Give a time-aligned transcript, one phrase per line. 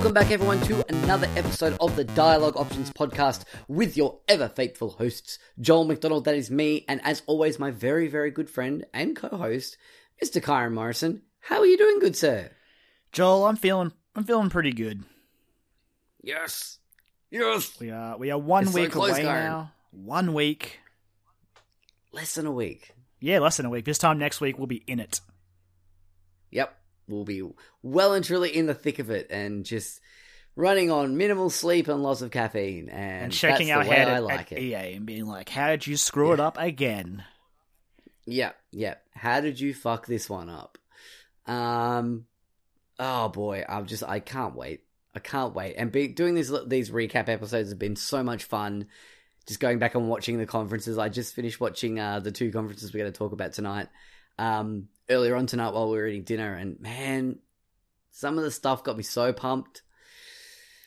[0.00, 4.88] Welcome back, everyone, to another episode of the Dialogue Options podcast with your ever faithful
[4.92, 9.14] hosts, Joel McDonald, that is me, and as always, my very, very good friend and
[9.14, 9.76] co host,
[10.24, 10.40] Mr.
[10.42, 11.20] Kyron Morrison.
[11.40, 12.50] How are you doing, good sir?
[13.12, 15.04] Joel, I'm feeling I'm feeling pretty good.
[16.22, 16.78] Yes.
[17.30, 17.78] Yes.
[17.78, 19.44] We are we are one It's so week close, away Kyron.
[19.44, 19.72] now.
[19.90, 20.80] One week.
[22.10, 22.94] Less than a week.
[23.20, 23.84] Yeah, less than a week.
[23.84, 25.20] This time next week we'll be in it.
[26.52, 26.74] Yep.
[27.10, 27.42] We'll be
[27.82, 30.00] well and truly in the thick of it and just
[30.56, 32.88] running on minimal sleep and lots of caffeine.
[32.88, 34.62] And, And shaking our head I at, like at it.
[34.62, 37.24] EA and being like, How did you screw it up again?
[38.26, 38.94] Yeah, yeah.
[39.14, 40.78] How did you fuck this one up?
[41.46, 42.26] Um,
[42.98, 44.84] oh boy, I'm just I can't wait.
[45.14, 45.74] I can't wait.
[45.76, 48.86] And be, doing these these recap episodes have been so much fun.
[49.46, 50.98] Just going back and watching the conferences.
[50.98, 53.88] I just finished watching uh, the two conferences we're going to talk about tonight.
[54.38, 57.38] Um, earlier on tonight while we were eating dinner, and man,
[58.10, 59.82] some of the stuff got me so pumped.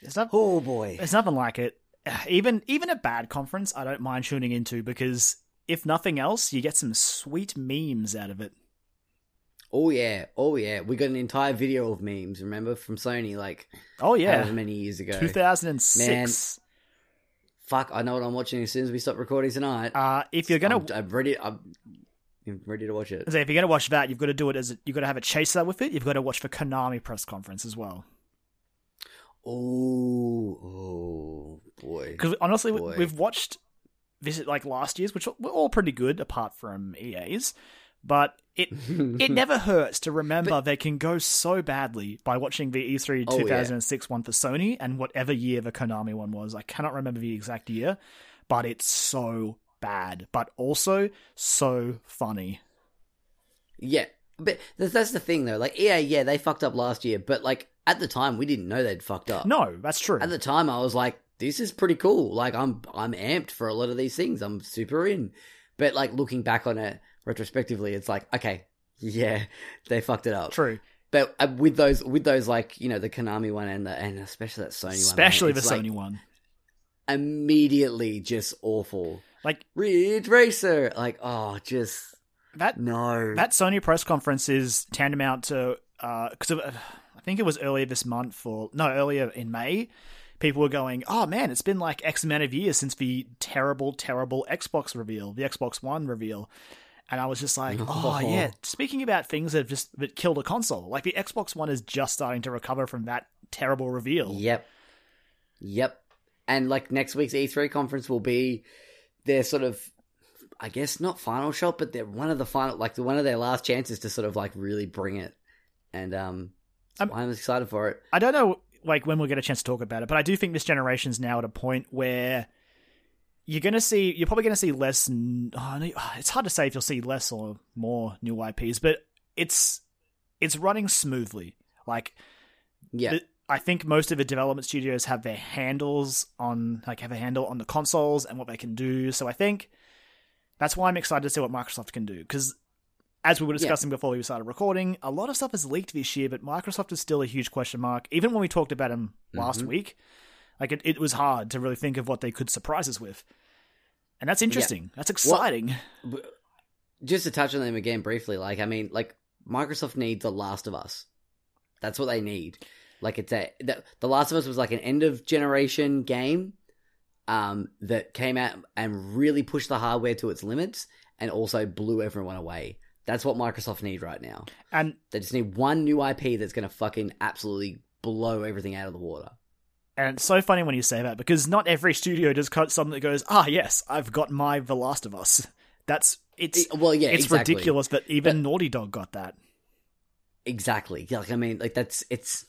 [0.01, 1.77] There's, not, Oh boy, there's nothing like it.
[2.27, 6.61] Even even a bad conference I don't mind tuning into because if nothing else, you
[6.61, 8.51] get some sweet memes out of it.
[9.71, 10.81] oh yeah, oh yeah.
[10.81, 12.41] We got an entire video of memes.
[12.41, 13.69] Remember from Sony, like
[14.01, 14.35] Oh yeah.
[14.35, 15.17] however many years ago.
[15.19, 16.59] Two thousand and six.
[17.65, 19.95] Fuck, I know what I'm watching as soon as we stop recording tonight.
[19.95, 21.39] Uh if you're gonna I'm, I'm ready.
[21.39, 21.59] I'm,
[22.47, 23.31] I'm ready to watch it.
[23.31, 25.01] So if you're going to watch that, you've got to do it as you've got
[25.01, 25.91] to have a chaser with it.
[25.91, 28.05] You've got to watch the Konami press conference as well.
[29.45, 32.11] Oh, oh boy.
[32.11, 32.95] Because honestly, Boy.
[32.97, 33.57] we've watched
[34.21, 37.53] visit like last year's, which were all pretty good apart from EA's.
[38.05, 42.79] But it it never hurts to remember they can go so badly by watching the
[42.79, 43.43] E E3 Oh, yeah.
[43.43, 46.55] 2006 one for Sony and whatever year the Konami one was.
[46.55, 47.97] I cannot remember the exact year,
[48.47, 52.61] but it's so bad, but also so funny.
[53.77, 54.05] Yeah,
[54.39, 55.57] but that's the thing though.
[55.57, 58.69] Like, yeah, yeah, they fucked up last year, but like at the time, we didn't
[58.69, 59.45] know they'd fucked up.
[59.45, 60.19] No, that's true.
[60.21, 62.33] At the time, I was like, this is pretty cool.
[62.33, 64.41] Like, I'm I'm amped for a lot of these things.
[64.41, 65.31] I'm super in.
[65.77, 68.63] But like looking back on it retrospectively, it's like, okay,
[68.99, 69.43] yeah,
[69.89, 70.51] they fucked it up.
[70.51, 70.79] True.
[71.11, 74.17] But uh, with those, with those, like you know, the Konami one and the and
[74.19, 76.19] especially that Sony one, Especially the like, Sony one.
[77.09, 79.21] immediately just awful.
[79.43, 82.15] Like Ridge Racer, like oh, just
[82.55, 83.35] that no.
[83.35, 86.71] That Sony press conference is tantamount to because uh,
[87.15, 89.89] I think it was earlier this month or no earlier in May.
[90.39, 93.93] People were going, "Oh man, it's been like X amount of years since the terrible,
[93.93, 96.49] terrible Xbox reveal, the Xbox One reveal."
[97.09, 100.37] And I was just like, "Oh yeah." Speaking about things that have just that killed
[100.37, 104.33] a console, like the Xbox One is just starting to recover from that terrible reveal.
[104.33, 104.67] Yep.
[105.61, 106.01] Yep.
[106.47, 108.63] And like next week's E3 conference will be
[109.25, 109.79] their sort of
[110.59, 113.23] I guess not final shot, but they're one of the final like the one of
[113.23, 115.35] their last chances to sort of like really bring it.
[115.91, 116.51] And um
[116.99, 118.01] I'm- I'm excited for it.
[118.13, 120.21] I don't know like when we'll get a chance to talk about it, but I
[120.21, 122.47] do think this generation's now at a point where
[123.45, 125.09] you're gonna see you're probably gonna see less.
[125.09, 125.79] Oh,
[126.17, 129.05] it's hard to say if you'll see less or more new IPs, but
[129.35, 129.81] it's
[130.39, 131.55] it's running smoothly.
[131.87, 132.13] Like
[132.91, 133.11] Yeah.
[133.11, 137.15] the- I think most of the development studios have their handles on like have a
[137.17, 139.11] handle on the consoles and what they can do.
[139.11, 139.69] So I think
[140.59, 142.55] that's why I'm excited to see what Microsoft can do because.
[143.25, 146.13] As we were discussing before we started recording, a lot of stuff is leaked this
[146.17, 148.05] year, but Microsoft is still a huge question mark.
[148.11, 149.67] Even when we talked about them last Mhm.
[149.67, 149.97] week,
[150.59, 153.23] like it, it was hard to really think of what they could surprise us with.
[154.19, 154.91] And that's interesting.
[154.97, 155.73] That's exciting.
[157.01, 159.15] just to touch on them again briefly, like I mean, like
[159.49, 161.05] Microsoft needs The Last of Us.
[161.81, 162.57] That's what they need.
[163.03, 166.53] Like it's a the, the Last of Us was like an end of generation game,
[167.27, 170.87] um, that came out and really pushed the hardware to its limits
[171.19, 172.79] and also blew everyone away.
[173.05, 174.45] That's what Microsoft need right now.
[174.71, 178.93] And They just need one new IP that's gonna fucking absolutely blow everything out of
[178.93, 179.29] the water.
[179.95, 182.91] and it's so funny when you say that because not every studio does cut something
[182.93, 185.45] that goes, ah, yes, I've got my The Last of Us.
[185.85, 187.55] That's it's It- well, yeah, it's exactly.
[187.55, 189.35] ridiculous that even Naughty Dog got that.
[190.45, 191.07] Exactly.
[191.09, 192.45] Yeah, Like I mean, like that's it's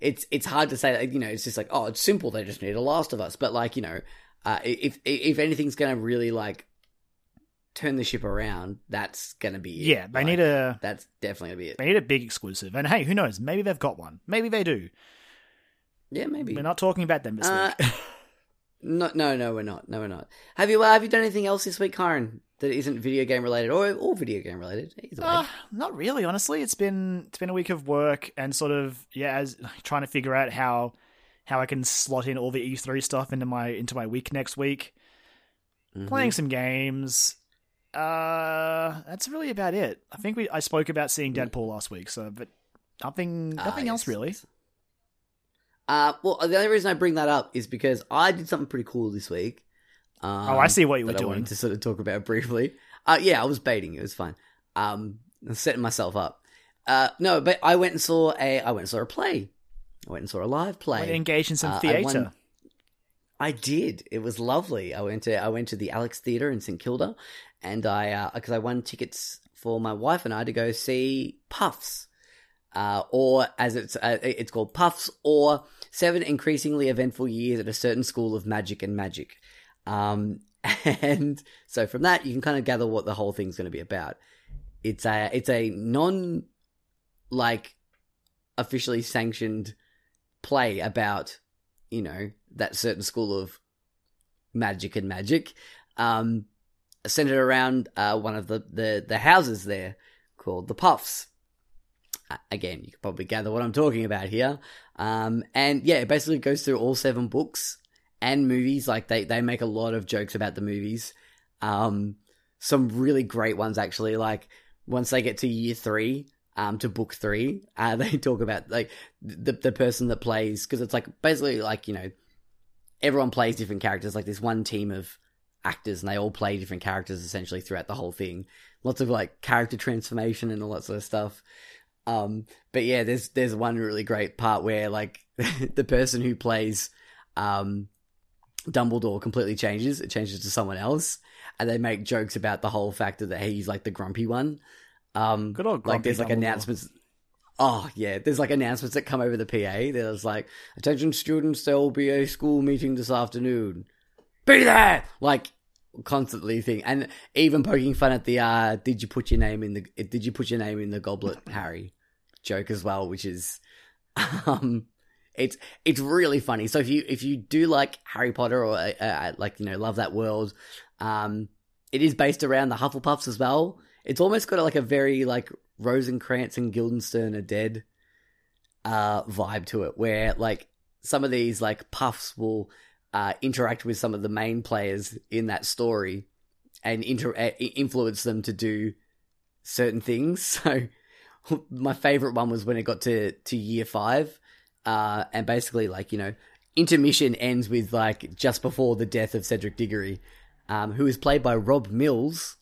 [0.00, 1.04] it's it's hard to say.
[1.06, 2.30] You know, it's just like oh, it's simple.
[2.30, 3.36] They just need a Last of Us.
[3.36, 4.00] But like you know,
[4.44, 6.66] uh, if if anything's gonna really like
[7.74, 9.84] turn the ship around, that's gonna be it.
[9.86, 11.78] Yeah, they Like, need a That's definitely gonna be it.
[11.78, 12.74] they need a big exclusive.
[12.74, 13.40] And hey, who knows?
[13.40, 14.20] Maybe they've got one.
[14.26, 14.88] Maybe they do.
[16.10, 16.54] Yeah, maybe.
[16.54, 17.88] We're not talking about them this Uh, week.
[18.86, 19.88] No, no, no, we're not.
[19.88, 20.28] No, we're not.
[20.56, 23.42] Have you uh, have you done anything else this week, Kyron, that isn't video game
[23.42, 24.94] related or or video game related?
[25.02, 25.28] Either way.
[25.28, 26.62] Uh, not really, honestly.
[26.62, 30.06] It's been it's been a week of work and sort of yeah, as trying to
[30.06, 30.92] figure out how
[31.44, 34.56] how I can slot in all the E3 stuff into my into my week next
[34.56, 34.94] week.
[35.96, 36.08] Mhm.
[36.08, 37.36] Playing some games.
[37.92, 40.02] Uh, that's really about it.
[40.10, 42.48] I think we I spoke about seeing Deadpool last week, so but
[43.02, 44.28] nothing nothing else yes, really.
[44.28, 44.46] yes.
[45.86, 48.88] Uh, well, the only reason I bring that up is because I did something pretty
[48.88, 49.62] cool this week.
[50.24, 51.30] Um, Oh, I see what you were that I doing.
[51.30, 52.72] wanted to sort of talk about briefly.
[53.06, 53.94] Uh, yeah, I was baiting.
[53.94, 54.34] It was fun.
[54.74, 56.40] Um, I was setting myself up.
[56.86, 58.60] Uh, no, but I went and saw a.
[58.60, 59.48] I went and saw a play.
[60.08, 61.00] I went and saw a live play.
[61.00, 62.02] Went engaged in some Uh, I theatre.
[62.02, 62.32] won-
[63.40, 64.06] I did.
[64.10, 64.94] It was lovely.
[64.94, 67.16] I went to I went to the Alex Theatre in St Kilda,
[67.62, 72.06] and I because I won tickets for my wife and I to go see Puffs,
[72.74, 77.72] uh, or as it's uh, it's called Puffs, or Seven Increasingly Eventful Years at a
[77.74, 79.36] Certain School of Magic and Magic.
[79.86, 80.40] Um,
[80.84, 83.70] and so from that you can kind of gather what the whole thing's going to
[83.70, 84.16] be about.
[84.82, 86.44] It's a it's a non
[87.30, 87.74] like
[88.56, 89.74] officially sanctioned
[90.42, 91.38] play about
[91.90, 93.60] you know that certain school of
[94.52, 95.52] magic and magic.
[95.96, 96.46] Um
[97.06, 99.96] centered around uh one of the the, the houses there
[100.36, 101.26] called the puffs.
[102.30, 104.58] Uh, again you can probably gather what i'm talking about here.
[104.96, 107.78] Um and yeah it basically goes through all seven books
[108.24, 111.12] and movies like they they make a lot of jokes about the movies.
[111.60, 112.16] Um
[112.58, 114.16] some really great ones actually.
[114.16, 114.48] Like
[114.86, 116.26] once they get to year three
[116.56, 118.90] um to book three uh they talk about like
[119.20, 122.10] the the person that plays because it's like basically like you know
[123.02, 124.14] everyone plays different characters.
[124.14, 125.18] Like this one team of
[125.62, 128.46] actors and they all play different characters essentially throughout the whole thing.
[128.84, 131.42] Lots of like character transformation and all that sort of stuff.
[132.06, 135.20] Um but yeah there's there's one really great part where like
[135.74, 136.88] the person who plays
[137.36, 137.88] um
[138.66, 141.18] Dumbledore completely changes it changes to someone else
[141.58, 144.60] and they make jokes about the whole fact that he's like the grumpy one
[145.14, 146.32] um Good old grumpy like there's like Dumbledore.
[146.32, 146.88] announcements
[147.58, 149.92] Oh yeah, there's like announcements that come over the PA.
[149.92, 153.84] There's like, attention students, there will be a school meeting this afternoon.
[154.44, 155.52] Be there, like
[156.02, 159.74] constantly thing, and even poking fun at the uh, did you put your name in
[159.74, 161.94] the did you put your name in the goblet, Harry
[162.42, 163.60] joke as well, which is
[164.46, 164.86] um,
[165.34, 166.66] it's it's really funny.
[166.66, 169.78] So if you if you do like Harry Potter or uh, uh, like you know
[169.78, 170.52] love that world,
[171.00, 171.48] um,
[171.92, 173.78] it is based around the Hufflepuffs as well.
[174.04, 177.84] It's almost got like a very like Rosencrantz and Guildenstern are dead
[178.84, 180.68] uh vibe to it where like
[181.00, 182.70] some of these like puffs will
[183.14, 186.26] uh interact with some of the main players in that story
[186.82, 188.92] and inter- uh, influence them to do
[189.62, 190.82] certain things so
[191.70, 194.38] my favorite one was when it got to to year 5
[194.86, 196.34] uh and basically like you know
[196.76, 200.20] intermission ends with like just before the death of Cedric Diggory
[200.68, 202.56] um who is played by Rob Mills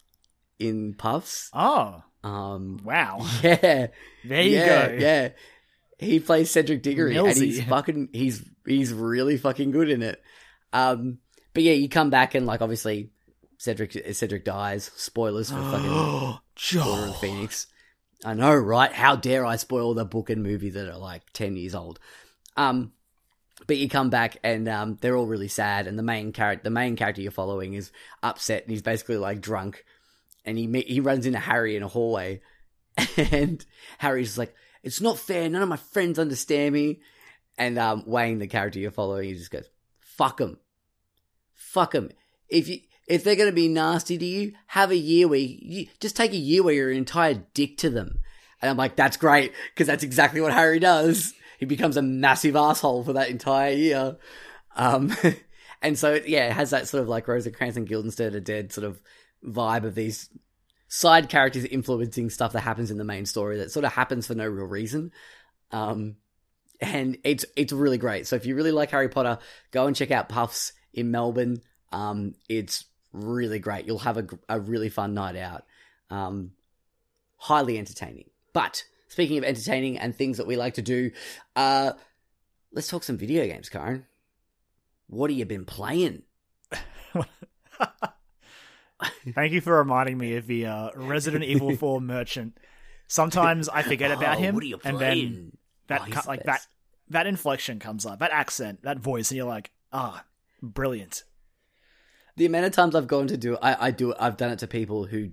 [0.58, 3.18] in Puffs Oh, um wow.
[3.42, 3.88] yeah
[4.24, 4.94] There you yeah, go.
[4.94, 5.28] Yeah.
[5.98, 10.22] He plays Cedric Diggory and he's fucking he's he's really fucking good in it.
[10.72, 11.18] Um
[11.54, 13.10] but yeah, you come back and like obviously
[13.58, 14.90] Cedric Cedric dies.
[14.96, 15.90] Spoilers for fucking
[16.90, 17.66] Order of Phoenix.
[18.24, 18.92] I know, right?
[18.92, 21.98] How dare I spoil the book and movie that are like 10 years old.
[22.56, 22.92] Um
[23.66, 26.70] but you come back and um they're all really sad and the main character the
[26.70, 29.84] main character you're following is upset and he's basically like drunk
[30.44, 32.40] and he he runs into Harry in a hallway
[33.16, 33.64] and
[33.98, 37.00] Harry's like it's not fair none of my friends understand me
[37.56, 39.68] and um Wayne the character you're following he just goes
[40.00, 40.58] fuck him,
[41.54, 42.10] fuck him.
[42.48, 42.80] if you
[43.12, 46.16] if they're going to be nasty to you have a year where you, you just
[46.16, 48.18] take a year where you're an entire dick to them
[48.60, 52.56] and I'm like that's great because that's exactly what Harry does he becomes a massive
[52.56, 54.16] asshole for that entire year
[54.76, 55.14] um
[55.82, 58.86] and so yeah it has that sort of like Rosencrantz and Guildenstern are dead sort
[58.86, 59.00] of
[59.44, 60.30] vibe of these
[60.92, 64.34] side characters influencing stuff that happens in the main story that sort of happens for
[64.34, 65.10] no real reason.
[65.70, 66.16] Um,
[66.82, 68.26] and it's it's really great.
[68.26, 69.38] So if you really like Harry Potter,
[69.70, 71.62] go and check out Puffs in Melbourne.
[71.92, 73.86] Um, it's really great.
[73.86, 75.64] You'll have a, a really fun night out.
[76.10, 76.52] Um,
[77.36, 78.30] highly entertaining.
[78.52, 81.10] But speaking of entertaining and things that we like to do,
[81.56, 81.92] uh,
[82.72, 84.04] let's talk some video games, Kyron.
[85.08, 86.22] What have you been playing?
[89.34, 92.56] Thank you for reminding me of the uh, Resident Evil 4 merchant.
[93.08, 95.56] Sometimes I forget about Oh, him, What are you and then
[95.88, 96.60] that Oh, like that
[97.10, 100.24] that inflection comes up, that accent, that voice, and you're like, ah,
[100.62, 101.24] brilliant.
[102.36, 104.66] The amount of times I've gone to do, I, I do, I've done it to
[104.66, 105.30] people who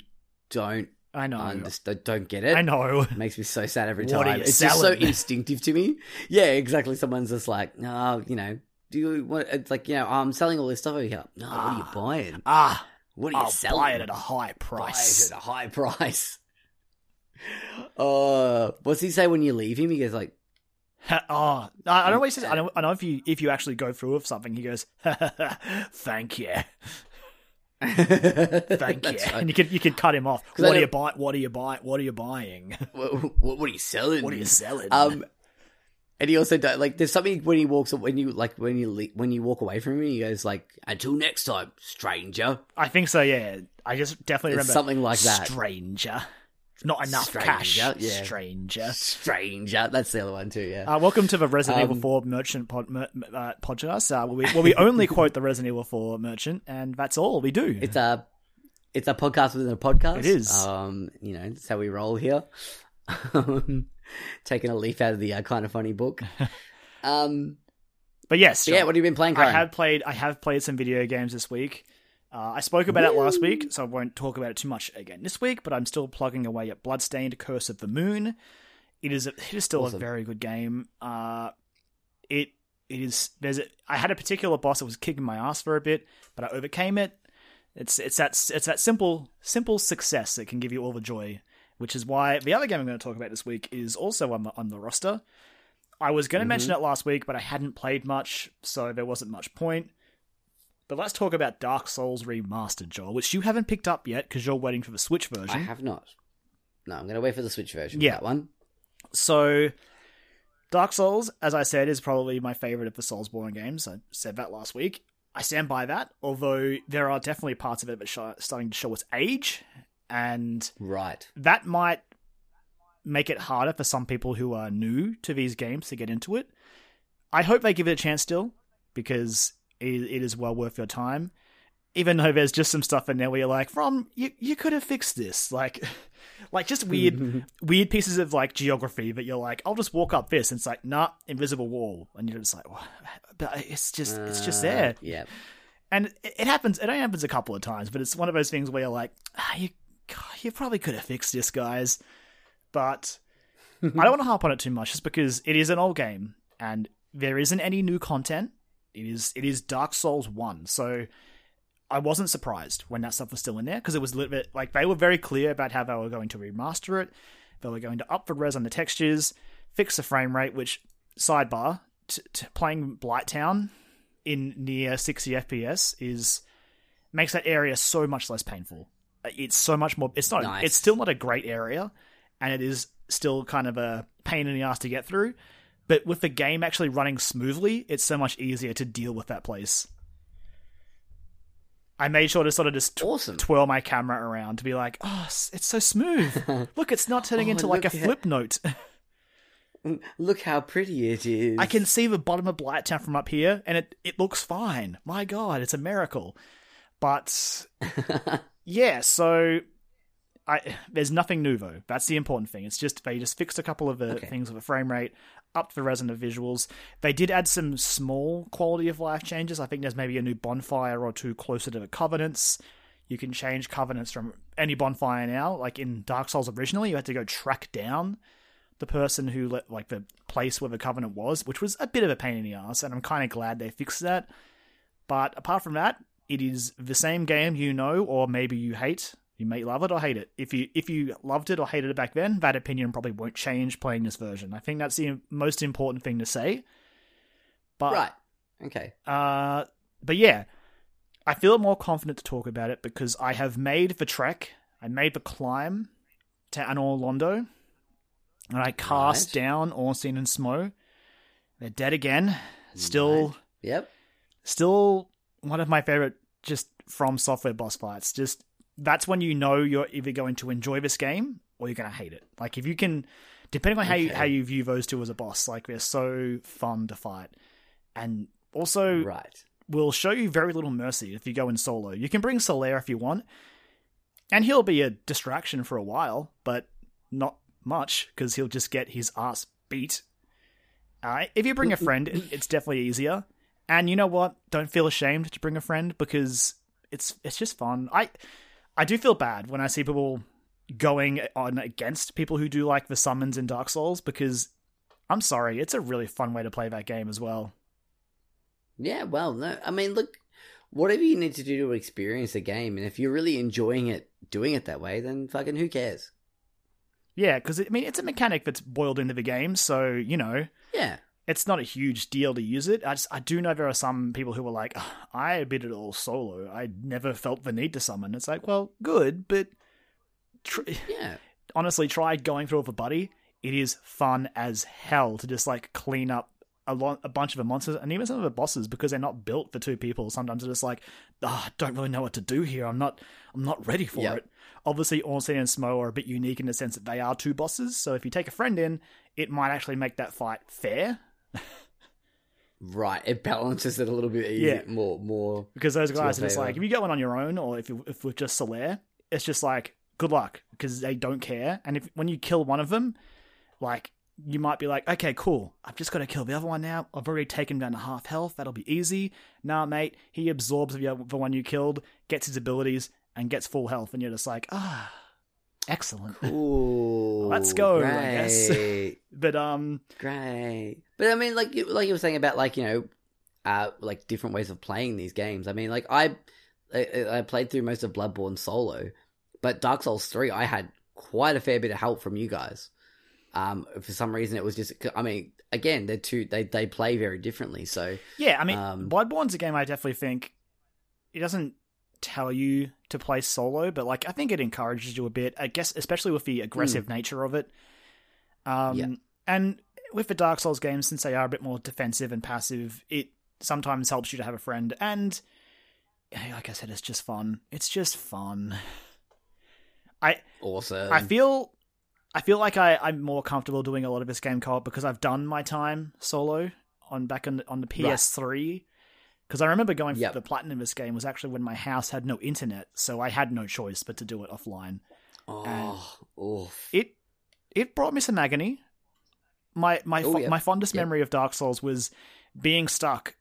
[0.49, 1.37] don't I know.
[1.39, 2.55] understand, don't get it.
[2.57, 3.01] I know.
[3.01, 4.37] It makes me so sad every What are time.
[4.37, 5.95] you It's just so instinctive to me.
[6.27, 6.95] Yeah, exactly.
[6.95, 8.59] Someone's just like, oh, you know,
[8.91, 9.47] do you want?
[9.51, 11.23] It's like, you know, I'm selling all this stuff over here.
[11.35, 11.91] No, what are you Ah.
[11.93, 12.41] buying?
[12.45, 13.79] Ah, What are you I'll selling?
[13.81, 15.25] buy it at a high Buy price.
[15.27, 16.37] it at a high price.
[17.97, 19.89] Uh, what's he say when you leave him?
[19.89, 20.33] He goes like,
[21.11, 22.43] oh, I I don't know what he says.
[22.45, 24.85] I know, I know if you if you actually go through with something, he goes,
[25.03, 26.49] "Thank you,
[27.81, 30.43] thank you," and you can you can cut him off.
[30.57, 31.13] What are you buy?
[31.15, 31.79] What are you buy?
[31.81, 32.77] What are you buying?
[32.91, 34.23] what, what, what are you selling?
[34.23, 34.89] What are you selling?
[34.91, 35.25] Um,
[36.19, 38.91] And he also does, like there's something when he walks when you like when you
[38.91, 42.89] le- when you walk away from him, he goes like, "Until next time, stranger." I
[42.89, 43.21] think so.
[43.21, 45.47] Yeah, I just definitely It's remember something like that.
[45.47, 46.21] Stranger,
[46.83, 47.77] not enough Stranger, cash.
[47.77, 48.23] yeah.
[48.23, 48.91] Stranger.
[48.93, 49.89] Stranger.
[49.91, 50.61] That's the other one too.
[50.61, 50.83] Yeah.
[50.83, 54.37] Uh, welcome to the Resident Um, Evil 4 merchant pod, mer, uh, podcast, uh, where,
[54.37, 57.77] we, where we only quote the Resident Evil 4 merchant, and that's all we do.
[57.81, 58.25] It's a
[58.93, 60.19] it's a podcast within a podcast.
[60.19, 60.65] It is.
[60.65, 62.43] Um, you know, that's how we roll here.
[63.33, 63.87] Um,
[64.43, 66.21] Taking a leaf out of the uh, kind of funny book.
[67.03, 67.55] Um,
[68.27, 69.37] but yes, yeah, what have you been playing?
[69.37, 70.03] I have played.
[70.03, 71.85] I have played some video games this week.
[72.31, 74.91] Uh, I spoke about it last week, so I won't talk about it too much
[74.95, 75.63] again this week.
[75.63, 78.35] But I'm still plugging away at Bloodstained: Curse of the Moon.
[79.01, 79.25] It is.
[79.27, 79.95] A, it is still Awesome.
[79.97, 80.87] a very good game.
[81.01, 81.49] Uh,
[82.29, 82.49] it
[82.87, 83.31] it is.
[83.39, 83.59] There's.
[83.59, 86.05] A, I had a particular boss that was kicking my ass for a bit,
[86.35, 87.17] but I overcame it.
[87.75, 91.41] It's it's that it's that simple simple success that can give you all the joy.
[91.79, 94.33] Which is why the other game I'm going to talk about this week is also
[94.33, 95.21] on the on the roster.
[96.01, 99.05] I was going to mention it last week, but I hadn't played much, so there
[99.05, 99.89] wasn't much point.
[100.89, 104.45] But let's talk about Dark Souls Remastered, Joel, which you haven't picked up yet because
[104.45, 105.51] you're waiting for the Switch version.
[105.51, 106.09] I have not.
[106.87, 108.01] No, I'm going to wait for the Switch version.
[108.01, 108.19] Yeah.
[108.19, 108.49] One.
[109.13, 109.69] So,
[110.71, 113.87] Dark Souls, as I said, is probably my favorite of the Soulsborne games.
[113.87, 115.03] I said that last week.
[115.35, 118.75] I stand by that, although there are definitely parts of it that are starting to
[118.77, 119.63] show its age,
[120.09, 121.27] and Right.
[121.35, 122.01] that might
[123.05, 126.35] make it harder for some people who are new to these games to get into
[126.35, 126.49] it.
[127.31, 128.53] I hope they give it a chance still,
[128.95, 131.31] because it, it is well worth your time.
[131.95, 134.73] Even though there's just some stuff in there where you're like, from you, you could
[134.73, 135.83] have fixed this, like,
[136.51, 140.29] like just weird, weird pieces of like geography that you're like, I'll just walk up
[140.29, 142.83] this, and it's like, nah, invisible wall, and you're just like, "What?"
[143.37, 145.23] but it's just, it's just Uh, there Yeah.
[145.91, 146.77] and it it happens.
[146.77, 148.89] It only happens a couple of times, but it's one of those things where you're
[148.91, 149.69] like, ah, you,
[150.41, 151.97] you probably could have fixed this, guys.
[152.71, 153.17] But
[153.81, 155.95] I don't want to harp on it too much, just because it is an old
[155.95, 158.51] game and there isn't any new content.
[158.93, 161.05] It is it is Dark Souls one, so
[161.91, 164.31] I wasn't surprised when that stuff was still in there because it was a little
[164.31, 167.09] bit like they were very clear about how they were going to remaster it.
[167.61, 169.33] They were going to up the res on the textures,
[169.73, 170.53] fix the frame rate.
[170.53, 170.81] Which
[171.17, 173.69] sidebar, t- t- playing Blighttown
[174.25, 176.41] in near 60 FPS is
[177.11, 178.87] makes that area so much less painful.
[179.25, 180.11] It's so much more.
[180.15, 180.43] It's not.
[180.43, 180.65] Nice.
[180.65, 181.91] It's still not a great area,
[182.39, 185.33] and it is still kind of a pain in the ass to get through.
[185.89, 189.43] But with the game actually running smoothly, it's so much easier to deal with that
[189.43, 189.85] place.
[191.97, 193.35] I made sure to sort of just tw- Awesome.
[193.37, 196.69] twirl my camera around to be like, oh, it's so smooth.
[196.77, 198.59] Look, it's not turning Oh, into like a flip note.
[200.17, 201.57] Look how pretty it is.
[201.57, 204.97] I can see the bottom of Blighttown from up here, and it, it looks fine.
[205.05, 206.37] My God, it's a miracle.
[206.99, 207.65] But
[208.65, 209.59] yeah, so
[210.45, 211.81] I there's nothing new though.
[211.87, 212.65] That's the important thing.
[212.65, 214.27] It's just they just fixed a couple of the Okay.
[214.27, 215.13] things with the frame rate,
[215.55, 216.67] upped the res and the visuals.
[217.01, 219.59] They did add some small quality of life changes.
[219.59, 222.59] I think there's maybe a new bonfire or two closer to the covenants.
[223.07, 225.55] You can change covenants from any bonfire now.
[225.55, 228.17] Like in Dark Souls originally, you had to go track down
[228.77, 232.03] the person who let like the place where the covenant was, which was a bit
[232.03, 234.29] of a pain in the ass, and I'm kind of glad they fixed that.
[235.07, 235.97] But apart from that,
[236.29, 239.15] it is the same game you know, or maybe you hate.
[239.39, 240.29] You may love it or hate it.
[240.37, 243.35] If you if you loved it or hated it back then, that opinion probably won't
[243.35, 244.53] change playing this version.
[244.53, 246.63] I think that's the most important thing to say.
[247.77, 248.11] But right.
[248.65, 248.93] Okay.
[249.07, 249.63] uh,
[250.03, 250.43] but yeah,
[251.25, 254.51] I feel more confident to talk about it because I have made the trek.
[254.81, 255.87] I made the climb
[256.51, 257.47] to Anor Londo,
[258.49, 259.41] and I cast Right.
[259.41, 260.73] down Ornstein and Smough.
[261.59, 262.37] They're dead again.
[262.75, 263.35] Still, Right.
[263.61, 263.89] Yep.
[264.43, 265.09] still
[265.41, 268.11] one of my favorite just FromSoftware boss fights.
[268.11, 268.43] Just
[268.81, 271.95] that's when you know you're either going to enjoy this game or you're going to
[271.95, 272.23] hate it.
[272.39, 273.05] Like if you can,
[273.51, 276.39] depending on how you how you view those two as a boss, like they're so
[276.43, 277.29] fun to fight,
[277.95, 279.43] and also Right.
[279.67, 281.91] will show you very little mercy if you go in solo.
[281.91, 283.25] You can bring Solaire if you want,
[284.31, 286.67] and he'll be a distraction for a while, but
[287.11, 290.01] not much because he'll just get his ass beat.
[291.03, 293.23] Uh, if you bring a friend, it's definitely easier.
[293.67, 294.35] And you know what?
[294.49, 296.55] Don't feel ashamed to bring a friend because
[296.91, 297.87] it's it's just fun.
[297.93, 298.09] I
[298.79, 300.21] I do feel bad when I see people
[300.77, 304.47] going on against people who do like the summons in Dark Souls because
[305.09, 307.51] I'm sorry, it's a really fun way to play that game as well.
[308.77, 310.17] Yeah, well, no, I mean, look,
[310.69, 314.09] whatever you need to do to experience a game, and if you're really enjoying it,
[314.31, 316.11] doing it that way, then fucking who cares?
[317.15, 320.47] Yeah, because I mean it's a mechanic that's boiled into the game, so you know
[320.73, 322.81] Yeah, it's not a huge deal to use it.
[322.85, 324.83] I just I do know there are some people who are like, "Ugh,
[325.13, 326.49] I did it all solo.
[326.51, 328.15] I never felt the need to summon.
[328.15, 329.47] It's like, well, good, but
[330.43, 331.17] tr- yeah,
[331.55, 333.11] honestly, try going through with a buddy.
[333.43, 336.29] it is fun as hell to just like clean up
[336.67, 338.99] a lot, a bunch of the monsters and even some of the bosses because they're
[338.99, 340.09] not built for two people.
[340.09, 340.81] Sometimes they're just like,
[341.23, 342.65] oh, I don't really know what to do here.
[342.65, 342.99] I'm not,
[343.33, 344.17] I'm not ready for Yep.
[344.17, 344.29] it.
[344.65, 347.33] Obviously, Ornstein and Smough are a bit unique in the sense that they are two
[347.33, 347.77] bosses.
[347.77, 348.81] So if you take a friend in,
[349.15, 350.99] it might actually make that fight fair
[352.61, 354.71] Right, it balances it a little bit easier, Yeah.
[354.71, 355.47] more, more.
[355.53, 357.69] because those guys are just like, if you get one on your own or if
[357.69, 358.79] you, if with just Solaire,
[359.11, 361.61] it's just like good luck because they don't care.
[361.63, 362.95] And if when you kill one of them,
[363.61, 363.91] like
[364.27, 366.87] you might be like, okay, cool, I've just got to kill the other one now.
[366.93, 368.33] I've already taken him down to half health.
[368.35, 369.13] That'll be easy.
[369.41, 373.47] Nah, mate, he absorbs the other- the one you killed, gets his abilities, and gets
[373.47, 374.91] full health, and you're just like, ah,
[375.67, 376.17] excellent.
[376.23, 378.51] Ooh, Let's go, I guess.
[379.11, 380.77] But um, great.
[380.97, 382.83] But I mean, like, you- like you were saying about like you know,
[383.43, 385.47] uh, like different ways of playing these games.
[385.47, 386.15] I mean, like I,
[386.73, 388.91] I, I played through most of Bloodborne solo,
[389.41, 392.69] but Dark Souls three, I had quite a fair bit of help from you guys.
[393.33, 394.73] Um, for some reason, it was just.
[394.95, 396.25] I mean, again, they're two.
[396.25, 397.65] They they play very differently.
[397.65, 400.33] So yeah, I mean, Um, Bloodborne's a game I definitely think
[401.13, 401.55] it doesn't
[402.01, 405.33] tell you to play solo, but like I think it encourages you a bit.
[405.37, 407.49] I guess especially with the aggressive nature of it.
[408.45, 408.87] Um, Yeah.
[409.27, 409.61] and
[409.93, 413.09] with the Dark Souls games, since they are a bit more defensive and passive, it
[413.39, 414.73] sometimes helps you to have a friend.
[414.79, 415.19] And
[416.31, 417.41] like I said, it's just fun.
[417.51, 418.55] It's just fun.
[420.01, 420.91] I awesome.
[420.91, 421.51] I feel
[422.15, 424.85] I feel like I, I'm more comfortable doing a lot of this game co-op because
[424.85, 426.49] I've done my time solo
[426.89, 428.63] on back on the, on the PS3.
[429.29, 430.11] Because I remember going Yep.
[430.13, 433.09] for the platinum this game was actually when my house had no internet, so I
[433.09, 434.79] had no choice but to do it offline.
[435.27, 436.67] oh, oof.
[436.73, 436.95] It
[437.55, 438.61] it brought me some agony.
[439.53, 440.81] My my Oh, fo- my fondest Yep.
[440.81, 441.91] memory of Dark Souls was
[442.39, 443.15] being stuck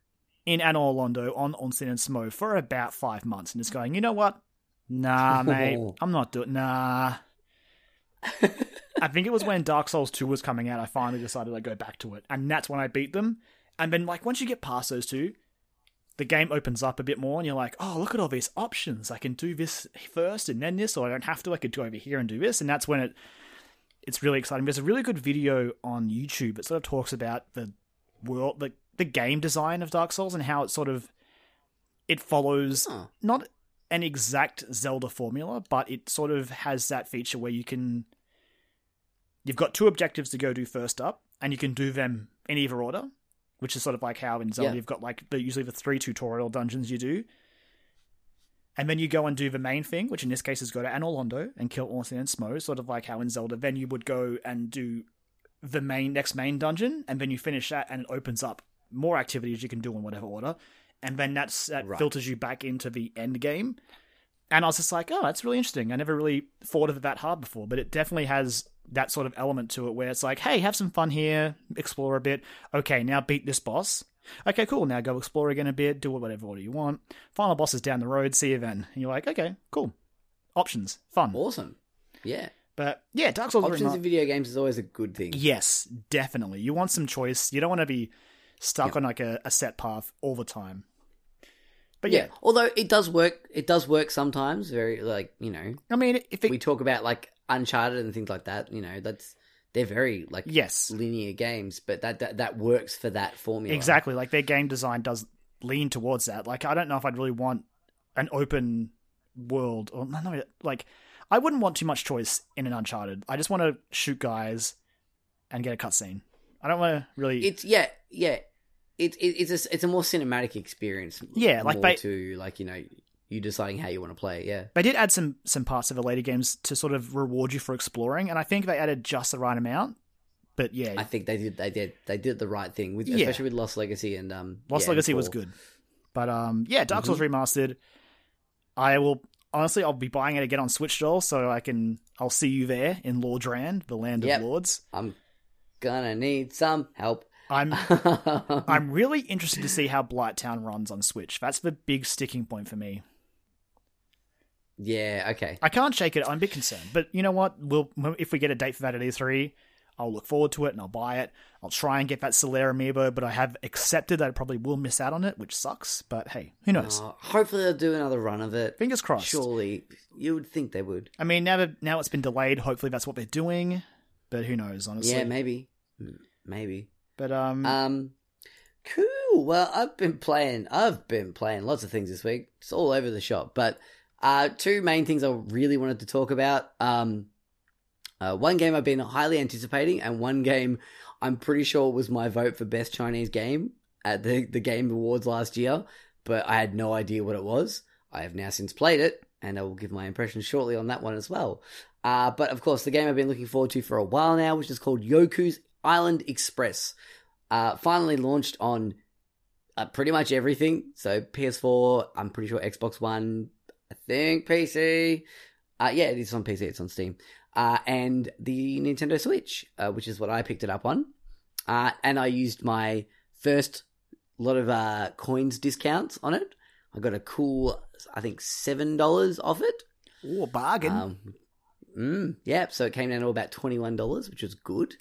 [0.46, 4.00] in Anor Londo on Ornstein and Smough for about five months and just going, you
[4.00, 4.40] know what?
[4.88, 6.54] Nah, mate, I'm not doing.
[6.54, 7.16] Nah.
[9.00, 11.62] I think it was when Dark Souls 2 was coming out, I finally decided I'd
[11.62, 12.24] go back to it.
[12.28, 13.38] And that's when I beat them.
[13.78, 15.34] And then, like, once you get past those two,
[16.18, 18.50] the game opens up a bit more, and you're like, oh, look at all these
[18.56, 19.10] options.
[19.10, 21.54] I can do this first and then this, or I don't have to.
[21.54, 22.60] I could go over here and do this.
[22.60, 23.14] And that's when it
[24.02, 24.64] it's really exciting.
[24.64, 27.72] There's a really good video on YouTube that sort of talks about the
[28.24, 31.12] world, the, the game design of Dark Souls and how it sort of
[32.08, 33.06] it follows Huh.
[33.22, 33.46] not
[33.90, 38.06] an exact Zelda formula, but it sort of has that feature where you can
[39.44, 42.58] you've got two objectives to go do first up, and you can do them in
[42.58, 43.04] either order,
[43.60, 44.74] which is sort of like how in Zelda Yeah.
[44.76, 47.24] you've got like the usually the three tutorial dungeons you do.
[48.76, 50.82] And then you go and do the main thing, which in this case is go
[50.82, 53.56] to Anor Londo and kill Ornstein and Smough, sort of like how in Zelda.
[53.56, 55.02] Then you would go and do
[55.62, 59.18] the main next main dungeon, and then you finish that, and it opens up more
[59.18, 60.54] activities you can do in whatever order,
[61.02, 61.98] and then that's that Right.
[61.98, 63.74] filters you back into the end game.
[64.50, 65.92] And I was just like, oh, that's really interesting.
[65.92, 69.26] I never really thought of it that hard before, but it definitely has that sort
[69.26, 72.42] of element to it where it's like, hey, have some fun here, explore a bit.
[72.72, 74.04] Okay, now beat this boss.
[74.46, 74.84] Okay, cool.
[74.86, 77.00] Now go explore again a bit, do whatever order you want.
[77.32, 78.86] Final boss is down the road, see you then.
[78.92, 79.94] And you're like, okay, cool.
[80.56, 81.32] Options, fun.
[81.34, 81.76] Awesome.
[82.24, 82.48] Yeah.
[82.76, 85.32] But yeah, Dark Souls Options in video games is always a good thing.
[85.34, 86.60] Yes, definitely.
[86.60, 87.52] You want some choice.
[87.52, 88.10] You don't want to be
[88.60, 88.96] stuck Yep.
[88.96, 90.84] on like a, a set path all the time.
[92.00, 92.28] But yeah, Yeah.
[92.42, 94.70] Although it does work, it does work sometimes.
[94.70, 98.28] Very like you know, I mean, if it, we talk about like Uncharted and things
[98.28, 98.72] like that.
[98.72, 99.34] You know, that's
[99.72, 103.74] they're very like yes, linear games, but that that, that works for that formula.
[103.74, 104.14] exactly.
[104.14, 105.26] Like their game design does
[105.62, 106.46] lean towards that.
[106.46, 107.64] Like I don't know if I'd really want
[108.16, 108.90] an open
[109.36, 110.86] world or no, no, like
[111.30, 113.24] I wouldn't want too much choice in an Uncharted.
[113.28, 114.74] I just want to shoot guys
[115.50, 116.22] and get a cutscene.
[116.62, 117.46] I don't want to really.
[117.46, 118.38] It's yeah, yeah.
[118.98, 121.22] It, it it's a it's a more cinematic experience.
[121.34, 122.82] Yeah, like they- to like you know
[123.28, 124.40] you deciding how you want to play.
[124.40, 124.64] it, Yeah.
[124.74, 127.60] They did add some some parts of the later games to sort of reward you
[127.60, 129.96] for exploring, and I think they added just the right amount.
[130.56, 131.56] But yeah, I think they did.
[131.56, 131.92] They did.
[132.06, 133.16] They did the right thing with, Yeah.
[133.18, 134.58] especially with Lost Legacy and um.
[134.68, 135.52] Lost yeah, Legacy was good.
[136.14, 137.12] But um, yeah, Dark Mm-hmm.
[137.14, 137.76] Souls remastered.
[138.76, 141.98] I will honestly, I'll be buying it again on Switch doll, so I can.
[142.18, 144.40] I'll see you there in Lordran, the land Yep.
[144.40, 144.80] of lords.
[144.92, 145.14] I'm
[145.80, 147.24] gonna need some help.
[147.50, 147.72] I'm
[148.68, 151.38] I'm really interested to see how Blighttown runs on Switch.
[151.40, 153.02] That's the big sticking point for me.
[154.78, 155.28] Yeah.
[155.32, 155.58] Okay.
[155.60, 156.24] I can't shake it.
[156.26, 157.58] I'm a bit concerned, but you know what?
[157.60, 159.52] We'll if we get a date for that at E3,
[159.98, 161.32] I'll look forward to it and I'll buy it.
[161.62, 164.76] I'll try and get that Solaire amiibo, but I have accepted that I probably will
[164.76, 166.02] miss out on it, which sucks.
[166.02, 167.00] But hey, who knows?
[167.00, 168.78] Uh, hopefully they'll do another run of it.
[168.78, 169.26] Fingers crossed.
[169.26, 169.84] Surely,
[170.16, 171.10] you would think they would.
[171.18, 173.82] I mean, now that now it's been delayed, hopefully that's what they're doing.
[174.30, 175.12] But who knows, honestly.
[175.16, 175.68] Yeah, maybe.
[176.46, 176.88] Maybe.
[177.16, 178.10] But um, Um,
[178.84, 179.44] cool.
[179.44, 180.68] Well, I've been playing.
[180.70, 182.48] I've been playing lots of things this week.
[182.60, 183.52] It's all over the shop.
[183.54, 183.78] But
[184.22, 186.70] uh, two main things I really wanted to talk about.
[186.80, 187.26] Um,
[188.20, 190.78] Uh, one game I've been highly anticipating, and one game
[191.22, 195.24] I'm pretty sure was my vote for best Chinese game at the the Game Awards
[195.26, 195.84] last year,
[196.24, 197.82] but I had no idea what it was.
[198.10, 201.02] I have now since played it, and I will give my impressions shortly on that
[201.02, 201.62] one as well.
[202.02, 204.56] Uh, but of course, the game I've been looking forward to for a while now,
[204.56, 206.94] which is called Yoku's Island Express,
[207.52, 208.94] uh, finally launched on
[209.76, 210.90] uh, pretty much everything.
[210.96, 213.50] So PS4, I'm pretty sure Xbox One,
[213.90, 215.22] I think PC.
[215.80, 216.62] Uh, yeah, it is on PC.
[216.62, 217.16] It's on Steam.
[217.54, 221.06] Uh, and the Nintendo Switch, uh, which is what I picked it up on.
[221.66, 223.06] Uh, and I used my
[223.40, 223.84] first
[224.38, 226.54] lot of uh, coins discounts on it.
[226.94, 227.80] I got a cool,
[228.14, 229.82] I think, seven dollars off it.
[230.26, 230.92] Oh, bargain.
[230.92, 231.18] Um,
[231.98, 234.96] mm, yeah, so it came down to about twenty one dollars, which was good.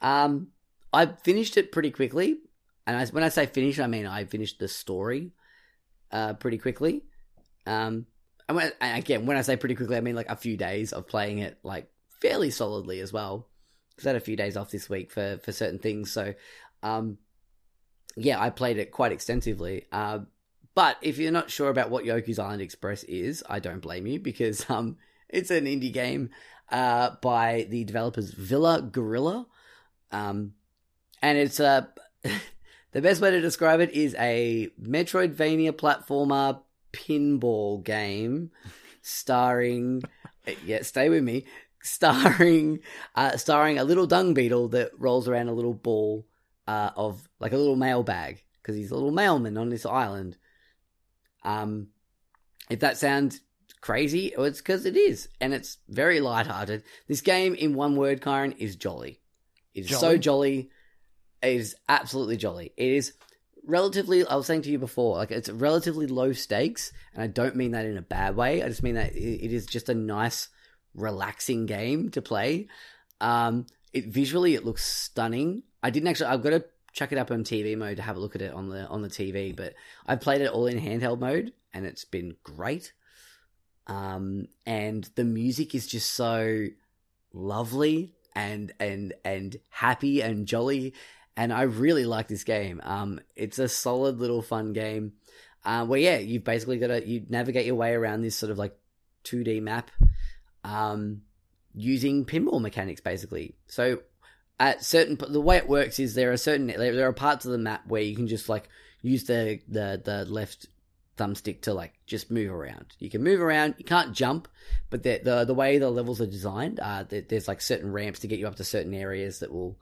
[0.00, 0.48] Um,
[0.92, 2.38] I finished it pretty quickly,
[2.86, 5.32] and I, when I say finish, I mean I finished the story
[6.10, 7.04] uh, pretty quickly.
[7.66, 8.06] Um,
[8.48, 10.92] and, when, and again, when I say pretty quickly, I mean like a few days
[10.92, 13.46] of playing it, like fairly solidly as well.
[13.90, 16.34] Because I had a few days off this week for for certain things, so
[16.82, 17.18] um,
[18.16, 19.86] yeah, I played it quite extensively.
[19.90, 20.20] Uh,
[20.74, 24.20] but if you're not sure about what Yoku's Island Express is, I don't blame you
[24.20, 24.96] because um,
[25.28, 26.30] it's an indie game
[26.70, 29.46] uh, by the developers Villa Gorilla,
[30.10, 30.54] um,
[31.20, 31.88] and it's a.
[32.92, 36.60] the best way to describe it is a Metroidvania platformer
[36.92, 38.50] pinball game
[39.02, 40.02] starring.
[40.64, 41.44] yeah, stay with me.
[41.82, 42.80] Starring,
[43.14, 46.26] uh, starring a little dung beetle that rolls around a little ball
[46.66, 50.36] uh, of like a little mailbag because he's a little mailman on this island.
[51.44, 51.88] Um,
[52.68, 53.40] if that sounds
[53.80, 56.82] crazy, it's because it is, and it's very light-hearted.
[57.06, 59.20] This game, in one word, Kyron, is jolly.
[59.74, 60.18] It is so Jolly?
[60.18, 60.70] jolly.
[61.42, 62.72] It is absolutely jolly.
[62.76, 63.14] It is
[63.68, 64.26] relatively.
[64.26, 67.72] I was saying to you before, like it's relatively low stakes, and I don't mean
[67.72, 68.62] that in a bad way.
[68.62, 70.48] I just mean that it, is just a nice,
[70.94, 72.66] relaxing game to play.
[73.20, 75.62] Um, it visually, it looks stunning.
[75.82, 76.26] I didn't actually.
[76.26, 78.52] I've got to chuck it up on TV mode to have a look at it
[78.52, 79.74] on the on the TV, but
[80.06, 82.92] I've played it all in handheld mode, and it's been great.
[83.86, 86.66] Um, and the music is just so
[87.32, 90.94] lovely and and and happy and jolly,
[91.38, 92.80] and I really like this game.
[92.82, 95.12] Um, it's a solid little fun game.
[95.64, 98.58] Uh, where yeah, you've basically got to you navigate your way around this sort of
[98.58, 98.76] like
[99.24, 99.92] 2D map,
[100.64, 101.22] um,
[101.74, 103.54] using pinball mechanics basically.
[103.68, 104.00] So
[104.58, 107.58] at certain the way it works is there are certain there, are parts of the
[107.58, 108.68] map where you can just like
[109.02, 110.66] use the the the left
[111.16, 112.86] thumbstick to like just move around.
[112.98, 113.76] You can move around.
[113.78, 114.48] You can't jump,
[114.90, 118.18] but the the, the way the levels are designed, uh, there, there's like certain ramps
[118.20, 119.78] to get you up to certain areas that will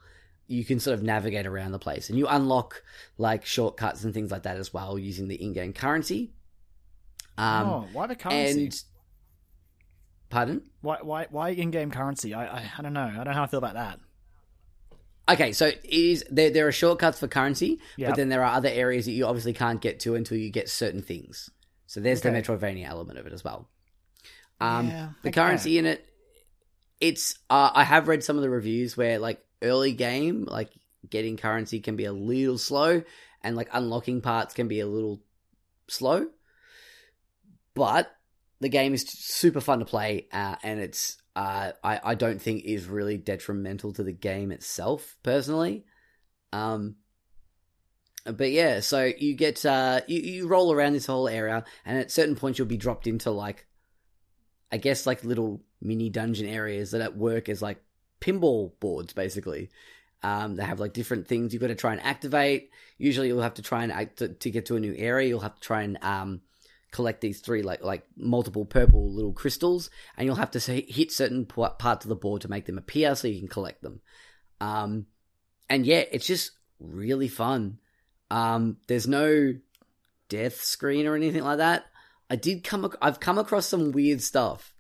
[0.49, 2.83] you can sort of navigate around the place, and you unlock
[3.19, 6.33] like shortcuts and things like that as well using the in-game currency.
[7.39, 8.65] Um, oh, why the currency?
[8.67, 8.83] and
[10.31, 10.63] pardon.
[10.81, 12.35] Why, why, why in-game currency?
[12.35, 13.03] I, I, I don't know.
[13.03, 14.01] I don't know how I feel about that.
[15.29, 16.51] Okay, so it is there?
[16.51, 18.11] There are shortcuts for currency, Yep.
[18.11, 20.69] but then there are other areas that you obviously can't get to until you get
[20.69, 21.51] certain things.
[21.89, 22.31] So there's Okay.
[22.31, 23.69] the Metroidvania element of it as well.
[24.61, 25.41] Um, Yeah, the okay.
[25.41, 26.07] currency in it,
[27.01, 27.39] it's.
[27.51, 30.71] Uh, I have read some of the reviews where like early game, like
[31.09, 33.03] getting currency can be a little slow,
[33.43, 35.23] and like unlocking parts can be a little
[35.89, 36.27] slow.
[37.75, 38.11] But
[38.61, 42.65] the game is super fun to play, uh, and it's uh, I I don't think
[42.65, 45.85] is really detrimental to the game itself personally.
[46.53, 46.97] Um,
[48.25, 52.11] but yeah, so you get uh, you you roll around this whole area, and at
[52.11, 53.67] certain points you'll be dropped into like,
[54.73, 57.83] I guess like little mini dungeon areas that at work as like
[58.21, 59.71] pinball boards basically.
[60.23, 62.71] Um, they have like different things you've got to try and activate.
[62.99, 65.29] Usually, you'll have to try and act to, to get to a new area.
[65.29, 66.41] You'll have to try and um,
[66.91, 71.13] collect these three like like multiple purple little crystals, and you'll have to say, hit
[71.13, 74.01] certain parts of the board to make them appear so you can collect them.
[74.61, 75.07] Um,
[75.69, 77.79] and yeah, it's just really fun.
[78.31, 79.55] Um, there's no
[80.29, 81.85] death screen or anything like that.
[82.29, 84.75] I did come, ac- I've come across some weird stuff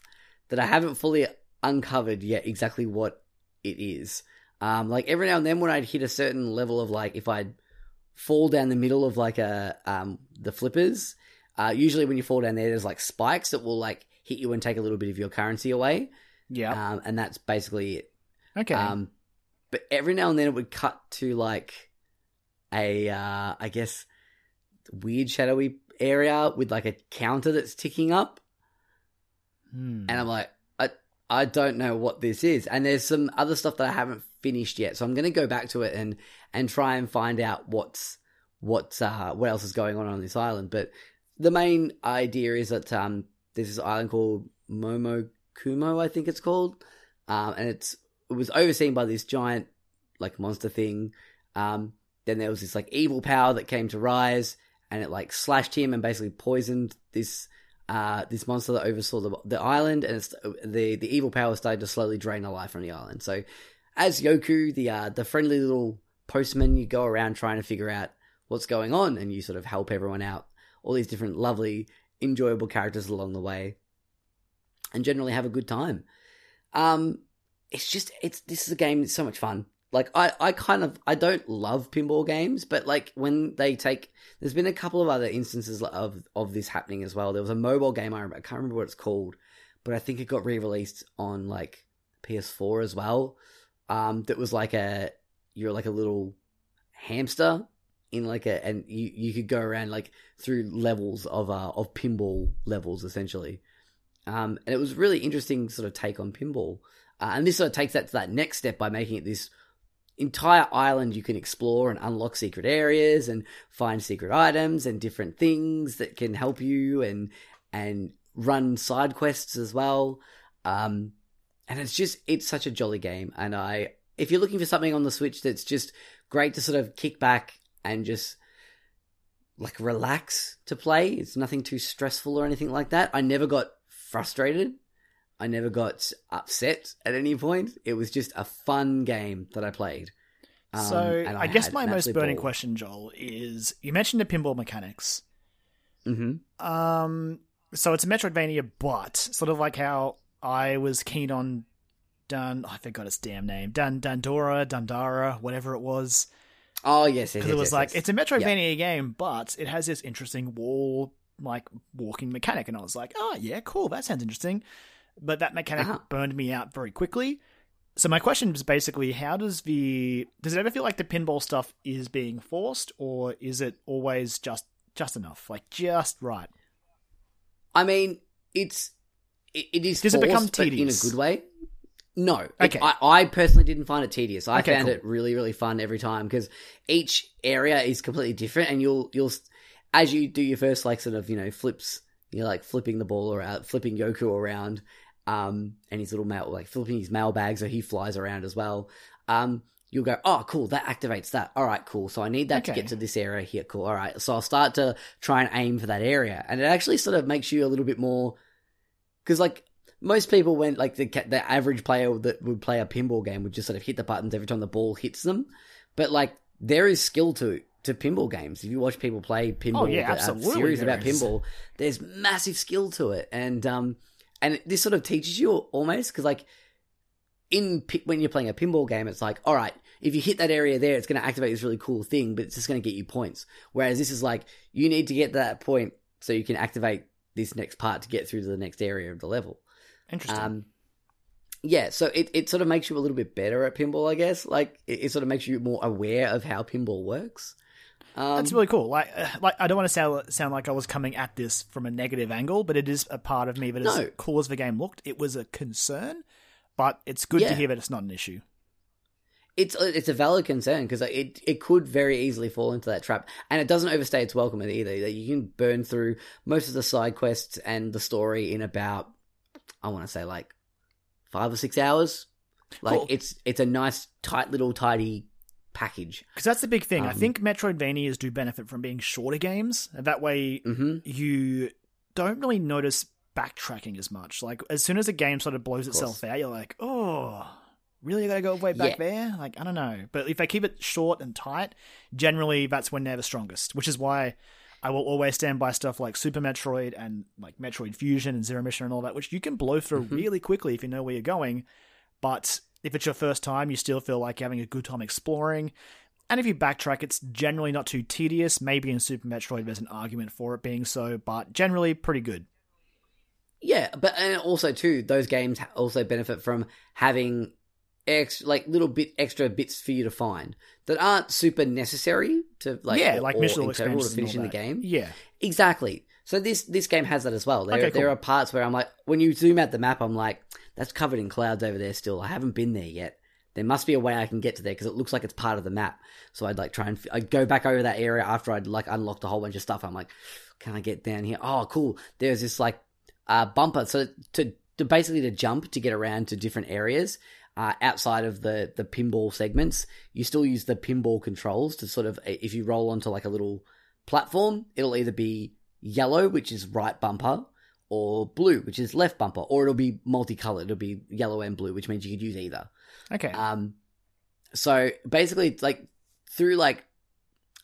[0.48, 1.26] that I haven't fully
[1.62, 2.46] uncovered yet.
[2.46, 3.22] Exactly what
[3.70, 4.22] it is.
[4.60, 7.28] Um, like every now and then when I'd hit a certain level of like if
[7.28, 7.54] I'd
[8.14, 11.14] fall down the middle of like a um the flippers,
[11.58, 14.52] uh, usually when you fall down there, there's like spikes that will like hit you
[14.52, 16.10] and take a little bit of your currency away.
[16.48, 16.72] Yeah.
[16.92, 18.12] Um, and that's basically it.
[18.56, 18.74] okay.
[18.74, 19.10] Um,
[19.70, 21.90] but every now and then it would cut to like
[22.72, 24.04] a, uh, I guess,
[24.92, 28.40] weird shadowy area with like a counter that's ticking up,
[29.72, 30.06] Hmm.
[30.08, 30.50] and I'm like,
[31.28, 32.66] I, don't know what this is.
[32.66, 35.68] And there's some other stuff that I haven't finished yet, so I'm gonna go back
[35.70, 36.16] to it and
[36.52, 38.18] and try and find out what's
[38.60, 40.70] what's uh what else is going on on this island.
[40.70, 40.90] But
[41.38, 46.84] the main idea is that um there's this island called Momokumo, I think it's called.
[47.28, 47.96] um, and it's
[48.30, 49.66] it was overseen by this giant
[50.18, 51.12] like monster thing.
[51.54, 51.92] Um,
[52.24, 54.56] then there was this like evil power that came to rise,
[54.90, 57.48] and it like slashed him and basically poisoned this
[57.88, 60.20] uh, this monster that oversaw the, the island, and
[60.64, 63.22] the the evil power started to slowly drain the life from the island.
[63.22, 63.44] So,
[63.96, 68.10] as Yoku, the uh, the friendly little postman, you go around trying to figure out
[68.48, 70.46] what's going on, and you sort of help everyone out.
[70.82, 71.88] All these different lovely,
[72.20, 73.76] enjoyable characters along the way,
[74.92, 76.04] and generally have a good time.
[76.72, 77.20] Um,
[77.70, 79.66] it's just it's this is a game that's so much fun.
[79.96, 84.12] Like I, I kind of I don't love pinball games, but like when they take
[84.40, 87.32] there's been a couple of other instances of of this happening as well.
[87.32, 89.36] There was a mobile game I, remember, I can't remember what it's called,
[89.84, 91.86] but I think it got re-released on like
[92.24, 93.38] PS4 as well.
[93.88, 95.12] Um, that was like a
[95.54, 96.34] you're like a little
[96.92, 97.66] hamster
[98.12, 101.94] in like a and you you could go around like through levels of uh of
[101.94, 103.62] pinball levels essentially.
[104.26, 106.80] Um, and it was really interesting sort of take on pinball.
[107.18, 109.48] Uh, and this sort of takes that to that next step by making it this
[110.18, 115.36] entire island you can explore and unlock secret areas and find secret items and different
[115.36, 117.30] things that can help you and
[117.72, 120.20] and run side quests as well.
[120.64, 121.12] Um,
[121.68, 123.32] and it's just it's such a jolly game.
[123.36, 125.92] And I, if you're looking for something on the Switch that's just
[126.30, 128.36] great to sort of kick back and just
[129.58, 133.10] like relax to play, it's nothing too stressful or anything like that.
[133.12, 134.74] I never got frustrated.
[135.38, 137.78] I never got upset at any point.
[137.84, 140.10] It was just a fun game that I played.
[140.72, 142.42] Um, so I, I, guess my most burning ball.
[142.42, 145.22] question, Joel, is you mentioned the pinball mechanics.
[146.06, 146.66] Mm-hmm.
[146.66, 147.40] Um,
[147.74, 151.64] so it's a Metroidvania, but sort of like how I was keen on
[152.28, 152.64] Dun.
[152.66, 153.70] Oh, I forgot its damn name.
[153.70, 156.26] Dun Dandora, Dandara, whatever it was.
[156.84, 157.96] Oh yes, because yes, it was yes, like yes.
[157.96, 158.78] it's a Metroidvania yep.
[158.78, 163.36] game, but it has this interesting wall like walking mechanic, and I was like, oh
[163.38, 164.62] yeah, cool, that sounds interesting
[165.20, 165.98] but that mechanic uh-huh.
[166.08, 167.40] burned me out very quickly.
[167.96, 171.42] So my question is basically, how does the does it ever feel like the pinball
[171.42, 176.48] stuff is being forced, or is it always just just enough, like just right?
[177.74, 178.20] I mean,
[178.54, 178.90] it's
[179.54, 180.02] it, it is.
[180.02, 181.42] Does forced, it become tedious in a good way?
[182.16, 182.48] No.
[182.60, 182.78] Okay.
[182.78, 184.48] It, I, I, personally didn't find it tedious.
[184.48, 184.94] I okay, found cool.
[184.94, 186.48] it really, really fun every time because
[186.88, 189.32] each area is completely different, and you'll you'll
[189.94, 192.00] as you do your first like sort of you know flips,
[192.30, 194.82] you're like flipping the ball around, flipping Yoku around
[195.26, 198.88] um, and his little mail, like flipping his mailbag so he flies around as well.
[199.28, 201.52] Um, you'll go, oh, cool, that activates that.
[201.56, 202.08] All right, cool.
[202.08, 202.72] So I need that okay.
[202.72, 203.64] to get to this area here.
[203.64, 203.86] Cool.
[203.86, 204.20] All right.
[204.20, 206.44] So I'll start to try and aim for that area.
[206.48, 208.34] And it actually sort of makes you a little bit more,
[209.24, 209.64] because like
[210.00, 213.52] most people went like the, the average player that would play a pinball game would
[213.52, 215.46] just sort of hit the buttons every time the ball hits them.
[215.96, 218.64] But like there is skill to to pinball games.
[218.64, 221.42] If you watch people play pinball, oh, yeah, absolutely, series about pinball,
[221.78, 223.28] there's massive skill to it.
[223.30, 223.96] And um,
[224.42, 226.44] and this sort of teaches you almost because like
[227.50, 230.50] in when you're playing a pinball game it's like all right if you hit that
[230.50, 232.88] area there it's going to activate this really cool thing but it's just going to
[232.88, 233.46] get you points.
[233.72, 237.04] Whereas this is like you need to get to that point so you can activate
[237.34, 239.60] this next part to get through to the next area of the level.
[240.10, 240.44] Interesting.
[240.44, 240.64] Um,
[241.62, 244.14] yeah so it, it sort of makes you a little bit better at pinball i
[244.14, 244.44] guess.
[244.44, 247.56] Like it, it sort of makes you more aware of how pinball works
[248.16, 248.88] um, That's really cool.
[248.88, 251.62] Like, uh, like I don't want to sound sound like I was coming at this
[251.70, 254.06] from a negative angle, but it is a part of me that, as No.
[254.16, 256.22] cool as the game looked, it was a concern.
[256.76, 257.48] But it's good Yeah.
[257.48, 258.40] to hear that it's not an issue.
[259.56, 263.26] it's it's a valid concern because it it could very easily fall into that trap,
[263.50, 265.00] and it doesn't overstay its welcome either.
[265.00, 269.10] That you can burn through most of the side quests and the story in about
[269.82, 270.54] I want to say like
[271.32, 272.26] five or six hours.
[272.82, 273.06] Like Cool.
[273.08, 275.24] it's it's a nice tight little tidy
[275.76, 276.24] package.
[276.32, 277.04] Because that's the big thing.
[277.04, 279.88] I Um, think Metroidvanias do benefit from being shorter games.
[279.92, 281.70] That way, hmm you
[282.14, 283.04] don't really notice
[283.36, 284.42] backtracking as much.
[284.42, 287.46] Like, as soon as a game sort of blows Of itself out, you're like, oh,
[288.02, 288.24] really?
[288.24, 289.04] I gotta go way back Yeah.
[289.10, 289.36] there?
[289.38, 290.06] Like, I don't know.
[290.12, 291.74] But if they keep it short and tight,
[292.14, 294.36] generally that's when they're the strongest, which is why.
[294.82, 298.62] I will always stand by stuff like Super Metroid and like Metroid Fusion and Zero
[298.62, 300.10] Mission and all that, which you can blow through Mhm.
[300.12, 301.64] really quickly if you know where you're going.
[302.20, 305.02] But if it's your first time, you still feel like you're having a good time
[305.02, 305.72] exploring.
[306.28, 308.60] And if you backtrack, it's generally not too tedious.
[308.60, 312.46] Maybe in Super Metroid there's an argument for it being so, but generally pretty good.
[313.62, 317.52] Yeah, but and also too, those games also benefit from having
[318.06, 320.54] ex like little bit extra bits for you to find
[320.86, 324.80] that aren't super necessary to like yeah, or- like missile expansions to finishing the game.
[324.82, 325.08] Yeah,
[325.40, 326.06] Exactly.
[326.24, 327.66] So this this game has that as well.
[327.66, 328.00] There Okay, cool.
[328.00, 330.42] there are parts where I'm like, when you zoom out the map, I'm like,
[330.76, 331.92] that's covered in clouds over there.
[331.92, 333.18] Still, I haven't been there yet.
[333.54, 335.32] There must be a way I can get to there because it looks like it's
[335.32, 335.98] part of the map.
[336.34, 338.86] So I'd like try and f- I'd go back over that area after I'd like
[338.86, 339.82] unlocked a whole bunch of stuff.
[339.82, 340.10] I'm like,
[340.58, 341.38] can I get down here?
[341.40, 341.98] Oh, cool.
[342.18, 342.78] There's this like
[343.26, 343.86] uh, bumper.
[343.86, 347.18] So to to basically to jump to get around to different areas
[347.56, 349.86] uh, outside of the the pinball segments.
[350.12, 353.30] You still use the pinball controls to sort of if you roll onto like a
[353.30, 353.64] little
[354.06, 357.44] platform, it'll either be yellow, which is right bumper,
[357.88, 360.64] or blue, which is left bumper, or it'll be multicolored.
[360.64, 362.68] It'll be yellow and blue, which means you could use either.
[363.12, 363.30] Okay.
[363.30, 363.74] Um,
[364.54, 365.86] so basically, like
[366.30, 366.84] through like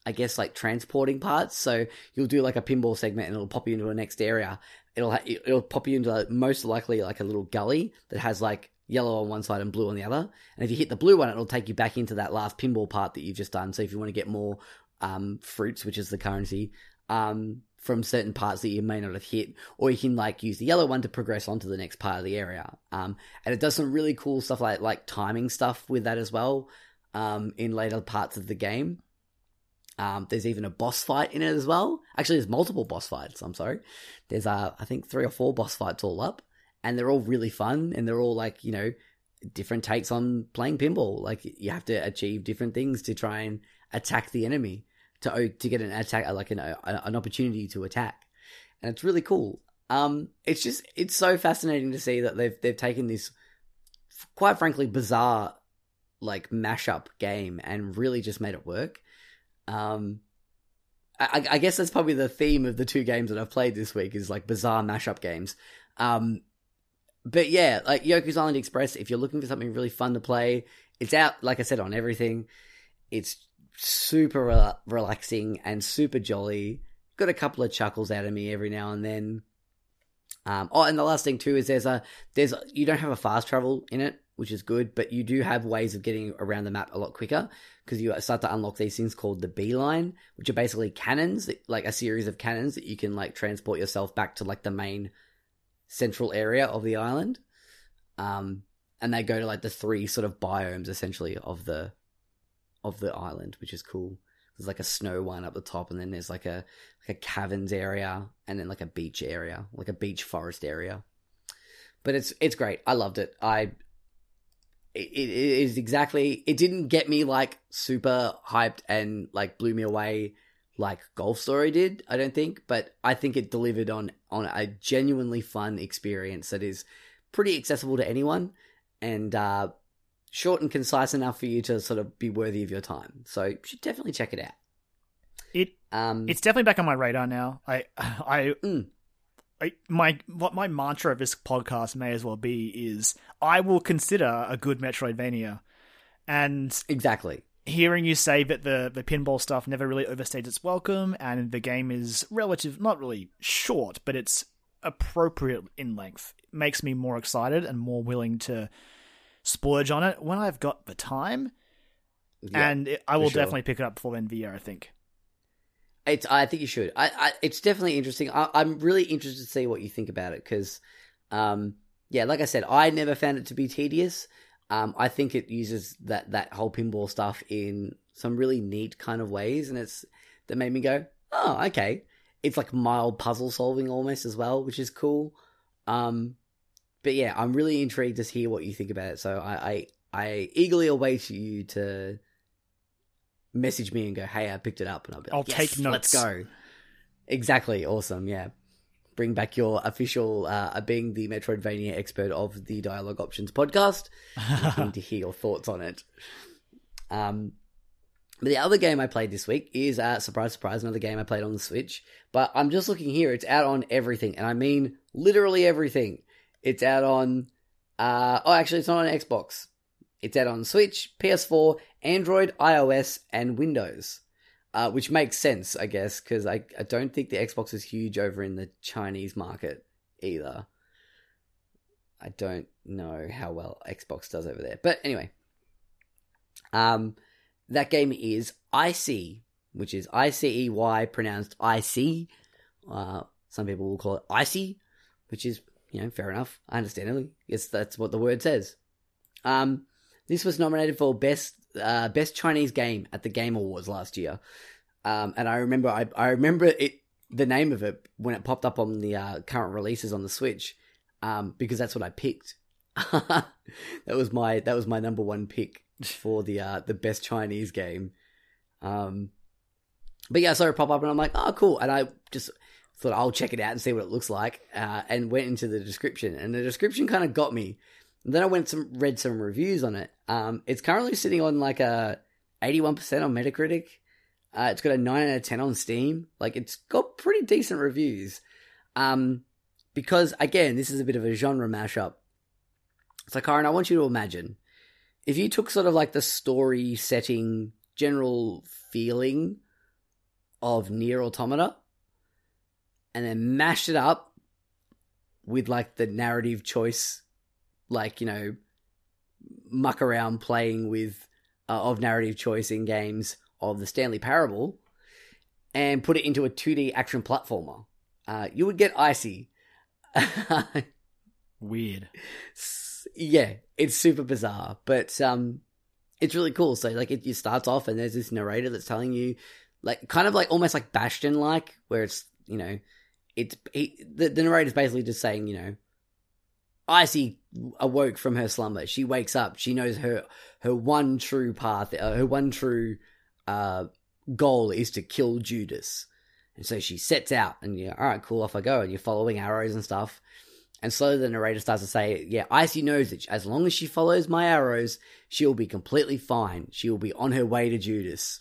[0.05, 1.57] I guess like transporting parts.
[1.57, 4.59] So you'll do like a pinball segment and it'll pop you into a next area.
[4.97, 8.43] It'll ha- it'll pop you into like, most likely like a little gully that has
[8.43, 10.29] like yellow on one side and blue on the other.
[10.57, 12.91] And if you hit the blue one, it'll take you back into that last pinball
[12.91, 13.73] part that you've just done.
[13.73, 14.59] So if you want to get more
[15.01, 16.73] um, fruits, which is the currency,
[17.09, 20.59] um, from certain parts that you may not have hit, or you can like use
[20.59, 22.79] the yellow one to progress onto the next part of the area.
[22.93, 26.33] Um, and it does some really cool stuff like like timing stuff with that as
[26.33, 26.69] well.
[27.13, 29.03] Um, in later parts of the game,
[29.99, 32.01] um, there's even a boss fight in it as well.
[32.17, 33.43] Actually, there's multiple boss fights.
[33.43, 33.81] I'm sorry.
[34.29, 36.41] There's uh, I think three or four boss fights all up,
[36.85, 38.93] and they're all really fun, and they're all like you know
[39.55, 41.21] different takes on playing pinball.
[41.21, 43.61] Like you have to achieve different things to try and
[43.93, 44.87] attack the enemy
[45.23, 48.23] to to get an attack like an an opportunity to attack,
[48.83, 49.61] and it's really cool.
[49.91, 53.31] Um, it's just it's so fascinating to see that they've they've taken this
[54.35, 55.55] quite frankly bizarre
[56.21, 59.01] like mashup game and really just made it work.
[59.67, 60.21] Um,
[61.19, 63.95] I, I guess that's probably the theme of the two games that I've played this
[63.95, 65.57] week is like bizarre mashup games.
[65.97, 66.41] Um,
[67.25, 70.65] but yeah, like Yoku's Island Express, if you're looking for something really fun to play,
[70.99, 72.47] it's out, like I said, on everything.
[73.11, 73.37] It's
[73.77, 76.83] super re- relaxing and super jolly.
[77.17, 79.43] Got a couple of chuckles out of me every now and then.
[80.45, 82.03] Um, oh, and the last thing too is there's a
[82.35, 85.41] there's you don't have a fast travel in it, which is good, but you do
[85.43, 87.49] have ways of getting around the map a lot quicker
[87.85, 91.85] because you start to unlock these things called the beeline, which are basically cannons, like
[91.85, 95.11] a series of cannons that you can like transport yourself back to like the main
[95.87, 97.39] central area of the island.
[98.19, 98.63] Um,
[99.01, 101.93] and they go to like the three sort of biomes essentially of the
[102.85, 104.19] of the island, which is cool.
[104.57, 106.65] There's like a snow one up the top, and then there's like a
[107.09, 111.03] like a caverns area, and then like a beach area, like a beach forest area.
[112.03, 112.81] But it's it's great.
[112.87, 113.35] I loved it.
[113.41, 113.73] I
[114.95, 116.43] it, it is exactly.
[116.47, 120.35] It didn't get me like super hyped and like blew me away
[120.79, 122.03] like Golf Story did.
[122.09, 126.63] I don't think, but I think it delivered on on a genuinely fun experience that
[126.63, 126.85] is
[127.31, 128.53] pretty accessible to anyone
[129.01, 129.69] and uh,
[130.33, 133.23] short and concise enough for you to sort of be worthy of your time.
[133.27, 134.55] So you should definitely check it out.
[135.55, 137.61] It um, it's definitely back on my radar now.
[137.69, 138.87] I I, mm.
[139.61, 143.81] I my what my mantra of this podcast may as well be is I will
[143.81, 145.61] consider a good Metroidvania,
[146.27, 151.15] and exactly hearing you say that the the pinball stuff never really overstays its welcome,
[151.21, 154.47] and the game is relative, not really short, but it's
[154.83, 158.71] appropriate in length, makes me more excited and more willing to
[159.43, 161.53] splurge on it when I've got the time.
[162.43, 163.41] Yeah, and it, I will sure.
[163.41, 164.53] definitely pick it up before the end of the year.
[164.53, 164.93] I think.
[166.07, 166.27] It's.
[166.27, 166.93] I think you should.
[166.97, 167.11] I.
[167.17, 168.31] I it's definitely interesting.
[168.31, 170.81] I, am really interested to see what you think about it because,
[171.31, 171.75] um,
[172.11, 174.27] yeah, like I said, I never found it to be tedious.
[174.71, 179.21] Um, I think it uses that that whole pinball stuff in some really neat kind
[179.21, 180.05] of ways, and it's
[180.49, 182.05] that made me go, oh, okay.
[182.43, 185.35] It's like mild puzzle solving almost as well, which is cool.
[185.87, 186.35] Um,
[187.03, 189.19] but yeah, I'm really intrigued to hear what you think about it.
[189.19, 192.19] So I, I, I eagerly await you to
[193.55, 195.57] message me and go, "Hey, I picked it up," and I'll be like, "I'll yes,
[195.57, 196.45] take notes." Let's go.
[197.27, 198.27] Exactly, awesome.
[198.29, 198.49] Yeah,
[199.17, 204.09] bring back your official uh, being the Metroidvania expert of the Dialogue Options podcast.
[204.63, 206.03] Looking to hear your thoughts on it.
[207.11, 207.53] Um,
[208.41, 211.25] but the other game I played this week is uh, surprise, surprise, another game I
[211.25, 212.03] played on the Switch.
[212.33, 216.23] But I'm just looking here; it's out on everything, and I mean literally everything.
[216.63, 217.49] It's out on.
[217.99, 219.67] Uh, oh, actually, it's not on Xbox.
[220.21, 224.21] It's out on Switch, PS4, Android, iOS, and Windows.
[224.75, 228.19] Uh, which makes sense, I guess, because I, I don't think the Xbox is huge
[228.19, 229.85] over in the Chinese market
[230.23, 230.67] either.
[232.19, 234.79] I don't know how well Xbox does over there.
[234.83, 235.31] But anyway,
[236.73, 237.17] um,
[237.69, 239.45] that game is Icy,
[239.75, 242.29] which is I C E Y pronounced I C.
[242.91, 244.79] Uh, some people will call it Icy,
[245.29, 245.61] which is,
[245.93, 246.61] you know, fair enough.
[246.69, 247.17] I understand.
[247.17, 247.29] it.
[247.47, 248.77] Yes, that's what the word says.
[249.45, 249.87] Um,
[250.27, 254.41] this was nominated for best uh, best Chinese game at the Game Awards last year,
[255.05, 258.65] um, and I remember I, I remember it the name of it when it popped
[258.65, 260.77] up on the uh, current releases on the Switch,
[261.23, 262.57] um, because that's what I picked.
[263.13, 263.47] that
[264.07, 268.13] was my that was my number one pick for the uh, the best Chinese game.
[268.81, 269.31] Um,
[270.31, 271.79] but yeah, I saw it pop up and I'm like, oh, cool.
[271.79, 272.51] And I just
[273.03, 275.69] thought I'll check it out and see what it looks like, uh, and went into
[275.69, 277.79] the description, and the description kind of got me.
[278.25, 280.11] And then I went some read some reviews on it.
[280.29, 282.21] Um, it's currently sitting on like a
[282.63, 283.87] 81% on Metacritic.
[284.55, 286.29] Uh, it's got a 9 out of 10 on Steam.
[286.39, 288.41] Like it's got pretty decent reviews.
[288.95, 289.43] Um,
[289.95, 292.15] because again, this is a bit of a genre mashup.
[293.29, 294.57] So Kyron, I want you to imagine
[295.27, 299.57] if you took sort of like the story setting, general feeling
[300.61, 301.77] of Nier Automata,
[303.15, 304.33] and then mashed it up
[305.47, 307.23] with like the narrative choice,
[307.89, 308.57] like you know,
[309.71, 311.29] muck around playing with
[311.69, 314.79] uh, of narrative choice in games of the Stanley Parable,
[315.75, 317.87] and put it into a 2D action platformer,
[318.29, 319.51] uh, you would get Icy.
[321.61, 322.09] Weird.
[323.15, 325.61] Yeah, it's super bizarre, but um,
[326.21, 326.77] it's really cool.
[326.77, 329.37] So like, it, it starts off and there's this narrator that's telling you,
[329.83, 332.79] like, kind of like almost like Bastion like, where it's you know,
[333.37, 335.77] it's he, the the narrator's basically just saying, you know,
[336.89, 337.39] Icy
[337.79, 338.87] awoke from her slumber.
[338.87, 339.59] She wakes up.
[339.59, 340.25] She knows her
[340.61, 342.99] her one true path, uh, her one true
[343.47, 343.85] uh,
[344.35, 346.07] goal is to kill Judas.
[346.57, 348.83] And so she sets out, and you're all right, cool, off I go.
[348.83, 350.21] And you're following arrows and stuff.
[350.83, 353.87] And slowly the narrator starts to say, yeah, Icy knows that as long as she
[353.87, 356.69] follows my arrows, she'll be completely fine.
[356.73, 358.41] She will be on her way to Judas.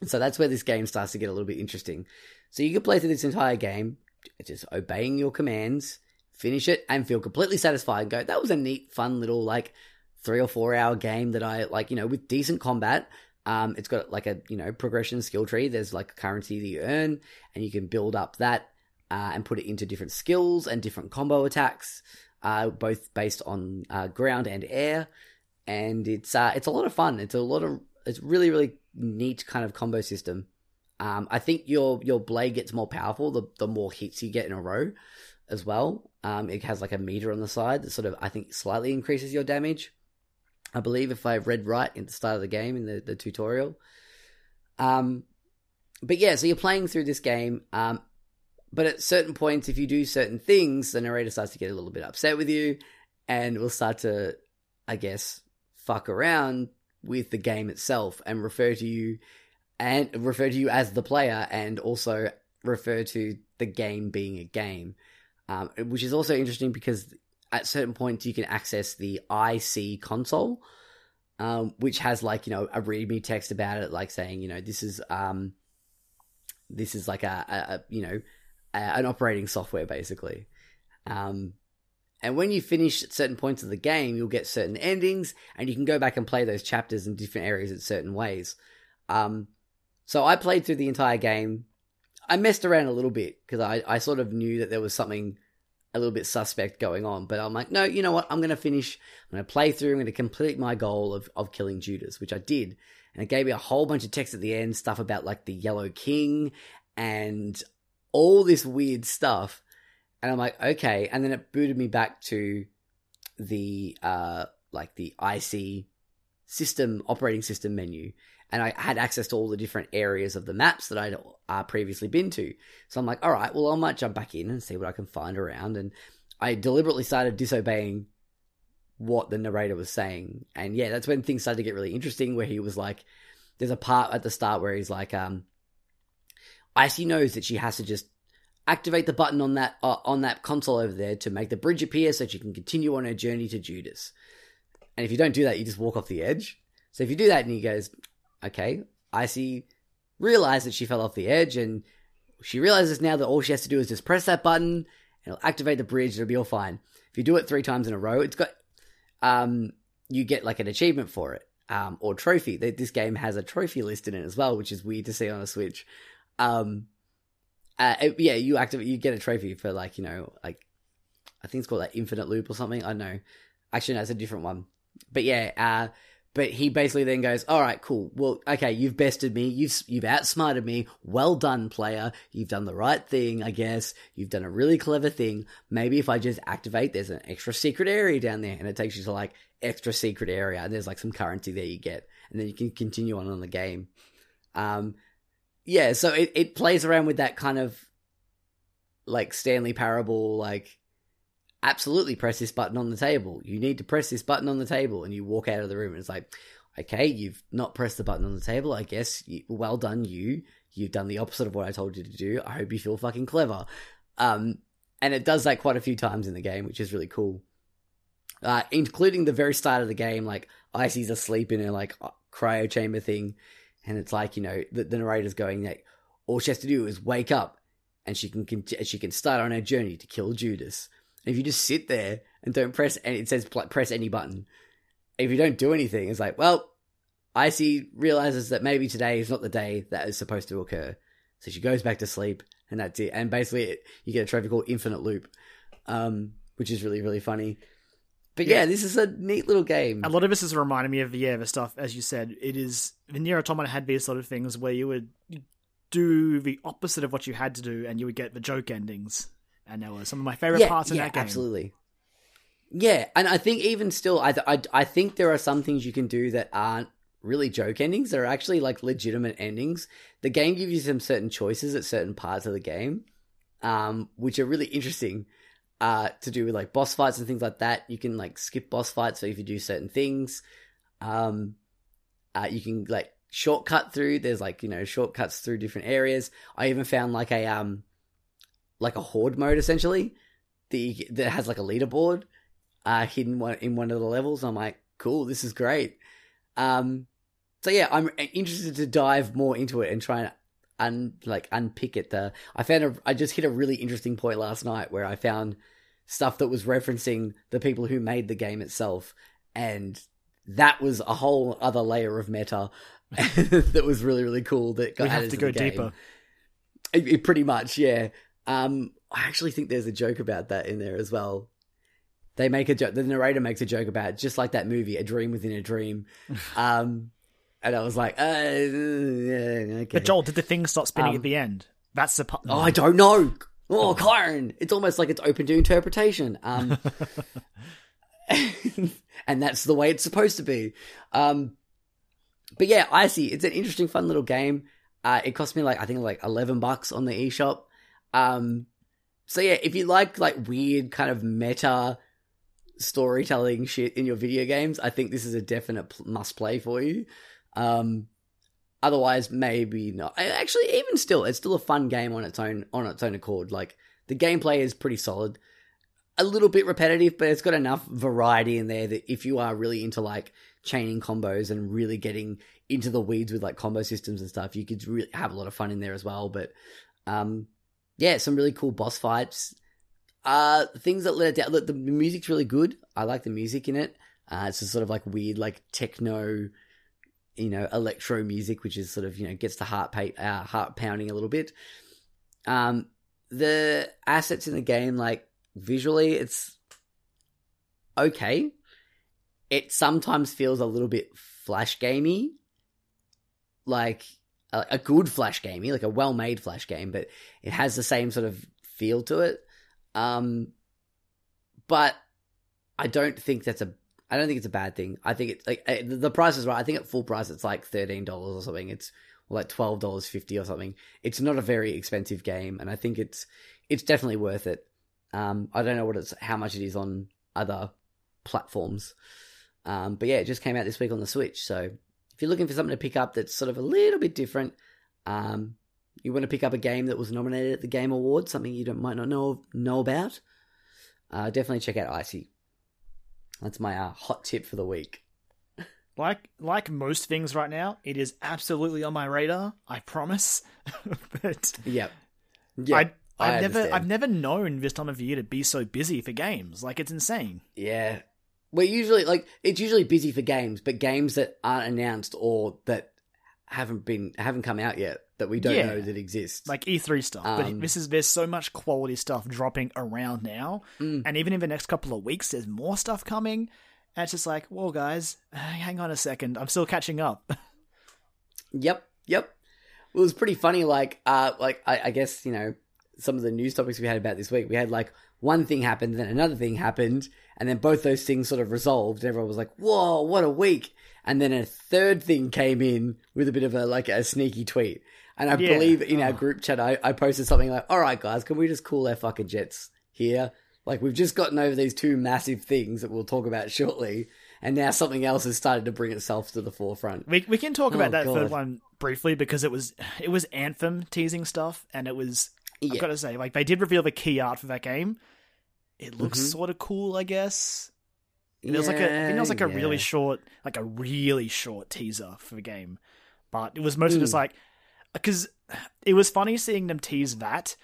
[0.00, 2.06] And so that's where this game starts to get a little bit interesting.
[2.50, 3.96] So you can play through this entire game,
[4.44, 5.98] just obeying your commands,
[6.32, 9.72] finish it, and feel completely satisfied and go, that was a neat, fun little, like,
[10.22, 13.08] three or four hour game that I, like, you know, with decent combat.
[13.46, 15.68] Um, it's got like a, you know, progression skill tree.
[15.68, 17.20] There's like a currency that you earn,
[17.54, 18.68] and you can build up that
[19.10, 22.02] uh, and put it into different skills and different combo attacks,
[22.42, 25.08] uh, both based on uh, ground and air.
[25.66, 27.18] And it's uh, it's a lot of fun.
[27.18, 30.46] It's a lot of it's really really neat kind of combo system.
[31.00, 34.46] Um, I think your your blade gets more powerful the the more hits you get
[34.46, 34.92] in a row,
[35.50, 36.10] as well.
[36.22, 38.92] Um, it has like a meter on the side that sort of I think slightly
[38.92, 39.92] increases your damage.
[40.72, 43.16] I believe if I read right at the start of the game in the, the
[43.16, 43.76] tutorial.
[44.78, 45.24] Um,
[46.02, 47.62] but yeah, so you're playing through this game.
[47.72, 48.00] Um,
[48.72, 51.74] but at certain points, if you do certain things, the narrator starts to get a
[51.74, 52.78] little bit upset with you
[53.26, 54.36] and will start to,
[54.86, 55.40] I guess,
[55.74, 56.68] fuck around
[57.02, 59.18] with the game itself and refer to you
[59.80, 62.30] and refer to you as the player and also
[62.62, 64.94] refer to the game being a game.
[65.48, 67.12] Um, which is also interesting because
[67.50, 70.62] at certain points you can access the IC console,
[71.40, 74.60] um, which has like you know a readme text about it, like saying you know
[74.60, 75.54] this is um,
[76.68, 78.20] this is like a, a, a you know
[78.74, 80.46] a, an operating software basically.
[81.06, 81.54] Um,
[82.22, 85.74] and when you finish certain points of the game, you'll get certain endings, and you
[85.74, 88.56] can go back and play those chapters in different areas in certain ways.
[89.08, 89.48] Um,
[90.10, 91.66] so I played through the entire game.
[92.28, 94.92] I messed around a little bit because I, I sort of knew that there was
[94.92, 95.38] something
[95.94, 97.26] a little bit suspect going on.
[97.26, 98.26] But I'm like, no, you know what?
[98.28, 98.98] I'm going to finish.
[98.98, 99.90] I'm going to play through.
[99.90, 102.76] I'm going to complete my goal of, of killing Judas, which I did.
[103.14, 105.44] And it gave me a whole bunch of text at the end, stuff about like
[105.44, 106.50] the Yellow King
[106.96, 107.62] and
[108.10, 109.62] all this weird stuff.
[110.24, 111.08] And I'm like, okay.
[111.12, 112.64] And then it booted me back to
[113.38, 115.84] the, uh, like the IC
[116.46, 118.10] system, operating system menu.
[118.52, 121.16] And I had access to all the different areas of the maps that I'd
[121.48, 122.52] uh, previously been to.
[122.88, 124.92] So I'm like, all right, well, I might jump back in and see what I
[124.92, 125.76] can find around.
[125.76, 125.92] And
[126.40, 128.06] I deliberately started disobeying
[128.98, 130.44] what the narrator was saying.
[130.54, 133.04] And yeah, that's when things started to get really interesting where he was like,
[133.58, 135.44] there's a part at the start where he's like, um,
[136.74, 138.06] Icy knows that she has to just
[138.66, 141.82] activate the button on that uh, on that console over there to make the bridge
[141.82, 144.12] appear so she can continue on her journey to Judas.
[144.96, 146.60] And if you don't do that, you just walk off the edge.
[146.92, 147.90] So if you do that and he goes,
[148.44, 148.82] okay,
[149.12, 149.66] Icy
[150.18, 151.82] realized that she fell off the edge and
[152.42, 154.86] she realizes now that all she has to do is just press that button
[155.24, 156.78] and it'll activate the bridge, it'll be all fine.
[157.10, 158.50] If you do it three times in a row, it's got,
[159.22, 159.72] um,
[160.08, 162.56] you get like an achievement for it, um, or trophy.
[162.56, 165.28] This game has a trophy list in it as well, which is weird to see
[165.28, 165.86] on a Switch.
[166.38, 166.86] Um,
[167.78, 170.66] uh, yeah, you activate, you get a trophy for like, you know, like,
[171.42, 172.84] I think it's called like Infinite Loop or something.
[172.84, 173.20] I don't know.
[173.72, 174.66] Actually, no, it's a different one.
[175.12, 175.88] But yeah, uh,
[176.32, 178.10] but he basically then goes, "All right, cool.
[178.14, 179.48] Well, okay, you've bested me.
[179.48, 180.86] You've you've outsmarted me.
[181.02, 182.12] Well done, player.
[182.30, 183.94] You've done the right thing, I guess.
[184.14, 185.46] You've done a really clever thing.
[185.70, 188.96] Maybe if I just activate, there's an extra secret area down there, and it takes
[188.96, 192.40] you to like extra secret area, and there's like some currency there you get, and
[192.40, 193.88] then you can continue on on the game.
[194.54, 194.94] Um,
[195.64, 197.76] yeah, so it it plays around with that kind of
[199.06, 200.78] like Stanley Parable, like
[201.62, 203.40] absolutely press this button on the table.
[203.44, 205.76] You need to press this button on the table, and you walk out of the
[205.76, 206.34] room, and it's like,
[206.78, 208.72] okay, you've not pressed the button on the table.
[208.72, 210.42] I guess you, well done, you.
[210.72, 212.40] You've done the opposite of what I told you to do.
[212.46, 213.66] I hope you feel fucking clever.
[214.18, 214.58] Um,
[215.02, 217.42] and it does that quite a few times in the game, which is really cool.
[218.42, 221.94] Uh, including the very start of the game, like Icy's asleep in a like
[222.32, 223.34] cryo chamber thing,
[223.86, 225.84] and it's like you know the, the narrator's going like,
[226.26, 227.58] all she has to do is wake up,
[228.06, 230.88] and she can she can start on her journey to kill Judas.
[231.24, 234.46] And if you just sit there and don't press, and it says press any button,
[235.18, 236.70] if you don't do anything, it's like, well,
[237.34, 240.96] Icy realizes that maybe today is not the day that is supposed to occur,
[241.40, 243.10] so she goes back to sleep, and that's it.
[243.12, 245.28] And basically, it, you get a trophy called Infinite Loop,
[245.86, 247.58] um, which is really really funny.
[248.34, 248.60] But yeah.
[248.60, 248.66] yeah.
[248.66, 250.02] this is a neat little game.
[250.04, 252.34] A lot of this is reminding me of the yeah, the stuff as you said.
[252.40, 255.10] It is the Nier Automata had these sort of things where you would
[255.90, 258.70] do the opposite of what you had to do, and you would get the joke
[258.70, 259.28] endings.
[259.70, 261.22] And there were some of my favorite yeah, parts in yeah, that game.
[261.22, 261.72] Absolutely.
[262.72, 265.92] Yeah, and I think even still, I, I I think there are some things you
[265.92, 266.88] can do that aren't
[267.22, 268.10] really joke endings.
[268.10, 269.88] They're actually like legitimate endings.
[270.22, 273.04] The game gives you some certain choices at certain parts of the game,
[273.62, 275.26] um, which are really interesting
[275.80, 277.84] uh, to do with like boss fights and things like that.
[277.88, 280.42] You can like skip boss fights so if you do certain things.
[281.00, 281.56] Um,
[282.34, 284.20] uh, you can like shortcut through.
[284.20, 286.30] There's like you know shortcuts through different areas.
[286.56, 287.82] I even found like a um,
[288.80, 290.14] like a horde mode essentially
[290.70, 292.24] that that has like a leaderboard
[292.84, 294.42] uh hidden one in one of the levels.
[294.42, 295.98] I'm like, cool, this is great.
[296.56, 297.06] Um,
[297.62, 300.32] so yeah, I'm interested to dive more into it and try and
[300.78, 302.10] un like unpick it.
[302.10, 305.16] The I found a I just hit a really interesting point last night where I
[305.16, 305.56] found
[306.06, 309.14] stuff that was referencing the people who made the game itself,
[309.54, 310.00] and
[310.46, 312.70] that was a whole other layer of meta
[313.10, 314.74] that was really really cool.
[314.74, 315.92] That got we have to go deeper.
[316.92, 318.08] It, it pretty much, yeah.
[318.50, 321.48] Um, I actually think there's a joke about that in there as well.
[322.34, 322.94] They make a joke.
[322.94, 325.62] The narrator makes a joke about it, just like that movie, A Dream Within a
[325.62, 326.06] Dream.
[326.56, 327.12] Um,
[327.62, 329.88] and I was like, uh, yeah, okay.
[329.92, 331.66] But Joel, did the thing start spinning um, at the end?
[331.94, 332.26] That's the.
[332.48, 333.34] Oh, I don't know.
[333.68, 336.38] Oh, Kyron, it's almost like it's open to interpretation.
[336.42, 336.78] Um,
[339.26, 340.72] and that's the way it's supposed to be.
[341.12, 341.56] Um,
[342.56, 343.26] but yeah, I see.
[343.26, 344.64] It's an interesting, fun little game.
[345.04, 347.64] Uh, it cost me like I think like eleven bucks on the eShop.
[348.12, 348.66] Um,
[349.26, 351.98] so yeah, if you like like weird kind of meta
[352.78, 356.80] storytelling shit in your video games, I think this is a definite must play for
[356.80, 357.06] you.
[357.54, 358.08] Um,
[358.82, 360.14] otherwise, maybe not.
[360.18, 363.52] Actually, even still, it's still a fun game on its own on its own accord.
[363.52, 363.76] Like
[364.08, 365.38] the gameplay is pretty solid.
[366.18, 369.54] A little bit repetitive, but it's got enough variety in there that if you are
[369.54, 370.32] really into like
[370.62, 372.38] chaining combos and really getting
[372.68, 375.46] into the weeds with like combo systems and stuff, you could really have a lot
[375.46, 376.28] of fun in there as well.
[376.28, 376.52] But
[377.06, 377.46] um,
[378.00, 379.54] yeah, some really cool boss fights.
[380.24, 381.52] Uh, things that let it down.
[381.52, 382.76] Look, the music's really good.
[382.96, 383.96] I like the music in it.
[384.28, 386.50] Uh, it's just sort of like weird, like techno
[387.36, 390.44] you know, electro music, which is sort of, you know, gets the heart, pa- uh,
[390.44, 391.52] heart pounding a little bit.
[392.46, 392.86] Um,
[393.30, 395.26] the assets in the game, like
[395.56, 396.58] visually, it's
[397.96, 398.50] okay.
[399.48, 402.32] It sometimes feels a little bit flash gamey,
[403.64, 404.04] like
[404.52, 407.08] a, good flash game, like a well made flash game, but
[407.42, 409.40] it has the same sort of feel to it.
[409.94, 410.48] Um,
[411.68, 411.94] but
[412.78, 413.72] I don't think that's a
[414.10, 414.98] I don't think it's a bad thing.
[415.04, 416.58] I think it's like eh, the price is right.
[416.58, 418.68] I think at full price it's like thirteen dollars or something.
[418.68, 418.90] It's
[419.28, 420.74] like twelve dollars fifty or something.
[421.02, 423.26] It's not a very expensive game, and I think it's
[423.68, 424.66] it's definitely worth it.
[425.12, 427.70] Um, I don't know what it's how much it is on other
[428.24, 428.94] platforms,
[429.64, 431.42] um, but yeah, it just came out this week on the Switch.
[431.42, 431.70] So
[432.20, 434.52] if you're looking for something to pick up that's sort of a little bit different,
[435.06, 435.54] um,
[436.02, 438.52] you want to pick up a game that was nominated at the Game Awards, something
[438.52, 440.20] you don't, might not know know about,
[441.10, 442.28] uh, definitely check out Icy.
[443.40, 445.02] That's my uh, hot tip for the week.
[445.96, 449.54] Like like most things right now, it is absolutely on my radar.
[449.68, 450.40] I promise.
[451.22, 451.90] but yep.
[452.56, 455.64] yeah, I, I've I never I've never known this time of year to be so
[455.64, 456.62] busy for games.
[456.62, 457.42] Like it's insane.
[457.54, 458.00] Yeah,
[458.52, 462.92] we're usually like it's usually busy for games, but games that aren't announced or that
[463.46, 465.66] haven't been haven't come out yet that we don't yeah.
[465.66, 467.26] know that exists, Like E3 stuff.
[467.26, 470.62] Um, but this is there's so much quality stuff dropping around now.
[470.80, 471.02] Mm.
[471.04, 473.50] And even in the next couple of weeks there's more stuff coming.
[473.96, 476.38] And it's just like, whoa guys, hang on a second.
[476.38, 477.32] I'm still catching up.
[478.52, 479.34] yep, yep.
[479.94, 482.54] It was pretty funny, like uh like I, I guess, you know,
[482.98, 484.48] some of the news topics we had about this week.
[484.48, 488.28] We had like one thing happened, then another thing happened, and then both those things
[488.28, 489.04] sort of resolved.
[489.04, 493.28] Everyone was like, "Whoa, what a week!" And then a third thing came in with
[493.28, 494.82] a bit of a like a sneaky tweet,
[495.16, 495.52] and I yeah.
[495.54, 496.12] believe in our oh.
[496.12, 498.96] group chat, I, I posted something like, all right, guys, can we just cool our
[498.96, 500.32] fucking jets here?
[500.66, 504.08] Like, we've just gotten over these two massive things that we'll talk about shortly.
[504.42, 507.08] and now something else has started to bring itself to the forefront.
[507.08, 508.14] We we can talk about Oh, that God.
[508.14, 512.30] third one briefly because it was it was Anthem teasing stuff, and it was
[512.62, 514.98] I've got to say like they did reveal the key art for that game.
[515.78, 516.30] It looks Mhm.
[516.32, 517.70] sort of cool, I guess.
[518.42, 520.64] It was like a I think it was like a Yeah, really short, like a
[520.64, 522.78] really short teaser for the game,
[523.30, 524.16] but it was mostly just Mm.
[524.16, 524.32] like
[524.92, 525.28] because
[525.84, 527.56] it was funny seeing them tease that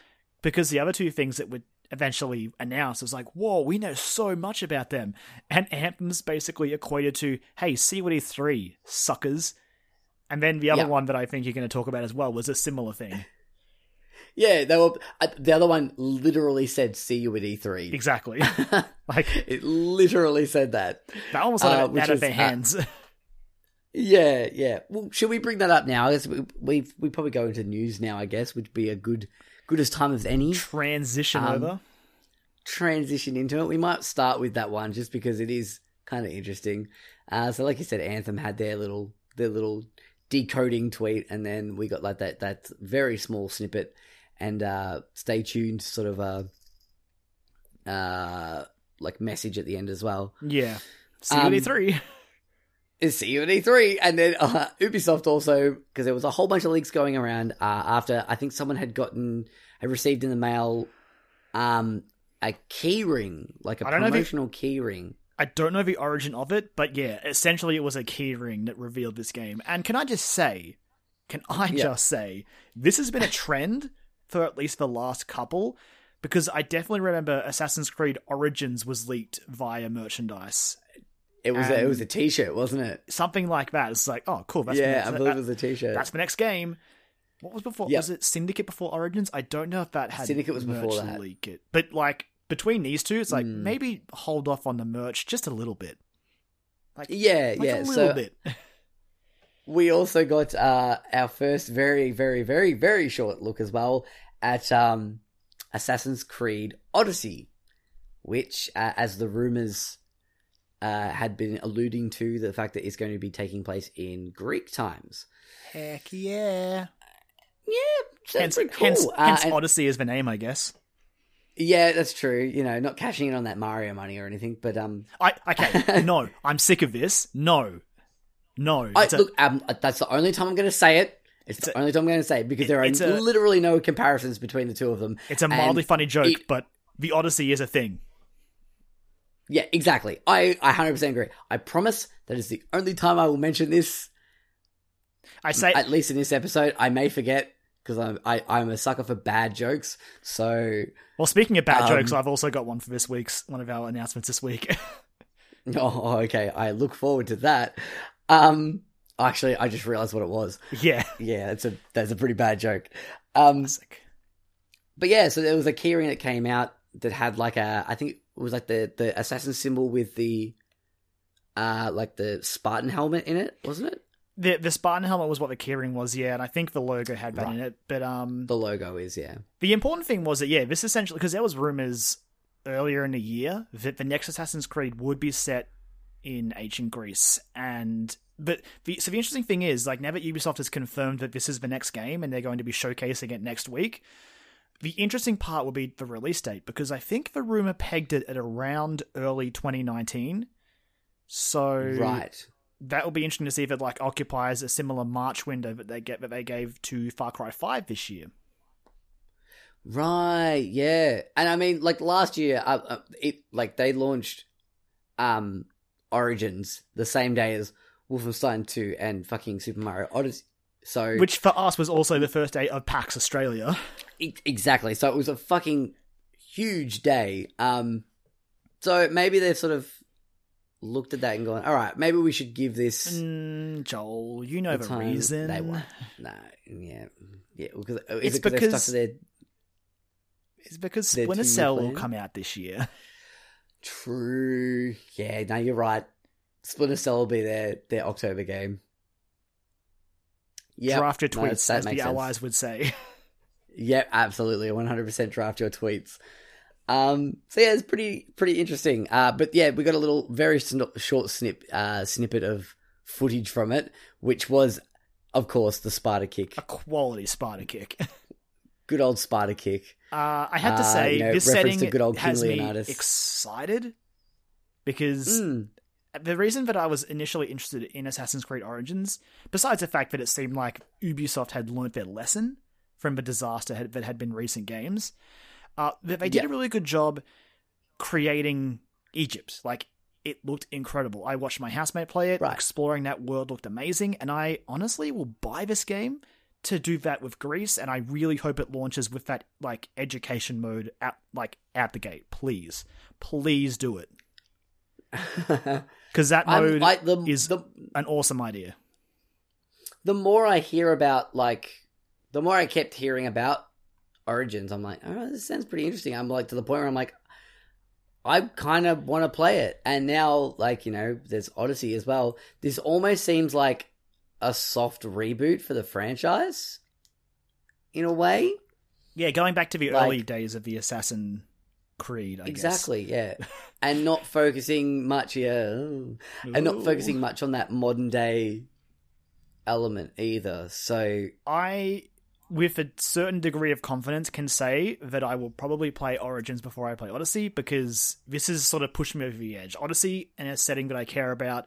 [0.43, 4.35] because the other two things that were eventually announced was like, whoa, we know so
[4.35, 5.15] much about them,
[5.49, 9.55] and Anthem's basically equated to, hey, see COD three suckers,
[10.29, 10.89] and then the other Yeah.
[10.89, 13.25] one that I think you're going to talk about as well was a similar thing.
[14.37, 14.93] Yeah, they were.
[15.21, 18.41] Uh, the other one literally said "See you at E3." Exactly,
[19.09, 21.05] like it literally said that.
[21.33, 22.77] that almost Uh, out which of their uh, hands.
[23.99, 24.81] Yeah, yeah.
[24.91, 26.09] Well, should we bring that up now?
[26.09, 28.19] I guess we we, we probably go into news now.
[28.19, 29.27] I guess would be a good
[29.69, 30.53] good as time as any.
[30.53, 31.81] Transition Um, over.
[32.67, 33.67] transition into it.
[33.67, 36.89] We might start with that one just because it is kind of interesting.
[37.33, 39.85] Uh, so, like you said, Anthem had their little their little
[40.29, 43.95] decoding tweet, and then we got like that that very small snippet.
[44.39, 46.49] And uh, stay tuned, sort of a
[47.91, 48.65] uh,
[49.01, 50.35] like message at the end as well.
[50.43, 50.79] Yeah,
[51.31, 52.01] um, COD three.
[53.01, 53.99] is see you at E3.
[54.03, 57.53] And then uh, Ubisoft also, because there was a whole bunch of leaks going around
[57.53, 59.47] uh, after I think someone had gotten,
[59.81, 60.87] had received in the mail
[61.55, 62.03] um,
[62.43, 65.15] a key ring, like a I if it- key ring.
[65.39, 68.79] I don't know the origin of it, but yeah, essentially it was a keyring that
[68.79, 69.61] revealed this game.
[69.67, 70.77] And can I just say,
[71.29, 71.83] can I Yeah.
[71.83, 73.91] just say, this has been a trend
[74.29, 75.77] for at least the last couple,
[76.23, 80.77] because I definitely remember Assassin's Creed Origins was leaked via merchandise.
[81.45, 83.05] It was a, it was a T-shirt, wasn't it?
[83.09, 83.93] Something like that.
[83.93, 84.65] It's like, oh, cool.
[84.65, 85.95] That's yeah, the I believe that- it was a T-shirt.
[85.95, 86.77] that's the next game.
[87.41, 87.89] What was before?
[87.91, 87.99] Yep.
[87.99, 89.31] Was it Syndicate before Origins?
[89.33, 91.21] I don't know if that had Syndicate was before that.
[91.21, 93.63] leak it, but like between these two, it's like Hmm.
[93.63, 95.99] maybe hold off on the merch just a little bit.
[96.97, 97.77] Like, yeah, like yeah.
[97.77, 98.37] a little So bit.
[99.67, 104.07] we also got uh, our first very, very, very, very short look as well
[104.41, 105.21] at um,
[105.73, 107.49] Assassin's Creed Odyssey,
[108.23, 109.99] which, uh, as the rumors
[110.83, 114.31] uh, had been alluding to, the fact that it's going to be taking place in
[114.31, 115.27] Greek times.
[115.73, 116.87] Heck yeah.
[117.67, 117.75] Yeah,
[118.33, 118.87] that's Hence, cool.
[118.87, 120.73] hence, Uh, hence and- Odyssey is the name, I guess.
[121.57, 122.45] yeah, that's true.
[122.45, 126.03] You know, not cashing in on that Mario money or anything, but um, I okay.
[126.05, 127.27] no, I'm sick of this.
[127.35, 127.81] No,
[128.57, 128.91] no.
[128.95, 131.21] I, It's look, um, that's the only time I'm going to say it.
[131.47, 132.91] It's, It's the a- only time I'm going to say it because there are a-
[133.21, 135.19] literally no comparisons between the two of them.
[135.29, 136.67] it's a mildly funny joke, it- but
[136.99, 138.01] the Odyssey is a thing.
[139.49, 140.19] Yeah, exactly.
[140.27, 141.27] I, I 100% agree.
[141.51, 144.09] I promise that is the only time I will mention this,
[145.45, 146.75] I say at least in this episode.
[146.79, 147.53] I may forget
[147.83, 149.99] because I'm, I, I'm a sucker for bad jokes.
[150.23, 150.83] So,
[151.17, 153.71] Well, speaking of bad Um, jokes, I've also got one for this week's one of
[153.71, 154.77] our announcements this week.
[155.77, 156.49] oh, okay.
[156.49, 157.79] I look forward to that.
[158.29, 158.83] Um,
[159.19, 160.59] actually, I just realized what it was.
[160.81, 162.89] yeah, Yeah, that's a, that's a pretty bad joke.
[163.35, 164.03] Um, Classic.
[164.97, 167.95] but yeah, so there was a keyring that came out that had like a, I
[167.95, 170.55] think it was like the, the assassin symbol with the,
[171.57, 174.03] uh, like the Spartan helmet in it, wasn't it?
[174.39, 177.15] the the Spartan helmet was what the keyring was, yeah, and I think the logo
[177.15, 177.55] had that Right.
[177.55, 177.79] in it.
[177.89, 179.37] But um, The logo is, yeah.
[179.61, 182.19] The important thing was that yeah, this essentially because there was rumors
[182.67, 185.71] earlier in the year that the next Assassin's Creed would be set
[186.27, 190.57] in ancient Greece, and but the so the interesting thing is like now that Ubisoft
[190.59, 193.41] has confirmed that this is the next game and they're going to be showcasing it
[193.41, 194.03] next week.
[194.81, 198.25] The interesting part will be the release date because I think the rumor pegged it
[198.29, 200.47] at around early 2019.
[201.29, 202.47] So Right.
[202.83, 205.89] that will be interesting to see if it like occupies a similar March window that
[205.89, 208.27] they get that they gave to Far Cry 5 this year.
[209.85, 211.23] Right, yeah.
[211.37, 214.45] And I mean, like last year, uh, uh, it like they launched
[215.19, 215.65] um
[216.13, 217.73] Origins the same day as
[218.11, 220.45] Wolfenstein 2 and fucking Super Mario Odyssey.
[220.85, 223.77] So Which for us was also the first day of PAX Australia.
[224.21, 224.95] Exactly.
[224.95, 225.95] So it was a fucking
[226.55, 227.49] huge day.
[227.59, 228.05] Um
[228.81, 229.91] so maybe they've sort of
[230.81, 234.61] looked at that and gone, "All right, maybe we should give this Mm, Joel, you
[234.61, 235.49] know the the, reason.
[235.49, 235.85] they want."
[236.19, 236.33] No,
[236.67, 237.07] yeah.
[237.57, 238.95] Yeah, because is It's it because because-
[240.59, 242.89] It's because two-year Cell will come out this year.
[243.83, 244.95] True.
[245.15, 246.05] Yeah, no, you're right.
[246.63, 248.81] Splinter Cell will be their their October game.
[250.77, 252.01] Yeah, Draft your no, tweets, that as the sense.
[252.03, 252.95] allies would say.
[253.79, 256.19] Yep, absolutely, 100% draft your tweets.
[256.89, 259.07] Um, so yeah, it's pretty pretty interesting.
[259.11, 262.75] Uh, but yeah, we got a little very sn- short snip uh, snippet of
[263.05, 264.81] footage from it, which was,
[265.35, 266.57] of course, the Sparta kick.
[266.57, 268.01] A quality Sparta kick.
[268.87, 269.96] Good old Sparta kick.
[270.13, 272.61] Uh, I have to Uh, say, know, this setting to good old King has me
[272.89, 273.95] excited
[274.85, 275.69] because Mm,
[276.21, 279.19] the reason that I was initially interested in Assassin's Creed Origins,
[279.51, 282.59] besides the fact that it seemed like Ubisoft had learnt their lesson
[282.97, 285.13] from the disaster that had been recent games,
[285.77, 286.47] uh, that they did Yeah.
[286.47, 287.21] a really good job
[287.99, 288.81] creating
[289.13, 289.61] Egypt.
[289.65, 289.89] Like
[290.25, 291.25] it looked incredible.
[291.25, 292.41] I watched my housemate play it.
[292.41, 292.53] Right.
[292.53, 296.21] Exploring that world looked amazing, and I honestly will buy this game
[296.65, 297.79] to do that with Greece.
[297.79, 301.99] And I really hope it launches with that like education mode out like out the
[301.99, 302.31] gate.
[302.31, 302.85] Please,
[303.21, 304.11] please do it
[306.13, 307.61] because that mode the, is the
[307.95, 308.77] an awesome idea.
[310.05, 311.87] the more I hear about like
[312.33, 313.67] the more I kept hearing about
[314.27, 316.15] Origins, I'm like, oh, this sounds pretty interesting.
[316.15, 317.15] I'm like to the point where I'm like,
[318.25, 319.81] I kind of want to play it.
[319.85, 322.37] And now, like you know, there's Odyssey as well.
[322.61, 323.89] This almost seems like
[324.47, 326.79] a soft reboot for the franchise,
[327.93, 328.55] in a way.
[329.15, 331.43] Yeah, going back to the Like- early days of the Assassin
[331.99, 332.41] Creed.
[332.41, 333.35] I exactly, yeah,
[333.83, 336.19] and not focusing much, yeah, ooh.
[336.45, 338.63] and not focusing much on that modern day
[339.67, 340.69] element either.
[340.69, 342.05] So I,
[342.51, 346.89] with a certain degree of confidence, can say that I will probably play Origins before
[346.89, 349.75] I play Odyssey because this has sort of pushed me over the edge.
[349.81, 351.67] Odyssey, in a setting that I care about,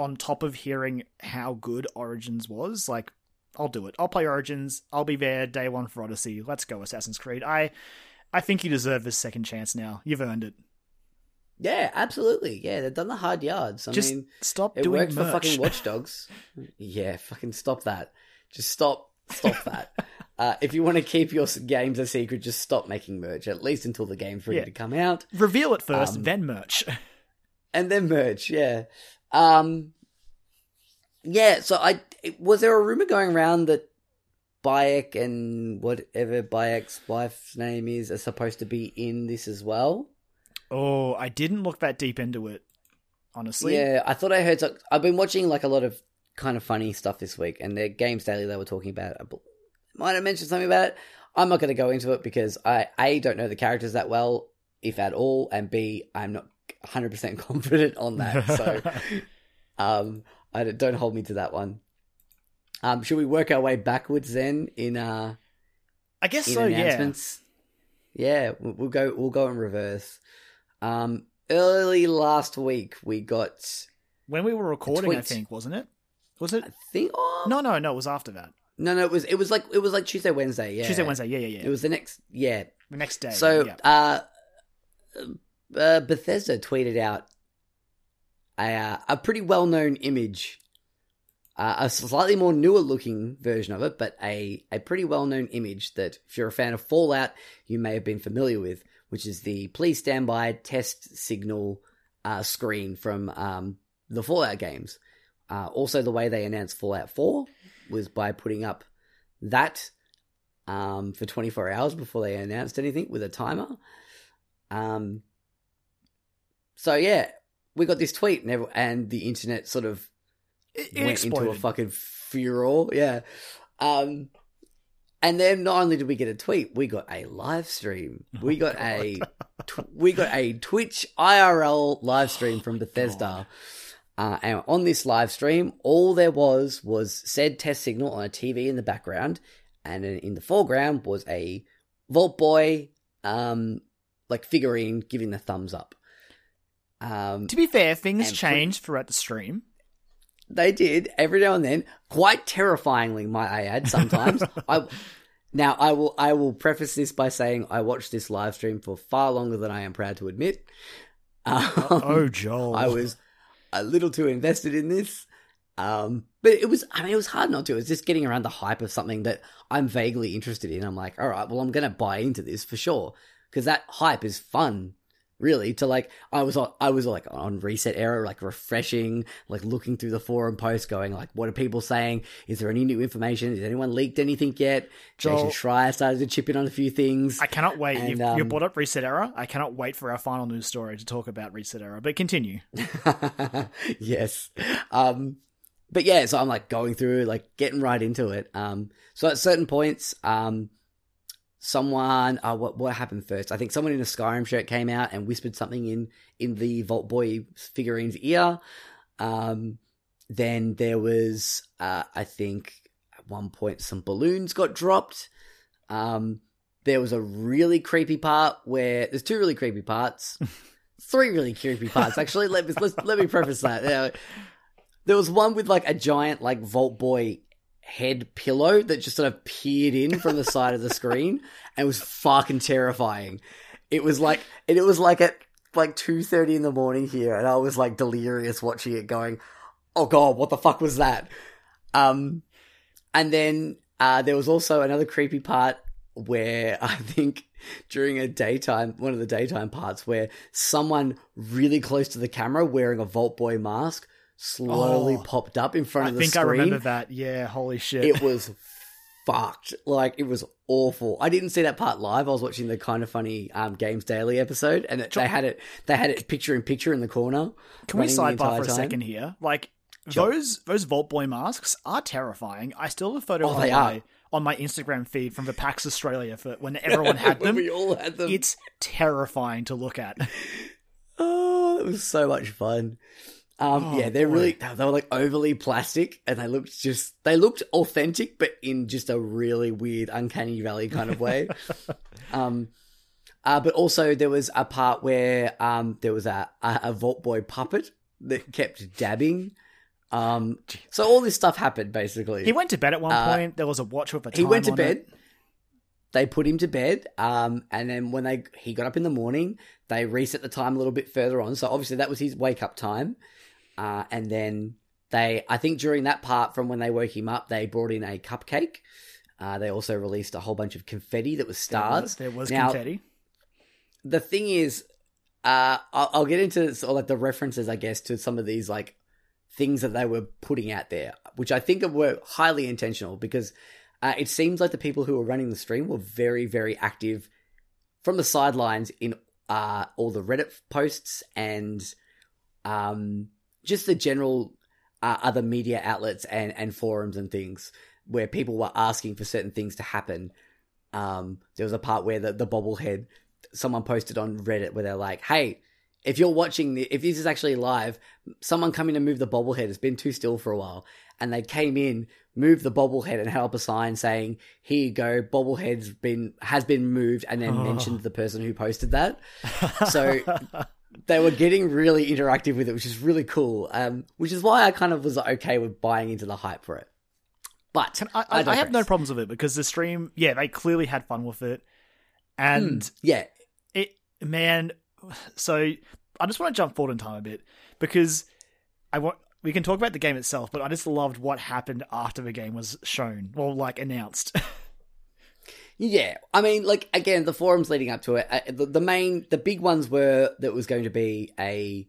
[0.00, 3.12] on top of hearing how good Origins was, like,
[3.58, 3.94] I'll do it.
[3.98, 4.82] I'll play Origins.
[4.92, 6.40] I'll be there day one for Odyssey.
[6.42, 7.42] Let's go, Assassin's Creed.
[7.42, 7.70] I,
[8.32, 10.00] I think you deserve this second chance now.
[10.04, 10.54] You've earned it.
[11.58, 13.86] yeah, absolutely, yeah, they've done the hard yards.
[13.88, 14.26] I Just mean.
[14.40, 15.32] stop It doing worked for merch.
[15.32, 16.28] fucking Watch Dogs.
[16.78, 18.12] Yeah, fucking stop that.
[18.52, 19.92] Just stop, stop that.
[20.38, 23.62] uh, if you want to keep your games a secret, just stop making merch at
[23.62, 24.64] least until the game's ready Yeah.
[24.64, 26.84] to come out, Reveal it first, Um, then merch.
[27.74, 28.48] and then merch.
[28.48, 28.84] Yeah,
[29.32, 29.92] um,
[31.22, 31.60] yeah.
[31.60, 32.00] So I
[32.38, 33.90] was there a rumor going around that
[34.62, 40.06] Bayek and whatever Bayek's wife's name is are supposed to be in this as well.
[40.70, 42.62] Oh, I didn't look that deep into it,
[43.34, 43.74] honestly.
[43.74, 44.60] Yeah, I thought I heard.
[44.60, 46.00] Some, I've been watching like a lot of
[46.38, 49.16] Kinda Funny stuff this week, and their Games Daily they were talking about.
[49.20, 49.24] I
[49.96, 50.96] might have mentioned something about it.
[51.34, 54.08] I'm not going to go into it because I a don't know the characters that
[54.08, 54.48] well,
[54.82, 56.46] if at all, and b I'm not
[56.82, 58.46] 100 percent confident on that.
[58.46, 58.80] So,
[59.78, 60.22] um,
[60.52, 61.80] I don't, don't hold me to that one.
[62.82, 65.34] Um, should we work our way backwards then in uh
[66.22, 66.66] I guess so.
[66.66, 66.78] Yeah.
[66.78, 67.40] announcements?
[68.14, 69.14] Yeah, we'll we'll go.
[69.16, 70.18] We'll go in reverse.
[70.82, 73.86] Um, early last week we got.
[74.26, 75.86] When we were recording, I think wasn't it?
[76.38, 76.64] Was it?
[76.64, 77.10] I think.
[77.14, 77.92] Oh, No, no, no.
[77.92, 78.50] It was after that.
[78.78, 79.04] no, no.
[79.04, 79.24] It was.
[79.24, 79.64] It was like.
[79.72, 80.74] It was like Tuesday, Wednesday.
[80.74, 81.26] Yeah, Tuesday, Wednesday.
[81.26, 81.66] Yeah, yeah, yeah.
[81.66, 82.20] It was the next.
[82.30, 82.64] Yeah.
[82.90, 83.30] the next day.
[83.30, 83.76] So, yeah.
[83.84, 84.20] uh,
[85.76, 87.26] uh, Bethesda tweeted out
[88.58, 90.60] a uh, a pretty well known image,
[91.56, 95.46] uh, a slightly more newer looking version of it, but a a pretty well known
[95.48, 97.30] image that if you're a fan of Fallout,
[97.66, 101.80] you may have been familiar with, which is the please stand by test signal
[102.24, 103.76] uh, screen from um,
[104.08, 104.98] the Fallout games.
[105.48, 107.44] Uh, also, the way they announced Fallout 4
[107.90, 108.84] was by putting up
[109.42, 109.90] that
[110.68, 113.66] um, for 24 hours before they announced anything with a timer.
[114.70, 115.22] Um,
[116.80, 117.30] so yeah,
[117.76, 120.08] we got this tweet and, and the internet sort of
[120.72, 122.86] it, it went into a fucking furor.
[122.94, 123.20] Yeah.
[123.80, 124.30] Um,
[125.20, 128.24] and then not only did we get a tweet, we got a live stream.
[128.40, 129.20] We got a
[129.66, 133.46] tw- we got a Twitch IRL live stream from Bethesda.
[134.16, 138.30] Uh, and on this live stream, all there was was said test signal on a
[138.30, 139.38] TV in the background,
[139.84, 141.62] and in, in the foreground was a
[142.08, 142.88] Vault Boy,
[143.22, 143.82] um,
[144.30, 145.94] like figurine giving the thumbs up.
[147.00, 149.62] Um, to be fair, things changed throughout the stream.
[150.48, 153.88] they did every now and then, quite terrifyingly, might I add.
[153.88, 154.86] Sometimes I.
[155.52, 158.96] Now I will I will preface this by saying I watched this live stream for
[158.96, 160.64] far longer than I am proud to admit.
[161.46, 162.76] Um, oh, Joel.
[162.76, 163.16] I was
[163.72, 165.26] a little too invested in this.
[165.78, 167.72] Um, but it was, I mean, it was hard not to.
[167.72, 169.40] It was just getting around the hype of something that
[169.70, 170.84] I'm vaguely interested in.
[170.84, 173.14] I'm like, all right, well, I'm going to buy into this for sure.
[173.50, 174.94] Cause that hype is fun,
[175.40, 179.96] really, to like, I was on, I was like on ResetEra, like refreshing, like looking
[179.96, 182.22] through the forum posts going like, what are people saying?
[182.46, 183.50] Is there any new information?
[183.50, 184.88] Has anyone leaked anything yet?
[185.18, 187.40] Joel- Jason Schreier started to chip in on a few things.
[187.40, 187.98] I cannot wait.
[187.98, 189.32] And, you, you um, brought up ResetEra.
[189.34, 192.02] I cannot wait for our final news story to talk about ResetEra.
[192.02, 192.60] But continue.
[193.98, 194.50] yes.
[194.90, 195.36] Um,
[195.92, 198.50] but yeah, so I'm like going through, like getting right into it.
[198.54, 200.70] Um, so at certain points, um,
[201.60, 203.52] someone, uh, what, what happened first?
[203.52, 206.08] I think someone in a Skyrim shirt came out and whispered something in,
[206.38, 208.58] in the Vault Boy figurine's ear.
[209.18, 209.78] Um,
[210.28, 212.72] then there was, uh, I think
[213.16, 215.28] at one point some balloons got dropped.
[215.90, 216.40] Um,
[216.84, 220.38] there was a really creepy part where there's two really creepy parts.
[221.02, 222.16] three really creepy parts.
[222.16, 224.14] Actually, let me let's, let me preface that.
[225.04, 227.40] There was one with like a giant like Vault Boy
[227.90, 231.40] head pillow that just sort of peered in from the side of the screen
[231.76, 233.40] and was fucking terrifying.
[233.90, 235.36] It was like and it was like at
[235.74, 239.40] like two thirty in the morning here, and I was like delirious watching it, going,
[239.96, 241.28] "Oh god, what the fuck was that?"
[241.92, 242.42] Um,
[243.12, 245.76] and then uh, there was also another creepy part
[246.14, 247.46] where I think
[247.88, 252.64] during a daytime, one of the daytime parts, where someone really close to the camera
[252.64, 254.06] wearing a Vault Boy mask
[254.42, 255.22] slowly Oh.
[255.22, 256.30] popped up in front I of the channel.
[256.30, 256.60] I think I screen.
[256.60, 257.10] remember that.
[257.10, 258.04] Yeah, holy shit.
[258.04, 258.50] It was
[259.26, 259.74] fucked.
[259.86, 261.18] Like it was awful.
[261.20, 262.28] I didn't see that part live.
[262.28, 265.60] I was watching the Kinda Funny um, Games Daily episode, and it, they had it.
[265.86, 267.50] They had it picture in picture in the corner.
[267.86, 268.76] Can we sidebar for a time.
[268.76, 269.36] second here?
[269.40, 269.70] Like
[270.08, 270.32] Sure.
[270.32, 272.72] those those Vault Boy masks are terrifying.
[272.78, 274.02] I still have a photo Oh, on they my are.
[274.32, 277.56] on my Instagram feed from the PAX Australia for when everyone had When them.
[277.56, 278.30] we all had them.
[278.30, 280.16] It's terrifying to look at.
[281.22, 282.96] Oh, it was so much fun.
[283.60, 284.32] Um, Oh, yeah, they're boy.
[284.34, 288.88] really they were like overly plastic, and they looked just they looked authentic, but in
[288.88, 291.48] just a really weird, uncanny valley kind of way.
[292.32, 292.68] um,
[293.44, 297.22] uh, but also there was a part where um there was a a, a Vault
[297.22, 297.90] Boy puppet
[298.22, 299.52] that kept dabbing.
[300.12, 300.58] Um,
[300.90, 302.44] so all this stuff happened basically.
[302.44, 303.56] He went to bed at one Uh, point.
[303.56, 304.96] There was a watch with a time he went to bed.
[304.98, 305.08] it.
[306.12, 309.10] They put him to bed, um, and then when they he got up in the
[309.10, 309.58] morning,
[309.88, 311.54] they reset the time a little bit further on.
[311.54, 313.14] So obviously that was his wake up time,
[313.78, 314.74] uh, and then
[315.10, 318.04] they I think during that part from when they woke him up, they brought in
[318.04, 318.76] a cupcake.
[319.38, 322.16] Uh, they also released a whole bunch of confetti that was stars.
[322.16, 323.00] There was Now, confetti.
[324.04, 324.84] the thing is,
[325.44, 328.44] uh, I'll, I'll get into sort of like the references, I guess, to some of
[328.44, 328.96] these like
[329.56, 333.52] things that they were putting out there, which I think were highly intentional because
[334.02, 337.28] uh, it seems like the people who were running the stream were very, very active
[338.02, 339.14] from the sidelines in
[339.48, 341.82] uh, all the Reddit posts and
[342.64, 343.28] um,
[343.64, 344.54] just the general
[345.02, 347.72] uh, other media outlets and, and forums and things
[348.06, 350.32] where people were asking for certain things to happen.
[350.92, 353.06] Um, there was a part where the, the bobblehead,
[353.52, 355.60] someone posted on Reddit where they're like, hey,
[356.04, 357.98] if you're watching, the, if this is actually live,
[358.40, 359.68] someone come in and move the bobblehead.
[359.68, 360.84] It's been too still for a while.
[361.20, 364.90] And they came in, moved the bobblehead and held up a sign saying, here you
[364.92, 367.62] go, bobblehead's been, has been moved and then Oh.
[367.62, 369.20] mentioned the person who posted that.
[369.90, 370.20] So
[371.06, 373.68] they were getting really interactive with it, which is really cool.
[373.72, 376.76] Um, which is why I kind of was okay with buying into the hype for
[376.76, 376.88] it.
[377.72, 380.48] But Can, I, I, I have no problems with it because the stream, yeah, they
[380.48, 381.62] clearly had fun with it,
[382.36, 383.24] and Yeah,
[383.74, 384.72] it, man.
[385.36, 385.72] So
[386.18, 387.42] I just want to jump forward in time a bit
[387.78, 388.24] because
[388.92, 391.84] I want we can talk about the game itself, but I just loved what happened
[391.92, 394.36] after the game was shown, well, like announced.
[395.82, 399.24] Yeah, I mean, like again, the forums leading up to it, uh, the, the main,
[399.30, 401.88] the big ones were that was going to be a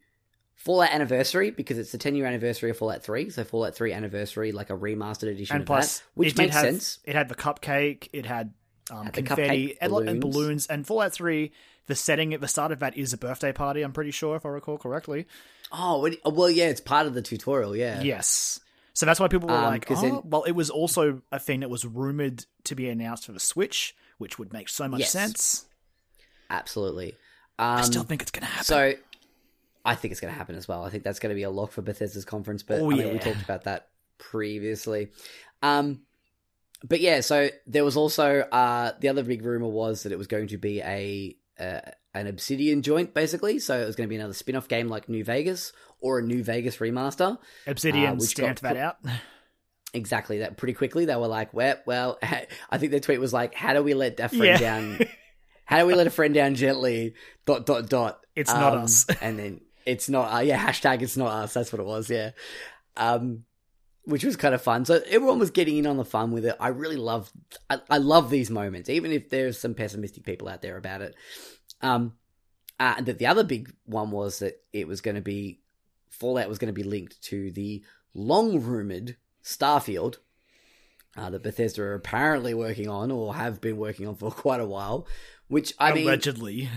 [0.55, 4.53] Fallout anniversary because it's the 10 year anniversary of Fallout 3, so Fallout 3 anniversary,
[4.53, 6.99] like a remastered edition and plus, that, which makes have sense.
[7.03, 8.53] it had the cupcake, it had
[8.89, 10.21] um, Had confetti and, and balloons.
[10.35, 11.51] balloons, and Fallout Three.
[11.87, 13.81] The setting at the start of that is a birthday party.
[13.81, 15.25] I'm pretty sure, if I recall correctly.
[15.73, 18.01] Oh, it- well, yeah, it's part of the tutorial, yeah.
[18.01, 18.61] Yes.
[18.93, 21.61] So that's why people were Um, like, oh, then- well, it was also a thing
[21.61, 25.11] that was rumored to be announced for the Switch, which would make so much Yes.
[25.11, 25.65] sense.
[26.49, 27.13] Absolutely.
[27.57, 28.65] Um, I still think it's going to happen.
[28.65, 28.93] So,
[29.85, 30.83] I think it's going to happen as well.
[30.83, 32.63] I think that's going to be a lock for Bethesda's conference.
[32.63, 33.13] But Oh, I mean, yeah.
[33.13, 33.87] we talked about that
[34.17, 35.09] previously.
[35.63, 36.01] Um,
[36.83, 40.27] but yeah, so there was also uh, the other big rumor was that it was
[40.27, 41.81] going to be a uh,
[42.13, 43.59] an Obsidian joint, basically.
[43.59, 45.71] So it was going to be another spin off game like New Vegas
[46.01, 47.37] or a New Vegas remaster.
[47.67, 48.97] Obsidian uh, which stamped got that out.
[49.93, 50.55] Exactly that.
[50.55, 52.17] Pretty quickly, they were like, "Well, well."
[52.69, 54.57] I think their tweet was like, "How do we let a friend Yeah.
[54.57, 54.99] down?
[55.65, 57.13] How do we let a friend down gently?"
[57.45, 58.25] Dot dot dot.
[58.33, 59.05] It's not Um, us.
[59.21, 60.33] and then it's not.
[60.33, 61.53] Uh, yeah, hashtag it's not us.
[61.53, 62.09] That's what it was.
[62.09, 62.31] Yeah.
[62.95, 63.43] Um,
[64.05, 64.85] which was kind of fun.
[64.85, 66.55] So everyone was getting in on the fun with it.
[66.57, 67.29] I really love.
[67.69, 71.15] I, I love these moments, even if there's some pessimistic people out there about it.
[71.81, 72.13] Um,
[72.79, 75.59] uh, and that the other big one was that it was going to be
[76.11, 77.83] Fallout was going to be linked to the
[78.13, 80.17] long rumored Starfield
[81.17, 84.65] uh, that Bethesda are apparently working on or have been working on for quite a
[84.67, 85.07] while.
[85.47, 86.69] Which I mean, Allegedly.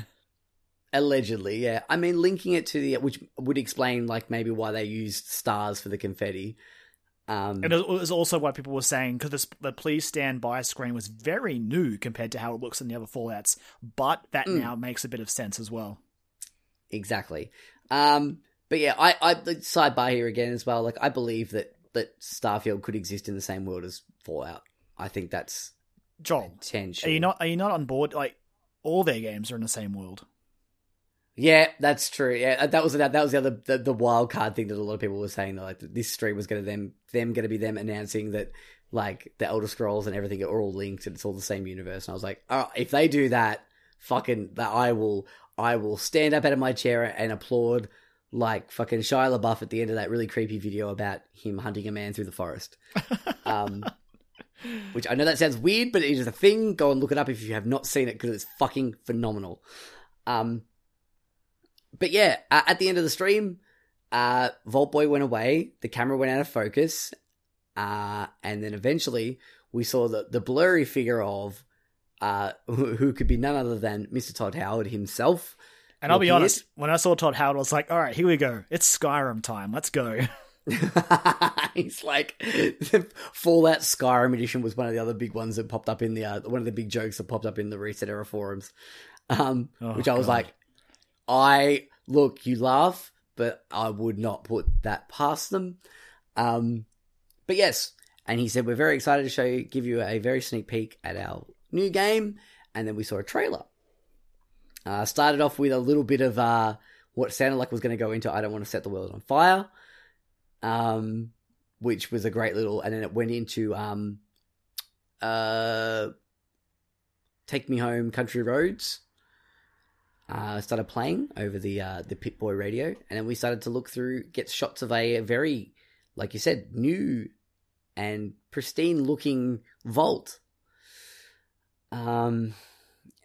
[0.93, 1.83] allegedly, yeah.
[1.89, 5.81] I mean, linking it to the which would explain like maybe why they used stars
[5.81, 6.57] for the confetti.
[7.27, 10.93] Um, And it was also why people were saying because the "Please Stand By" screen
[10.95, 13.57] was very new compared to how it looks in the other Fallout's,
[13.97, 14.61] but that Mm.
[14.61, 15.99] now makes a bit of sense as well.
[16.91, 17.51] exactly.
[17.91, 18.39] Um,
[18.75, 20.83] but yeah, I, I the sidebar here again as well.
[20.83, 24.63] Like, I believe that that Starfield could exist in the same world as Fallout.
[24.99, 25.71] I think that's
[26.21, 27.09] potential.
[27.09, 28.15] are you not are you not on board?
[28.15, 28.35] Like
[28.83, 30.27] all their games are in the same world.
[31.37, 32.35] Yeah, that's true.
[32.35, 34.83] Yeah, that was that, that was the other the, the wild card thing that a
[34.83, 37.45] lot of people were saying that like this stream was going to them them going
[37.45, 38.51] to be them announcing that
[38.91, 42.09] like the Elder Scrolls and everything are all linked and it's all the same universe.
[42.09, 43.65] And I was like, oh, if they do that,
[44.01, 47.89] fucking that I will I will stand up out of my chair and applaud
[48.35, 51.87] like fucking Shia LaBeouf at the end of that really creepy video about him hunting
[51.87, 52.77] a man through the forest.
[53.47, 53.85] Um,
[54.93, 56.77] which I know that sounds weird, but it is a thing.
[56.77, 59.63] Go and look it up if you have not seen it because it's fucking phenomenal.
[60.27, 60.63] Um,
[61.99, 63.59] but yeah, uh, at the end of the stream,
[64.11, 65.75] uh, Vault Boy went away.
[65.83, 67.13] The camera went out of focus,
[67.77, 71.63] uh, and then eventually we saw the the blurry figure of
[72.23, 74.35] uh, who, who could be none other than Mr.
[74.35, 75.55] Todd Howard himself.
[76.05, 78.27] And I'll be honest, when I saw Todd Howard, I was like, all right, here
[78.27, 78.63] we go.
[78.69, 79.73] It's Skyrim time.
[79.73, 80.21] Let's go.
[81.75, 82.35] He's like
[83.33, 86.27] Fallout Skyrim edition was one of the other big ones that popped up in the
[86.27, 88.71] uh, one of the big jokes that popped up in the ResetEra forums,
[89.31, 90.33] um, Oh, which I was God.
[90.33, 90.47] like,
[91.27, 95.79] I look, you laugh, but I would not put that past them.
[96.37, 96.85] Um,
[97.47, 97.93] but yes,
[98.27, 100.99] and he said we're very excited to show you, give you a very sneak peek
[101.03, 102.37] at our new game,
[102.75, 103.65] and then we saw a trailer.
[104.87, 106.77] Uh, started off with a little bit of uh,
[107.15, 109.13] what sounded like was going to go into I don't want to set the world
[109.13, 109.67] on fire,
[110.63, 111.31] um,
[111.79, 114.19] which was a great little, and then it went into um,
[115.23, 116.09] uh,
[117.47, 119.01] Take Me Home, Country Roads.
[120.27, 123.91] Uh, started playing over the uh, the Pip-Boy radio, and then we started to look
[123.91, 125.75] through, get shots of a very,
[126.17, 127.29] like you said, new
[127.97, 130.41] and pristine looking vault.
[131.93, 132.55] Um,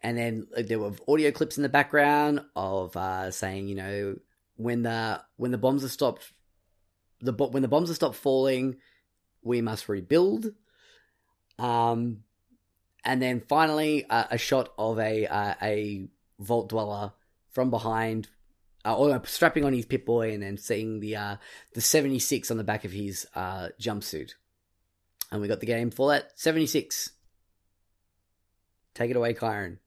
[0.03, 4.15] and then uh, there were audio clips in the background of uh, saying, you know,
[4.55, 6.31] when the when the bombs are stopped,
[7.21, 8.77] the when the bombs are stopped falling,
[9.41, 10.47] we must rebuild.
[11.57, 12.23] Um,
[13.03, 16.07] and then finally, uh, a shot of a uh, a
[16.39, 17.13] vault dweller
[17.51, 18.29] from behind,
[18.85, 21.35] uh, or strapping on his Pip-Boy, and then seeing the uh,
[21.73, 24.33] the seventy six on the back of his uh, jumpsuit.
[25.31, 27.11] And we got the game for that seventy six.
[28.95, 29.77] Take it away, Kyron.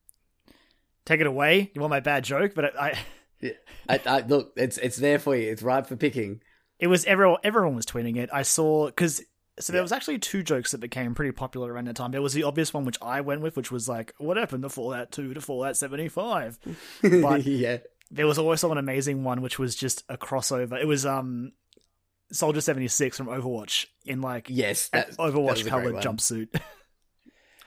[1.04, 1.70] Take it away.
[1.74, 2.54] You want my bad joke?
[2.54, 2.98] But I,
[3.42, 3.52] I
[3.88, 5.50] I, I, look, it's it's there for you.
[5.50, 6.40] It's ripe for picking.
[6.78, 7.38] it was everyone.
[7.42, 8.30] Everyone was tweeting it.
[8.32, 9.20] I saw because
[9.58, 9.82] so there Yeah.
[9.82, 12.12] was actually two jokes that became pretty popular around that time.
[12.12, 14.68] There was the obvious one which I went with, which was like, "What happened to
[14.68, 16.58] Fallout Two to Fallout 75?"
[17.02, 17.78] But- yeah,
[18.10, 20.80] There was also an amazing one which was just a crossover.
[20.80, 21.52] It was um
[22.30, 26.48] Soldier 76 from Overwatch in like yes, that, Overwatch colored jumpsuit.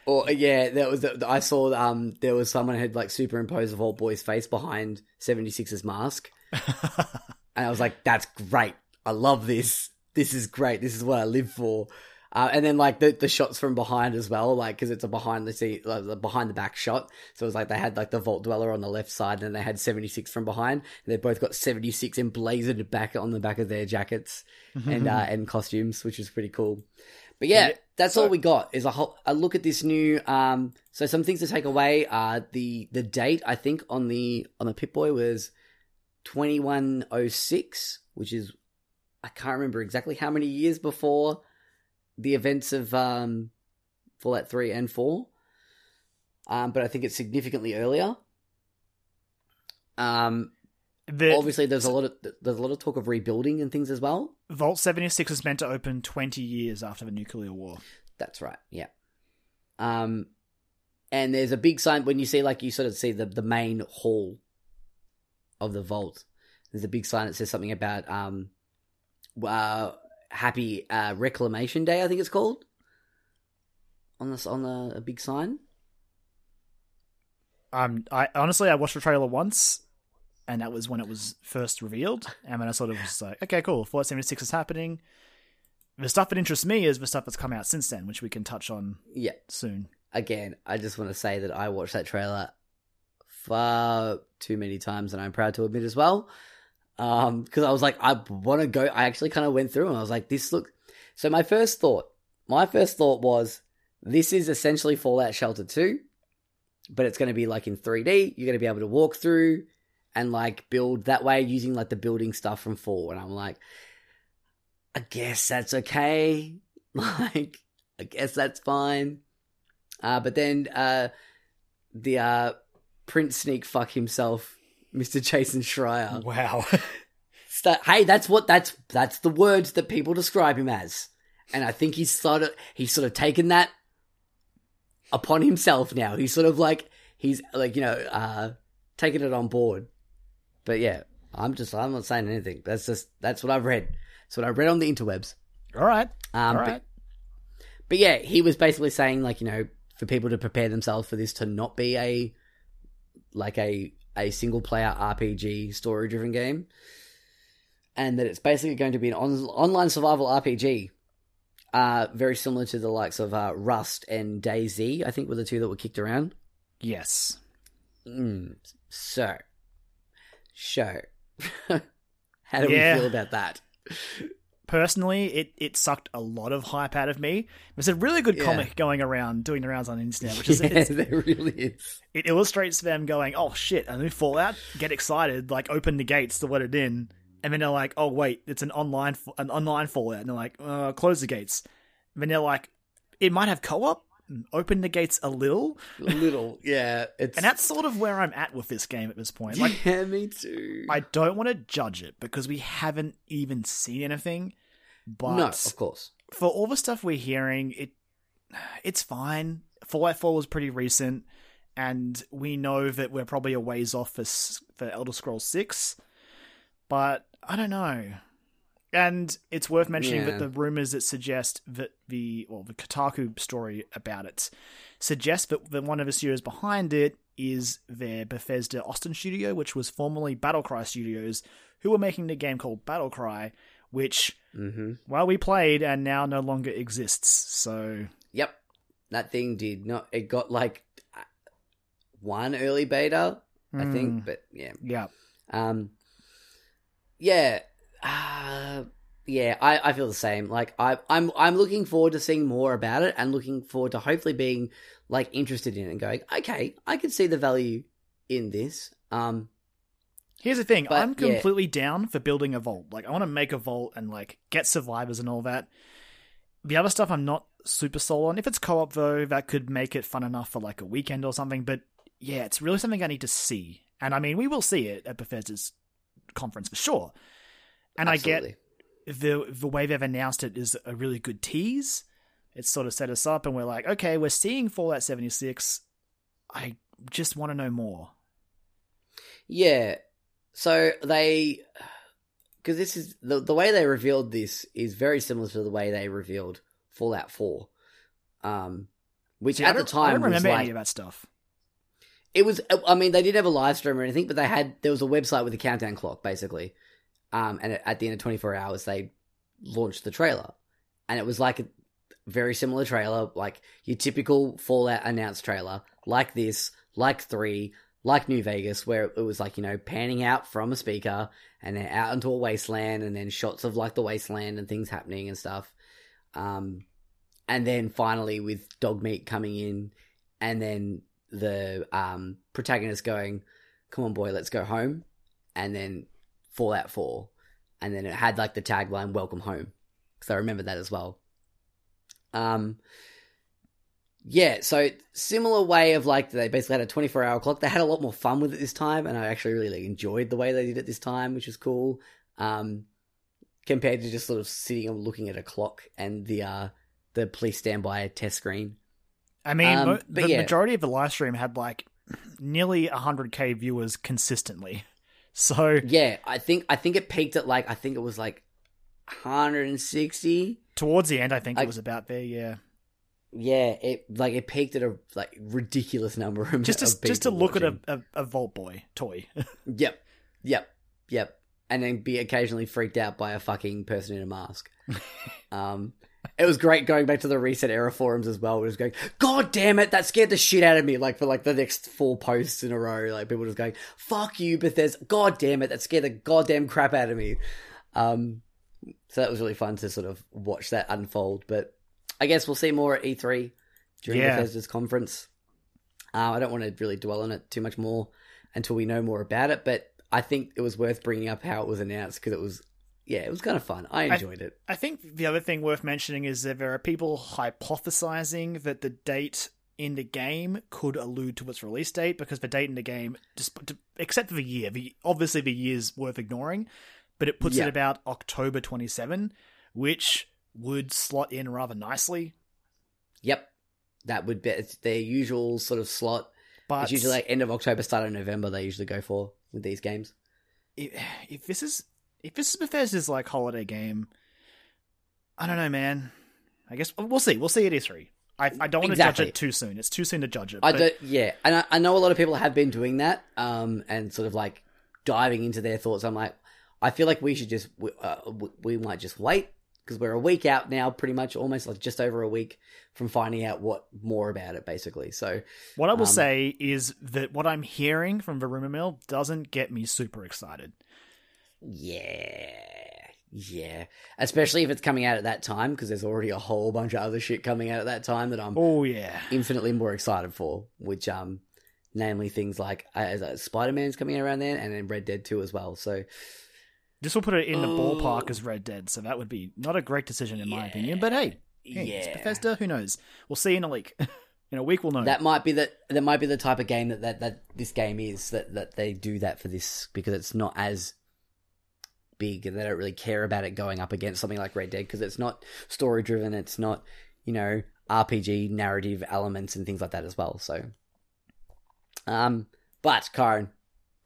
[0.05, 1.03] Or yeah, that was.
[1.05, 1.73] I saw.
[1.73, 7.65] Um, there was someone had like superimposed the Vault Boy's face behind 76's mask, and
[7.65, 8.75] I was like, "That's great.
[9.05, 9.89] I love this.
[10.13, 10.81] This is great.
[10.81, 11.87] This is what I live for."
[12.35, 15.07] Uh, and then like the the shots from behind as well, like because it's a
[15.07, 17.09] behind the seat, like, the behind the back shot.
[17.33, 19.55] So it was like they had like the Vault Dweller on the left side, and
[19.55, 20.81] they had 76 from behind.
[21.05, 24.43] And they both got 76 emblazoned back on the back of their jackets
[24.85, 26.83] and uh, and costumes, which is pretty cool.
[27.39, 30.19] But Yeah, that's so- all we got is a whole, a look at this new.
[30.25, 32.05] Um, so some things to take away.
[32.05, 35.51] Uh, the the date I think on the on the Pip Boy was
[36.23, 38.53] twenty one oh six, which is
[39.23, 41.41] I can't remember exactly how many years before
[42.17, 43.49] the events of um,
[44.19, 45.27] Fallout three and four.
[46.47, 48.15] Um, but I think it's significantly earlier.
[49.97, 50.51] Um,
[51.07, 53.89] the obviously, there's a lot of there's a lot of talk of rebuilding and things
[53.89, 54.34] as well.
[54.49, 57.77] Vault 76 was meant to open 20 years after the nuclear war.
[58.17, 58.57] That's right.
[58.69, 58.87] Yeah.
[59.79, 60.27] Um,
[61.11, 63.41] and there's a big sign when you see like you sort of see the the
[63.41, 64.39] main hall
[65.59, 66.23] of the vault.
[66.71, 68.49] There's a big sign that says something about um,
[69.41, 69.91] uh,
[70.29, 72.03] happy uh, reclamation day.
[72.03, 72.65] I think it's called
[74.19, 75.59] on this on the a big sign.
[77.73, 79.81] Um, I honestly I watched the trailer once,
[80.47, 83.41] and that was when it was first revealed, and then I sort of was like,
[83.43, 85.01] okay, cool, Fallout 76 is happening.
[85.97, 88.29] The stuff that interests me is the stuff that's come out since then, which we
[88.29, 89.31] can touch on Yeah.
[89.47, 89.87] soon.
[90.13, 92.49] Again, I just want to say that I watched that trailer
[93.27, 96.27] far too many times, and I'm proud to admit as well.
[96.97, 98.85] Um, because I was like, I want to go.
[98.85, 100.71] I actually kind of went through, and I was like, this look.
[101.15, 102.05] So my first thought,
[102.47, 103.61] my first thought was,
[104.01, 105.99] this is essentially Fallout Shelter Two,
[106.89, 108.33] but it's going to be like in 3D.
[108.37, 109.63] You're going to be able to walk through
[110.15, 113.13] and like build that way using like the building stuff from Four.
[113.13, 113.57] And I'm like,
[114.95, 116.55] I guess that's okay.
[116.95, 117.57] Like,
[117.99, 119.19] I guess that's fine.
[120.01, 121.09] Uh, but then uh,
[121.93, 122.53] the uh,
[123.05, 124.55] Prince sneak fuck himself,
[124.93, 125.21] Mr.
[125.21, 126.23] Jason Schreier.
[126.23, 126.65] Wow.
[127.49, 131.09] Sta- hey, that's what that's that's the words that people describe him as,
[131.53, 133.69] and I think he's sort of he's sort of taken that
[135.11, 136.17] upon himself now.
[136.17, 138.51] He's sort of like he's like you know uh,
[138.97, 139.87] taking it on board,
[140.65, 141.03] but yeah,
[141.33, 142.61] I'm just I'm not saying anything.
[142.65, 143.87] That's just that's what I've read.
[144.27, 145.35] That's what I read on the interwebs.
[145.75, 146.09] All right.
[146.33, 146.83] Um, All but-
[147.87, 151.15] But yeah, he was basically saying like you know for people to prepare themselves for
[151.15, 152.33] this to not be a
[153.33, 156.67] like a a single player RPG story driven game,
[157.95, 160.89] and that it's basically going to be an on- online survival RPG.
[161.73, 165.43] Uh, very similar to the likes of uh, Rust and DayZ, I think were the
[165.43, 166.33] two that were kicked around.
[166.79, 167.37] Yes.
[168.07, 168.55] Mm,
[168.87, 169.35] so,
[170.55, 170.99] so,
[171.67, 172.95] how do Yeah.
[172.95, 173.61] we feel about that?
[174.67, 177.47] Personally, it, it sucked a lot of hype out of me.
[177.75, 178.45] There's a really good Yeah.
[178.45, 181.51] comic going around, doing the rounds on the internet, which is yeah, it's, there really
[181.51, 182.01] is.
[182.15, 186.39] it illustrates them going, "Oh shit!" a new Fallout, get excited, like open the gates
[186.39, 187.09] to let it in,
[187.43, 190.55] and then they're like, "Oh wait, it's an online an online Fallout," and they're like,
[190.59, 191.61] uh, "Close the gates."
[192.15, 192.71] And then they're like,
[193.19, 194.03] "It might have co-op."
[194.51, 197.05] Open the gates a little, A little, yeah.
[197.19, 199.57] It's and that's sort of where I'm at with this game at this point.
[199.57, 200.85] Like, yeah, me too.
[200.89, 204.53] I don't want to judge it because we haven't even seen anything.
[205.05, 206.11] But no, of course.
[206.31, 207.91] for all the stuff we're hearing, it
[208.83, 209.61] it's fine.
[209.85, 211.25] Fallout 4 was pretty recent,
[211.77, 215.97] and we know that we're probably a ways off for for Elder Scrolls 6.
[216.89, 218.13] But I don't know.
[218.95, 220.31] And it's worth mentioning Yeah.
[220.31, 224.49] that the rumors that suggest that the well the Kotaku story about it
[224.99, 229.75] suggests that, the one of the studios behind it is their Bethesda Austin studio, which
[229.75, 231.43] was formerly Battlecry Studios,
[231.81, 233.51] who were making the game called Battlecry,
[233.91, 237.27] which hmm well, we played and now no longer exists.
[237.27, 238.55] So Yep,
[239.11, 240.07] that thing did not.
[240.13, 240.83] It got like
[241.13, 241.19] uh,
[242.21, 243.41] one early beta,
[243.73, 243.91] I Hmm.
[243.91, 245.07] think, but yeah, yeah,
[245.51, 245.89] um,
[247.19, 247.59] yeah,
[248.05, 248.83] uh,
[249.25, 249.57] yeah.
[249.61, 250.49] I, I feel the same.
[250.49, 253.99] Like I, I'm I'm looking forward to seeing more about it and looking forward to
[253.99, 254.69] hopefully being
[255.09, 257.83] like interested in it and going, okay, I can see the value
[258.29, 258.93] in this.
[259.11, 259.49] Um,
[260.41, 261.33] here's the thing: But, I'm yeah.
[261.33, 262.87] completely down for building a vault.
[262.91, 265.67] Like, I want to make a vault and like get survivors and all that.
[266.63, 268.37] The other stuff, I'm not super sold on.
[268.37, 271.33] If it's co-op though, that could make it fun enough for like a weekend or
[271.33, 271.63] something.
[271.63, 271.81] But
[272.19, 273.83] yeah, it's really something I need to see.
[274.01, 275.73] And I mean, we will see it at Bethesda's
[276.33, 277.13] conference for sure.
[277.97, 278.57] And I get
[279.07, 282.03] the the way they've announced it is a really good tease.
[282.55, 285.81] It's sort of set us up, and we're like, okay, we're seeing Fallout 76.
[286.53, 286.75] I
[287.11, 288.11] just want to know more.
[289.47, 289.95] Yeah.
[290.53, 291.59] So they,
[292.57, 295.91] because this is the the way they revealed this is very similar to the way
[295.91, 297.67] they revealed Fallout Four,
[298.43, 298.87] um,
[299.39, 301.25] which See, at the don't- I time don't was remember like any of that stuff.
[302.33, 302.61] it was.
[302.87, 305.01] I mean, they didn't have a live stream or anything, but they had there was
[305.01, 306.73] a website with a countdown clock basically,
[307.31, 309.11] um, and at the end of twenty four hours they
[309.63, 310.53] launched the trailer,
[311.09, 311.65] and it was like a
[312.27, 317.73] very similar trailer, like your typical Fallout announced trailer, like this, like three,
[318.03, 321.29] like New Vegas, where it was like you know panning out from a speaker
[321.61, 324.89] and then out into a wasteland, and then shots of like the wasteland and things
[324.89, 325.71] happening and stuff,
[326.33, 326.85] um,
[327.47, 329.91] and then finally with dog meat coming in,
[330.41, 331.01] and then
[331.31, 333.43] the um protagonist going,
[333.91, 335.03] "Come on, boy, let's go home,"
[335.55, 336.05] and then
[336.55, 337.29] Fallout Four,
[337.81, 339.67] and then it had like the tagline "Welcome home,"
[340.19, 341.19] because I remember that as well.
[342.33, 342.77] Um,
[344.27, 347.59] yeah, so similar way of like they basically had a 24 hour clock.
[347.59, 349.83] They had a lot more fun with it this time, and I actually really like,
[349.83, 351.99] enjoyed the way they did it this time, which was cool.
[352.37, 352.85] Um,
[353.65, 356.69] compared to just sort of sitting and looking at a clock and the uh
[357.13, 358.75] the police standby test screen.
[359.45, 360.37] I mean, Um, the yeah.
[360.37, 361.85] majority of the live stream had like
[362.39, 364.83] nearly 100k viewers consistently.
[365.37, 368.41] So Yeah, I think I think it peaked at like I think it was like
[369.23, 370.59] 160.
[370.75, 372.21] towards the end, I think I- it was about there.
[372.23, 372.55] Yeah,
[373.31, 377.29] Yeah, it like it peaked at a like ridiculous number of just to just to
[377.31, 377.79] look watching.
[377.87, 379.25] at a, a, a Vault Boy toy.
[379.65, 379.99] Yep,
[380.43, 380.69] yep,
[381.09, 381.37] yep,
[381.69, 384.69] and then be occasionally freaked out by a fucking person in a mask.
[385.51, 385.93] um,
[386.37, 388.57] it was great going back to the ResetEra forums as well.
[388.57, 390.97] It was going, God damn it, that scared the shit out of me.
[390.97, 394.39] Like for like the next four posts in a row, like people just going, "Fuck
[394.39, 397.37] you, Bethesda." God damn it, that scared the goddamn crap out of me.
[397.93, 398.41] Um,
[399.09, 401.45] so that was really fun to sort of watch that unfold.
[401.47, 401.73] But
[402.19, 403.51] I guess we'll see more at E3
[404.03, 404.35] during Yeah.
[404.35, 405.27] Bethesda's conference.
[406.13, 408.09] Uh, I don't want to really dwell on it too much more
[408.53, 411.61] until we know more about it, but I think it was worth bringing up how
[411.61, 412.61] it was announced because it was,
[413.05, 413.87] yeah, it was kind of fun.
[413.91, 414.57] I enjoyed it.
[414.67, 418.89] I think the other thing worth mentioning is that there are people hypothesizing that the
[418.89, 422.81] date in the game could allude to its release date because the date in the
[422.81, 423.17] game,
[423.97, 426.67] except for the year, the, obviously the year's worth ignoring,
[427.19, 427.65] but it puts Yeah.
[427.65, 429.33] it about October 27,
[429.73, 432.35] which would slot in rather nicely.
[433.21, 433.49] Yep,
[434.05, 436.29] that would be their usual sort of slot.
[436.67, 438.49] But it's usually like end of October, start of November.
[438.49, 440.13] They usually go for with these games.
[440.77, 440.93] if,
[441.29, 441.83] if this is
[442.25, 444.07] if this is Bethesda's like holiday game,
[445.37, 446.11] I don't know, man.
[446.69, 447.37] I guess we'll see.
[447.37, 448.07] We'll see at E3.
[448.37, 449.25] I, I don't want Exactly.
[449.25, 449.77] to judge it too soon.
[449.79, 450.59] It's too soon to judge it.
[450.63, 452.97] I but- don't, yeah, and I, I know a lot of people have been doing
[452.97, 454.61] that, um, and sort of like
[455.05, 456.03] diving into their thoughts.
[456.03, 456.35] I'm like,
[456.81, 459.47] I feel like we should just, we, uh, we- we might just wait
[459.85, 462.59] because we're a week out now, pretty much, almost like just over a week
[462.93, 465.11] from finding out what more about it, basically.
[465.11, 465.41] So,
[465.77, 469.51] What I will Um, say is that what I'm hearing from the rumor mill doesn't
[469.51, 470.71] get me super excited.
[471.65, 472.51] Yeah,
[473.31, 473.85] yeah,
[474.17, 477.01] especially if it's coming out at that time because there's already a whole bunch of
[477.01, 480.65] other shit coming out at that time that I'm Oh yeah, infinitely more excited for,
[480.77, 481.39] which, um,
[481.93, 485.41] namely things like uh, Spider Man's coming out around then, and then Red Dead Two
[485.41, 485.75] as well.
[485.75, 486.03] So.
[487.01, 487.95] this will put it in the Oh.
[487.95, 490.99] ballpark as Red Dead, so that would be not a great decision in my opinion.
[490.99, 492.17] But hey, hey it's Yeah.
[492.17, 492.55] Bethesda.
[492.55, 492.97] Who knows?
[493.29, 493.95] We'll see in a week.
[494.51, 495.03] in a week, we'll know.
[495.03, 497.71] That might be the that might be the type of game that, that, that this
[497.73, 500.93] game is that, that they do that for this because it's not as
[502.17, 504.85] big and they don't really care about it going up against something like Red Dead
[504.87, 506.83] because it's not story driven, it's not
[507.25, 510.37] you know RPG narrative elements and things like that as well.
[510.39, 510.63] So,
[512.07, 512.47] um,
[512.81, 513.49] but Kyron,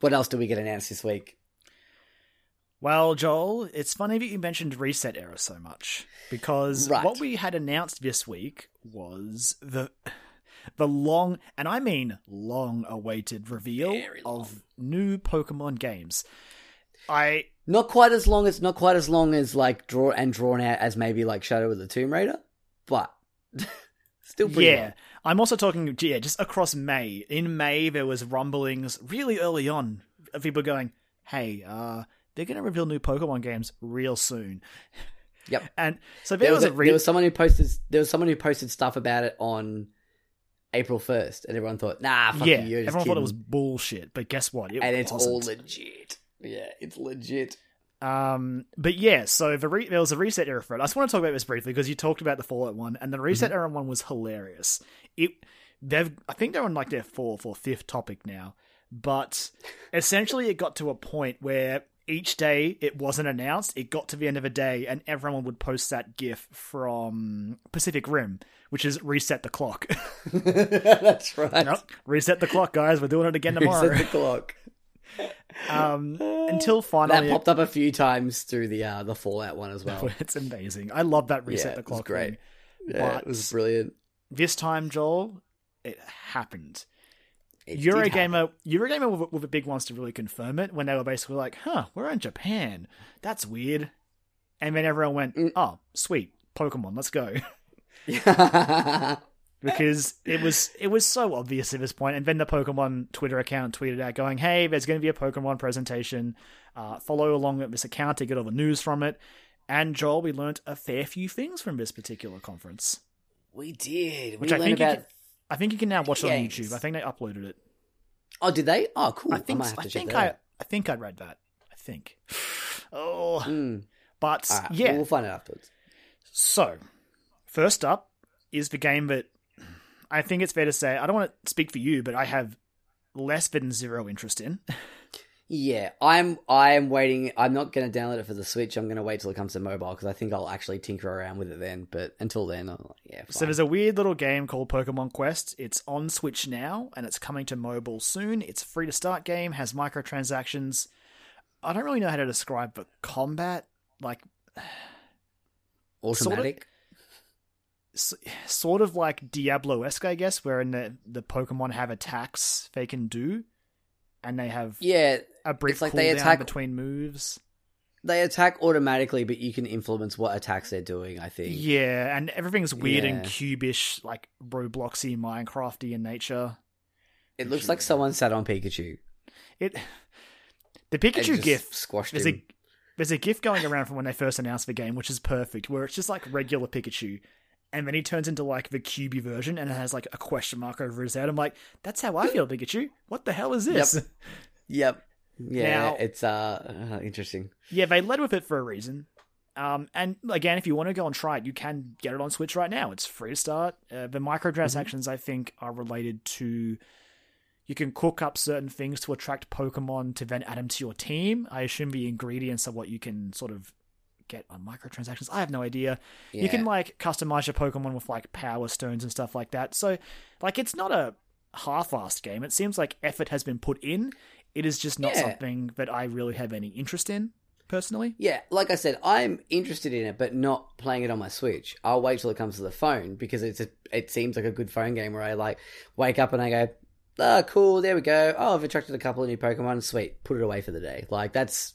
[0.00, 1.36] what else do we get announced this week?
[2.82, 7.04] Well, Joel, it's funny that you mentioned ResetEra so much because Right.
[7.04, 9.90] what we had announced this week was the
[10.76, 16.24] the long and I mean long awaited reveal of new Pokemon games.
[17.08, 20.60] I Not quite as long as not quite as long as like draw and drawn
[20.60, 22.40] out as maybe like Shadow of the Tomb Raider,
[22.86, 23.14] but
[24.22, 24.92] still pretty yeah, long.
[25.24, 27.24] I'm also talking yeah, just across May.
[27.28, 30.02] In May there was rumblings really early on
[30.34, 30.90] of people going,
[31.22, 32.02] "Hey, uh
[32.34, 34.62] they're going to reveal new Pokemon games real soon."
[35.48, 35.64] Yep.
[35.76, 38.10] And so there, there was, was, a re- there was someone who posted there was
[38.10, 39.88] someone who posted stuff about it on
[40.74, 44.52] April first, and everyone thought, "Nah, yeah, you." Everyone thought it was bullshit, but guess
[44.52, 44.72] what?
[44.72, 45.32] It and it's wasn't.
[45.32, 46.18] all legit.
[46.40, 47.56] Yeah, it's legit.
[48.02, 50.80] Um, but yeah, so the re- there was a ResetEra for it.
[50.80, 52.96] I just want to talk about this briefly because you talked about the Fallout one,
[53.00, 54.82] and the ResetEra one was hilarious.
[55.16, 55.32] It
[55.82, 58.54] they've I think they're on like their fourth or fifth topic now,
[58.90, 59.50] but
[59.92, 63.74] essentially it got to a point where each day it wasn't announced.
[63.76, 67.58] It got to the end of a day, and everyone would post that GIF from
[67.70, 68.40] Pacific Rim,
[68.70, 69.86] which is reset the clock.
[70.32, 71.66] That's right.
[71.66, 73.00] Nope, reset the clock, guys.
[73.00, 73.88] We're doing it again tomorrow.
[73.88, 74.56] Reset the clock.
[75.68, 79.70] Um, until That finally, popped up a few times through the uh, the Fallout one
[79.70, 80.08] as well.
[80.20, 80.90] it's amazing.
[80.92, 82.06] I love that reset Yeah, the it was clock.
[82.06, 82.28] great.
[82.30, 82.38] thing.
[82.88, 83.94] Yeah, But- it was brilliant.
[84.30, 85.42] This time, Joel,
[85.84, 85.98] it
[86.32, 86.84] happened.
[87.66, 91.04] It Eurogamer, Eurogamer were, were the big ones to really confirm it when they were
[91.04, 92.86] basically like, "Huh, we're in Japan.
[93.22, 93.90] That's weird."
[94.60, 95.52] And then everyone went, Mm.
[95.56, 97.34] "Oh, sweet, Pokemon, let's go."
[99.62, 102.16] because it was it was so obvious at this point.
[102.16, 105.12] And then the Pokemon Twitter account tweeted out going, "Hey, there's going to be a
[105.12, 106.36] Pokemon presentation.
[106.76, 109.18] Uh, follow along at this account to get all the news from it."
[109.68, 113.00] And Joel, we learnt a fair few things from this particular conference.
[113.52, 114.40] we did.
[114.40, 114.96] Which we I learned think you about.
[114.96, 115.06] can-
[115.52, 116.32] I think you can now watch it on.
[116.46, 116.72] YouTube.
[116.72, 117.56] I think they uploaded it.
[118.40, 118.86] Oh, did they?
[118.94, 119.34] Oh, cool.
[119.34, 120.34] I think I check think I.
[120.60, 121.38] I think I read that.
[121.72, 122.16] I think.
[122.92, 123.84] Oh, Mm.
[124.18, 124.92] but right, yeah.
[124.96, 125.70] we'll find out afterwards.
[126.32, 126.76] So,
[127.46, 128.10] first up
[128.50, 129.26] is the game that
[130.10, 132.24] I think it's fair to say I don't want to speak for you, but I
[132.24, 132.56] have
[133.14, 134.58] less than zero interest in.
[135.52, 136.38] Yeah, I'm.
[136.48, 137.32] I'm waiting.
[137.36, 138.76] I'm not going to download it for the Switch.
[138.76, 141.10] I'm going to wait till it comes to mobile because I think I'll actually tinker
[141.10, 141.88] around with it then.
[141.90, 143.22] But until then, I'm like, yeah.
[143.30, 145.56] So there's a weird little game called Pokemon Quest.
[145.58, 148.42] It's on Switch now, and it's coming to mobile soon.
[148.42, 150.86] It's a free to start game, has microtransactions.
[151.64, 153.66] I don't really know how to describe the combat.
[154.00, 154.22] Like
[156.04, 156.58] automatic.
[156.58, 156.64] s-
[157.94, 163.06] sort of like Diablo esque, I guess, wherein the the Pokemon have attacks they can
[163.08, 163.44] do,
[164.22, 167.40] and they have yeah, a brief it's like cooldown they attack- between moves.
[168.04, 171.18] they attack automatically, but you can influence what attacks they're doing.
[171.18, 171.54] I think.
[171.58, 176.56] Yeah, and everything's weird and cubish, like Robloxy, Minecrafty in nature.
[177.38, 178.98] It looks like someone sat on Pikachu.
[179.58, 179.74] It
[180.90, 181.74] the Pikachu just GIF.
[181.74, 182.42] squashed There's him.
[182.48, 182.54] a
[182.96, 185.70] there's a GIF going around from when they first announced the game, which is perfect,
[185.70, 187.20] where it's just like regular Pikachu,
[187.72, 190.58] and then he turns into like the cubey version, and it has like a question
[190.58, 191.28] mark over his head.
[191.28, 192.90] I'm like, that's how I feel, Pikachu.
[193.08, 193.94] What the hell is this?
[193.94, 194.04] Yep.
[194.68, 195.06] Yep.
[195.38, 197.50] Yeah, Now- it's uh, uh interesting.
[197.70, 199.06] Yeah, they led with it for a reason.
[199.56, 202.20] Um, and again, if you want to go and try it, you can get it
[202.20, 202.92] on Switch right now.
[202.92, 203.74] It's free to start.
[203.90, 206.78] Uh, the microtransactions, I think, are related to
[207.66, 210.94] you can cook up certain things to attract Pokemon to then add them to your
[210.94, 211.46] team.
[211.50, 213.72] I assume the ingredients are what you can sort of
[214.30, 215.28] get on microtransactions.
[215.30, 215.98] I have no idea.
[216.32, 219.74] You can like customize your Pokemon with like power stones and stuff like that.
[219.74, 219.98] So,
[220.40, 221.14] like, it's not a
[221.54, 222.42] half-assed game.
[222.44, 224.12] It seems like effort has been put in.
[224.54, 225.22] It is just not Yeah.
[225.22, 227.30] something that I really have any interest in
[227.68, 228.14] personally.
[228.18, 231.76] Yeah, like I said, I'm interested in it, but not playing it on my Switch.
[231.84, 234.50] I'll wait till it comes to the phone because it's a, it seems like a
[234.50, 235.58] good phone game where I like
[235.96, 236.68] wake up and I go,
[237.20, 238.34] ah, cool, there we go.
[238.36, 239.82] Oh, I've attracted a couple of new Pokemon.
[239.82, 241.06] Sweet, put it away for the day.
[241.10, 241.74] Like that's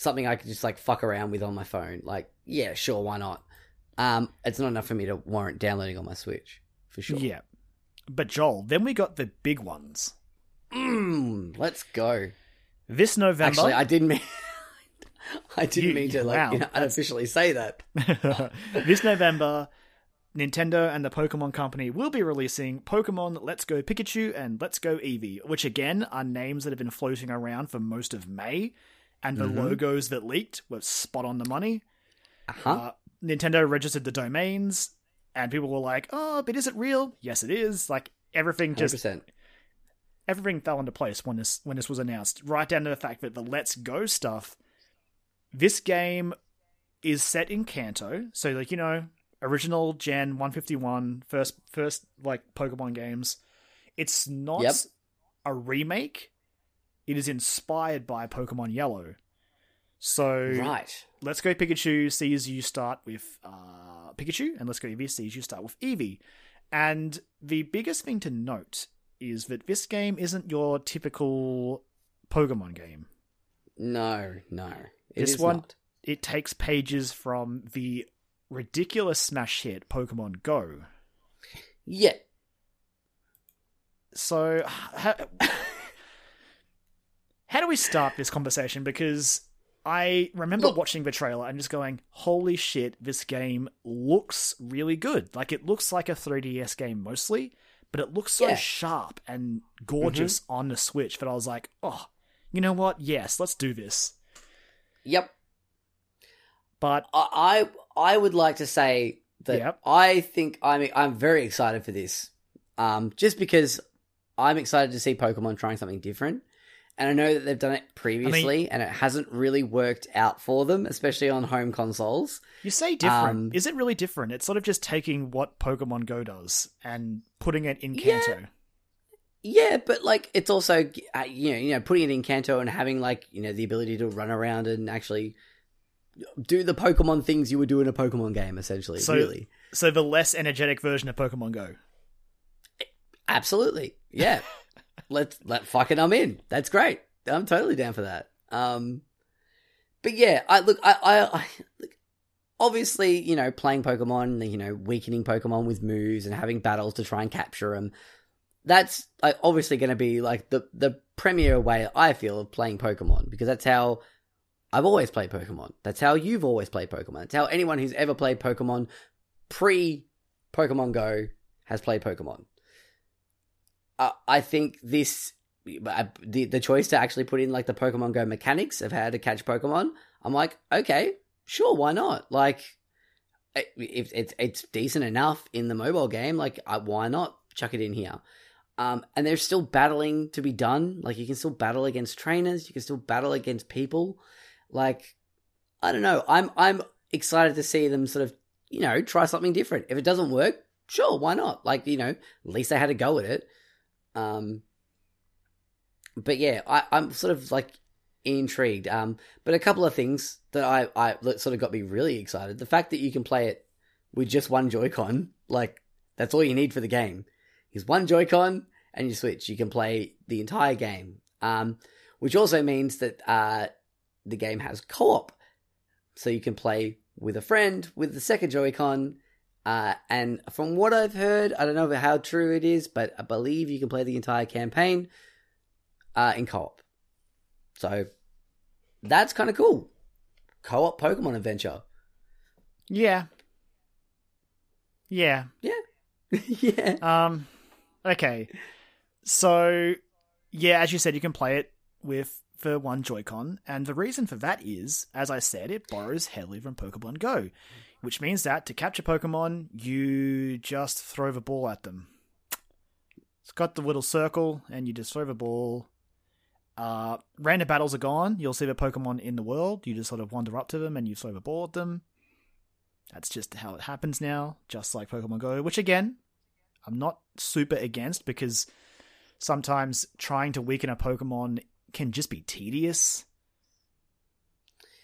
[0.00, 2.00] something I could just like fuck around with on my phone.
[2.04, 3.42] Like, yeah, sure, why not?
[3.98, 7.18] Um, it's not enough for me to warrant downloading on my Switch for sure.
[7.18, 7.40] Yeah.
[8.10, 10.14] But Joel, then we got the big ones.
[10.72, 12.30] Mm, let's go.
[12.88, 13.50] This November.
[13.60, 14.20] Actually, I didn't mean.
[15.56, 17.82] I didn't You- mean to like wow, you know, unofficially say that.
[18.74, 19.68] this November,
[20.36, 24.96] Nintendo and the Pokemon Company will be releasing Pokemon Let's Go Pikachu and Let's Go
[24.96, 28.72] Eevee, which again are names that have been floating around for most of May,
[29.22, 29.56] and the Mhm.
[29.56, 31.82] logos that leaked were spot on the money.
[32.48, 32.70] Uh-huh.
[32.70, 32.92] Uh,
[33.22, 34.90] Nintendo registered the domains,
[35.34, 37.90] and people were like, "Oh, but is it real?" Yes, it is.
[37.90, 39.30] Like everything just percent.
[40.28, 42.42] everything fell into place when this when this was announced.
[42.44, 44.56] Right down to the fact that the Let's Go stuff.
[45.52, 46.32] This game
[47.02, 49.06] is set in Kanto, so like you know,
[49.42, 53.38] original Gen 151 first first like Pokemon games.
[53.96, 54.74] It's not Yep.
[55.46, 56.32] a remake.
[57.10, 59.16] It is inspired by Pokemon Yellow.
[59.98, 61.06] So Right.
[61.20, 65.42] Let's Go Pikachu sees you start with uh, Pikachu, and Let's Go Eevee sees you
[65.42, 66.20] start with Eevee.
[66.70, 68.86] And the biggest thing to note
[69.18, 71.82] is that this game isn't your typical
[72.30, 73.06] Pokemon game.
[73.76, 74.68] No, no.
[75.14, 75.74] It This is one- not.
[76.04, 78.06] It takes pages from the
[78.50, 80.84] ridiculous smash hit Pokemon Go.
[81.84, 82.14] Yeah.
[84.14, 85.16] So, how,
[87.50, 88.84] how do we start this conversation?
[88.84, 89.40] Because
[89.84, 94.94] I remember Look- watching the trailer and just going, holy shit, this game looks really
[94.94, 95.34] good.
[95.34, 97.52] Like, it looks like a 3DS game mostly,
[97.90, 98.54] but it looks so Yeah.
[98.54, 102.06] sharp and gorgeous on the Switch that I was like, oh,
[102.52, 103.00] you know what?
[103.00, 104.12] Yes, let's do this.
[105.04, 105.30] Yep.
[106.78, 107.66] But I
[107.96, 109.80] I I would like to say that Yep.
[109.84, 112.30] I think I'm I'm very excited for this.
[112.78, 113.80] Um, just because
[114.38, 116.42] I'm excited to see Pokemon trying something different.
[116.98, 120.66] And I know that they've done it previously and it hasn't really worked out for
[120.66, 122.42] them, especially on home consoles.
[122.62, 123.30] you say different.
[123.30, 124.32] Um, Is it really different?
[124.32, 128.20] It's sort of just taking what Pokemon Go does and putting it in Yeah.
[129.42, 132.68] Yeah, but like it's also uh, you know you know putting it in Kanto and
[132.68, 135.34] having like you know the ability to run around and actually
[136.46, 138.58] do the Pokemon things you would do in a Pokemon game.
[138.58, 141.76] Essentially, So- really, So the less energetic version of Pokemon Go.
[143.28, 144.40] absolutely, yeah.
[145.10, 146.40] Let's let fucking I'm in.
[146.48, 147.00] That's great.
[147.26, 148.30] I'm totally down for that.
[148.50, 149.02] Um,
[150.02, 151.46] but yeah, I look, I, I, I
[151.80, 151.90] look,
[152.58, 157.04] obviously, you know, playing Pokemon, you know, weakening Pokemon with moves and having battles to
[157.04, 157.92] try and capture them.
[158.64, 162.78] That's like obviously going to be like the the premier way I feel of playing
[162.78, 164.00] Pokemon because that's how
[164.72, 165.72] I've always played Pokemon.
[165.82, 167.20] That's how you've always played Pokemon.
[167.20, 168.88] That's how anyone who's ever played Pokemon
[169.48, 170.04] pre
[170.52, 171.26] Pokemon Go
[171.64, 172.44] has played Pokemon.
[174.00, 175.34] Uh, I think this
[175.86, 179.10] uh, the the choice to actually put in like the Pokemon Go mechanics of how
[179.10, 179.90] to catch Pokemon.
[180.22, 182.32] I'm like, okay, sure, why not?
[182.32, 182.60] Like,
[183.54, 187.82] it- if it's it's decent enough in the mobile game, like, why not chuck it
[187.82, 188.20] in here?
[188.78, 191.00] Um, and there's still battling to be done.
[191.02, 192.66] Like, you can still battle against trainers.
[192.66, 194.18] You can still battle against people.
[194.70, 195.14] Like,
[195.82, 196.24] I don't know.
[196.26, 196.80] I'm I'm
[197.12, 198.32] excited to see them sort of
[198.70, 199.86] you know try something different.
[199.90, 200.56] If it doesn't work,
[200.86, 201.66] sure, why not?
[201.66, 203.46] Like, you know, at least they had a go at it.
[204.14, 204.62] Um,
[206.16, 207.72] but yeah, I, I'm sort of like
[208.24, 208.88] intrigued.
[208.88, 212.18] Um, but a couple of things that I, I that sort of got me really
[212.18, 212.58] excited.
[212.58, 213.66] The fact that you can play it
[214.14, 215.80] with just one Joy-Con, like
[216.16, 217.24] that's all you need for the game,
[217.72, 219.48] is one Joy-Con and you switch.
[219.48, 221.18] You can play the entire game.
[221.42, 221.78] Um,
[222.20, 223.66] which also means that uh,
[224.24, 225.32] the game has co-op,
[226.14, 229.16] so you can play with a friend with the second Joy-Con.
[229.64, 233.22] Uh, and from what I've heard, I don't know how true it is, but I
[233.22, 235.08] believe you can play the entire campaign
[236.16, 236.80] uh, in co-op.
[237.76, 238.06] So
[239.02, 239.90] that's kind of cool.
[240.62, 241.82] Co-op Pokemon adventure.
[242.88, 243.24] Yeah.
[245.08, 245.44] Yeah.
[246.30, 246.96] yeah.
[247.02, 247.46] Um
[248.04, 248.48] okay.
[249.24, 249.94] So
[250.50, 251.72] yeah, as you said, you can play it
[252.02, 256.26] with for one Joy-Con, and the reason for that is, as I said, it borrows
[256.26, 257.48] heavily from Pokemon Go,
[258.00, 262.06] which means that to capture Pokemon, you just throw the ball at them.
[263.42, 265.88] It's got the little circle, and you just throw the ball.
[266.78, 268.36] Uh, random battles are gone.
[268.38, 269.86] You'll see the Pokemon in the world.
[269.86, 272.02] You just sort of wander up to them and you throw the ball at them.
[273.12, 276.16] That's just how it happens now, just like Pokemon Go, which again,
[276.86, 278.66] I'm not super against because
[279.38, 281.58] sometimes trying to weaken a Pokemon
[281.92, 283.26] can just be tedious.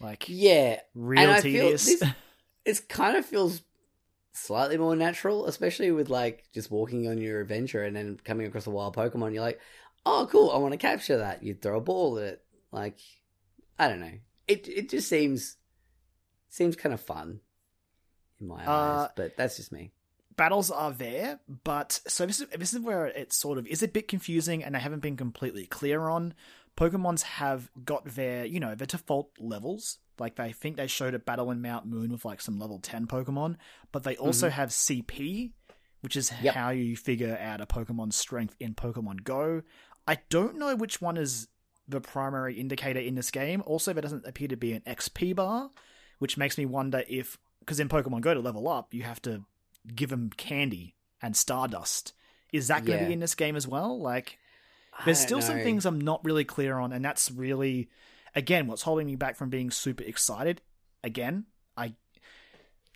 [0.01, 1.85] Like Yeah, real and I feel tedious.
[1.85, 2.03] this-
[2.67, 3.63] it kind of feels
[4.35, 8.67] slightly more natural, especially with like just walking on your adventure and then coming across
[8.67, 9.35] a wild Pokemon.
[9.35, 9.61] You're like,
[10.07, 11.43] oh, cool, I want to capture that.
[11.43, 12.45] You throw a ball at it.
[12.73, 12.99] Like,
[13.79, 14.13] I don't know.
[14.49, 15.57] It it just seems
[16.49, 17.41] seems kind of fun
[18.41, 19.93] in my eyes, Uh, but that's just me.
[20.37, 23.89] battles are there, but so this is this is where it sort of is a
[23.89, 26.35] bit confusing, and I haven't been completely clear on.
[26.77, 29.99] Pokemon's have got their you know their default levels.
[30.19, 33.07] Like they think they showed a battle in Mount Moon with like some level ten
[33.07, 33.57] Pokemon,
[33.93, 35.53] but they also have CP,
[36.01, 36.55] which is Yep.
[36.55, 39.63] how you figure out a Pokemon's strength in Pokemon Go.
[40.09, 41.49] I don't know which one is
[41.89, 43.63] the primary indicator in this game.
[43.67, 45.71] Also, there doesn't appear to be an XP bar,
[46.19, 49.43] which makes me wonder if because in Pokemon Go to level up, you have to
[49.95, 52.13] give them candy and Stardust.
[52.53, 53.09] Is that going to Yeah.
[53.09, 54.01] be in this game as well?
[54.01, 54.39] Like,
[55.05, 57.89] there's still some things I'm not really clear on, and that's really,
[58.37, 60.61] again, what's holding me back from being super excited.
[61.03, 61.47] Again,
[61.77, 61.95] I,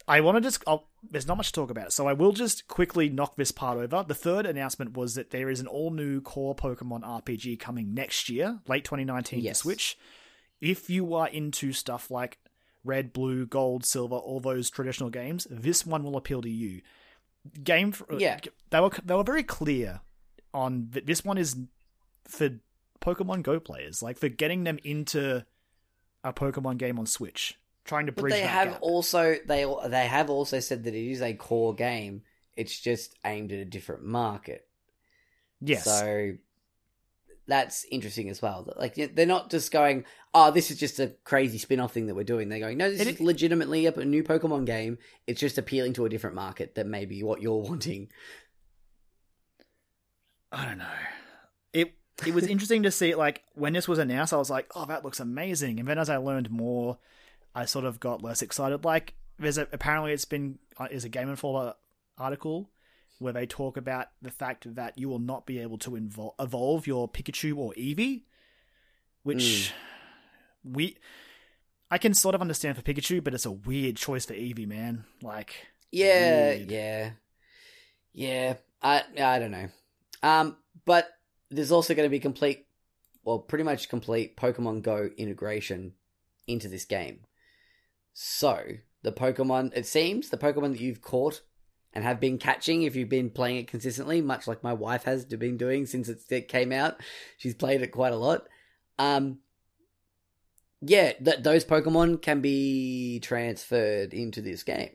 [0.06, 0.62] I want to just.
[0.66, 3.78] I'll, there's not much to talk about, so I will just quickly knock this part
[3.78, 4.04] over.
[4.06, 8.28] The third announcement was that there is an all new core Pokemon RPG coming next
[8.28, 9.58] year, late 2019 Yes.
[9.58, 9.98] to Switch.
[10.60, 12.38] If you are into stuff like
[12.84, 16.82] red, blue, gold, silver, all those traditional games, this one will appeal to you.
[17.64, 18.38] Game, Yeah.
[18.70, 20.00] they were they were very clear
[20.52, 21.06] on that.
[21.06, 21.56] This one is
[22.28, 22.50] for
[23.00, 25.44] Pokemon Go players, like for getting them into
[26.24, 28.78] a Pokemon game on Switch, trying to But bridge they that have gap.
[28.82, 32.22] also they they have also said that it is a core game.
[32.56, 34.66] It's just aimed at a different market.
[35.60, 36.32] yes, So
[37.46, 38.72] that's interesting as well.
[38.76, 40.04] Like they're not just going,
[40.34, 43.00] "Oh, this is just a crazy spin-off thing that we're doing." They're going, "No, this
[43.00, 44.98] It- is legitimately a, a new Pokemon game.
[45.26, 48.10] It's just appealing to a different market that may be what you're wanting."
[50.52, 50.86] I don't know.
[52.26, 53.14] It was interesting to see.
[53.14, 56.08] Like when this was announced, I was like, "Oh, that looks amazing!" And then as
[56.10, 56.98] I learned more,
[57.54, 58.84] I sort of got less excited.
[58.84, 61.74] Like there's a, apparently it's been uh, is a Game Informer
[62.18, 62.70] article
[63.18, 66.86] where they talk about the fact that you will not be able to invol- evolve
[66.86, 68.22] your Pikachu or Eevee,
[69.22, 69.72] which
[70.64, 70.96] we
[71.90, 75.04] I can sort of understand for Pikachu, but it's a weird choice for Eevee, man.
[75.22, 75.54] Like
[75.90, 76.70] Yeah, Weird.
[76.70, 77.10] yeah,
[78.12, 78.54] yeah.
[78.82, 79.68] I I don't know.
[80.22, 81.08] Um, but
[81.50, 82.66] there's also going to be complete,
[83.24, 85.92] well, pretty much complete Pokemon Go integration
[86.46, 87.20] into this game.
[88.12, 88.64] So
[89.02, 91.42] the Pokemon, it seems, the Pokemon that you've caught
[91.92, 95.24] and have been catching, if you've been playing it consistently, much like my wife has
[95.24, 97.00] been doing since it came out,
[97.36, 98.46] she's played it quite a lot.
[98.98, 99.38] Um,
[100.80, 104.90] yeah, th- those Pokemon can be transferred into this game,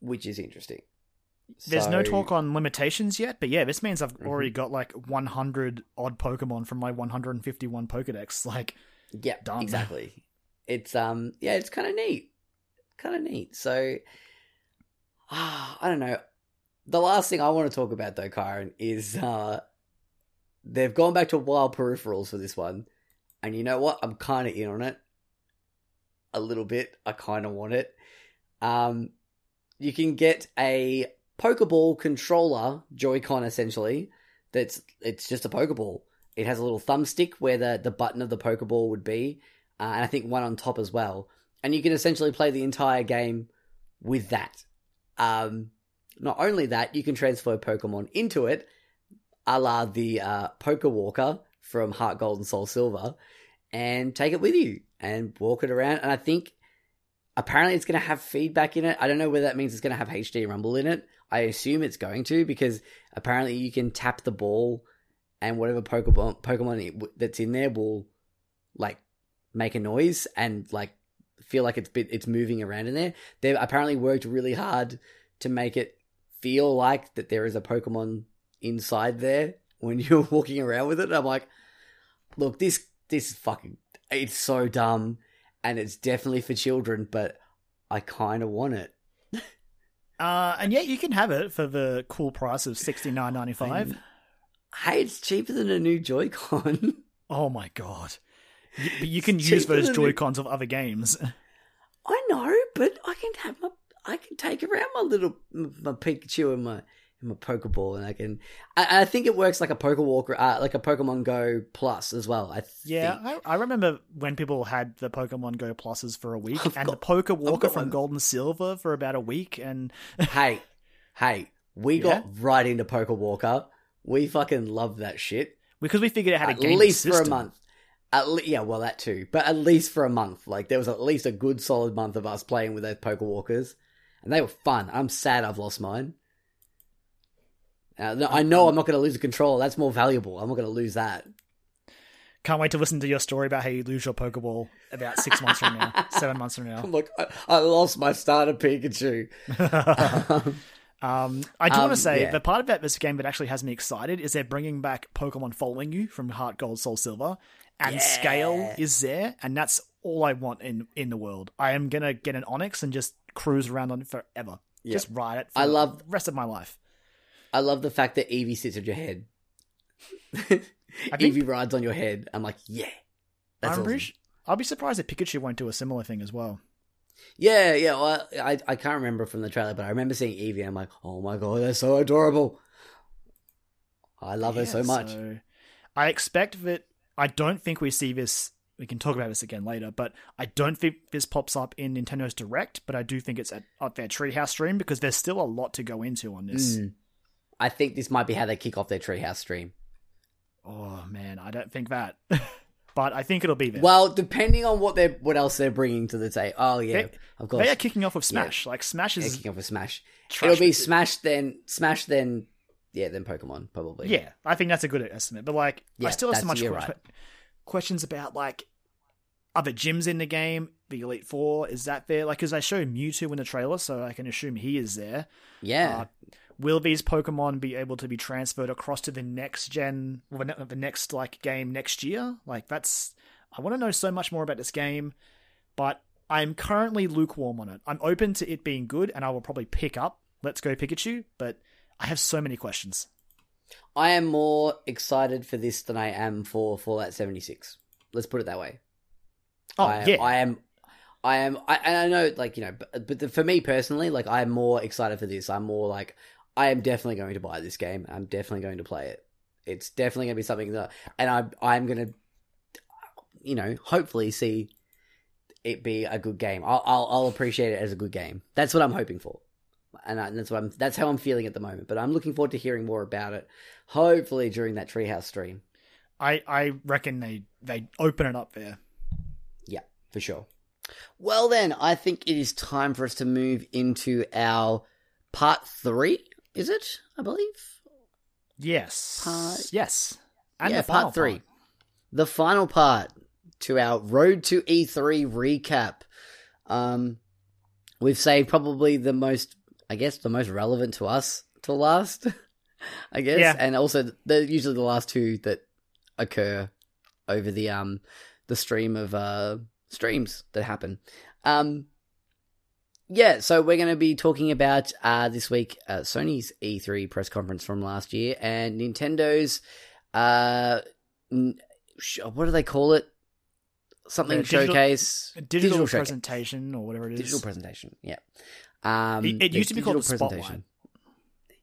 [0.00, 0.82] which is interesting.
[1.66, 4.26] There's no talk on limitations yet, but yeah, this means I've Mhm.
[4.26, 8.44] already got like 100 odd Pokemon from my 151 Pokedex.
[8.50, 8.74] Like,
[9.12, 9.62] Yeah, Done.
[9.62, 10.24] exactly.
[10.66, 12.32] It's um, yeah, it's kind of neat,
[12.96, 13.56] kind of neat.
[13.56, 13.96] So,
[15.30, 16.18] ah, I don't know.
[16.86, 19.60] The last thing I want to talk about though, Kyron, is uh,
[20.64, 22.86] they've gone back to wild peripherals for this one,
[23.42, 23.98] and you know what?
[24.02, 24.98] I'm kind of in on it.
[26.32, 26.96] A little bit.
[27.04, 27.94] I kind of want it.
[28.62, 29.10] Um,
[29.78, 31.06] you can get a
[31.40, 34.10] Pokeball controller Joy-Con essentially.
[34.52, 36.02] That's it's just a Pokeball.
[36.36, 39.40] It has a little thumbstick where the, the button of the Pokeball would be,
[39.78, 41.28] uh, and I think one on top as well.
[41.62, 43.48] And you can essentially play the entire game
[44.02, 44.64] with that.
[45.18, 45.70] Um,
[46.18, 48.68] not only that, you can transfer Pokemon into it,
[49.46, 53.14] a la the uh, Pokewalker from Heart Gold and Soul Silver,
[53.72, 55.98] and take it with you and walk it around.
[55.98, 56.52] And I think
[57.36, 58.96] apparently it's going to have feedback in it.
[59.00, 61.06] I don't know whether that means it's going to have HD Rumble in it.
[61.30, 62.82] I assume it's going to because
[63.14, 64.84] apparently you can tap the ball
[65.40, 68.06] and whatever Pokemon Pokemon that's in there will
[68.76, 68.98] like
[69.54, 70.92] make a noise and like
[71.42, 73.14] feel like it's bit it's moving around in there.
[73.40, 74.98] They've apparently worked really hard
[75.40, 75.96] to make it
[76.40, 78.24] feel like that there is a Pokemon
[78.60, 81.12] inside there when you're walking around with it.
[81.12, 81.46] I'm like,
[82.36, 83.76] look, this this is fucking
[84.10, 85.18] it's so dumb
[85.62, 87.36] and it's definitely for children, but
[87.90, 88.94] I kind of want it.
[90.20, 93.96] Uh, and yet you can have it for the cool price of 69.95.
[94.84, 96.94] Hey, it's cheaper than a new Joy-Con.
[97.32, 98.16] Oh my god.
[98.76, 101.16] You, but you can use those Joy Cons of other games.
[102.06, 103.68] I know, but I can have my
[104.04, 106.82] I can take around my little my Pikachu and my
[107.22, 108.40] my Pokeball, and I can.
[108.76, 112.26] I, I think it works like a Pokewalker, uh, like a Pokemon Go Plus as
[112.26, 112.50] well.
[112.52, 113.42] I Yeah, think.
[113.46, 116.86] I, I remember when people had the Pokemon Go Pluses for a week, I've and
[116.86, 117.90] got- the Poke Walker from.
[117.90, 120.62] Gold and Silver for about a week, and hey,
[121.16, 122.02] hey, we Yeah?
[122.20, 123.66] got right into Pokewalker.
[124.04, 125.58] We fucking love that shit.
[125.80, 127.54] because we figured out how to At game least for a month.
[128.12, 129.26] At le- yeah, well, that too.
[129.30, 130.46] But at least for a month.
[130.48, 133.74] Like, there was at least a good solid month of us playing with those Pokewalkers.
[134.24, 134.90] And they were fun.
[134.92, 136.14] I'm sad I've lost mine.
[138.00, 139.58] Uh, I know I'm not going to lose a controller.
[139.58, 140.38] That's more valuable.
[140.38, 141.26] I'm not going to lose that.
[142.42, 145.42] Can't wait to listen to your story about how you lose your Pokeball about six
[145.42, 146.82] months from now, seven months from now.
[146.82, 149.28] I'm I, I lost my starter Pikachu.
[151.02, 152.30] Um, I do Um, want to say yeah.
[152.30, 155.54] the part about this game that actually has me excited is they're bringing back Pokemon
[155.54, 157.38] following you from Heart Gold, Soul Silver,
[157.78, 158.00] and Yeah.
[158.02, 161.52] scale is there, and that's all I want in in the world.
[161.58, 164.58] I am gonna get an Onix and just cruise around on it forever.
[164.82, 164.92] Yep.
[164.92, 165.46] Just ride it.
[165.54, 166.76] For I love- the rest of my life.
[167.52, 169.24] I love the fact that Eevee sits on your head.
[170.34, 172.28] Eevee rides on your head.
[172.32, 172.86] I'm like, yeah.
[173.60, 173.84] That's I'm awesome.
[173.84, 174.14] Pretty,
[174.46, 176.60] I'll be surprised if Pikachu won't do a similar thing as well.
[177.36, 178.00] Yeah, yeah.
[178.00, 180.66] Well, I I can't remember from the trailer, but I remember seeing Eevee.
[180.66, 182.58] I'm like, oh my god, they're so adorable.
[184.20, 185.10] I love her so much.
[185.10, 185.38] so
[185.96, 186.84] I expect that.
[187.16, 188.52] I don't think we see this.
[188.78, 191.94] We can talk about this again later, but I don't think this pops up in
[191.94, 192.80] Nintendo's Direct.
[192.86, 195.74] But I do think it's at, at their Treehouse stream because there's still a lot
[195.74, 196.78] to go into on this.
[196.78, 196.94] Mm.
[197.60, 199.72] I think this might be how they kick off their Treehouse stream.
[200.64, 202.16] Oh man, I don't think that.
[202.94, 203.82] but I think it'll be there.
[203.82, 206.54] Well, depending on what they're what else they're bringing to the table.
[206.58, 207.64] Oh yeah, They- of course.
[207.64, 208.66] they are kicking off with Smash.
[208.66, 210.02] Like Smash They're is kicking off with Smash.
[210.42, 212.46] It'll be Smash then Smash then
[212.92, 214.08] yeah then Pokemon probably.
[214.08, 215.44] Yeah, I think that's a good estimate.
[215.44, 216.96] But like, I still have so much you're right.
[217.64, 218.66] questions about like
[219.54, 220.70] other gyms in the game.
[220.90, 222.24] The Elite Four is that there?
[222.24, 225.26] Like, because I show Mewtwo in the trailer, so I can assume he is there.
[225.62, 226.00] yeah.
[226.00, 226.04] Uh,
[226.60, 230.64] will these Pokemon be able to be transferred across to the next gen, well, the
[230.64, 232.36] the next like game next year?
[232.46, 233.14] Like, that's
[233.56, 235.14] I want to know so much more about this game,
[235.76, 237.80] but I'm currently lukewarm on it.
[237.86, 241.24] I'm open to it being good, and I will probably pick up Let's Go Pikachu,
[241.38, 241.58] but
[241.98, 243.08] I have so many questions.
[243.96, 247.76] I am more excited for this than I am for Fallout 76.
[248.12, 248.80] Let's put it that way.
[249.78, 250.58] Oh I, yeah, I am.
[251.22, 251.58] I am.
[251.68, 254.50] I, and I know, like you know, but, but the, for me personally, like I'm
[254.50, 255.50] more excited for this.
[255.50, 256.16] I'm more like
[256.60, 258.04] I am definitely going to buy this game.
[258.06, 259.24] I'm definitely going to play it.
[259.64, 262.14] It's definitely going to be something that, and I I'm going to,
[263.40, 264.68] you know, hopefully see
[265.64, 266.62] it be a good game.
[266.62, 268.42] I'll I'll, I'll appreciate it as a good game.
[268.56, 269.40] That's what I'm hoping for,
[270.04, 270.70] and I, that's what I'm.
[270.76, 271.88] That's how I'm feeling at the moment.
[271.88, 273.48] But I'm looking forward to hearing more about it.
[273.86, 275.62] Hopefully during that Treehouse stream.
[276.20, 278.76] I I reckon they they open it up there.
[279.66, 279.80] Yeah,
[280.10, 280.44] for sure.
[281.18, 284.82] Well, then, I think it is time for us to move into our
[285.32, 286.24] part three.
[286.54, 287.00] Is it?
[287.18, 287.46] I believe.
[288.58, 290.18] Yes, Part- yes,
[290.58, 291.40] and yeah, part three.
[292.12, 293.10] The final part
[293.60, 296.02] to our Road to E3 recap.
[296.66, 297.18] Um,
[298.00, 299.56] we've saved probably the most,
[299.88, 302.26] I guess, the most relevant to us to last.
[303.12, 303.54] I guess, Yeah.
[303.58, 305.60] and also they're usually the last two that
[306.18, 306.68] occur
[307.28, 308.00] over the um
[308.46, 309.58] the stream of uh
[309.88, 310.98] streams that happen.
[311.44, 311.86] Um,
[313.12, 317.28] yeah, so we're going to be talking about uh, this week uh, Sony's E3 press
[317.28, 319.60] conference from last year and Nintendo's
[320.14, 320.80] uh,
[321.32, 321.58] n-
[321.98, 323.08] sh- what do they call it?
[324.08, 325.90] Something digital- showcase, digital, showcase.
[325.90, 327.20] presentation or whatever it is.
[327.20, 327.94] digital presentation.
[328.02, 328.16] Yeah,
[328.82, 330.62] um, It- it used to be called digital a Spotlight.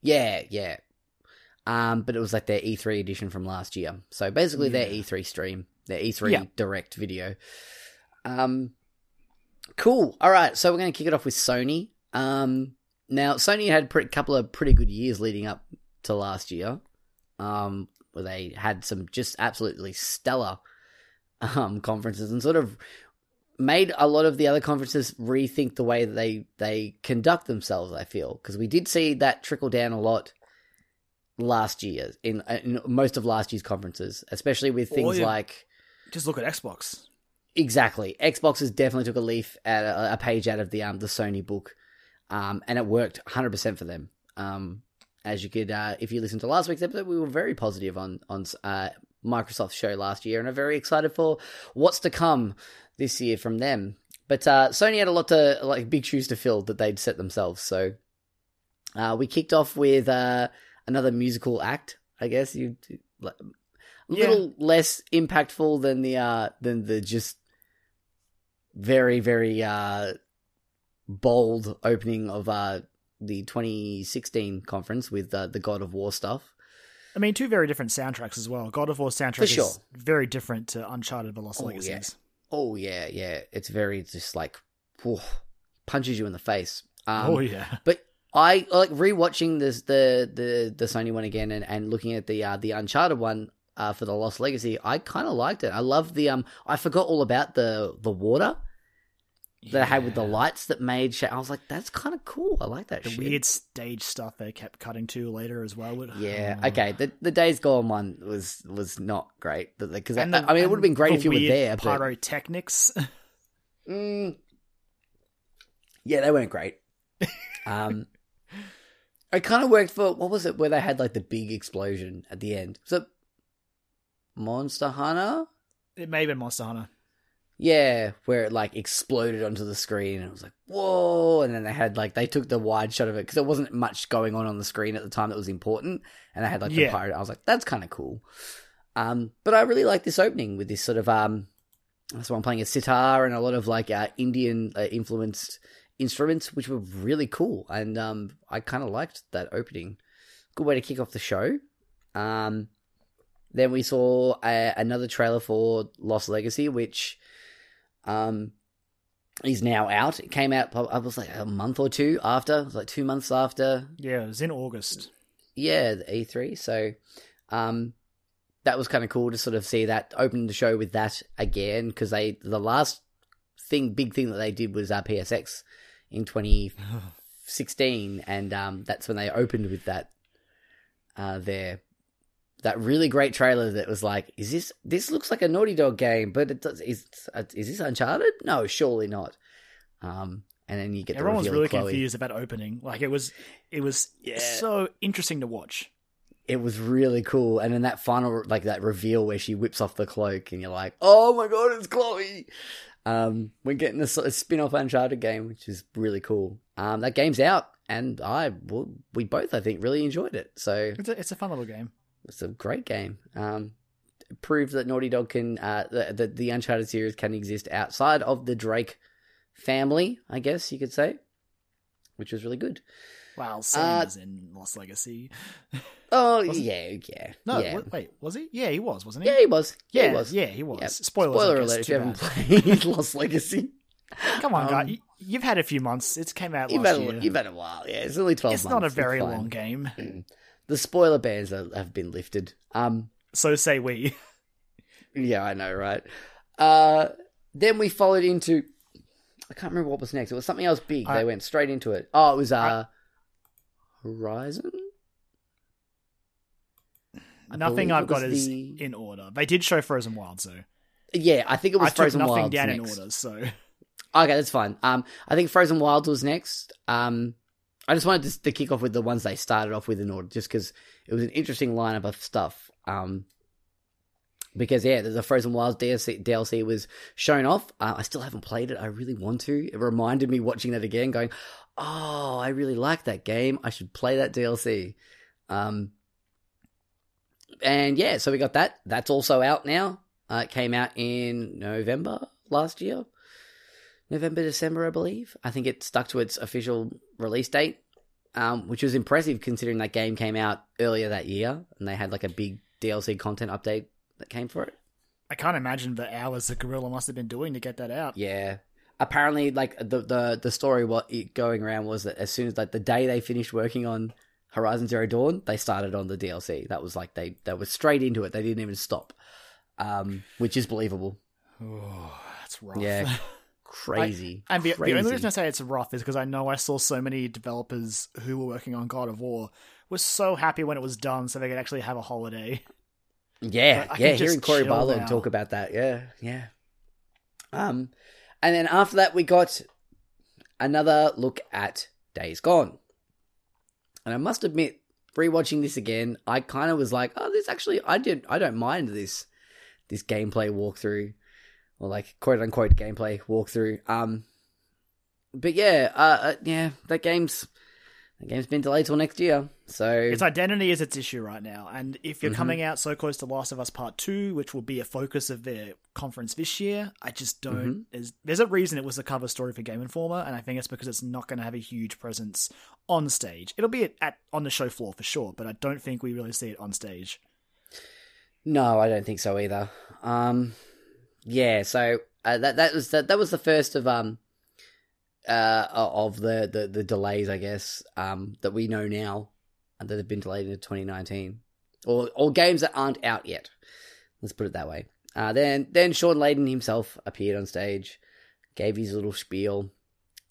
[0.02, 0.78] Yeah, yeah.
[1.66, 4.00] Um, but it was like their E3 edition from last year.
[4.10, 6.44] So basically, their E3 stream, their E3 Yeah.
[6.56, 7.36] direct video.
[8.24, 8.72] Um,
[9.78, 10.18] cool.
[10.20, 11.90] All right, so we're going to kick it off with Sony.
[12.14, 12.74] Um,
[13.10, 15.66] now Sony had a couple of pretty good years leading up
[16.04, 16.80] to last year.
[17.40, 17.88] Um,
[18.18, 20.58] where they had some just absolutely stellar
[21.42, 22.76] um conferences and sort of
[23.60, 27.92] made a lot of the other conferences rethink the way that they they conduct themselves.
[27.94, 30.34] I feel because we did see that trickle down a lot
[31.38, 35.68] last year in, in most of last year's conferences, especially with things like
[36.12, 37.07] Just look at Xbox.
[37.58, 41.00] Exactly Xbox has definitely took a leaf at a, a page out of the um
[41.00, 41.76] the Sony book,
[42.30, 44.10] um and it worked hundred percent for them.
[44.38, 44.84] Um,
[45.26, 47.98] as you could uh, if you listen to last week's episode, we were very positive
[47.98, 48.90] on on uh
[49.26, 51.38] Microsoft's show last year and are very excited for
[51.74, 52.56] what's to come
[52.98, 53.98] this year from them.
[54.30, 57.18] But uh, Sony had a lot to like big shoes to fill that they'd set
[57.18, 57.62] themselves.
[57.62, 57.94] So
[58.96, 60.50] uh, we kicked off with uh,
[60.86, 61.98] another musical act.
[62.22, 62.78] I guess you
[63.22, 63.46] like, a
[64.10, 64.30] Yeah.
[64.30, 67.38] little less impactful than the uh, than the just
[68.78, 70.14] very very uh,
[71.08, 72.82] bold opening of uh,
[73.20, 76.54] the 2016 conference with uh, the God of War stuff.
[77.16, 78.70] I mean, two very different soundtracks as well.
[78.70, 79.66] God of War soundtrack For sure.
[79.66, 81.90] is very different to Uncharted: The Lost Oh, Legacies.
[81.90, 82.02] yeah.
[82.52, 83.42] Oh yeah, yeah.
[83.52, 84.60] It's very just like
[85.02, 85.20] whew,
[85.86, 86.84] punches you in the face.
[87.08, 91.66] Um, oh yeah, But I like rewatching this the the the Sony one again and,
[91.68, 93.50] and looking at the uh, the Uncharted one.
[93.78, 95.70] uh, for the Lost Legacy, I kind of liked it.
[95.70, 96.46] I love the um.
[96.68, 98.58] I forgot all about the the water
[99.72, 101.14] that I had with the lights that made.
[101.16, 102.58] Sh- I was like, that's kind of cool.
[102.62, 103.04] I like that.
[103.04, 103.20] the shit.
[103.20, 105.96] weird stage stuff they kept cutting to later as well.
[105.96, 106.60] would- Yeah.
[106.64, 106.68] Oh.
[106.68, 106.92] Okay.
[106.94, 110.78] The the Days Gone one was was not great because I, I mean it would
[110.78, 111.76] have been great if you were there.
[111.78, 112.94] But, Pyrotechnics.
[113.90, 114.36] Mm,
[116.04, 116.78] yeah, they weren't great.
[117.66, 118.06] um,
[119.32, 122.26] it kind of worked for what was it where they had like the big explosion
[122.30, 122.80] at the end?
[122.84, 123.08] Was it
[124.36, 125.46] Monster Hunter?
[125.96, 126.90] it may have been Monster Hunter.
[127.60, 131.64] Yeah, where it like exploded onto the screen and it was like whoa, and then
[131.64, 134.36] they had like they took the wide shot of it because there wasn't much going
[134.36, 136.02] on on the screen at the time that was important,
[136.36, 137.16] and they had like the pirate.
[137.16, 138.22] I was like, that's kind of cool.
[138.96, 141.48] Um, but I really like this opening with this sort of um,
[142.22, 145.60] so I'm playing a sitar and a lot of like uh, Indian uh, influenced
[146.00, 149.98] instruments, which were really cool, and um, I kind of liked that opening.
[150.56, 151.60] Good way to kick off the show.
[152.16, 152.70] Um,
[153.54, 157.20] then we saw a, another trailer for Lost Legacy, which
[158.08, 158.54] um,
[159.44, 160.20] is now out.
[160.20, 163.04] It came out, I was like a month or two after, it was like two
[163.04, 165.12] months after, Yeah, it was in August.
[165.56, 166.58] yeah, the E3.
[166.58, 166.94] So,
[167.50, 167.94] um,
[168.64, 171.22] that was kind of cool to sort of see that open the show with that
[171.38, 173.02] again because they the last
[173.70, 175.64] thing, big thing that they did was uh, PSX
[176.12, 180.10] in 2016, and um, that's when they opened with that.
[181.16, 181.82] Uh, there,
[182.68, 185.98] that really great trailer that was like, is this this looks like a Naughty Dog
[185.98, 187.06] game, but it does is
[187.56, 188.34] is this Uncharted?
[188.44, 189.36] No, surely not.
[190.02, 192.80] Um, and then you get Everyone was really confused about opening.
[192.84, 193.32] Like it was,
[193.72, 194.40] it was Yeah.
[194.40, 195.92] so interesting to watch.
[196.48, 197.60] it was really cool.
[197.60, 200.72] And then that final, like that reveal where she whips off the cloak, and you're
[200.72, 202.48] like, "Oh my god, it's Chloe!"
[203.06, 206.60] Um, we're getting a, sort of spin-off Uncharted game, which is really cool.
[206.78, 210.52] Um, that game's out, and I, well, we both, I think, really enjoyed it.
[210.58, 211.92] So It's a, it's a fun little game.
[212.28, 213.18] It's a great game.
[213.36, 213.72] Um,
[214.42, 218.46] proves that Naughty Dog can, uh, the, the the Uncharted series can exist outside of
[218.46, 218.98] the Drake
[219.54, 221.16] family, I guess you could say,
[222.18, 222.82] which was really good.
[223.38, 225.30] Wow, Sam Uh, in Lost Legacy.
[226.10, 227.74] Oh yeah, yeah, No, yeah.
[227.76, 228.48] wa- wait, was he?
[228.54, 229.30] Yeah, he was, wasn't he?
[229.30, 229.76] Yeah, he was.
[229.92, 230.32] Yeah, yeah, he was.
[230.34, 230.80] yeah, he was.
[230.82, 230.88] Yeah.
[230.88, 233.72] Spoilers, Spoiler alert if you haven't played Lost Legacy.
[234.40, 236.16] Come on, Um, guy, you, you've had a few months.
[236.16, 237.18] It's came out You've last had, year.
[237.18, 237.84] a, you've had a while.
[237.86, 238.72] Yeah, it's only 12 it's months.
[238.74, 239.90] not a very long game.
[240.68, 242.54] The spoiler bans are, have been lifted.
[242.74, 244.16] Um, So say we.
[245.16, 246.04] yeah, I know, right?
[246.60, 247.10] Uh,
[247.54, 248.64] then we followed into.
[249.50, 250.32] I can't remember what was next.
[250.32, 251.08] It was something else big.
[251.08, 252.10] I- they went straight into it.
[252.14, 252.86] Oh, it was uh,
[254.04, 254.72] Horizon.
[257.50, 259.30] I Nothing I've got is the- in order.
[259.34, 260.54] They did show Frozen Wild, so
[261.14, 262.80] Yeah, I think it was I took Frozen nothing Wilds down next.
[262.80, 263.12] in order.
[263.12, 263.32] So
[264.16, 264.78] Okay, that's fine.
[264.84, 266.74] Um, I think Frozen Wilds was next.
[266.88, 267.36] Um,
[267.88, 270.12] I just wanted to, to kick off with the ones they started off with in
[270.12, 270.74] order, just because
[271.08, 272.70] it was an interesting lineup of stuff.
[272.86, 273.26] Um,
[274.56, 277.72] because yeah, the Frozen Wilds DLC, DLC was shown off.
[277.80, 278.78] Uh, I still haven't played it.
[278.78, 279.70] I really want to.
[279.72, 281.30] It reminded me watching that again, going,
[281.78, 283.60] "Oh, I really like that game.
[283.64, 284.96] I should play that DLC."
[285.48, 285.92] Um,
[287.62, 288.80] and yeah, so we got that.
[288.86, 290.02] That's also out now.
[290.30, 293.06] Uh, it came out in November last year.
[294.10, 295.36] November, December, I believe.
[295.44, 297.80] I think it stuck to its official release date,
[298.36, 302.12] um, which was impressive considering that game came out earlier that year and they had
[302.12, 303.86] like a big DLC content update
[304.20, 304.74] that came for it.
[305.30, 308.18] I can't imagine the hours that Guerrilla must have been doing to get that out.
[308.18, 308.58] Yeah.
[309.00, 312.58] Apparently, like the the the story what it going around was that as soon as
[312.58, 314.14] like the day they finished working on
[314.48, 316.68] Horizon Zero Dawn, they started on the DLC.
[316.70, 318.34] That was like they they were straight into it.
[318.34, 319.14] They didn't even stop,
[319.78, 321.20] um, which is believable.
[321.62, 322.82] Oh, that's rough.
[322.82, 323.18] Yeah.
[323.68, 324.44] Crazy.
[324.50, 326.78] And the, the only reason I say it's rough is because I know I saw
[326.78, 329.50] so many developers who were working on God of War
[329.90, 332.62] were so happy when it was done so they could actually have a holiday.
[333.42, 334.14] Yeah, I yeah.
[334.14, 336.46] Hearing Cory Barlog talk about that, yeah, yeah.
[337.54, 337.90] Um,
[338.42, 339.62] and then after that, we got
[340.60, 342.80] another look at Days Gone,
[344.06, 344.82] and I must admit,
[345.16, 348.56] rewatching this again, I kind of was like, oh, this actually, I did, I don't
[348.56, 349.28] mind this,
[349.90, 351.14] this gameplay walkthrough,
[351.80, 353.80] or like quote unquote gameplay walkthrough.
[353.90, 354.24] Um,
[355.34, 357.48] but yeah, uh, uh yeah, that game's
[358.20, 361.70] that game's been delayed till next year, so Its identity is its issue right now,
[361.72, 362.36] and if you're Mhm.
[362.36, 365.30] coming out so close to Last of Us Part Two, which will be a focus
[365.30, 367.56] of their conference this year, I just don't.
[367.56, 367.82] Mm-hmm.
[367.92, 370.58] There's, there's a reason it was the cover story for Game Informer, and I think
[370.58, 372.52] it's because it's not going to have a huge presence
[372.90, 373.54] on stage.
[373.56, 376.14] It'll be at, at on the show floor for sure, but I don't think we
[376.14, 377.22] really see it on stage.
[378.46, 379.70] No, I don't think so either.
[380.02, 380.54] Um,
[381.28, 384.18] yeah, so uh, that that was that, that was the first of um
[385.28, 389.30] uh of the, the the delays, I guess, um that we know now
[389.80, 391.40] that have been delayed into 2019,
[391.86, 393.50] or or games that aren't out yet.
[394.22, 394.86] Let's put it that way.
[395.16, 398.00] Uh, then then Shawn Layden himself appeared on stage,
[398.56, 399.70] gave his little spiel,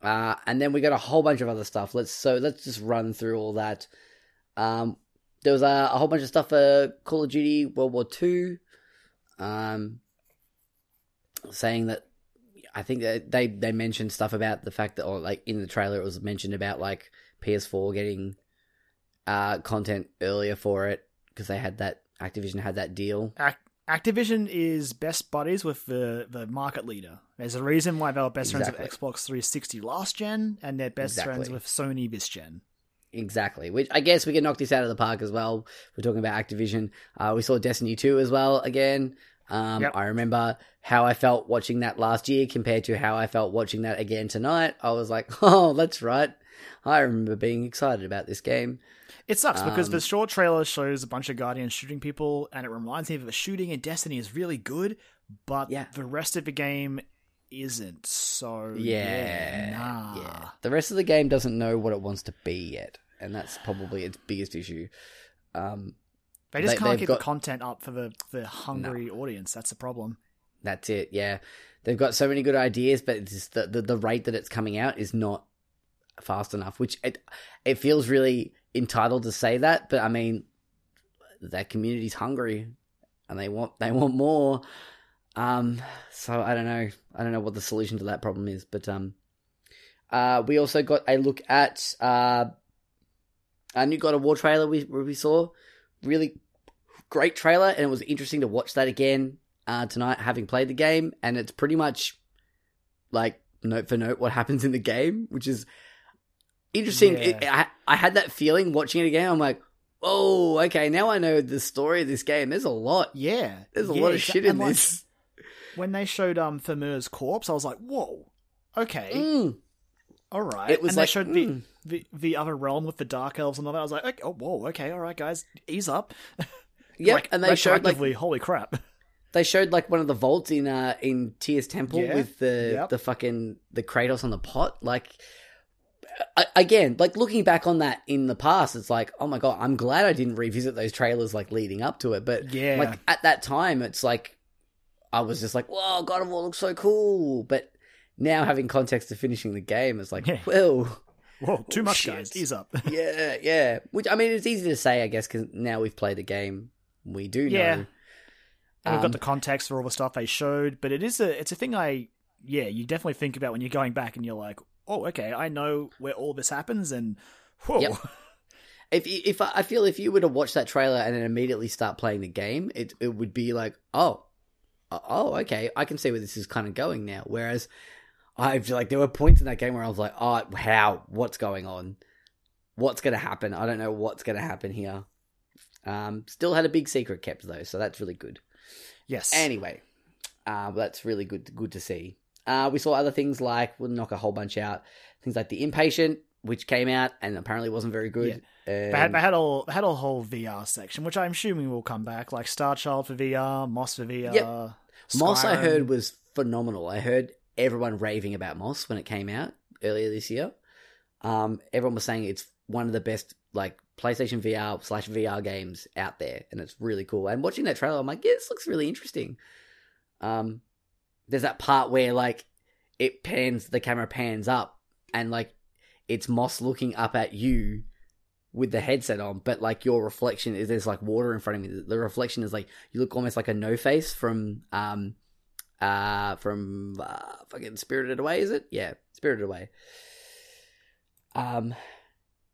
[0.03, 1.95] uh, and then we got a whole bunch of other stuff.
[1.95, 3.87] Let's so let's just run through all that.
[4.57, 4.97] Um,
[5.43, 8.59] there was a, a whole bunch of stuff for Call of Duty World War Two,
[9.39, 10.01] um,
[11.53, 12.07] saying that
[12.75, 15.67] I think that they they mentioned stuff about the fact that, or like in the
[15.67, 17.11] trailer, it was mentioned about like
[17.43, 18.37] PS4 getting
[19.27, 23.33] uh content earlier for it because they had that Activision had that deal.
[23.39, 23.57] Ac-
[23.89, 27.21] Activision is best buddies with the, the market leader.
[27.39, 28.75] There's a reason why they were best Exactly.
[28.77, 32.63] friends with Xbox 360 last gen, and they're best friends with Sony this gen.
[33.13, 33.71] Exactly.
[33.71, 35.67] Which I guess we can knock this out of the park as well.
[35.97, 36.91] We're talking about Activision.
[37.17, 39.17] Uh, we saw Destiny 2 as well again.
[39.49, 39.93] Um, Yep.
[39.95, 43.83] I remember how I felt watching that last year compared to how I felt watching
[43.83, 44.75] that again tonight.
[44.83, 46.31] I was like, oh, that's right.
[46.85, 48.79] I remember being excited about this game.
[49.29, 52.65] It sucks because Um, the short trailer shows a bunch of Guardians shooting people, and
[52.65, 54.97] it reminds me of the shooting in Destiny is really good,
[55.47, 55.87] but Yeah.
[55.95, 57.01] the rest of the game
[57.51, 58.07] isn't.
[58.07, 59.71] So Yeah.
[59.77, 60.21] nah.
[60.23, 60.49] Yeah.
[60.63, 62.99] The rest of the game doesn't know what it wants to be yet.
[63.21, 64.89] And that's probably its biggest issue.
[65.55, 65.95] Um,
[66.53, 69.53] They just They- can't keep got- the content up for the the hungry audience.
[69.53, 70.17] That's the problem.
[70.63, 71.11] That's it.
[71.13, 71.39] Yeah,
[71.85, 74.49] they've got so many good ideas, but it's just the, the the rate that it's
[74.49, 75.45] coming out is not
[76.21, 76.79] fast enough.
[76.81, 77.23] Which it
[77.65, 80.45] it feels really entitled to say that, but I mean,
[81.43, 82.69] that community's hungry
[83.29, 84.63] and they want they want more.
[85.35, 86.89] Um, so I don't know.
[87.15, 89.15] I don't know what the solution to that problem is, but um,
[90.11, 92.47] uh, we also got a look at uh,
[93.75, 95.49] a new God of War trailer we we saw.
[96.03, 96.35] Really
[97.09, 100.75] great trailer, and it was interesting to watch that again uh, tonight, having played the
[100.75, 102.19] game, and it's pretty much
[103.11, 105.67] like note for note what happens in the game, which is
[106.73, 107.15] interesting.
[107.15, 107.19] Yeah.
[107.21, 109.31] It, I I had that feeling watching it again.
[109.31, 109.61] I'm like,
[110.03, 112.51] oh, okay, now I know the story of this game.
[112.51, 113.11] There's a lot.
[113.15, 115.05] Yeah, There's a yeah, lot of shit in like, this.
[115.75, 118.31] when they showed um Thamur's corpse, I was like, whoa,
[118.77, 119.57] okay, Mm.
[120.33, 120.71] All right.
[120.71, 121.63] It was and like, they showed mm.
[121.85, 123.79] the, the the other realm with the dark elves and all that.
[123.79, 126.15] I was like, okay, oh whoa, okay, all right, guys, ease up.
[126.99, 128.77] Yep, Like, and they showed like holy crap.
[129.33, 132.71] they showed like one of the vaults in uh in Tyr's temple Yeah, with the
[132.73, 132.89] yep.
[132.89, 134.83] the fucking the Kratos on the pot.
[134.83, 135.11] Like
[136.37, 139.59] I, again, like looking back on that in the past, it's like, oh my god,
[139.61, 142.25] I'm glad I didn't revisit those trailers like leading up to it.
[142.25, 142.77] But Yeah.
[142.79, 144.35] like at that time, it's like
[145.13, 147.43] I was just like, whoa, God of War looks so cool.
[147.43, 147.71] But
[148.19, 150.41] now having context to finishing the game, it's like, Yeah.
[150.47, 151.03] well,
[151.39, 152.15] Whoa, too Oh, much, shit.
[152.15, 152.35] guys.
[152.37, 152.69] Ease up.
[152.91, 153.81] yeah, yeah.
[153.91, 156.71] Which I mean, it's easy to say, I guess, because now we've played the game,
[157.05, 157.75] we do Yeah.
[157.77, 157.87] know.
[158.85, 161.21] And we've Um, got the context for all the stuff they showed, but it is
[161.21, 162.09] a it's a thing I
[162.45, 165.49] yeah, you definitely think about when you're going back and you're like, oh, okay, I
[165.49, 167.17] know where all this happens, and
[167.67, 167.93] whoa, Yep.
[168.93, 171.23] If you- if I I feel if you were to watch that trailer and then
[171.25, 174.25] immediately start playing the game, it it would be like, oh,
[174.91, 177.23] oh, okay, I can see where this is kind of going now.
[177.27, 177.69] Whereas
[178.39, 181.39] I've like there were points in that game where I was like, oh, how, what's
[181.39, 181.97] going on,
[182.75, 183.55] what's going to happen?
[183.55, 185.05] I don't know what's going to happen here.
[185.85, 188.41] Um, still had a big secret kept though, so that's really good.
[189.07, 189.81] yes, Anyway,
[190.47, 192.17] uh, that's really good good to see.
[192.47, 194.83] Uh, we saw other things like we'll knock a whole bunch out.
[195.23, 198.43] Things like the Inpatient, which came out and apparently wasn't very good.
[198.67, 201.71] They had, Um, they had all they had a whole VR section, which I'm assuming
[201.71, 204.35] will come back, like Star Child for VR, Moss for VR.
[204.35, 204.75] Yep.
[205.19, 206.89] Moss, I heard was phenomenal.
[206.89, 209.53] I heard everyone raving about Moss when it came out
[209.83, 210.53] earlier this year.
[211.23, 215.89] Um, everyone was saying it's one of the best like PlayStation VR slash VR games
[215.97, 217.29] out there, and it's really cool.
[217.29, 219.37] And watching that trailer, I'm like, yeah, this looks really interesting.
[220.21, 220.61] Um,
[221.29, 222.45] there's that part where like
[222.99, 224.79] it pans, the camera pans up,
[225.15, 225.55] and like
[226.09, 227.85] it's Moss looking up at you
[228.53, 231.71] with the headset on, but like your reflection is there's like water in front of
[231.71, 231.83] me.
[231.87, 235.15] The reflection is like you look almost like a no face from um
[235.81, 238.67] uh from uh fucking Spirited Away, is it?
[238.71, 239.71] Yeah, Spirited Away.
[241.35, 241.75] Um,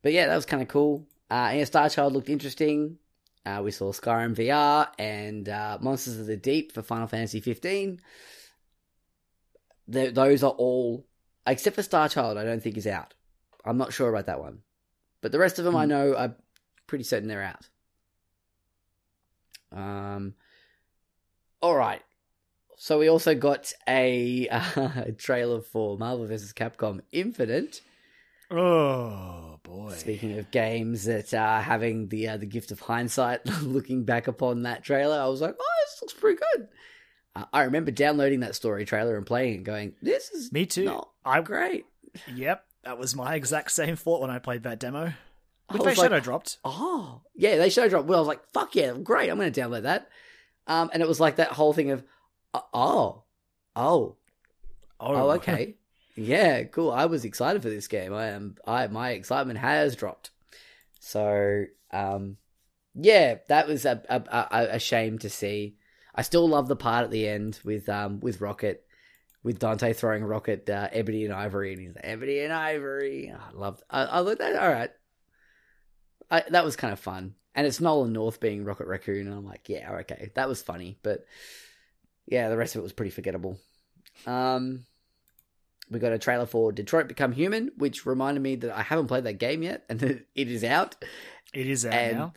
[0.02, 1.06] but yeah, that was kind of cool.
[1.30, 2.98] Uh, yeah, Star Child looked interesting.
[3.46, 8.00] Uh, we saw Skyrim VR and uh, Monsters of the Deep for Final Fantasy 15.
[9.92, 11.06] Th- those are all,
[11.46, 13.14] except for Star Child, I don't think is out.
[13.64, 14.58] I'm not sure about that one,
[15.20, 16.34] but the rest of them I know I'm
[16.86, 17.68] pretty certain they're out.
[19.76, 20.34] Um,
[21.60, 22.02] all right.
[22.82, 26.52] So we also got a, uh, trailer for Marvel vs.
[26.52, 27.80] Capcom Infinite.
[28.50, 34.02] Oh boy, Speaking of games that are having the uh, the gift of hindsight, looking
[34.02, 36.68] back upon that trailer, I was like, "Oh, this looks pretty good."
[37.36, 40.86] Uh, I remember downloading that story trailer and playing it, going, "This is me too.
[40.86, 41.86] not I great."
[42.34, 45.12] yep, that was my exact same thought when I played that demo.
[45.70, 46.58] Which they like, shadow dropped.
[46.64, 48.08] Oh, yeah, they showed dropped.
[48.08, 49.30] Well, I was like, "Fuck yeah, great!
[49.30, 50.08] I'm going to download that."
[50.66, 52.04] Um, and it was like that whole thing of,
[52.54, 53.22] uh, oh,
[53.76, 54.16] oh,
[55.00, 55.76] oh, okay,
[56.16, 56.90] yeah, cool.
[56.90, 58.12] I was excited for this game.
[58.12, 58.56] I am.
[58.66, 60.30] I my excitement has dropped.
[61.00, 62.36] So, um,
[62.94, 65.76] yeah, that was a a, a, a shame to see.
[66.14, 68.84] I still love the part at the end with um with Rocket,
[69.42, 73.32] with Dante throwing Rocket uh, Ebony and Ivory, and he's like, Ebony and Ivory.
[73.34, 73.82] Oh, I loved.
[73.88, 74.90] I, I looked at all right.
[76.30, 79.46] I, that was kind of fun, and it's Nolan North being Rocket Raccoon, and I'm
[79.46, 81.24] like, yeah, okay, that was funny, but
[82.26, 83.58] yeah, the rest of it was pretty forgettable.
[84.26, 84.84] Um,
[85.90, 89.24] we got a trailer for Detroit Become Human, which reminded me that I haven't played
[89.24, 90.02] that game yet, and
[90.34, 90.96] it is out.
[91.52, 92.32] It is out and, now.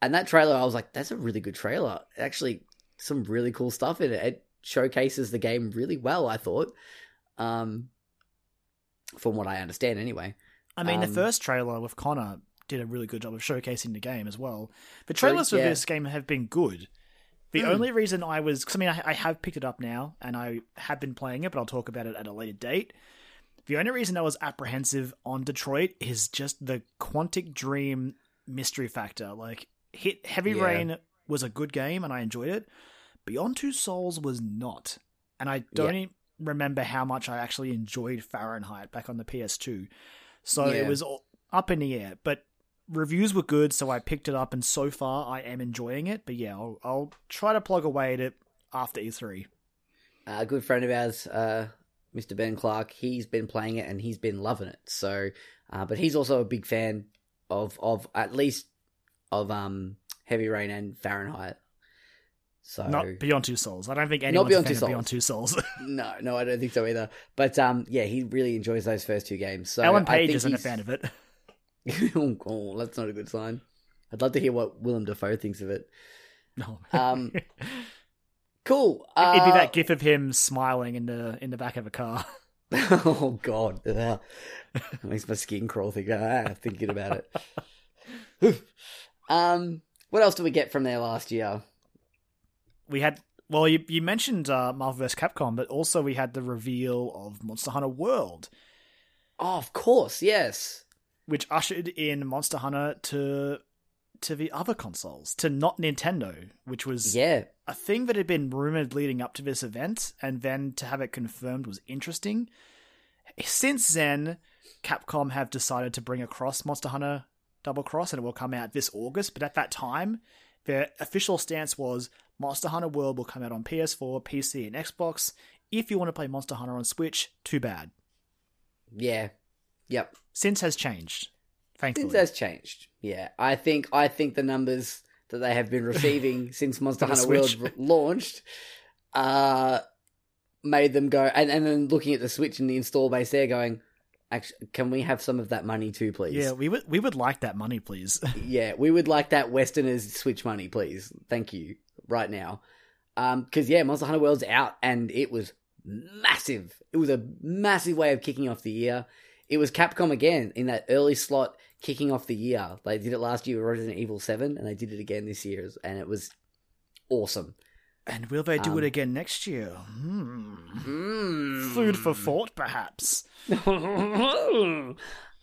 [0.00, 2.00] And that trailer, I was like, that's a really good trailer.
[2.18, 2.62] Actually,
[2.96, 4.24] some really cool stuff in it.
[4.24, 6.72] It showcases the game really well, I thought.
[7.38, 7.88] Um,
[9.18, 10.34] from what I understand, anyway.
[10.76, 13.92] I mean, Um, the first trailer with Connor did a really good job of showcasing
[13.92, 14.70] the game as well.
[15.06, 15.68] The trailers for yeah.
[15.68, 16.88] this game have been good.
[17.52, 17.68] The Hmm.
[17.68, 20.36] only reason I was, because I mean, I, I have picked it up now and
[20.36, 22.92] I have been playing it, but I'll talk about it at a later date.
[23.66, 28.14] The only reason I was apprehensive on Detroit is just the Quantic Dream
[28.46, 29.32] mystery factor.
[29.34, 30.64] Like, Hit Heavy Yeah.
[30.64, 30.96] Rain
[31.28, 32.68] was a good game and I enjoyed it.
[33.24, 34.98] Beyond Two Souls was not,
[35.38, 36.00] and I don't Yeah.
[36.02, 39.86] even remember how much I actually enjoyed Fahrenheit back on the PS2.
[40.42, 40.80] So Yeah.
[40.80, 42.46] it was all up in the air, but
[42.92, 46.22] reviews were good, so I picked it up, and so far I am enjoying it.
[46.24, 48.34] But yeah, I'll, I'll try to plug away at it
[48.72, 49.46] after E E3.
[50.26, 51.68] a good friend of ours, uh,
[52.14, 52.36] Mr.
[52.36, 54.78] Ben Clark, he's been playing it and he's been loving it.
[54.84, 55.30] So,
[55.70, 57.06] uh, but he's also a big fan
[57.50, 58.66] of of at least
[59.30, 61.56] of um Heavy Rain and Fahrenheit.
[62.62, 63.88] So Not Beyond Two Souls.
[63.88, 65.62] I don't think anyone's Beyond a fan Two of Beyond Two Souls.
[65.80, 67.10] no, no, I don't think so either.
[67.34, 69.70] But um, yeah, he really enjoys those first two games.
[69.70, 71.04] So Ellen I Page think isn't a fan of it.
[72.16, 73.60] oh, that's not a good sign.
[74.12, 75.88] I'd love to hear what Willem Dafoe thinks of it.
[76.56, 76.80] No.
[76.92, 77.32] Um,
[78.64, 79.06] cool.
[79.16, 81.90] It'd be Uh, that gif of him smiling in the in the back of a
[81.90, 82.24] car.
[82.72, 84.20] oh god, Ugh.
[85.02, 87.24] makes my skin crawl thinking, ah, thinking about
[88.40, 88.62] it.
[89.28, 91.62] um, what else did we get from there last year?
[92.88, 95.14] We had well, you you mentioned uh, Marvel vs.
[95.14, 98.48] Capcom, but also we had the reveal of Monster Hunter World,
[99.38, 100.84] Oh, of course, yes.
[101.26, 103.58] Which ushered in Monster Hunter to
[104.22, 108.50] to the other consoles, to not Nintendo, which was Yeah, a thing that had been
[108.50, 112.48] rumored leading up to this event, and then to have it confirmed was interesting.
[113.42, 114.36] Since then,
[114.84, 117.24] Capcom have decided to bring across Monster Hunter
[117.64, 119.34] Double Cross, and it will come out this August.
[119.34, 120.20] But at that time,
[120.64, 125.32] their official stance was Monster Hunter World will come out on PS4, PC, and Xbox.
[125.70, 127.90] If you want to play Monster Hunter on Switch, too bad.
[128.94, 129.28] yeah,
[129.92, 130.16] yep.
[130.32, 131.28] Since has changed,
[131.78, 132.10] thankfully.
[132.10, 132.86] Since has changed.
[133.00, 137.28] Yeah, I think I think the numbers that they have been receiving since Monster Hunter
[137.28, 137.72] World Switch.
[137.72, 138.42] r- launched,
[139.14, 139.80] uh,
[140.64, 143.46] made them go and and then looking at the Switch and the install base, there
[143.46, 143.80] going,
[144.30, 146.34] actually, can we have some of that money too, please?
[146.34, 148.20] yeah, we would we would like that money, please.
[148.44, 151.12] yeah, we would like that Westerners Switch money, please.
[151.28, 151.76] Thank you,
[152.08, 152.62] right now.
[153.16, 155.52] Um, because yeah, Monster Hunter World's out, and it was
[155.84, 156.72] massive.
[156.92, 159.06] It was a massive way of kicking off the year.
[159.52, 162.78] It was Capcom again in that early slot, kicking off the year.
[162.84, 165.44] They did it last year with Resident Evil Seven, and they did it again this
[165.44, 166.30] year, and it was
[167.10, 167.54] awesome.
[168.06, 169.68] and will they do Um, it again next year?
[169.68, 170.54] Hmm.
[170.78, 171.74] Mm.
[171.74, 173.24] Food for thought, perhaps.
[173.66, 174.96] um,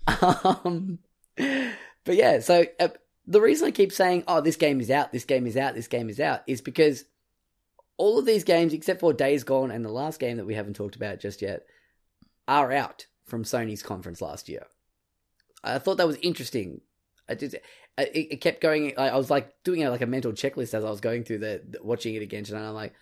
[0.08, 2.90] but yeah, so uh,
[3.28, 5.88] the reason I keep saying, "Oh, this game is out, this game is out, this
[5.88, 7.06] game is out," is because
[7.98, 10.76] all of these games, except for Days Gone and the last game that we haven't
[10.76, 11.66] talked about just yet,
[12.48, 14.66] are out from Sony's conference last year.
[15.64, 16.82] I thought that was interesting.
[17.28, 17.64] I just, it,
[17.98, 18.94] it kept going.
[18.98, 21.40] I, I was like doing a, like a mental checklist as I was going through
[21.40, 22.94] the, the- watching it again, and I'm like,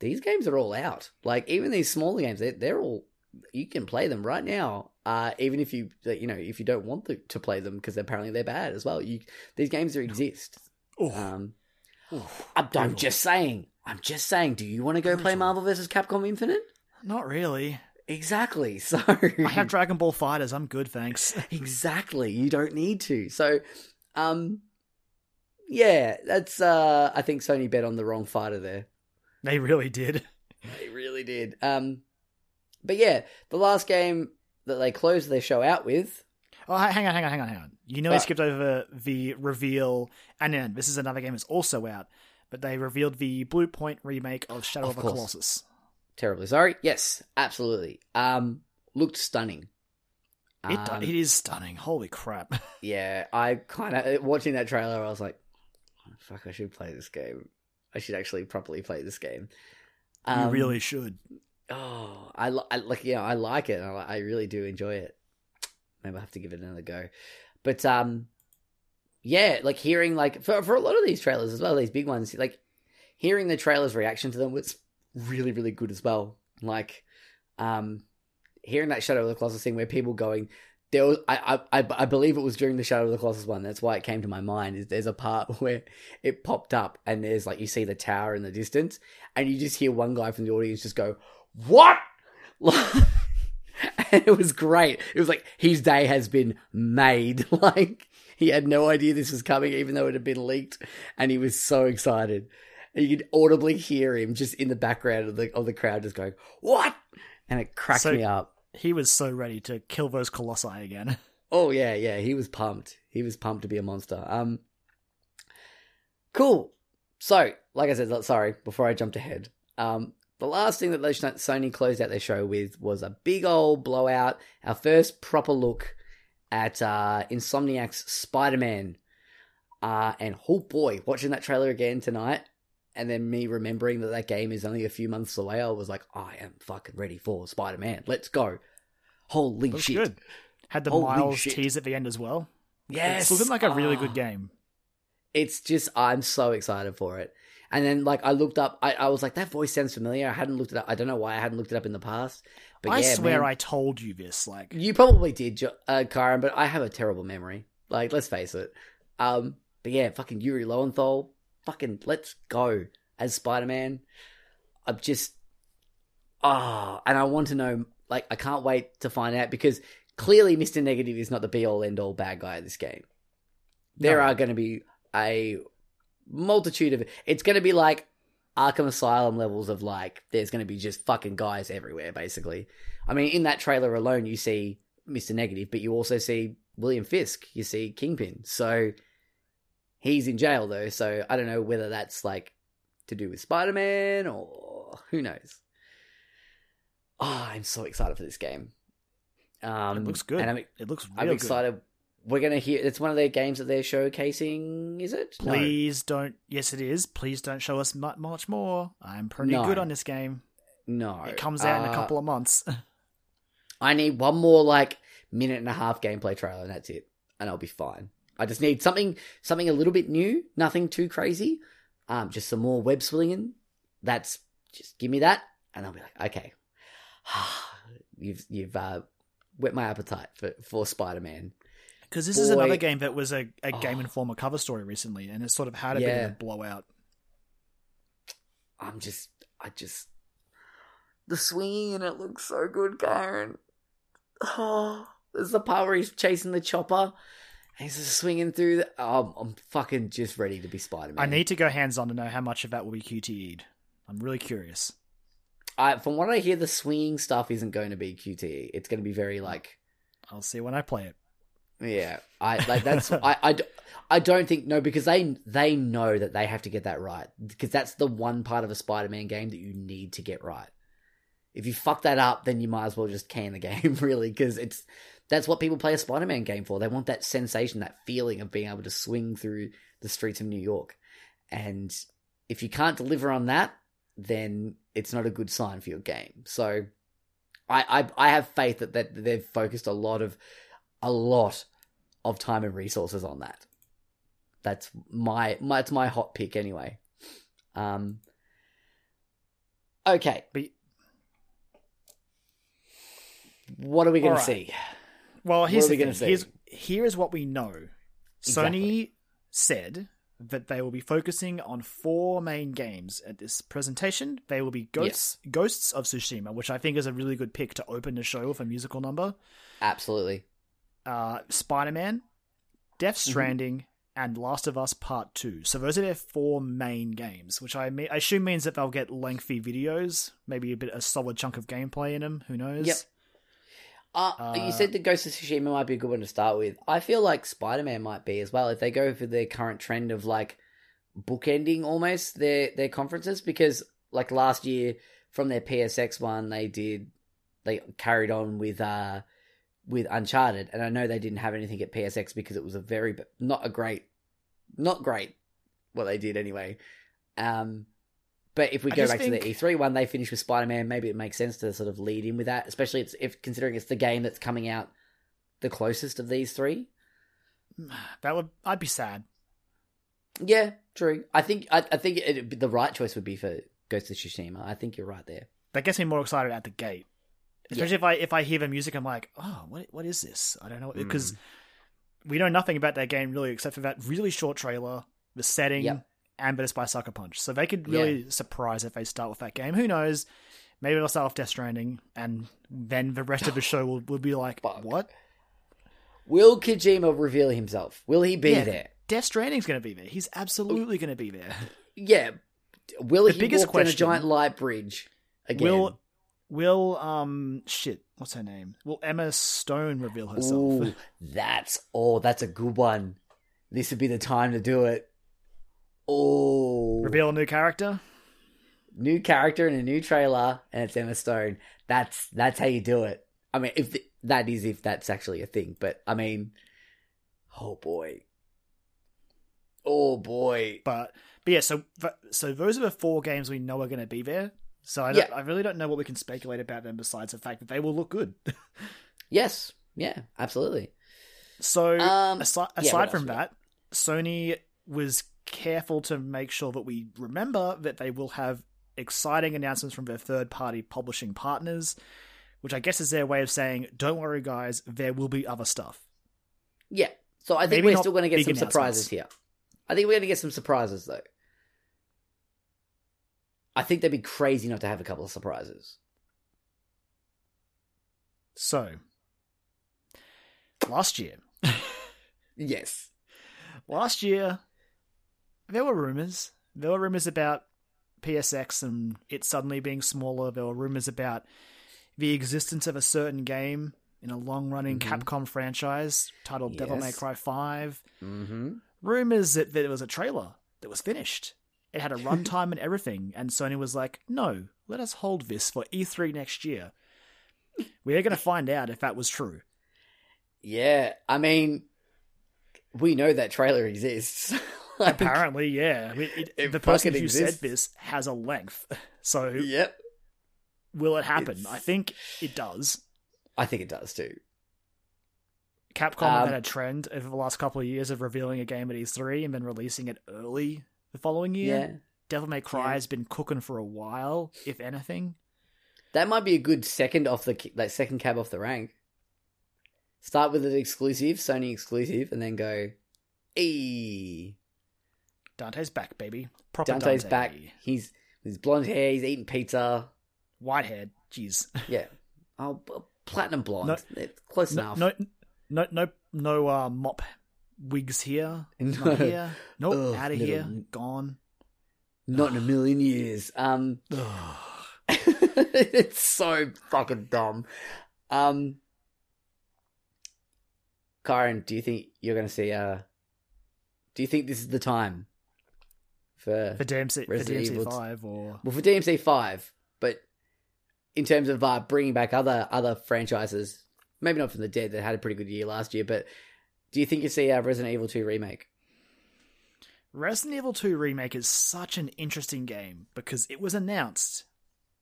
[0.00, 1.10] these games are all out.
[1.24, 3.04] Like even these smaller games, they're, they're all
[3.52, 4.90] you can play them right now.
[5.06, 7.96] Uh, even if you you know if you don't want to, to play them because
[7.96, 9.00] apparently they're bad as well.
[9.00, 9.20] You
[9.56, 10.58] these games are exist.
[10.98, 11.52] Oh, Um,
[12.10, 13.66] oh, I'm, I'm just saying.
[13.86, 14.54] I'm just saying.
[14.54, 15.86] Do you want to go play Marvel vs.
[15.88, 16.62] Capcom Infinite?
[17.04, 17.78] not really.
[18.10, 18.78] Exactly.
[18.80, 20.52] So I have Dragon Ball FighterZ.
[20.52, 21.36] I'm good, thanks.
[21.50, 22.32] exactly.
[22.32, 23.28] You don't need to.
[23.28, 23.60] So,
[24.16, 24.60] um,
[25.68, 26.60] yeah, that's.
[26.60, 28.86] uh I think Sony bet on the wrong fighter there.
[29.42, 30.22] They really did.
[30.78, 31.56] They really did.
[31.62, 32.02] Um,
[32.84, 34.30] but yeah, the last game
[34.66, 36.24] that they closed their show out with.
[36.68, 37.70] Oh, hang on, hang on, hang on, hang on.
[37.86, 38.22] You know, I What?
[38.22, 40.10] skipped over the reveal,
[40.40, 42.06] and then this is another game that's also out,
[42.50, 45.10] but they revealed the Bluepoint remake of Shadow Of of, the.
[45.10, 45.64] Colossus.
[46.20, 46.74] Terribly sorry.
[46.82, 47.98] Yes, absolutely.
[48.14, 48.60] Um,
[48.94, 49.68] looked stunning.
[50.68, 51.76] It, Um, it is stunning.
[51.76, 52.60] Holy crap.
[52.82, 55.02] yeah, I kind of watching that trailer.
[55.02, 55.38] I was like,
[56.06, 57.48] "Oh, "Fuck, I should play this game."
[57.94, 59.48] I should actually properly play this game.
[60.28, 61.16] you Um, really should.
[61.70, 63.80] Oh, I, I like yeah, I like it.
[63.80, 65.16] I, I really do enjoy it.
[66.04, 67.08] Maybe I have to give it another go.
[67.62, 68.26] But um,
[69.22, 72.06] yeah, like hearing like for for a lot of these trailers as well, these big
[72.06, 72.58] ones, like
[73.16, 74.76] hearing the trailers' reaction to them was
[75.14, 76.36] really really good as well.
[76.62, 77.04] Like,
[77.58, 78.02] um,
[78.62, 80.48] hearing that Shadow of the Colossus thing where people going.
[80.92, 83.62] There was, I, I, I believe it was during the Shadow of the Colossus one.
[83.62, 84.76] That's why it came to my mind.
[84.76, 85.82] Is there's a part where
[86.22, 88.98] it popped up and there's like you see the tower in the distance,
[89.36, 91.16] and you just hear one guy from the audience just go,
[91.66, 91.98] "What?"
[92.60, 95.00] and it was great.
[95.14, 97.46] It was like his day has been made.
[97.60, 100.78] Like he had no idea this was coming, even though it had been leaked,
[101.18, 102.48] and he was so excited.
[102.94, 106.02] And you could audibly hear him just in the background of the of the crowd,
[106.02, 106.94] just going, "What?"
[107.48, 108.56] And it cracked So- me up.
[108.72, 111.16] He was so ready to kill those colossi again.
[111.52, 112.96] Oh yeah, yeah, he was pumped.
[113.08, 114.24] He was pumped to be a monster.
[114.28, 114.60] Um,
[116.32, 116.72] cool.
[117.18, 121.72] So, like I said, sorry, before I jumped ahead, um, the last thing that Sony
[121.72, 124.38] closed out their show with was a big old blowout.
[124.64, 125.96] Our first proper look
[126.50, 128.96] at uh, Insomniac's Spider-Man.
[129.82, 132.42] Uh, and oh boy, watching that trailer again tonight,
[132.94, 135.88] and then me remembering that that game is only a few months away, I was
[135.88, 138.04] like, I am fucking ready for Spider-Man.
[138.06, 138.58] Let's go.
[139.28, 139.96] Holy shit.
[139.96, 140.16] good.
[140.68, 141.54] Had the Holy Miles shit.
[141.54, 142.48] tease at the end as well.
[142.88, 143.22] Yes.
[143.30, 144.00] It's looking like a really Ah.
[144.00, 144.50] good game.
[145.32, 147.32] it's just I'm so excited for it.
[147.72, 150.28] And then like I looked up, I, I was like, that voice sounds familiar.
[150.28, 150.86] I hadn't looked it up.
[150.88, 152.44] I don't know why I hadn't looked it up in the past.
[152.82, 154.48] But I yeah, swear man, I told you this.
[154.48, 157.66] Like, you probably did, uh, Kyron, but I have a terrible memory.
[157.88, 158.72] Like, let's face it.
[159.20, 159.54] Um,
[159.84, 161.30] but yeah, fucking Yuri Lowenthal,
[161.64, 162.86] fucking let's go
[163.18, 164.00] as Spider Man.
[164.86, 165.34] I'm just
[166.42, 167.84] ah, and I want to know.
[168.08, 169.80] Like, I can't wait to find out because
[170.16, 173.04] clearly, Mister Negative is not the be all end all bad guy of this game.
[173.96, 174.24] There No.
[174.24, 174.82] are going to be
[175.14, 175.58] a
[176.28, 177.04] multitude of.
[177.24, 178.08] It's going to be like
[178.56, 180.24] Arkham Asylum levels of like.
[180.32, 182.66] There's going to be just fucking guys everywhere, basically.
[183.06, 187.04] I mean, in that trailer alone, you see Mister Negative, but you also see William
[187.04, 187.46] Fisk.
[187.52, 188.40] You see Kingpin.
[188.44, 188.90] So
[190.00, 190.88] he's in jail though.
[190.88, 192.52] So I don't know whether that's like
[193.06, 195.56] to do with Spider Man or who knows.
[197.18, 198.72] Oh, I'm so excited for this game.
[199.62, 200.40] Um, it looks good.
[200.40, 201.34] and I'm, it looks really I'm good.
[201.34, 201.80] excited.
[202.24, 202.80] We're gonna hear.
[202.82, 205.00] It's one of their games that they're showcasing.
[205.00, 205.36] Is it?
[205.42, 205.52] No.
[205.52, 206.34] Please don't.
[206.48, 207.06] Yes, it is.
[207.06, 208.90] Please don't show us much more.
[209.02, 209.64] I'm pretty No.
[209.64, 210.42] good on this game.
[210.86, 212.64] No, It comes out in a Uh, couple of months.
[213.80, 214.98] I need one more like
[215.32, 217.06] minute and a half gameplay trailer, and that's it,
[217.38, 218.10] and I'll be fine.
[218.40, 221.60] I just need something, something a little bit new, nothing too crazy.
[222.08, 223.52] Um, just some more web swinging.
[224.02, 224.38] That's
[224.72, 225.42] just give me that,
[225.74, 226.52] and I'll be like, okay,
[228.18, 229.02] you've you've uh,
[229.58, 231.52] whet my appetite for for Spider Man.
[232.02, 233.78] Because this is another game that was a, a Oh.
[233.78, 236.84] Game Informer cover story recently, and it sort of had a bit of a blowout.
[238.80, 239.28] I'm just,
[239.60, 240.08] I just,
[241.28, 243.58] the swinging in it looks so good, Kyron.
[244.42, 247.12] Oh, there's the part where he's chasing the chopper.
[247.80, 248.78] He's just swinging through.
[248.78, 251.22] The, oh, I'm fucking just ready to be Spider Man.
[251.22, 253.64] I need to go hands on to know how much of that will be QTE'd.
[254.08, 254.92] I'm really curious.
[255.78, 258.70] I, from what I hear, the swinging stuff isn't going to be QTE.
[258.74, 259.78] It's going to be very like,
[260.30, 261.16] I'll see when I play it.
[261.80, 262.18] yeah.
[262.38, 263.10] I like that's.
[263.12, 263.56] I, I,
[264.10, 267.28] I don't think no because they they know that they have to get that right
[267.44, 270.44] because that's the one part of a Spider Man game that you need to get
[270.44, 270.68] right.
[271.54, 274.28] If you fuck that up, then you might as well just can the game really
[274.30, 274.82] because it's
[275.30, 276.78] that's what people play a Spider Man game for.
[276.78, 279.70] They want that sensation, that feeling of being able to swing through
[280.02, 280.96] the streets of New York,
[281.50, 281.94] and
[282.48, 283.72] if you can't deliver on that,
[284.16, 286.42] then it's not a good sign for your game.
[286.44, 286.84] So,
[287.68, 290.36] I I, I have faith that, that they've focused a lot of
[291.00, 291.64] a lot
[292.24, 293.64] of time and resources on that.
[294.62, 296.98] That's my my it's my hot pick anyway.
[297.74, 298.18] Um.
[300.06, 300.64] Okay, But
[303.76, 304.72] what are we going All to see?
[305.44, 306.36] Well, here's are we see?
[306.66, 307.72] Here's what we know.
[308.46, 308.80] Exactly.
[308.80, 309.10] Sony
[309.50, 310.08] said
[310.38, 314.40] that they will be focusing on four main games at this presentation.
[314.48, 317.74] They will be Ghosts Ghosts of Tsushima, which I think is a really good pick
[317.74, 319.34] to open the show with a musical number.
[319.82, 320.44] Absolutely.
[321.04, 322.22] uh, Spider Man,
[322.98, 323.30] Death Mm-hmm.
[323.30, 323.84] Stranding,
[324.16, 325.62] and Last of Us Part Two.
[325.64, 329.10] So those are their four main games, which I, I assume means that they'll get
[329.10, 332.44] lengthy videos, maybe a bit a solid chunk of gameplay in them.
[332.48, 332.86] Who knows?
[332.86, 332.96] Yep.
[334.14, 336.58] Uh, Uh, you said the Ghost of Tsushima might be a good one to start
[336.58, 336.76] with.
[336.88, 339.80] I feel like Spider Man might be as well if they go for their current
[339.80, 340.58] trend of like
[341.18, 343.82] bookending almost their their conferences because
[344.12, 344.94] like last year
[345.30, 347.10] from their PSX one they did
[347.64, 349.20] they carried on with uh
[349.86, 352.80] with Uncharted and I know they didn't have anything at PSX because it was a
[352.80, 354.06] very not a great
[354.76, 355.34] not great
[355.92, 356.76] what they did anyway
[357.36, 357.86] Um,
[358.54, 360.88] but if we go back to the E3 one, they finished with Spider Man.
[360.88, 363.74] Maybe it makes sense to sort of lead in with that, especially it's, if considering
[363.74, 364.90] it's the game that's coming out
[365.60, 366.88] the closest of these three.
[368.22, 369.24] That would I'd be sad.
[370.44, 371.24] Yeah, true.
[371.34, 373.58] I think I, I think it, the right choice would be for
[373.88, 374.64] Ghost of Tsushima.
[374.64, 375.48] I think you're right there.
[375.72, 377.06] That gets me more excited at the gate.
[377.70, 380.56] Especially if I if I hear the music, I'm like, oh, what what is this?
[380.60, 380.98] I don't know Hmm.
[380.98, 381.34] because
[382.24, 385.04] we know nothing about that game really, except for that really short trailer,
[385.36, 386.06] the setting, Yep.
[386.62, 387.40] It's by Sucker Punch.
[387.40, 389.74] So they could really surprise if they start with that game.
[389.74, 390.26] Who knows?
[390.80, 394.18] Maybe they'll start off Death Stranding, and then the rest of the show will, will
[394.18, 394.82] be like, Fuck.
[394.82, 395.10] what?
[396.26, 398.02] Will Kojima reveal himself?
[398.06, 398.64] Will he be Yeah.
[398.64, 398.88] there?
[399.08, 400.04] Death Stranding's going to be there.
[400.06, 401.54] He's absolutely going to be there.
[401.96, 402.30] Yeah.
[403.00, 405.08] Will The he biggest walk down a giant light bridge
[405.46, 405.68] again?
[405.70, 406.00] Will
[406.48, 408.02] will um shit?
[408.16, 408.74] What's her name?
[408.84, 410.60] Will Emma Stone reveal herself?
[410.82, 413.16] Ooh, that's oh, that's a good one.
[413.70, 415.09] This would be the time to do it.
[416.12, 418.00] Oh, reveal a new character?
[418.96, 421.58] new character in a new trailer, and it's Emma Stone.
[421.86, 423.24] That's that's how you do it.
[423.54, 426.50] I mean, if the, that is if that's actually a thing, but I mean,
[427.60, 428.22] oh boy,
[429.86, 431.12] oh boy, But
[431.44, 431.84] but yeah, so
[432.32, 434.50] so those are the four games we know are going to be there.
[434.82, 435.36] So I don't, Yeah.
[435.36, 437.78] I really don't know what we can speculate about them besides the fact that they
[437.78, 438.34] will look good.
[439.30, 440.90] yes, yeah, absolutely.
[441.60, 443.54] so Um, aside, aside what from that,
[443.92, 444.56] Sony
[444.88, 448.62] was careful to make sure that we remember that they will have
[448.96, 451.96] exciting announcements from their third party publishing partners,
[452.60, 455.64] which I guess is their way of saying, "Don't worry, guys, there will be other
[455.64, 456.00] stuff."
[456.90, 457.08] Yeah.
[457.44, 459.26] So I think Maybe we're still going to get some surprises here.
[459.88, 461.20] I think we're going to get some surprises though.
[463.74, 465.96] I think they'd be crazy not to have a couple of surprises.
[468.56, 468.90] So
[470.88, 471.36] last year,
[472.56, 473.08] Yes.
[473.88, 474.58] last year
[475.70, 476.52] there were rumors.
[476.76, 477.64] There were rumors about
[478.22, 480.50] PSX and it suddenly being smaller.
[480.50, 481.44] There were rumors about
[482.18, 485.08] the existence of a certain game in a long-running Mhm.
[485.22, 488.02] Capcom franchise titled Devil May Cry 5.
[488.22, 488.72] Mm-hmm.
[489.02, 491.54] Rumors that, that there was a trailer that was finished.
[491.94, 495.70] It had a runtime and everything, and Sony was like, "No, let us hold this
[495.70, 496.92] for E3 next year."
[498.04, 499.62] We're going to find out if that was true.
[500.62, 501.14] Yeah.
[501.28, 501.84] I mean,
[502.92, 504.52] we know that trailer exists.
[505.08, 506.12] Apparently, yeah.
[506.14, 508.86] It- it- It the person who said this has a length.
[509.22, 509.94] So, Yep.
[510.94, 511.58] will it happen?
[511.58, 513.02] It's- I think it does.
[513.58, 514.34] I think it does too.
[515.94, 518.64] Capcom have Um, had a trend over the last couple of years of revealing a
[518.64, 521.78] game at E3 and then releasing it early the following year.
[521.78, 521.96] Yeah.
[522.30, 522.92] Devil May Cry Yeah.
[522.94, 525.34] has been cooking for a while, if anything.
[526.12, 528.94] That might be a good second off the like second cab off the rank.
[530.20, 532.92] Start with an exclusive, Sony exclusive, and then go,
[533.58, 534.56] "Ee,
[535.60, 536.48] Dante's back, baby.
[536.72, 537.28] Proper Dante's Dante.
[537.28, 537.54] back.
[537.82, 538.12] He's
[538.42, 539.12] his blonde hair.
[539.12, 540.08] He's eating pizza.
[540.58, 541.10] White hair.
[541.30, 541.66] Jeez.
[541.88, 542.06] Yeah.
[542.58, 542.80] Oh,
[543.26, 544.02] platinum blonde.
[544.16, 544.98] No- close No, enough.
[544.98, 545.12] no,
[545.68, 547.20] no, no, no uh, mop
[547.78, 548.64] wigs here.
[548.80, 549.04] No.
[549.04, 549.50] Not here.
[549.78, 550.66] Nope, Ugh, out of here.
[550.90, 551.36] Gone.
[552.26, 553.50] Not in a million years.
[553.54, 553.98] Um,
[555.08, 557.66] it's so fucking dumb.
[558.30, 558.76] Um,
[561.24, 562.72] Kyron, do you think you're going to see?
[562.72, 562.98] Uh,
[564.14, 565.26] do you think this is the time
[566.44, 568.60] for For DMC, for DMC Evil 5 or.
[568.64, 569.70] well for DMC five?
[570.00, 570.20] But
[571.16, 573.84] in terms of uh, bringing back other other franchises,
[574.20, 576.26] maybe not from the dead that had a pretty good year last year, but
[576.92, 578.66] do you think you see a Resident Evil two remake?
[580.12, 584.42] Resident Evil 2 Remake is such an interesting game because it was announced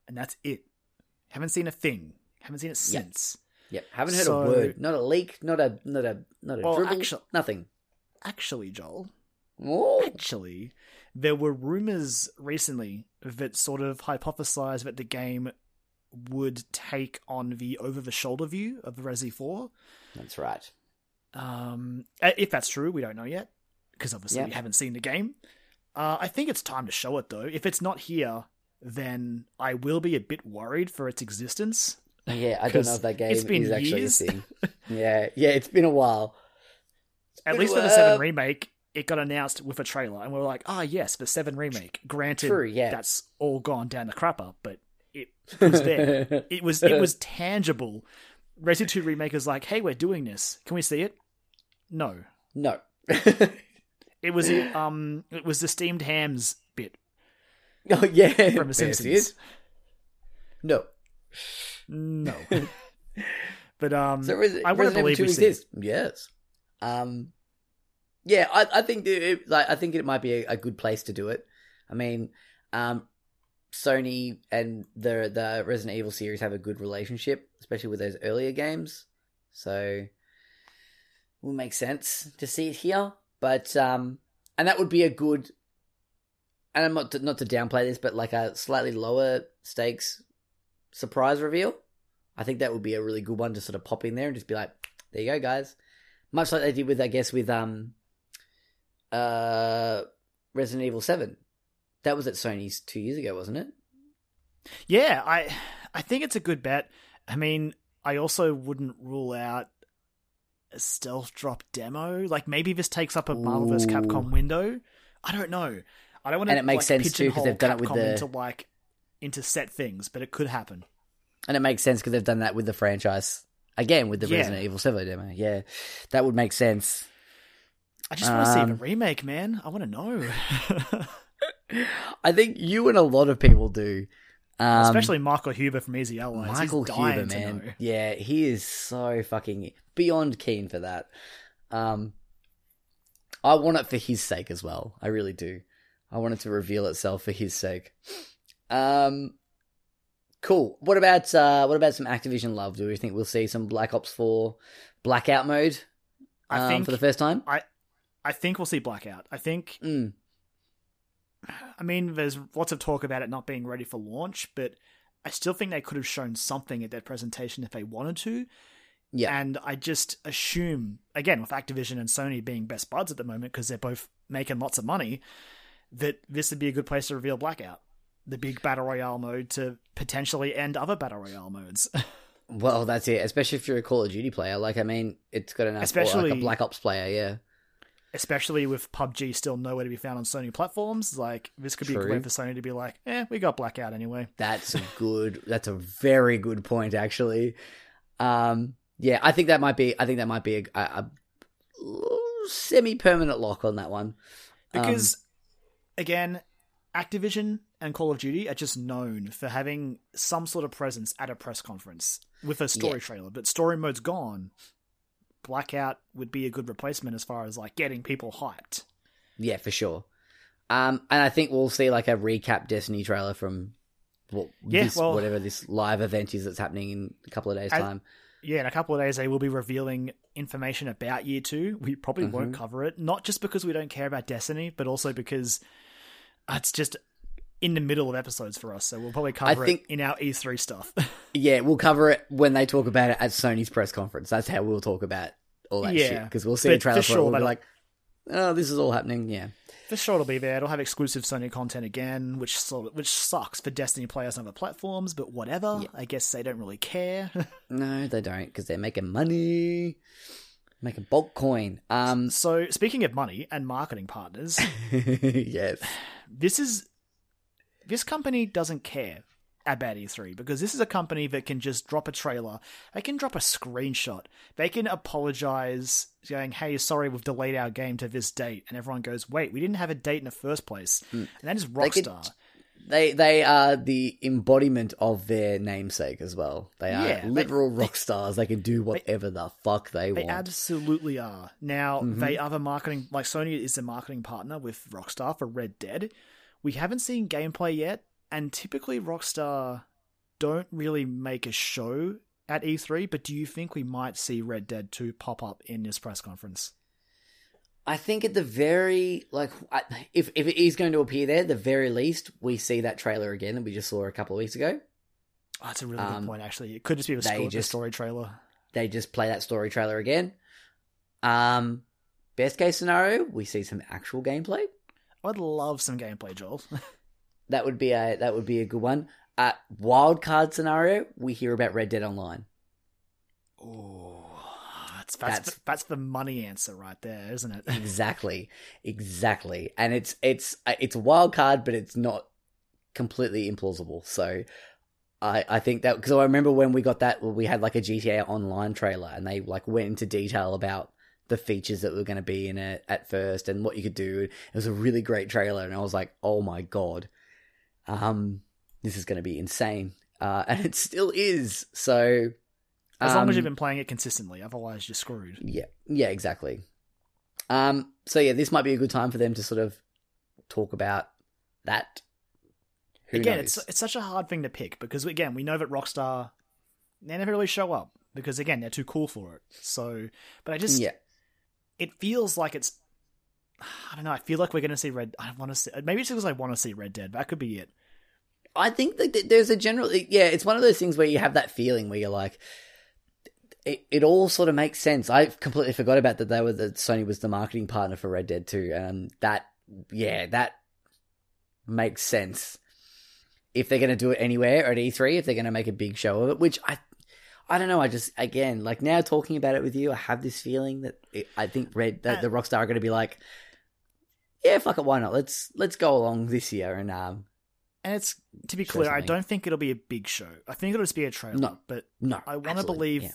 [0.07, 0.65] and that's it.
[1.29, 2.13] Haven't seen a thing.
[2.41, 3.35] Haven't seen it since.
[3.71, 4.79] Yep, haven't heard So- a word.
[4.79, 5.41] Not a leak.
[5.43, 6.97] Not a not a not a Well, dribble.
[7.01, 7.65] actu- nothing.
[8.23, 9.09] Actually, Joel,
[9.63, 10.73] Oh, actually,
[11.15, 15.51] there were rumors recently that sort of hypothesized that the game
[16.29, 19.69] would take on the over the shoulder view of the Resi 4.
[20.15, 20.71] that's right.
[21.33, 23.49] Um, if that's true, we don't know yet
[23.93, 24.45] because obviously Yeah.
[24.47, 25.35] we haven't seen the game.
[25.95, 27.41] Uh, I think it's time to show it though.
[27.41, 28.45] If it's not here,
[28.81, 31.97] then I will be a bit worried for its existence.
[32.25, 34.21] Yeah, I don't know if that game it's been is actually years.
[34.21, 34.43] a thing.
[34.89, 36.35] yeah, yeah, it's been a while.
[37.45, 40.39] At been least for the Seven remake, it got announced with a trailer, and we
[40.39, 42.89] are like, "Ah, yes, the Seven remake." Granted, True, yeah.
[42.91, 44.79] that's all gone down the crapper, but
[45.13, 45.29] it
[45.59, 46.45] was there.
[46.49, 48.05] it was it was tangible.
[48.61, 50.59] Resident 2 remake is like, "Hey, we're doing this.
[50.65, 51.15] Can we see it?"
[51.89, 52.79] No, no.
[54.21, 56.97] it was um, it was the steamed hams bit
[57.91, 59.29] oh yeah, from The Simpsons.
[59.29, 59.33] it.
[60.61, 60.83] No.
[61.87, 62.35] No.
[63.79, 65.65] but um So Res- I want to believe 2 we it.
[65.79, 66.29] Yes.
[66.81, 67.31] Um.
[68.29, 71.01] Yeah, I, I think it, like I think it might be a, a good place
[71.03, 71.47] to do it.
[71.89, 72.29] I mean,
[72.71, 73.07] um,
[73.73, 78.51] Sony and the the Resident Evil series have a good relationship, especially with those earlier
[78.51, 79.05] games.
[79.51, 80.05] So,
[81.41, 83.13] will make sense to see it here.
[83.39, 84.19] But um,
[84.59, 85.49] and that would be a good.
[86.75, 90.21] And I'm not to, not to downplay this, but like a slightly lower stakes
[90.91, 91.73] surprise reveal.
[92.37, 94.27] I think that would be a really good one to sort of pop in there
[94.27, 94.69] and just be like,
[95.13, 95.75] "There you go, guys."
[96.31, 97.95] Much like they did with, I guess, with um,
[99.11, 100.03] uh,
[100.53, 101.37] Resident Evil Seven.
[102.03, 103.67] That was at Sony's two years ago, wasn't it?
[104.87, 105.53] Yeah, I
[105.93, 106.89] I think it's a good bet.
[107.27, 107.73] I mean,
[108.03, 109.67] I also wouldn't rule out
[110.71, 112.25] a stealth drop demo.
[112.27, 113.87] Like maybe this takes up a Marvel vs.
[113.87, 114.79] Capcom window.
[115.23, 115.81] I don't know.
[116.23, 116.51] I don't want to.
[116.51, 118.67] And it makes like, sense too, 'cause they've done it with the- into like
[119.21, 120.85] into set things, but it could happen.
[121.47, 123.43] And it makes sense because they've done that with the franchise
[123.77, 124.37] again with the Yeah.
[124.37, 125.29] Resident Evil Seven demo.
[125.33, 125.61] Yeah,
[126.11, 127.05] that would make sense.
[128.11, 129.61] I just want to see the Um, remake, man.
[129.63, 130.27] I want to know,
[132.23, 134.07] I think you and a lot of people do.
[134.59, 136.51] Um, especially Michael Huber from Easy Allies.
[136.51, 137.75] Michael Huber, man.
[137.77, 141.07] Yeah, he is so fucking beyond keen for that.
[141.71, 142.13] Um,
[143.43, 144.95] I want it for his sake as well.
[145.01, 145.61] I really do.
[146.11, 147.93] I want it to reveal itself for his sake.
[148.69, 149.35] Um,
[150.41, 150.77] cool.
[150.81, 152.75] What about uh, what about some Activision love?
[152.75, 154.57] Do we think we'll see some Black Ops Four
[155.03, 155.79] blackout mode?
[156.49, 157.43] I um, think- for the first time.
[157.47, 157.61] I
[158.31, 159.25] think we'll see Blackout.
[159.31, 160.13] I think Mm,
[161.79, 164.73] I mean, there's lots of talk about it not being ready for launch, but
[165.25, 168.45] I still think they could have shown something at that presentation if they wanted to.
[169.13, 173.23] yeah, And I just assume, again, with Activision and Sony being best buds at the
[173.23, 175.21] moment because they're both making lots of money,
[175.93, 177.81] that this would be a good place to reveal Blackout,
[178.27, 181.89] the big battle royale mode to potentially end other battle royale modes.
[182.49, 183.23] well, that's it.
[183.23, 184.57] Especially if you're a Call of Duty player.
[184.57, 185.83] Like, I mean, it's got enough.
[185.83, 187.07] or like a Black Ops player.
[187.09, 187.35] Yeah.
[188.13, 191.93] Especially with PUBG still nowhere to be found on Sony platforms, like this could be
[191.95, 195.43] a way for Sony to be like, "Eh, we got Blackout anyway." That's a good.
[195.45, 197.55] that's a very good point, actually.
[198.19, 199.93] Um, yeah, I think that might be.
[199.99, 201.11] I think that might be a, a, a
[202.47, 204.15] semi-permanent lock on that one.
[204.73, 205.17] Um, because
[205.97, 206.41] again
[206.95, 211.29] activision and call of duty are just known for having some sort of presence at
[211.29, 212.99] a press conference with a story Yeah.
[212.99, 214.51] trailer but story mode's gone
[215.43, 218.83] blackout would be a good replacement as far as like getting people hyped
[219.41, 220.03] yeah, for sure.
[220.69, 223.73] Um, and I think we'll see like a recap Destiny trailer from
[224.31, 227.57] what Yeah, this, well- whatever this live event is that's happening in a couple of
[227.57, 228.01] days' I- time.
[228.43, 231.95] yeah in a couple of days they will be revealing information about year two we
[231.95, 232.55] probably won't Mhm.
[232.55, 235.59] cover it not just because we don't care about destiny but also because
[236.49, 236.95] it's just
[237.61, 240.15] in the middle of episodes for us so we'll probably cover think- it in our
[240.17, 240.91] e3 stuff
[241.33, 244.29] Yeah, we'll cover it when they talk about it at Sony's press conference.
[244.31, 245.29] That's how we'll talk about
[245.69, 247.15] all that shit because we'll see a trailer for for it.
[247.15, 247.61] sure We'll be like,
[248.31, 249.49] "Oh, this is all happening." Yeah.
[249.89, 250.57] For sure, it'll be there.
[250.57, 254.45] It'll have exclusive Sony content again, which sort of, which sucks for Destiny players on
[254.45, 255.13] other platforms.
[255.13, 255.79] But whatever.
[255.83, 255.87] Yeah.
[255.93, 257.29] I guess they don't really care.
[257.69, 259.97] No, they don't because they're making money,
[260.81, 261.79] making bulk coin.
[261.91, 264.59] Um, so, speaking of money and marketing partners,
[264.91, 265.77] yes,
[266.27, 266.88] this is
[267.89, 269.23] this company doesn't care
[269.65, 272.59] about E3 because this is a company that can just drop a trailer,
[272.93, 274.25] they can drop a screenshot,
[274.55, 279.01] they can apologize, saying, "Hey, sorry, we've delayed our game to this date," and everyone
[279.01, 281.89] goes, "Wait, we didn't have a date in the first place," and that is They
[281.89, 282.31] could- Rockstar.
[282.87, 286.71] they they are the embodiment of their namesake as well.
[286.79, 288.37] They are Yeah, they- literal rock stars.
[288.37, 290.27] They can do whatever the fuck they, They want.
[290.27, 291.51] They absolutely are.
[291.61, 292.19] Now, Mhm.
[292.19, 296.11] they are the marketing, like Sony is the marketing partner with Rockstar for Red Dead.
[296.63, 299.83] We haven't seen gameplay yet, and typically Rockstar
[300.39, 302.15] don't really make a show
[302.47, 305.83] at E3, but do you think we might see Red Dead 2 pop up in
[305.83, 306.71] this press conference?
[307.87, 309.51] I think at the very like,
[310.13, 313.31] if if it is going to appear there, the very least we see that trailer
[313.31, 314.79] again that we just saw a couple of weeks ago.
[315.61, 316.75] Oh, that's a really Um, good point, actually.
[316.75, 318.31] It could just be a, story, just- story trailer.
[318.73, 320.33] They just play that story trailer again.
[321.23, 321.81] Um,
[322.35, 324.65] best case scenario, we see some actual gameplay.
[325.23, 326.61] I'd love some gameplay, Joel.
[327.49, 329.07] That would be a that would be a good one.
[329.37, 332.45] Uh, wild card scenario, we hear about Red Dead Online.
[333.59, 334.39] oh,
[334.97, 337.63] that's, that's, That's- the, that's the money answer right there, isn't it?
[337.67, 338.49] exactly,
[338.83, 339.71] exactly.
[339.77, 342.27] And it's it's uh, it's a wild card, but it's not
[342.93, 344.05] completely implausible.
[344.05, 344.43] So
[345.21, 347.81] I I think that because I remember when we got that, we had like a
[347.81, 350.91] GTA Online trailer, and they like went into detail about
[351.29, 353.93] the features that were going to be in it at first and what you could
[353.93, 354.21] do.
[354.23, 357.07] It was a really great trailer, and I was like, oh my god,
[357.87, 358.41] um,
[358.83, 359.93] this is going to be insane.
[360.19, 361.65] Uh, and it still is.
[361.73, 362.31] So
[362.99, 365.37] As long as um, you've been playing it consistently, otherwise you're screwed.
[365.41, 366.63] yeah, yeah, exactly.
[367.49, 369.77] Um, so yeah, this might be a good time for them to sort of
[370.49, 371.09] talk about
[371.65, 372.01] that?
[373.07, 373.57] Who again, knows?
[373.57, 376.31] it's it's such a hard thing to pick because again, we know that Rockstar
[377.01, 379.41] they never really show up because again, they're too cool for it.
[379.49, 380.09] So,
[380.43, 380.91] but I just yeah.
[381.79, 382.73] It feels like it's
[383.61, 384.11] I don't know.
[384.11, 385.15] I feel like we're going to see Red.
[385.19, 385.71] I want to see.
[385.83, 387.13] Maybe it's because I want to see Red Dead.
[387.13, 387.69] That could be it.
[388.55, 391.35] I think that there's a general yeah, it's one of those things where you have
[391.35, 392.39] that feeling where you're like
[393.65, 395.09] it, it all sort of makes sense.
[395.09, 398.27] I completely forgot about that they were that Sony was the marketing partner for Red
[398.27, 398.73] Dead 2.
[398.75, 399.45] Um that
[399.91, 400.53] yeah, that
[401.67, 402.57] makes sense.
[403.53, 405.73] If they're going to do it anywhere at E3, if they're going to make a
[405.73, 406.77] big show of it, which I
[407.49, 410.21] I don't know, I just again, like now talking about it with you, I have
[410.21, 413.19] this feeling that it, I think Red that the Rockstar are going to be like
[414.43, 415.13] yeah, fuck it, why not?
[415.13, 417.25] Let's let's go along this year and um
[417.83, 418.15] And it's
[418.47, 420.29] to be Show clear, I don't think it'll be a big show.
[420.47, 421.39] I think it'll just be a trailer.
[421.39, 421.57] No.
[421.67, 422.21] But no.
[422.25, 423.11] I want to believe yeah.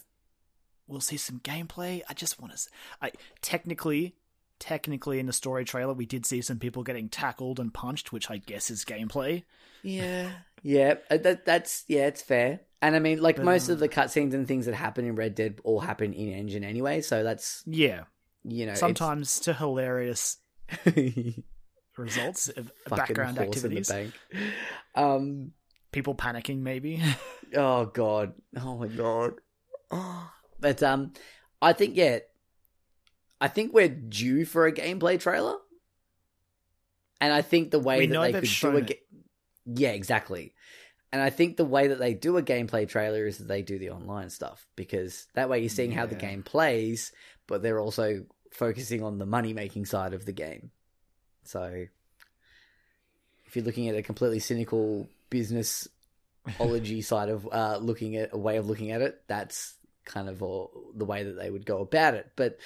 [0.87, 2.03] we'll see some gameplay.
[2.09, 2.69] I just want to.
[3.01, 4.17] I technically,
[4.59, 8.31] technically, in the story trailer, we did see some people getting tackled and punched, which
[8.31, 9.45] I guess is gameplay.
[9.83, 10.31] Yeah,
[10.63, 12.61] yeah, uh, that that's yeah, it's fair.
[12.85, 15.17] And I mean, like But, most uh, of the cutscenes and things that happen in
[15.17, 18.05] Red Dead all happen in engine anyway, so that's Yeah,
[18.45, 20.37] you know sometimes to hilarious
[21.97, 23.91] results of background in the activities.
[24.95, 25.53] Um.
[25.93, 27.03] People panicking, maybe.
[27.57, 28.33] Oh god.
[28.61, 29.35] Oh my god.
[29.93, 30.29] Oh.
[30.59, 31.13] But um,
[31.63, 32.19] I think yeah,
[33.41, 35.57] I think we're due for a gameplay trailer,
[37.21, 39.03] and I think the way We that they could do a ga-
[39.67, 40.53] yeah, exactly.
[41.15, 43.79] And I think the way that they do a gameplay trailer is that they do
[43.79, 47.13] the online stuff because that way you're seeing how the game plays,
[47.47, 50.73] but they're also focusing on the money making side of the game.
[51.45, 51.87] So
[53.47, 55.87] if you're looking at a completely cynical business
[56.59, 59.75] ology side of uh, looking at a way of looking at it, that's
[60.05, 62.33] kind of all, the way that they would go about it.
[62.35, 62.59] But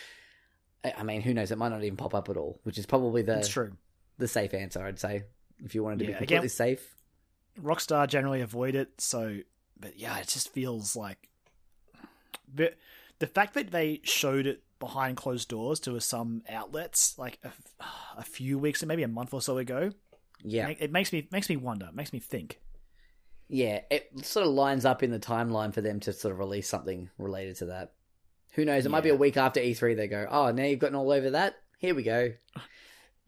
[0.97, 1.51] I mean, who knows?
[1.51, 3.73] It might not even pop up at all, which is probably the true.
[4.17, 5.25] the safe answer, I'd say.
[5.63, 6.95] If you wanted to Yeah, be completely again- safe,
[7.63, 9.39] Rockstar generally avoid it, so
[9.79, 11.29] but yeah, it just feels like
[12.53, 12.73] the
[13.19, 17.51] the fact that they showed it behind closed doors to some outlets like a,
[18.17, 19.91] a few weeks, maybe a month or so ago,
[20.43, 22.61] yeah, it makes me makes me wonder, makes me think.
[23.49, 26.69] yeah, it sort of lines up in the timeline for them to sort of release
[26.69, 27.93] something related to that.
[28.55, 28.87] Who knows?
[28.87, 29.97] It might be a week after E3.
[29.97, 31.57] They go, oh, now you've gotten all over that.
[31.79, 32.33] Here we go.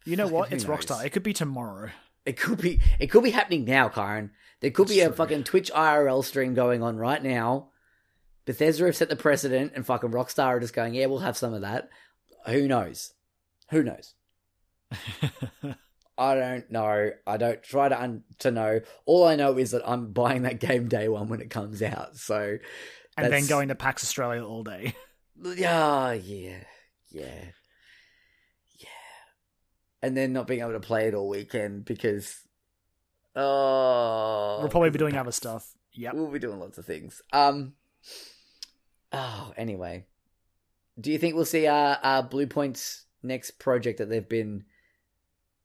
[0.05, 0.53] You know Fucking what?
[0.53, 0.85] It's knows?
[0.87, 1.05] Rockstar.
[1.05, 1.91] It could be tomorrow.
[2.27, 4.31] It could be it could be happening now, Kyron.
[4.61, 5.17] There could be a true.
[5.17, 7.71] fucking Twitch IRL stream going on right now.
[8.45, 11.55] Bethesda have set the precedent, and fucking Rockstar are just going, yeah, we'll have some
[11.55, 11.89] of that.
[12.47, 13.13] Who knows?
[13.71, 14.15] Who knows?
[16.19, 17.13] I don't know.
[17.27, 18.81] I don't try to un- to know.
[19.07, 22.17] All I know is that I'm buying that game day one when it comes out.
[22.17, 22.59] So
[23.17, 24.95] and then going to PAX Australia all day.
[25.43, 26.65] yeah, yeah,
[27.11, 27.45] yeah,
[30.03, 32.41] and then not being able to play it all weekend because
[33.37, 35.73] oh, we'll probably be doing other stuff.
[35.93, 37.21] Yeah, We'll be doing lots of things.
[37.33, 37.75] Um.
[39.13, 40.07] Oh, anyway,
[41.01, 44.65] do you think we'll see uh, uh Bluepoint's next project that they've been?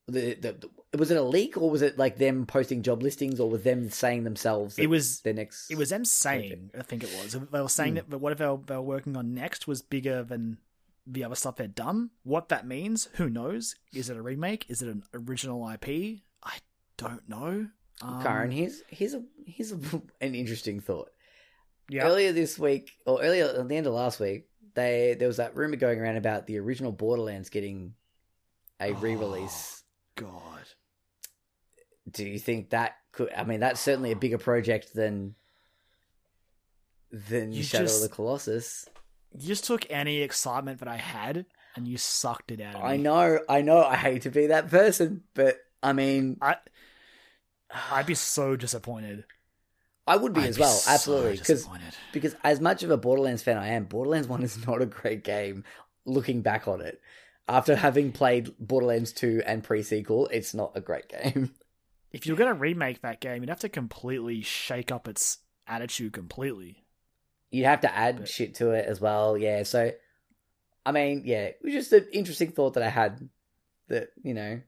[0.07, 3.40] The, the, the- was it a leak or was it like them posting job listings
[3.40, 4.80] or was them saying themselves?
[4.80, 5.70] It was their next.
[5.70, 7.34] It was them saying, I think it was.
[7.34, 8.10] They were saying Hmm.
[8.10, 10.57] that whatever they were working on next was bigger than
[11.07, 12.10] the other stuff they'd done.
[12.23, 13.76] What that means, who knows?
[13.94, 14.65] Is it a remake?
[14.69, 16.19] Is it an original IP?
[16.44, 16.57] I
[16.98, 17.68] don't know.
[18.02, 19.76] Um, Kyron, here's here's a here's a,
[20.22, 21.10] an interesting thought.
[21.90, 25.38] yeah, Earlier this week, or earlier at the end of last week, they there was
[25.38, 27.94] that rumor going around about the original Borderlands getting
[28.82, 28.94] a Oh.
[28.95, 29.84] re-release.
[30.18, 30.64] God,
[32.10, 33.32] Do you think that could?
[33.34, 35.36] I mean, that's certainly a bigger project than
[37.11, 38.88] than You Shadow just- of the Colossus.
[39.40, 41.45] You just took any excitement that I had
[41.76, 42.88] and you sucked it out of me.
[42.88, 43.84] I know, I know.
[43.84, 46.56] I hate to be that person, but I mean, I,
[47.91, 49.26] I'd be so disappointed.
[50.07, 51.95] I would be I'd as well, so absolutely, because disappointed.
[52.14, 55.24] because as much of a Borderlands fan I am, Borderlands One is not a great
[55.24, 55.64] game.
[56.06, 57.02] Looking back on it,
[57.48, 61.56] after having played Borderlands Two and pre sequel, it's not a great game.
[62.12, 66.14] if you're going to remake that game, you'd have to completely shake up its attitude
[66.14, 66.85] completely.
[67.56, 69.64] You'd have to add But- shit to it as well, yeah.
[69.64, 69.91] So,
[70.86, 73.30] I mean, yeah, it was just an interesting thought that I had.
[73.88, 74.61] That you know,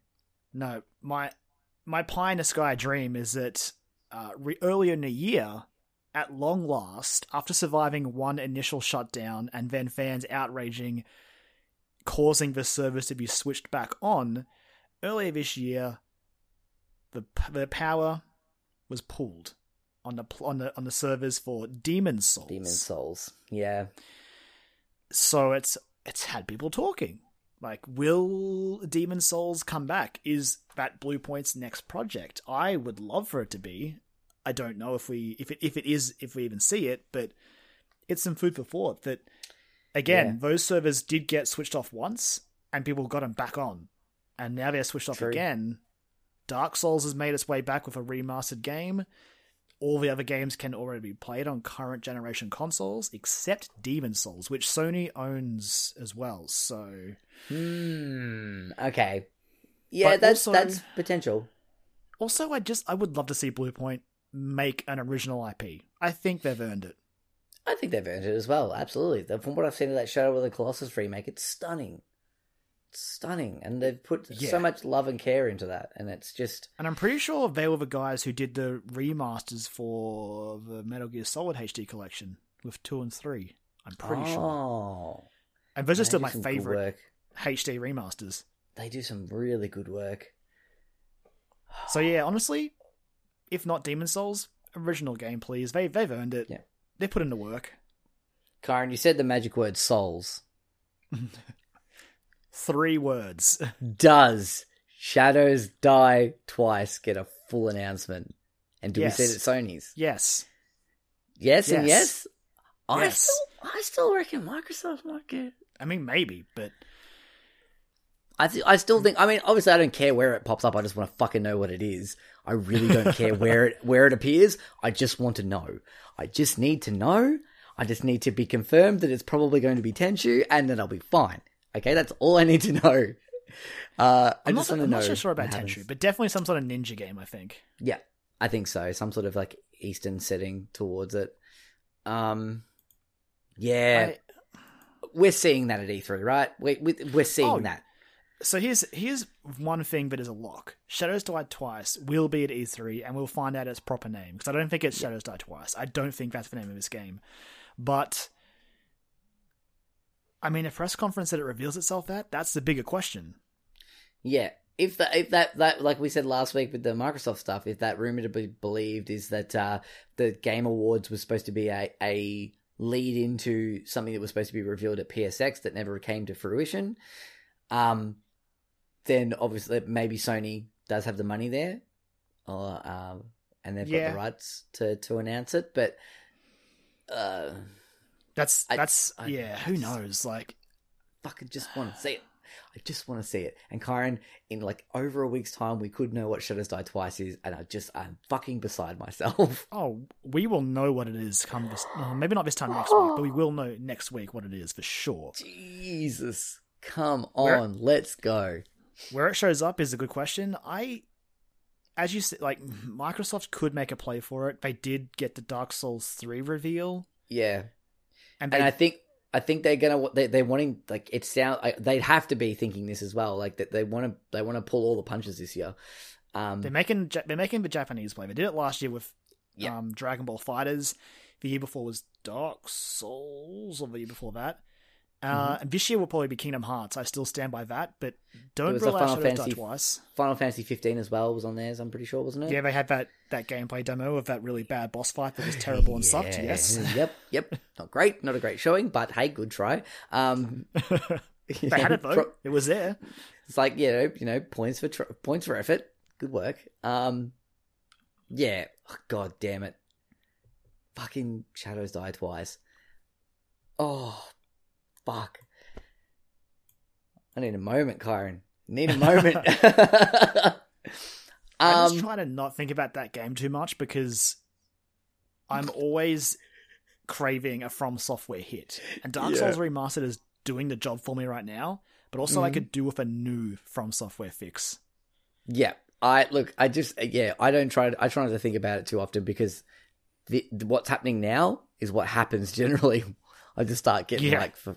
[0.53, 1.31] No, my
[1.85, 3.71] my pie in the sky dream is that
[4.11, 5.63] uh, re- earlier in the year,
[6.13, 11.03] at long last, after surviving one initial shutdown and then fans outraging,
[12.05, 14.45] causing the service to be switched back on,
[15.03, 15.99] earlier this year,
[17.11, 18.21] the the power
[18.87, 19.55] was pulled
[20.07, 22.47] on the on the on the servers for Demon Souls.
[22.47, 23.87] Demon Souls, yeah,
[25.11, 27.19] So it's it's had people talking.
[27.59, 30.19] Like, will Demon Souls come back?
[30.23, 32.39] Is that Bluepoint's next project?
[32.47, 33.97] I would love for it to be.
[34.45, 37.05] I don't know if we if it if it is if we even see it,
[37.11, 37.31] but
[38.07, 39.01] it's some food for thought.
[39.03, 39.19] That
[39.95, 40.49] again, Yeah.
[40.49, 43.87] those servers did get switched off once, and people got them back on,
[44.37, 45.79] and now they're switched off again.
[46.45, 49.03] Dark Souls has made its way back with a remastered game.
[49.79, 54.49] All the other games can already be played on current generation consoles, except Demon Souls,
[54.49, 56.47] which Sony owns as well.
[56.47, 57.13] So
[57.47, 58.71] Hmm.
[58.79, 59.27] Okay.
[59.91, 61.47] Yeah, But that's also- that's potential.
[62.19, 64.01] Also, I just I would love to see Bluepoint
[64.33, 65.83] make an original IP.
[66.01, 66.95] I think they've earned it.
[67.65, 68.73] I think they've earned it as well.
[68.73, 69.37] Absolutely.
[69.37, 72.01] From what I've seen of that Shadow of the Colossus remake, it's stunning.
[72.99, 74.49] Stunning, and they've put Yeah.
[74.49, 77.67] so much love and care into that, and it's just And I'm pretty sure they
[77.67, 82.81] were the guys who did the remasters for the Metal Gear Solid HD collection with
[82.81, 83.55] two and three.
[83.85, 84.39] I'm pretty sure.
[84.41, 85.29] oh,
[85.75, 86.97] And those are still my favorite work.
[87.37, 88.43] HD remasters.
[88.75, 90.33] They do some really good work.
[91.89, 92.73] So yeah, honestly,
[93.51, 95.71] if not Demon Souls, original game, please.
[95.71, 96.47] They they've earned it.
[96.49, 96.61] Yeah.
[96.97, 97.73] They put in the work.
[98.63, 100.41] Kyron, you said the magic word "souls."
[102.57, 103.61] Three words.
[103.97, 104.65] Does
[104.97, 108.33] Shadows Die Twice get a full announcement?
[108.81, 109.19] And do Yes.
[109.19, 109.91] we see it at Sony's?
[109.95, 110.45] yes.
[111.39, 112.25] Yes, and Yes.
[112.25, 112.27] yes.
[112.89, 113.19] I Yes.
[113.19, 115.53] still, I still reckon Microsoft might get.
[115.79, 116.71] I mean, maybe, but
[118.39, 119.19] I th- I still think.
[119.19, 120.75] I mean, obviously, I don't care where it pops up.
[120.75, 122.15] I just want to fucking know what it is.
[122.45, 124.57] I really don't care where it where it appears.
[124.81, 125.79] I just want to know.
[126.17, 127.39] I just need to know.
[127.77, 130.79] I just need to be confirmed that it's probably going to be Tenchu, and then
[130.79, 131.41] I'll be fine.
[131.77, 133.13] Okay, that's all I need to know.
[133.97, 135.49] Uh, I I'm, not, I'm not so sure about.
[135.51, 137.17] Tenchu, but definitely some sort of ninja game.
[137.17, 137.63] I think.
[137.79, 137.97] Yeah,
[138.39, 138.91] I think so.
[138.91, 141.33] Some sort of like Eastern setting towards it.
[142.05, 142.63] Um,
[143.57, 144.59] yeah, I-
[145.13, 146.51] we're seeing that at E3, right?
[146.59, 147.83] We, we we're seeing Oh, that.
[148.41, 149.25] So here's here's
[149.57, 150.77] one thing that is a lock.
[150.85, 154.47] Shadows Die Twice will be at E3, and we'll find out its proper name because
[154.47, 155.73] I don't think it's Shadows Die Twice.
[155.75, 157.19] I don't think that's the name of this game,
[157.79, 158.29] but
[160.41, 163.35] I mean, a press conference that it reveals itself that that's the bigger question.
[164.23, 164.51] Yeah.
[164.77, 167.79] If that, if that, that, like we said last week with the Microsoft stuff, if
[167.79, 169.79] that rumor to be believed is that uh,
[170.17, 174.49] the Game Awards was supposed to be a, a lead into something that was supposed
[174.49, 176.95] to be revealed at PSX that never came to fruition,
[177.71, 178.17] um,
[179.05, 181.81] then obviously maybe Sony does have the money there,
[182.45, 183.23] or um,
[183.63, 185.73] and they've got the rights to to announce it.
[185.73, 185.97] But
[187.11, 187.51] uh,
[188.37, 189.57] That's I- that's I- yeah.
[189.59, 190.23] Who knows?
[190.23, 190.55] Like
[191.23, 192.23] fucking just want to see it.
[192.75, 193.57] I just want to see it.
[193.71, 194.19] And Kyron,
[194.51, 197.53] in like over a week's time, we could know what Shadows Die Twice is, and
[197.55, 199.67] I just I'm fucking beside myself.
[199.71, 201.85] Oh, we will know what it is come this.
[201.97, 204.53] well, maybe not this time next week, but we will know next week what it
[204.53, 205.31] is for sure.
[205.35, 208.61] Jesus, come Where- on, let's go.
[209.11, 210.55] Where it shows up is a good question.
[210.65, 211.03] I,
[211.97, 214.61] as you said, like Microsoft could make a play for it.
[214.61, 217.63] They did get the Dark Souls three reveal, Yeah,
[218.39, 218.95] and they and I think
[219.33, 222.53] I think they're gonna they they're wanting like it sound like they'd have to be
[222.53, 223.37] thinking this as well.
[223.37, 225.75] Like that they want to they want to pull all the punches this year.
[226.33, 228.27] Um, they're making they're making the Japanese play.
[228.27, 229.11] They did it last year with
[229.55, 229.77] Yeah.
[229.77, 230.95] um, Dragon Ball FighterZ.
[231.41, 234.59] The year before was Dark Souls, or the year before that.
[235.23, 235.61] Uh, Mm-hmm.
[235.63, 236.95] And this year will probably be Kingdom Hearts.
[236.95, 238.13] I still stand by that, but
[238.53, 239.99] don't rule out Die Fantasy- twice.
[240.15, 241.79] Final Fantasy 15 as well was on theirs.
[241.79, 242.51] I'm pretty sure, wasn't it?
[242.51, 245.55] Yeah, they had that, that gameplay demo of that really bad boss fight that was
[245.55, 246.37] terrible and sucked.
[246.37, 247.51] Yes, yep, yep.
[247.79, 249.81] Not great, not a great showing, but hey, good try.
[250.11, 252.33] Um, they had it though.
[252.43, 252.97] It was there.
[253.47, 255.81] It's like you know, you know, points for tr- points for effort.
[256.19, 256.57] Good work.
[256.83, 257.31] Um,
[258.29, 258.65] yeah.
[258.89, 259.75] Oh, God damn it.
[260.95, 262.57] Fucking shadows die twice.
[263.79, 264.23] Oh,
[265.07, 265.39] fuck.
[267.35, 268.39] I need a moment, Kyron.
[268.67, 269.37] Need a moment.
[271.59, 274.35] I just trying to not think about that game too much because
[275.49, 276.37] I'm always
[277.07, 279.39] craving a FromSoftware hit, and Dark Yeah.
[279.39, 281.81] Souls Remastered is doing the job for me right now.
[282.11, 282.53] But also, I Mhm.
[282.53, 284.79] could do with a new FromSoftware fix.
[285.47, 286.53] Yeah, I look.
[286.57, 287.33] I just yeah.
[287.39, 287.91] I don't try.
[287.99, 289.63] I try not to think about it too often because
[290.27, 293.03] the, what's happening now is what happens generally.
[293.57, 294.39] I just start getting Yeah.
[294.39, 294.75] like for,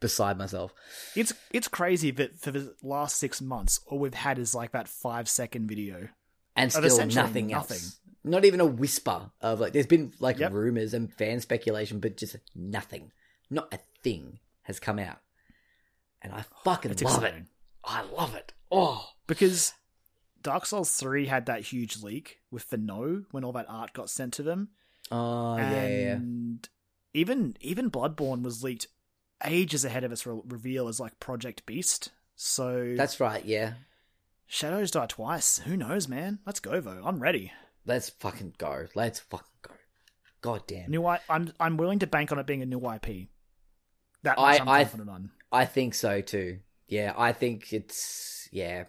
[0.00, 0.74] beside myself.
[1.16, 4.86] It's it's crazy that for the last six months, all we've had is like that
[4.88, 6.08] five second video.
[6.54, 7.52] and still nothing, nothing.
[7.54, 8.00] else.
[8.24, 9.72] Not even a whisper of like.
[9.72, 10.52] There's been like Yep.
[10.52, 13.12] rumors and fan speculation, but just nothing.
[13.48, 15.18] Not a thing has come out,
[16.20, 17.42] and I fucking It's love exciting.
[17.42, 17.48] it.
[17.84, 18.52] I love it.
[18.70, 19.72] Oh, because
[20.42, 24.10] Dark Souls three had that huge leak with the no when all that art got
[24.10, 24.68] sent to them.
[25.10, 26.18] oh yeah, yeah, yeah.
[27.18, 28.86] Even even Bloodborne was leaked
[29.44, 33.44] ages ahead of its re- reveal as like Project Beast, So That's right.
[33.44, 33.74] Yeah.
[34.46, 35.58] Shadows Die Twice.
[35.58, 36.38] Who knows, man?
[36.46, 37.02] Let's go, though.
[37.04, 37.52] I'm ready.
[37.84, 38.86] Let's fucking go.
[38.94, 39.74] Let's fucking go.
[40.40, 40.90] God damn.
[40.90, 43.28] New I, I'm I'm willing to bank on it being a new IP.
[44.22, 45.30] That I- I'm I- confident on.
[45.50, 46.58] I think so too.
[46.88, 48.84] Yeah, I think it's yeah,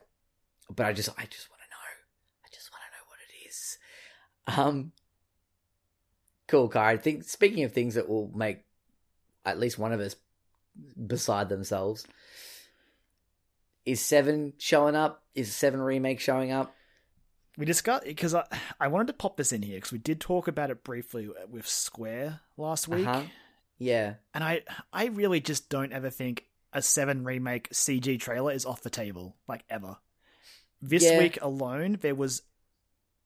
[0.73, 2.45] but I just I just want to know.
[2.45, 3.77] I just want to know what it is.
[4.57, 4.91] Um,
[6.50, 6.86] cool, Car.
[6.86, 8.60] I think speaking of things that will make
[9.46, 10.16] at least one of us
[11.08, 12.06] beside themselves,
[13.86, 15.24] is Seven showing up?
[15.36, 16.76] Is Seven remake showing up?
[17.58, 18.46] We discussed it because I
[18.80, 21.68] I wanted to pop this in here because we did talk about it briefly with
[21.68, 23.24] Square last week, Uh-huh.
[23.78, 24.64] Yeah, and I
[24.94, 29.36] I really just don't ever think a Seven remake CG trailer is off the table
[29.48, 29.98] like ever.
[30.82, 31.18] This Yeah.
[31.18, 32.44] week alone, there was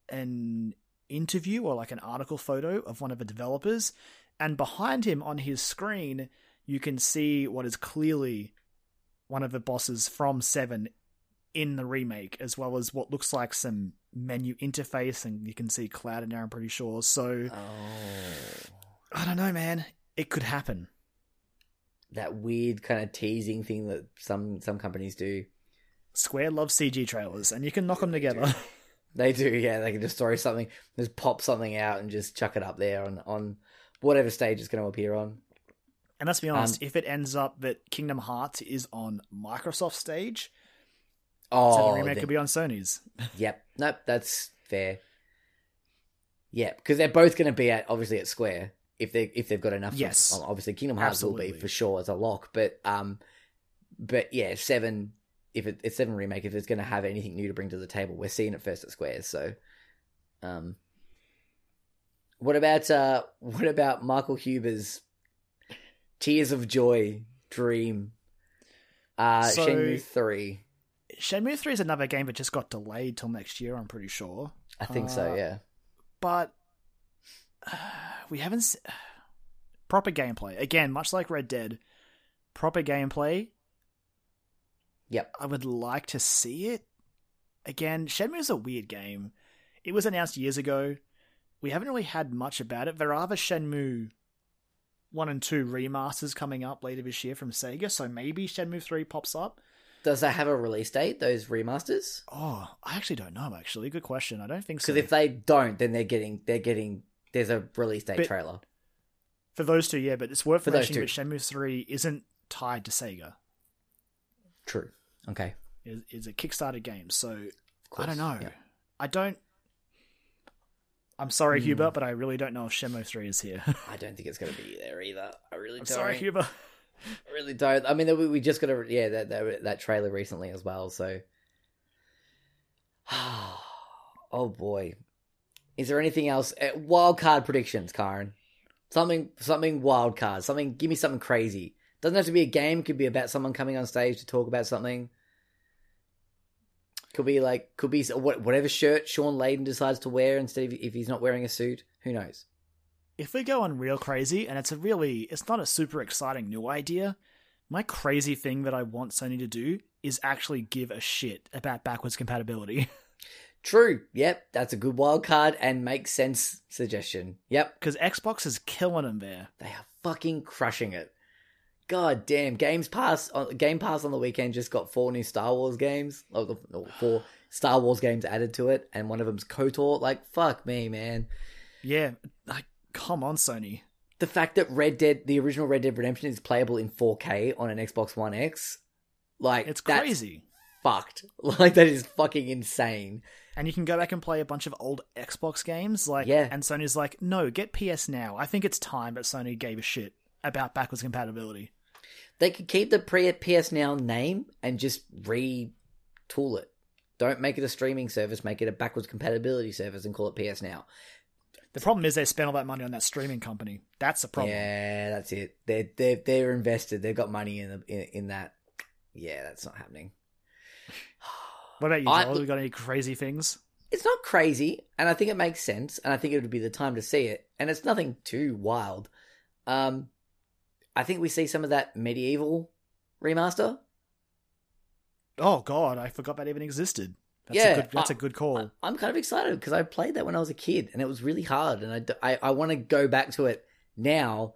[0.10, 0.74] an
[1.15, 3.94] interview or like an article photo of one of the developers,
[4.40, 6.30] and behind him on his screen,
[6.65, 8.53] you can see what is clearly
[9.27, 10.90] one of the bosses from Seven
[11.53, 15.69] in the remake, as well as what looks like some menu interface, and you can
[15.69, 16.41] see Cloud in there.
[16.41, 17.02] I'm pretty sure.
[17.03, 18.73] So Oh,
[19.11, 19.85] I don't know, man.
[20.18, 20.88] It could happen.
[22.14, 25.45] that weird kind of teasing thing that some some companies do.
[26.14, 28.53] Square loves CG trailers, and you can knock them together.
[29.15, 29.80] They do, yeah.
[29.80, 30.68] They can just throw something,
[30.98, 33.57] just pop something out and just chuck it up there on on
[34.02, 35.38] whatever stage it's going to appear on.
[36.19, 39.94] And let's be honest, Um, if it ends up that Kingdom Hearts is on Microsoft
[39.94, 40.52] stage,
[41.52, 43.02] Oh, so the remake then- could be on Sony's.
[43.38, 43.64] yep.
[43.77, 44.99] Nope, that's fair.
[46.52, 49.60] Yeah, because they're both going to be at obviously at Square if they if they've
[49.61, 49.95] got enough.
[49.95, 50.31] Yes.
[50.31, 53.19] Well, obviously Kingdom Hearts will be for sure as a lock, but um,
[53.99, 55.14] but yeah, seven.
[55.53, 57.77] If it, it's seven remake, if it's going to have anything new to bring to
[57.77, 59.27] the table, we're seeing it first at Squares.
[59.27, 59.53] So,
[60.41, 60.75] um,
[62.39, 65.01] what about uh, what about Michael Huber's
[66.19, 68.13] Tears of Joy Dream?
[69.17, 70.61] Uh, So- Shenmue three.
[71.19, 74.51] Shenmue 3 is another game that just got delayed till next year, I'm pretty sure.
[74.80, 75.31] I think so.
[75.31, 75.57] Uh, Yeah.
[76.19, 76.53] But
[77.71, 77.75] uh,
[78.31, 78.61] we haven't.
[78.61, 78.80] Se-
[79.88, 80.59] proper gameplay.
[80.59, 81.77] Again, much like Red Dead,
[82.55, 83.49] proper gameplay.
[85.14, 85.35] Yep.
[85.40, 86.85] I would like to see it.
[87.65, 89.31] Again, Shenmue is a weird game.
[89.84, 90.98] It was announced years ago.
[91.61, 92.98] We haven't really had much about it.
[92.98, 94.10] There are the Shenmue
[95.11, 99.03] 1 and 2 remasters coming up later this year from Sega, so maybe Shenmue 3
[99.06, 99.61] pops up.
[100.03, 101.19] Does that have a release date?
[101.22, 102.23] Those remasters?
[102.30, 103.90] Oh, I actually don't know, actually.
[103.90, 104.41] Good question.
[104.41, 104.91] I don't think so.
[104.94, 108.60] Because if they don't, then they're getting they're getting there's a release date But- trailer.
[109.56, 111.10] For those two, yeah, but it's worth For mentioning that.
[111.10, 113.35] Shenmue 3 isn't tied to Sega.
[114.65, 114.90] True.
[115.30, 115.54] Okay.
[115.86, 117.38] It's, it's a Kickstarter game, so
[117.98, 118.38] I don't know.
[118.41, 118.50] Yeah.
[119.00, 119.38] I don't.
[121.20, 121.66] I'm sorry, Hmm.
[121.66, 123.62] Huber, but I really don't know if Shenmue 3 is here.
[123.90, 125.32] I don't think it's going to be there either.
[125.52, 125.95] I really I'm don't.
[125.95, 126.48] sorry, Huber.
[127.06, 127.86] I really don't.
[127.86, 130.90] I mean, we, we just got a yeah that, that that trailer recently as well.
[130.90, 131.20] So,
[133.12, 134.94] oh boy,
[135.78, 136.54] is there anything else?
[136.60, 138.32] Uh, wild card predictions, Kyron.
[138.90, 140.44] Something something wild card.
[140.44, 140.76] Something.
[140.76, 141.76] Give me something crazy.
[142.02, 142.84] Doesn't have to be a game.
[142.84, 145.10] Could be about someone coming on stage to talk about something.
[147.14, 150.94] Could be like could be whatever shirt Shawn Layden decides to wear instead of if
[150.94, 151.84] he's not wearing a suit.
[152.02, 152.45] Who knows?
[153.18, 156.49] If we go on real crazy, and it's a really, it's not a super exciting
[156.49, 157.15] new idea,
[157.69, 161.84] my crazy thing that I want Sony to do is actually give a shit about
[161.84, 162.90] backwards compatibility.
[163.64, 164.02] True.
[164.14, 167.38] Yep, that's a good wild card and makes sense suggestion.
[167.49, 169.49] Yep, Because Xbox is killing them there.
[169.60, 171.14] they are fucking crushing it.
[171.88, 175.53] God damn, Games Pass on Game Pass on the weekend just got four new Star
[175.53, 179.27] Wars games, or the- or four Star Wars games added to it, and one of
[179.27, 179.99] them's KOTOR.
[180.01, 181.27] Like, fuck me, man.
[181.84, 182.11] Yeah,
[182.47, 183.81] like, come on, Sony.
[184.19, 187.69] The fact that Red Dead, the original Red Dead Redemption, is playable in 4K on
[187.69, 188.77] an Xbox One X,
[189.39, 190.43] like, It's that's crazy.
[190.81, 191.26] fucked.
[191.43, 193.22] Like, that is fucking insane.
[193.57, 196.47] And you can go back and play a bunch of old Xbox games, like, Yeah.
[196.49, 198.38] and Sony's like, no, get PS now.
[198.38, 200.14] I think it's time that Sony gave a shit
[200.44, 201.72] about backwards compatibility.
[202.40, 205.70] They could keep the pre PS Now name and just retool
[206.60, 206.70] it.
[207.18, 210.53] Don't make it a streaming service, make it a backwards compatibility service and call it
[210.53, 210.86] PS Now.
[211.74, 213.82] The problem is they spent all that money on that streaming company.
[213.99, 214.53] That's the problem.
[214.53, 215.56] Yeah, that's it.
[215.65, 217.02] They're they're they're invested.
[217.02, 218.53] They've got money in the, in, in that.
[219.14, 220.11] Yeah, that's not happening.
[221.80, 222.40] What about you, I- Joel?
[222.40, 223.57] You got any crazy things?
[223.91, 226.60] It's not crazy, and I think it makes sense, and I think it would be
[226.60, 229.10] the time to see it, and it's nothing too wild.
[229.68, 230.07] Um,
[230.95, 232.68] I think we see some of that MediEvil
[233.24, 233.80] remaster.
[235.38, 237.15] Oh God, I forgot that even existed.
[237.48, 238.57] That's Yeah, a good, that's I- a good call.
[238.57, 241.02] I- I'm kind of excited because I played that when I was a kid and
[241.02, 241.82] it was really hard.
[241.84, 243.65] And I I, I want to go back to it
[243.98, 244.53] now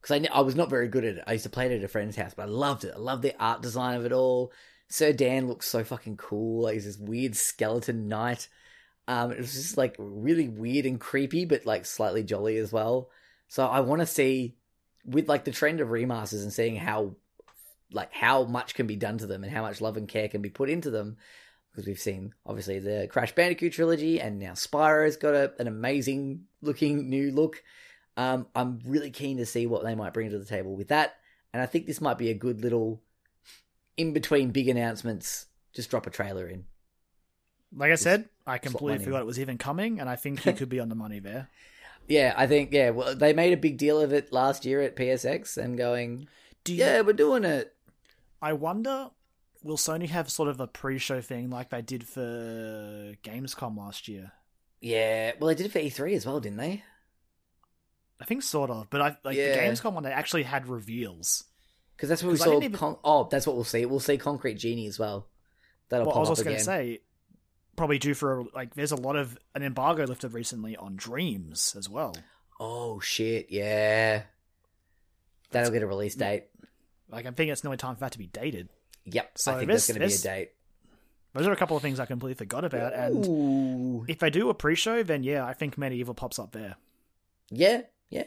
[0.00, 1.24] because I, I was not very good at it.
[1.26, 2.92] I used to play it at a friend's house, but I loved it.
[2.94, 4.52] I loved the art design of it all.
[4.88, 6.62] Sir Dan looks so fucking cool.
[6.64, 8.48] Like, he's this weird skeleton knight.
[9.06, 13.08] Um, it was just like really weird and creepy, but like slightly jolly as well.
[13.48, 14.56] So I want to see
[15.04, 17.14] with like the trend of remasters and seeing how
[17.92, 20.42] like how much can be done to them and how much love and care can
[20.42, 21.16] be put into them
[21.70, 26.44] because we've seen obviously the Crash Bandicoot trilogy and now Spyro's got a, an amazing
[26.62, 27.62] looking new look.
[28.16, 31.14] Um, I'm really keen to see what they might bring to the table with that,
[31.52, 33.00] and I think this might be a good little
[33.96, 35.46] in between big announcements.
[35.72, 36.64] Just drop a trailer in.
[37.74, 40.68] Like I said, I completely forgot it was even coming, and I think you could
[40.68, 41.48] be on the money there.
[42.10, 42.90] Yeah, I think yeah.
[42.90, 46.26] Well, they made a big deal of it last year at PSX and going,
[46.64, 47.72] Do you, yeah, we're doing it.
[48.42, 49.10] I wonder,
[49.62, 54.32] will Sony have sort of a pre-show thing like they did for Gamescom last year?
[54.80, 56.82] Yeah, well, they did it for E3 as well, didn't they?
[58.20, 59.52] I think sort of, but I like Yeah.
[59.54, 60.02] the Gamescom one.
[60.02, 61.44] They actually had reveals.
[61.96, 62.56] Because that's what we saw.
[62.56, 63.84] even- Con- oh, that's what we'll see.
[63.86, 65.28] We'll see Concrete Genie as well.
[65.90, 67.00] That'll well, I was also going to say,
[67.80, 68.74] probably due for like.
[68.74, 72.14] There's a lot of an embargo lifted recently on Dreams as well.
[72.60, 73.46] Oh shit!
[73.48, 74.22] Yeah,
[75.50, 76.44] that'll get a release date.
[77.10, 78.68] Like I'm thinking it's nearly time for that to be dated.
[79.06, 80.50] Yep, So I think there's, that's going to be a date.
[81.32, 84.04] Those are a couple of things I completely forgot about, and Ooh.
[84.06, 86.76] if they do a pre-show, then yeah, I think MediEvil pops up there.
[87.50, 88.24] Yeah, yeah.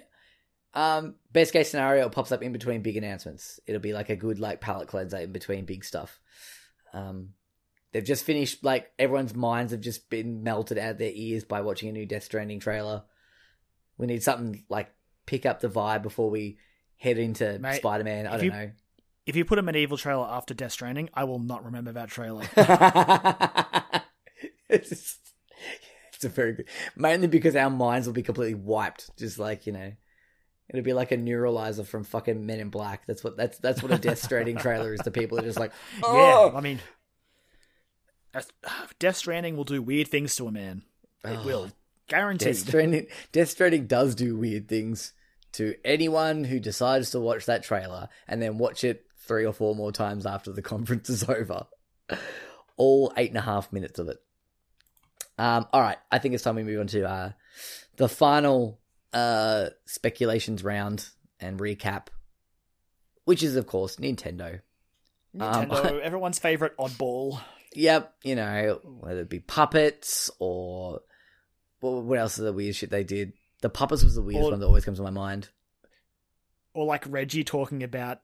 [0.73, 3.59] Um, best case scenario, pops up in between big announcements.
[3.67, 6.19] It'll be like a good like palate cleanser in between big stuff.
[6.91, 7.29] Um,
[7.93, 11.61] they've just finished like everyone's minds have just been melted out of their ears by
[11.61, 13.03] watching a new Death Stranding trailer.
[13.97, 14.91] We need something like
[15.25, 16.57] pick up the vibe before we
[16.97, 18.27] head into Spider Man.
[18.27, 18.71] I don't you- know.
[19.25, 22.43] If you put a MediEvil trailer after Death Stranding, I will not remember that trailer.
[24.67, 25.33] it's, just-
[26.13, 29.15] it's a very good, mainly because our minds will be completely wiped.
[29.17, 29.93] Just like you know,
[30.67, 33.05] it'll be like a neuralizer from fucking Men in Black.
[33.07, 34.99] That's what that's that's what a Death Stranding trailer is.
[35.01, 36.79] to people are just like, Yeah, oh, I mean,
[38.99, 40.83] Death Stranding will do weird things to a man.
[41.23, 41.71] It Oh, will,
[42.07, 42.47] guaranteed.
[42.49, 43.07] Death Stranding.
[43.31, 45.13] Death Stranding does do weird things
[45.53, 49.75] to anyone who decides to watch that trailer and then watch it three or four
[49.75, 51.65] more times after the conference is over.
[52.75, 54.17] All eight and a half minutes of it.
[55.37, 57.31] Um, all right, I think it's time we move on to uh,
[57.97, 58.79] the final
[59.13, 61.07] uh, speculations round
[61.39, 62.07] and recap,
[63.25, 64.61] which is of course Nintendo.
[65.39, 67.39] Um, Nintendo, everyone's favorite oddball.
[67.75, 71.01] Yep, you know, whether it be puppets or
[71.79, 73.33] what, else is the weird shit they did?
[73.61, 75.49] The puppets was the weirdest Or- one that always comes to my mind.
[76.73, 78.21] or like Reggie talking about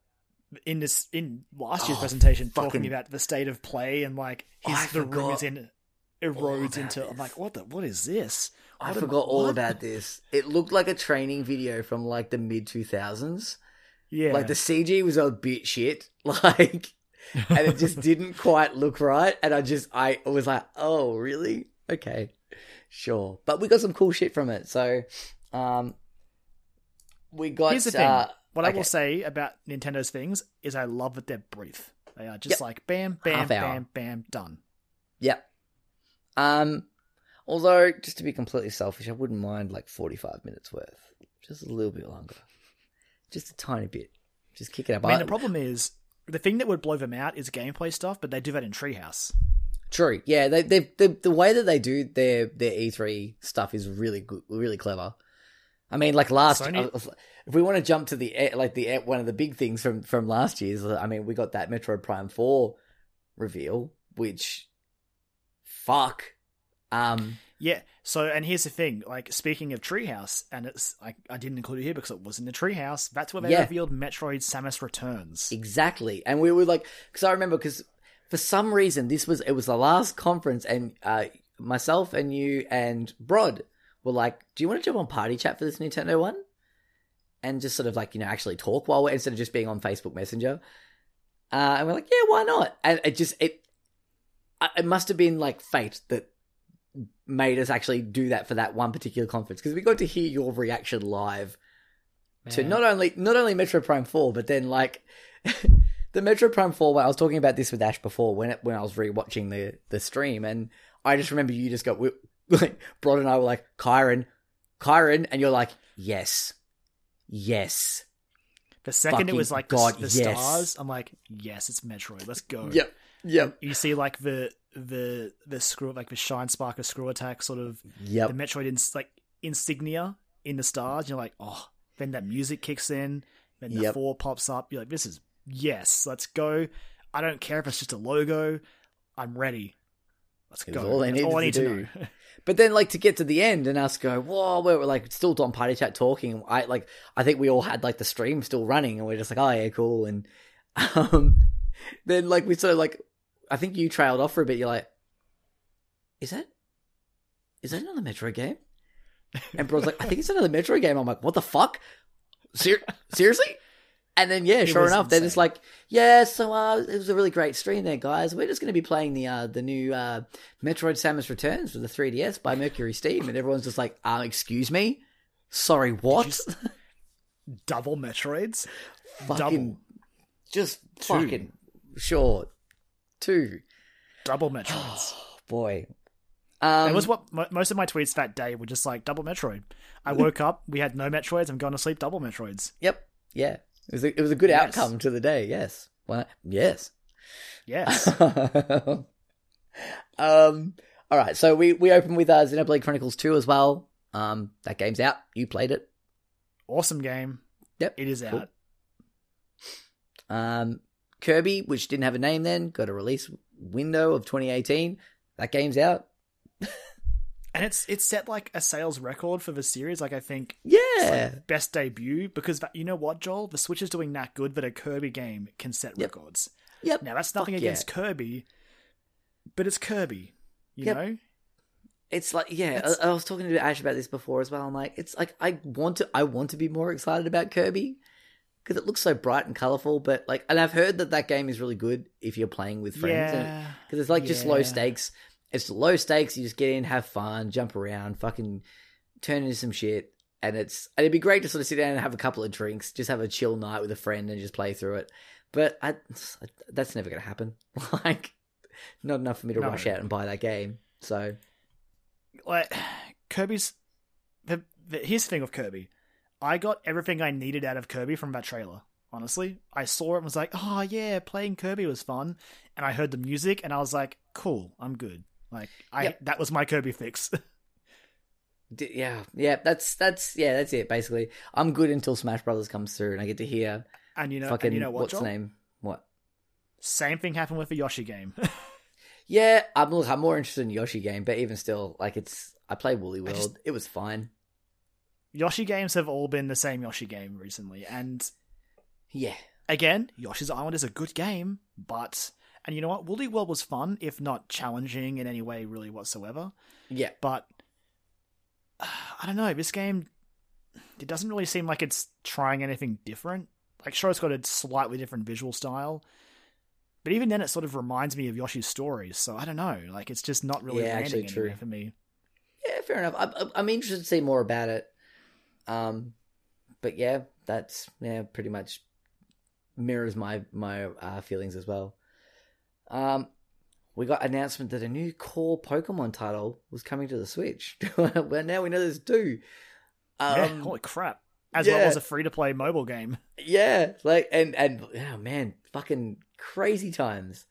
[0.65, 4.15] in this in last year's Oh, presentation fucking- talking about the state of play and
[4.15, 5.69] like his I the room is in
[6.21, 7.07] erodes into.
[7.07, 8.51] I'm like, what the what is this?
[8.81, 9.49] I What am- forgot all what?
[9.51, 10.21] about this.
[10.31, 13.57] It looked like a training video from like the mid 2000s.
[14.09, 16.93] Yeah, Like the CG was a bit shit, like,
[17.33, 19.35] and it just didn't quite look right.
[19.43, 21.67] And I just, I was like, oh, really?
[21.89, 22.33] Okay,
[22.89, 23.39] sure.
[23.45, 24.67] But we got some cool shit from it.
[24.67, 25.03] So,
[25.53, 25.95] um,
[27.31, 27.71] we got.
[27.71, 28.01] Here's the thing.
[28.01, 31.91] Uh, what I will say about Nintendo's things is I love that they're brief.
[32.17, 32.61] They are just Yep.
[32.61, 34.57] like bam, bam, bam, bam, done.
[35.19, 35.45] Yep.
[36.35, 36.85] Um,
[37.47, 41.71] although just to be completely selfish, I wouldn't mind like forty-five minutes worth, just a
[41.71, 42.35] little bit longer,
[43.31, 44.09] just a tiny bit.
[44.55, 45.05] Just kick it up.
[45.05, 45.91] I mean, the problem is
[46.29, 48.71] the thing that would blow them out is gameplay stuff, but they do that in
[48.71, 49.33] Treehouse.
[49.91, 50.21] True.
[50.25, 54.21] Yeah, they they the the way that they do their their E3 stuff is really
[54.21, 55.15] good, really clever.
[55.91, 57.11] I mean, like last, Sony- uh,
[57.47, 60.03] if we want to jump to the like the one of the big things from
[60.03, 62.75] from last year's, I mean, we got that Metroid Prime Four
[63.37, 64.67] reveal, which
[65.63, 66.23] fuck,
[66.91, 67.81] um, Yeah.
[68.03, 71.79] So, and here's the thing: like speaking of Treehouse, and it's like I didn't include
[71.79, 73.09] it here because it wasn't the Treehouse.
[73.11, 73.61] That's where they Yeah.
[73.61, 75.51] revealed Metroid: Samus Returns.
[75.51, 76.25] Exactly.
[76.25, 77.83] And we were like, because I remember, because
[78.29, 81.25] for some reason, this was, it was the last conference, and uh,
[81.59, 83.63] myself and you and Brod
[84.03, 86.35] were like, do you want to jump on party chat for this Nintendo one?
[87.43, 89.67] And just sort of like, you know, actually talk while we're, instead of just being
[89.67, 90.61] on Facebook Messenger.
[91.51, 92.77] Uh, and we're like, yeah, why not?
[92.83, 93.65] And it just, it,
[94.77, 96.29] it must have been like fate that
[97.27, 100.27] made us actually do that for that one particular conference because we got to hear
[100.27, 101.57] your reaction live
[102.51, 105.03] to not only not only Metroid Prime Four, but then like
[105.43, 106.93] the Metroid Prime Four.
[106.93, 109.49] When I was talking about this with Ash before, when it, when I was rewatching
[109.49, 110.69] the the stream, and
[111.05, 111.99] I just remember you just got
[112.49, 114.25] like Brod and I were like Kyron,
[114.79, 116.53] Kyron, and you're like yes,
[117.27, 118.05] yes,
[118.83, 120.39] The second it was like the, God, the yes.
[120.39, 122.27] stars, I'm like, yes, it's Metroid.
[122.27, 122.69] Let's go.
[122.71, 122.91] yep,
[123.23, 127.59] yep, You see like the the the screw like the shine sparker screw attack sort
[127.59, 128.29] of yep.
[128.29, 129.09] the Metroid ins- like
[129.41, 130.15] insignia
[130.45, 131.09] in the stars.
[131.09, 131.69] You're like, oh.
[131.99, 133.23] Then that music kicks in.
[133.59, 133.93] Then the Yep.
[133.93, 134.71] four pops up.
[134.71, 136.67] You're like, this is yes, let's go.
[137.13, 138.59] I don't care if it's just a logo.
[139.17, 139.75] I'm ready.
[140.49, 140.81] Let's go.
[140.81, 142.07] all That's all I need to, to know.
[142.45, 145.35] But then, like, to get to the end and us go, whoa, we're like still
[145.39, 146.41] on party chat talking.
[146.47, 149.29] I like, I think we all had like the stream still running, and we're just
[149.29, 150.05] like, oh yeah, cool.
[150.05, 150.25] And
[150.95, 151.35] um,
[152.05, 152.99] then like we sort of like,
[153.49, 154.57] I think you trailed off for a bit.
[154.57, 154.87] You're like,
[156.21, 156.47] is that,
[157.61, 158.57] is that another Metroid game?
[159.57, 160.97] And Brod's like, I think it's another Metroid game.
[160.97, 161.79] I'm like, what the fuck?
[162.55, 162.81] Ser-
[163.13, 163.55] seriously?
[164.17, 165.55] And then yeah, It sure enough, they're just like,
[165.87, 168.35] yeah, so uh, it was a really great stream there, guys.
[168.35, 170.21] We're just going to be playing the uh, the new uh,
[170.61, 174.99] Metroid Samus Returns for the 3DS by MercurySteam, and everyone's just like, uh, excuse me,
[175.51, 176.37] sorry, what?
[176.47, 176.53] you
[177.65, 178.67] Double Metroids.
[179.19, 179.77] fucking, double.
[180.51, 181.21] just Two.
[181.21, 181.53] fucking
[181.95, 182.49] short,
[183.19, 183.59] two,
[184.25, 185.13] Double Metroids.
[185.47, 185.85] boy.
[186.61, 189.23] Um, it was what mo- most of my tweets that day were just like double
[189.23, 189.63] Metroid.
[190.05, 191.49] I woke up, we had no Metroids.
[191.49, 191.99] I'm going to sleep.
[191.99, 192.73] Double Metroids.
[192.81, 193.01] Yep,
[193.33, 194.77] yeah, it was a, it was a good Yes.
[194.77, 195.45] outcome to the day.
[195.45, 196.91] Yes, well, yes.
[197.65, 198.07] Yes.
[200.17, 200.73] um,
[201.11, 201.35] all right.
[201.37, 203.87] So we we open with uh, Xenoblade Chronicles Two as well.
[204.13, 205.15] Um, that game's out.
[205.35, 205.87] You played it.
[206.67, 207.39] awesome game.
[207.79, 207.93] Yep.
[207.97, 208.39] It is Cool.
[208.41, 208.49] out.
[210.29, 210.79] Um,
[211.21, 214.97] Kirby, which didn't have a name then, got a release window of 2018.
[215.37, 216.07] That game's out.
[217.51, 219.99] And it's it's set like a sales record for the series.
[219.99, 223.89] Like I think Yeah, best debut because that, you know what, Joel, the Switch is
[223.89, 226.15] doing that good, but a Kirby game can set Yep.
[226.15, 226.51] records.
[226.83, 227.01] yep.
[227.01, 227.93] Now that's nothing Fuck against yeah.
[227.95, 228.45] Kirby,
[229.55, 230.35] but it's Kirby.
[230.75, 230.95] You Yep.
[230.97, 231.17] know,
[232.11, 232.77] It's like yeah.
[232.77, 234.61] It's- I, I was talking to Ash about this before as well.
[234.67, 237.97] I'm like, it's like I want to I want to be more excited about Kirby
[238.69, 239.99] because it looks so bright and colorful.
[239.99, 242.95] But like, and I've heard that that game is really good if you're playing with
[242.95, 243.33] friends.
[243.33, 243.71] and- yeah.
[243.87, 245.11] because it's like just low stakes.
[245.51, 246.37] It's low stakes.
[246.37, 248.61] You just get in, have fun, jump around, fucking
[249.21, 251.89] turn into some shit, and it's and it'd be great to sort of sit down
[251.93, 254.39] and have a couple of drinks, just have a chill night with a friend and
[254.39, 255.11] just play through it.
[255.51, 255.95] But I,
[256.71, 257.55] that's never gonna happen.
[258.05, 258.33] Like,
[259.03, 259.69] not enough for me to No.
[259.69, 260.77] rush out and buy that game.
[261.01, 261.35] So
[262.45, 262.71] like
[263.29, 263.73] Kirby's.
[264.45, 265.89] The, the, here's the thing with Kirby.
[266.41, 268.81] I got everything I needed out of Kirby from that trailer.
[269.11, 272.37] Honestly, I saw it and was like, "Oh yeah, playing Kirby was fun,"
[272.77, 276.17] and I heard the music and I was like, "Cool, I'm good." Like, I Yep.
[276.21, 277.31] that was my Kirby fix.
[278.75, 280.87] d- yeah, yeah, that's that's yeah, that's it.
[280.89, 283.85] Basically, I'm good until Smash Brothers comes through and I get to hear
[284.15, 285.23] and you know, fucking you know what, what's Joel?
[285.23, 285.51] name?
[285.81, 286.05] What?
[286.81, 288.33] Same thing happened with the Yoshi game.
[289.31, 290.09] Yeah, I'm look.
[290.09, 292.51] I'm more interested in Yoshi game, but even still, like it's.
[292.67, 293.35] I played Woolly World.
[293.35, 294.31] just- It was fine.
[295.31, 298.29] Yoshi games have all been the same Yoshi game recently, and
[299.11, 299.35] Yeah,
[299.67, 302.31] again, Yoshi's Island is a good game, but
[302.65, 305.89] and you know what, Woolly World was fun, if not challenging in any way really
[305.89, 306.51] whatsoever.
[306.89, 307.11] yeah.
[307.21, 307.47] But
[308.79, 308.85] uh,
[309.21, 310.07] I don't know, this game
[310.99, 313.47] it doesn't really seem like it's trying anything different.
[313.85, 316.03] Like sure, it's got a slightly different visual style,
[317.03, 319.17] but even then, it sort of reminds me of Yoshi's stories.
[319.17, 321.53] So I don't know, like it's just not really Yeah, landing actually true.
[321.57, 321.93] for me.
[322.67, 323.15] Yeah, fair enough.
[323.15, 324.85] I'm- I'm interested to see more about it.
[325.69, 326.13] Um,
[326.81, 328.83] but yeah, that's yeah, pretty much
[329.77, 331.95] mirrors my my uh, feelings as well.
[332.89, 333.27] Um,
[333.95, 337.77] we got announcement that a new core Pokemon title was coming to the Switch.
[337.97, 339.39] well, now we know there's two.
[340.19, 341.21] Um, yeah, holy crap!
[341.53, 341.75] As yeah.
[341.75, 343.17] well as a free to play mobile game.
[343.41, 347.45] Yeah, like and and oh man, fucking crazy times.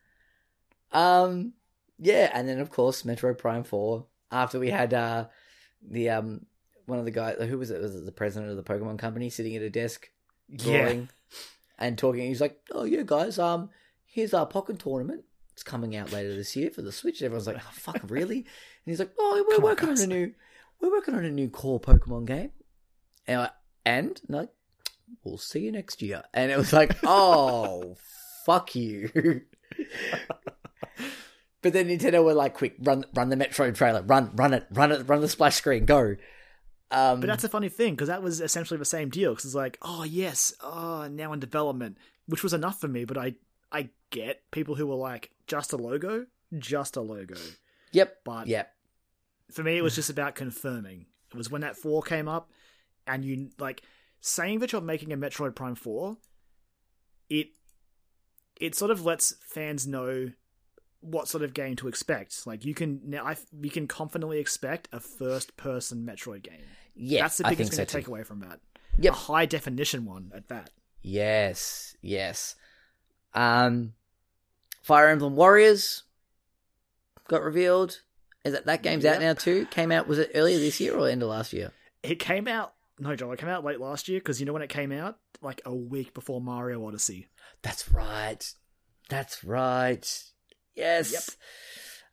[0.92, 1.54] Um,
[1.98, 4.04] yeah, and then of course Metroid Prime Four.
[4.30, 5.28] After we had uh
[5.80, 6.42] the um
[6.88, 9.30] one of the guys who was it was it the president of the Pokemon company
[9.30, 10.08] sitting at a desk
[10.54, 11.08] drawing
[11.78, 12.26] and talking.
[12.26, 13.70] He's like, "Oh yeah, guys, um,
[14.04, 15.24] here's our Pokken tournament.
[15.52, 18.46] It's coming out later this year for the Switch." Everyone's like, oh, "Fuck, really?" And
[18.86, 20.32] he's like, "Oh, we're Come working on guys." a new,
[20.80, 22.50] we're working on a new core Pokemon game."
[23.26, 23.50] And, I,
[23.84, 24.48] and I'm like,
[25.24, 26.22] we'll see you next year.
[26.34, 27.96] And it was like, oh,
[28.44, 29.10] fuck you.
[31.62, 34.92] but then Nintendo were like, quick, run, run the Metroid trailer, run, run it, run
[34.92, 36.16] it, run the splash screen, go.
[36.90, 39.32] Um, But that's a funny thing because that was essentially the same deal.
[39.32, 43.04] Because it's like, oh yes, oh now in development, which was enough for me.
[43.04, 43.34] But I,
[43.70, 46.26] I get people who were like, just a logo,
[46.58, 47.36] just a logo.
[47.92, 48.72] yep, But yep,
[49.52, 51.06] for me, it was just about confirming.
[51.30, 52.50] It was when that four came up,
[53.06, 53.82] and you like
[54.20, 56.16] saying that you're making a Metroid Prime four.
[57.28, 57.48] It,
[58.58, 60.30] it sort of lets fans know
[61.00, 62.46] what sort of game to expect.
[62.46, 66.60] Like you can now, I you can confidently expect a first-person Metroid game.
[66.94, 67.22] yeah.
[67.22, 68.60] That's the biggest thing so to take away from that.
[68.98, 69.12] Yep.
[69.12, 70.70] A high definition one at that.
[71.02, 72.56] Yes, yes.
[73.32, 73.92] Um,
[74.82, 76.02] Fire Emblem Warriors
[77.28, 78.00] got revealed.
[78.44, 79.66] Is that that game's out now too?
[79.66, 81.72] Came out was it earlier this year or end of last year?
[82.02, 82.74] It came out.
[82.98, 85.18] No, Joel, it came out late last year because you know when it came out,
[85.40, 87.28] like a week before Mario Odyssey.
[87.62, 88.52] That's right.
[89.08, 90.24] That's right.
[90.78, 91.36] Yes.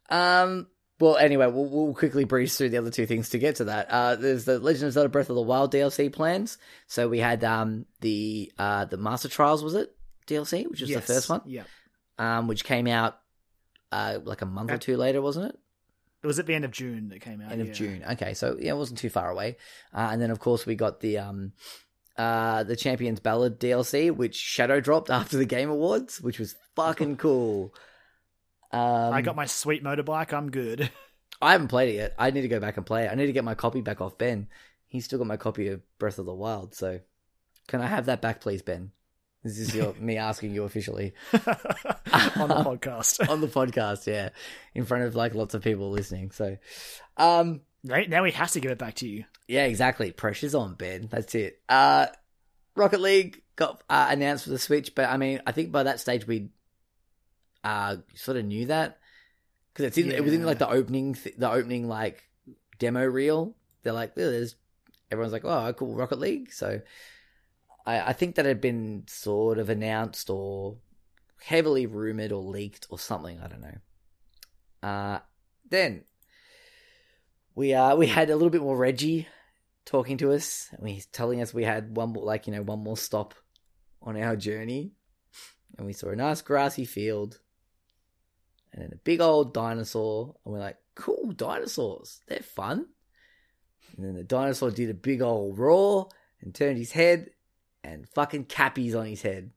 [0.09, 0.67] Um.
[0.97, 3.87] Well, anyway, we'll, we'll quickly breeze through the other two things to get to that.
[3.89, 6.57] Uh, there's the Legend of Zelda: Breath of the Wild DLC plans.
[6.87, 9.93] So we had um the uh the Master Trials was it
[10.27, 11.05] DLC, which was Yes.
[11.05, 11.63] the first one, Yeah.
[12.17, 13.17] um, which came out
[13.91, 15.59] uh like a month or two later, wasn't it?
[16.23, 17.51] It was at the end of June that came out.
[17.51, 17.73] End of yeah.
[17.73, 18.03] June.
[18.11, 19.57] Okay, so yeah, it wasn't too far away.
[19.93, 21.51] Uh, and then of course we got the um
[22.17, 27.17] uh the Champions Ballad DLC, which shadow dropped after the Game Awards, which was fucking
[27.25, 27.73] cool.
[28.75, 30.33] Um, I got my sweet motorbike.
[30.33, 30.89] I'm good.
[31.41, 32.15] I haven't played it yet.
[32.17, 33.11] I need to go back and play it.
[33.11, 34.47] I need to get my copy back off Ben.
[34.87, 36.99] He's still got my copy of Breath of the Wild, so
[37.67, 38.91] can I have that back, please, Ben?
[39.43, 41.39] This is your, me asking you officially on
[42.49, 43.29] the podcast.
[43.29, 44.29] on the podcast, yeah,
[44.73, 46.31] in front of like lots of people listening.
[46.31, 46.57] So,
[47.17, 49.25] um, Right now he has to give it back to you.
[49.47, 50.11] yeah, exactly.
[50.11, 51.07] Pressure's on Ben.
[51.11, 51.59] That's it.
[51.69, 52.07] Uh,
[52.75, 55.99] Rocket League got uh, announced for the Switch, but I mean, I think by that
[55.99, 56.49] stage we
[57.65, 58.99] uh sort of knew that
[59.73, 62.23] because it's in it was in like the opening th- the opening like
[62.79, 63.55] demo reel.
[63.83, 64.55] They're like, oh, there's
[65.11, 66.53] everyone's like, oh, cool, Rocket League.
[66.53, 66.81] So
[67.85, 70.77] I, I think that had been sort of announced or
[71.43, 73.39] heavily rumored or leaked or something.
[73.39, 74.87] I don't know.
[74.87, 75.19] Uh,
[75.69, 76.03] then
[77.55, 79.27] we uh we had a little bit more Reggie
[79.85, 82.79] talking to us and he's telling us we had one more like you know one
[82.79, 83.33] more stop
[84.01, 84.91] on our journey
[85.77, 87.39] and we saw a nice grassy field
[88.75, 92.85] and then a big old dinosaur and we're like cool dinosaurs they're fun
[93.97, 96.09] and then the dinosaur did a big old roar
[96.41, 97.29] and turned his head
[97.83, 99.51] and fucking Cappy's on his head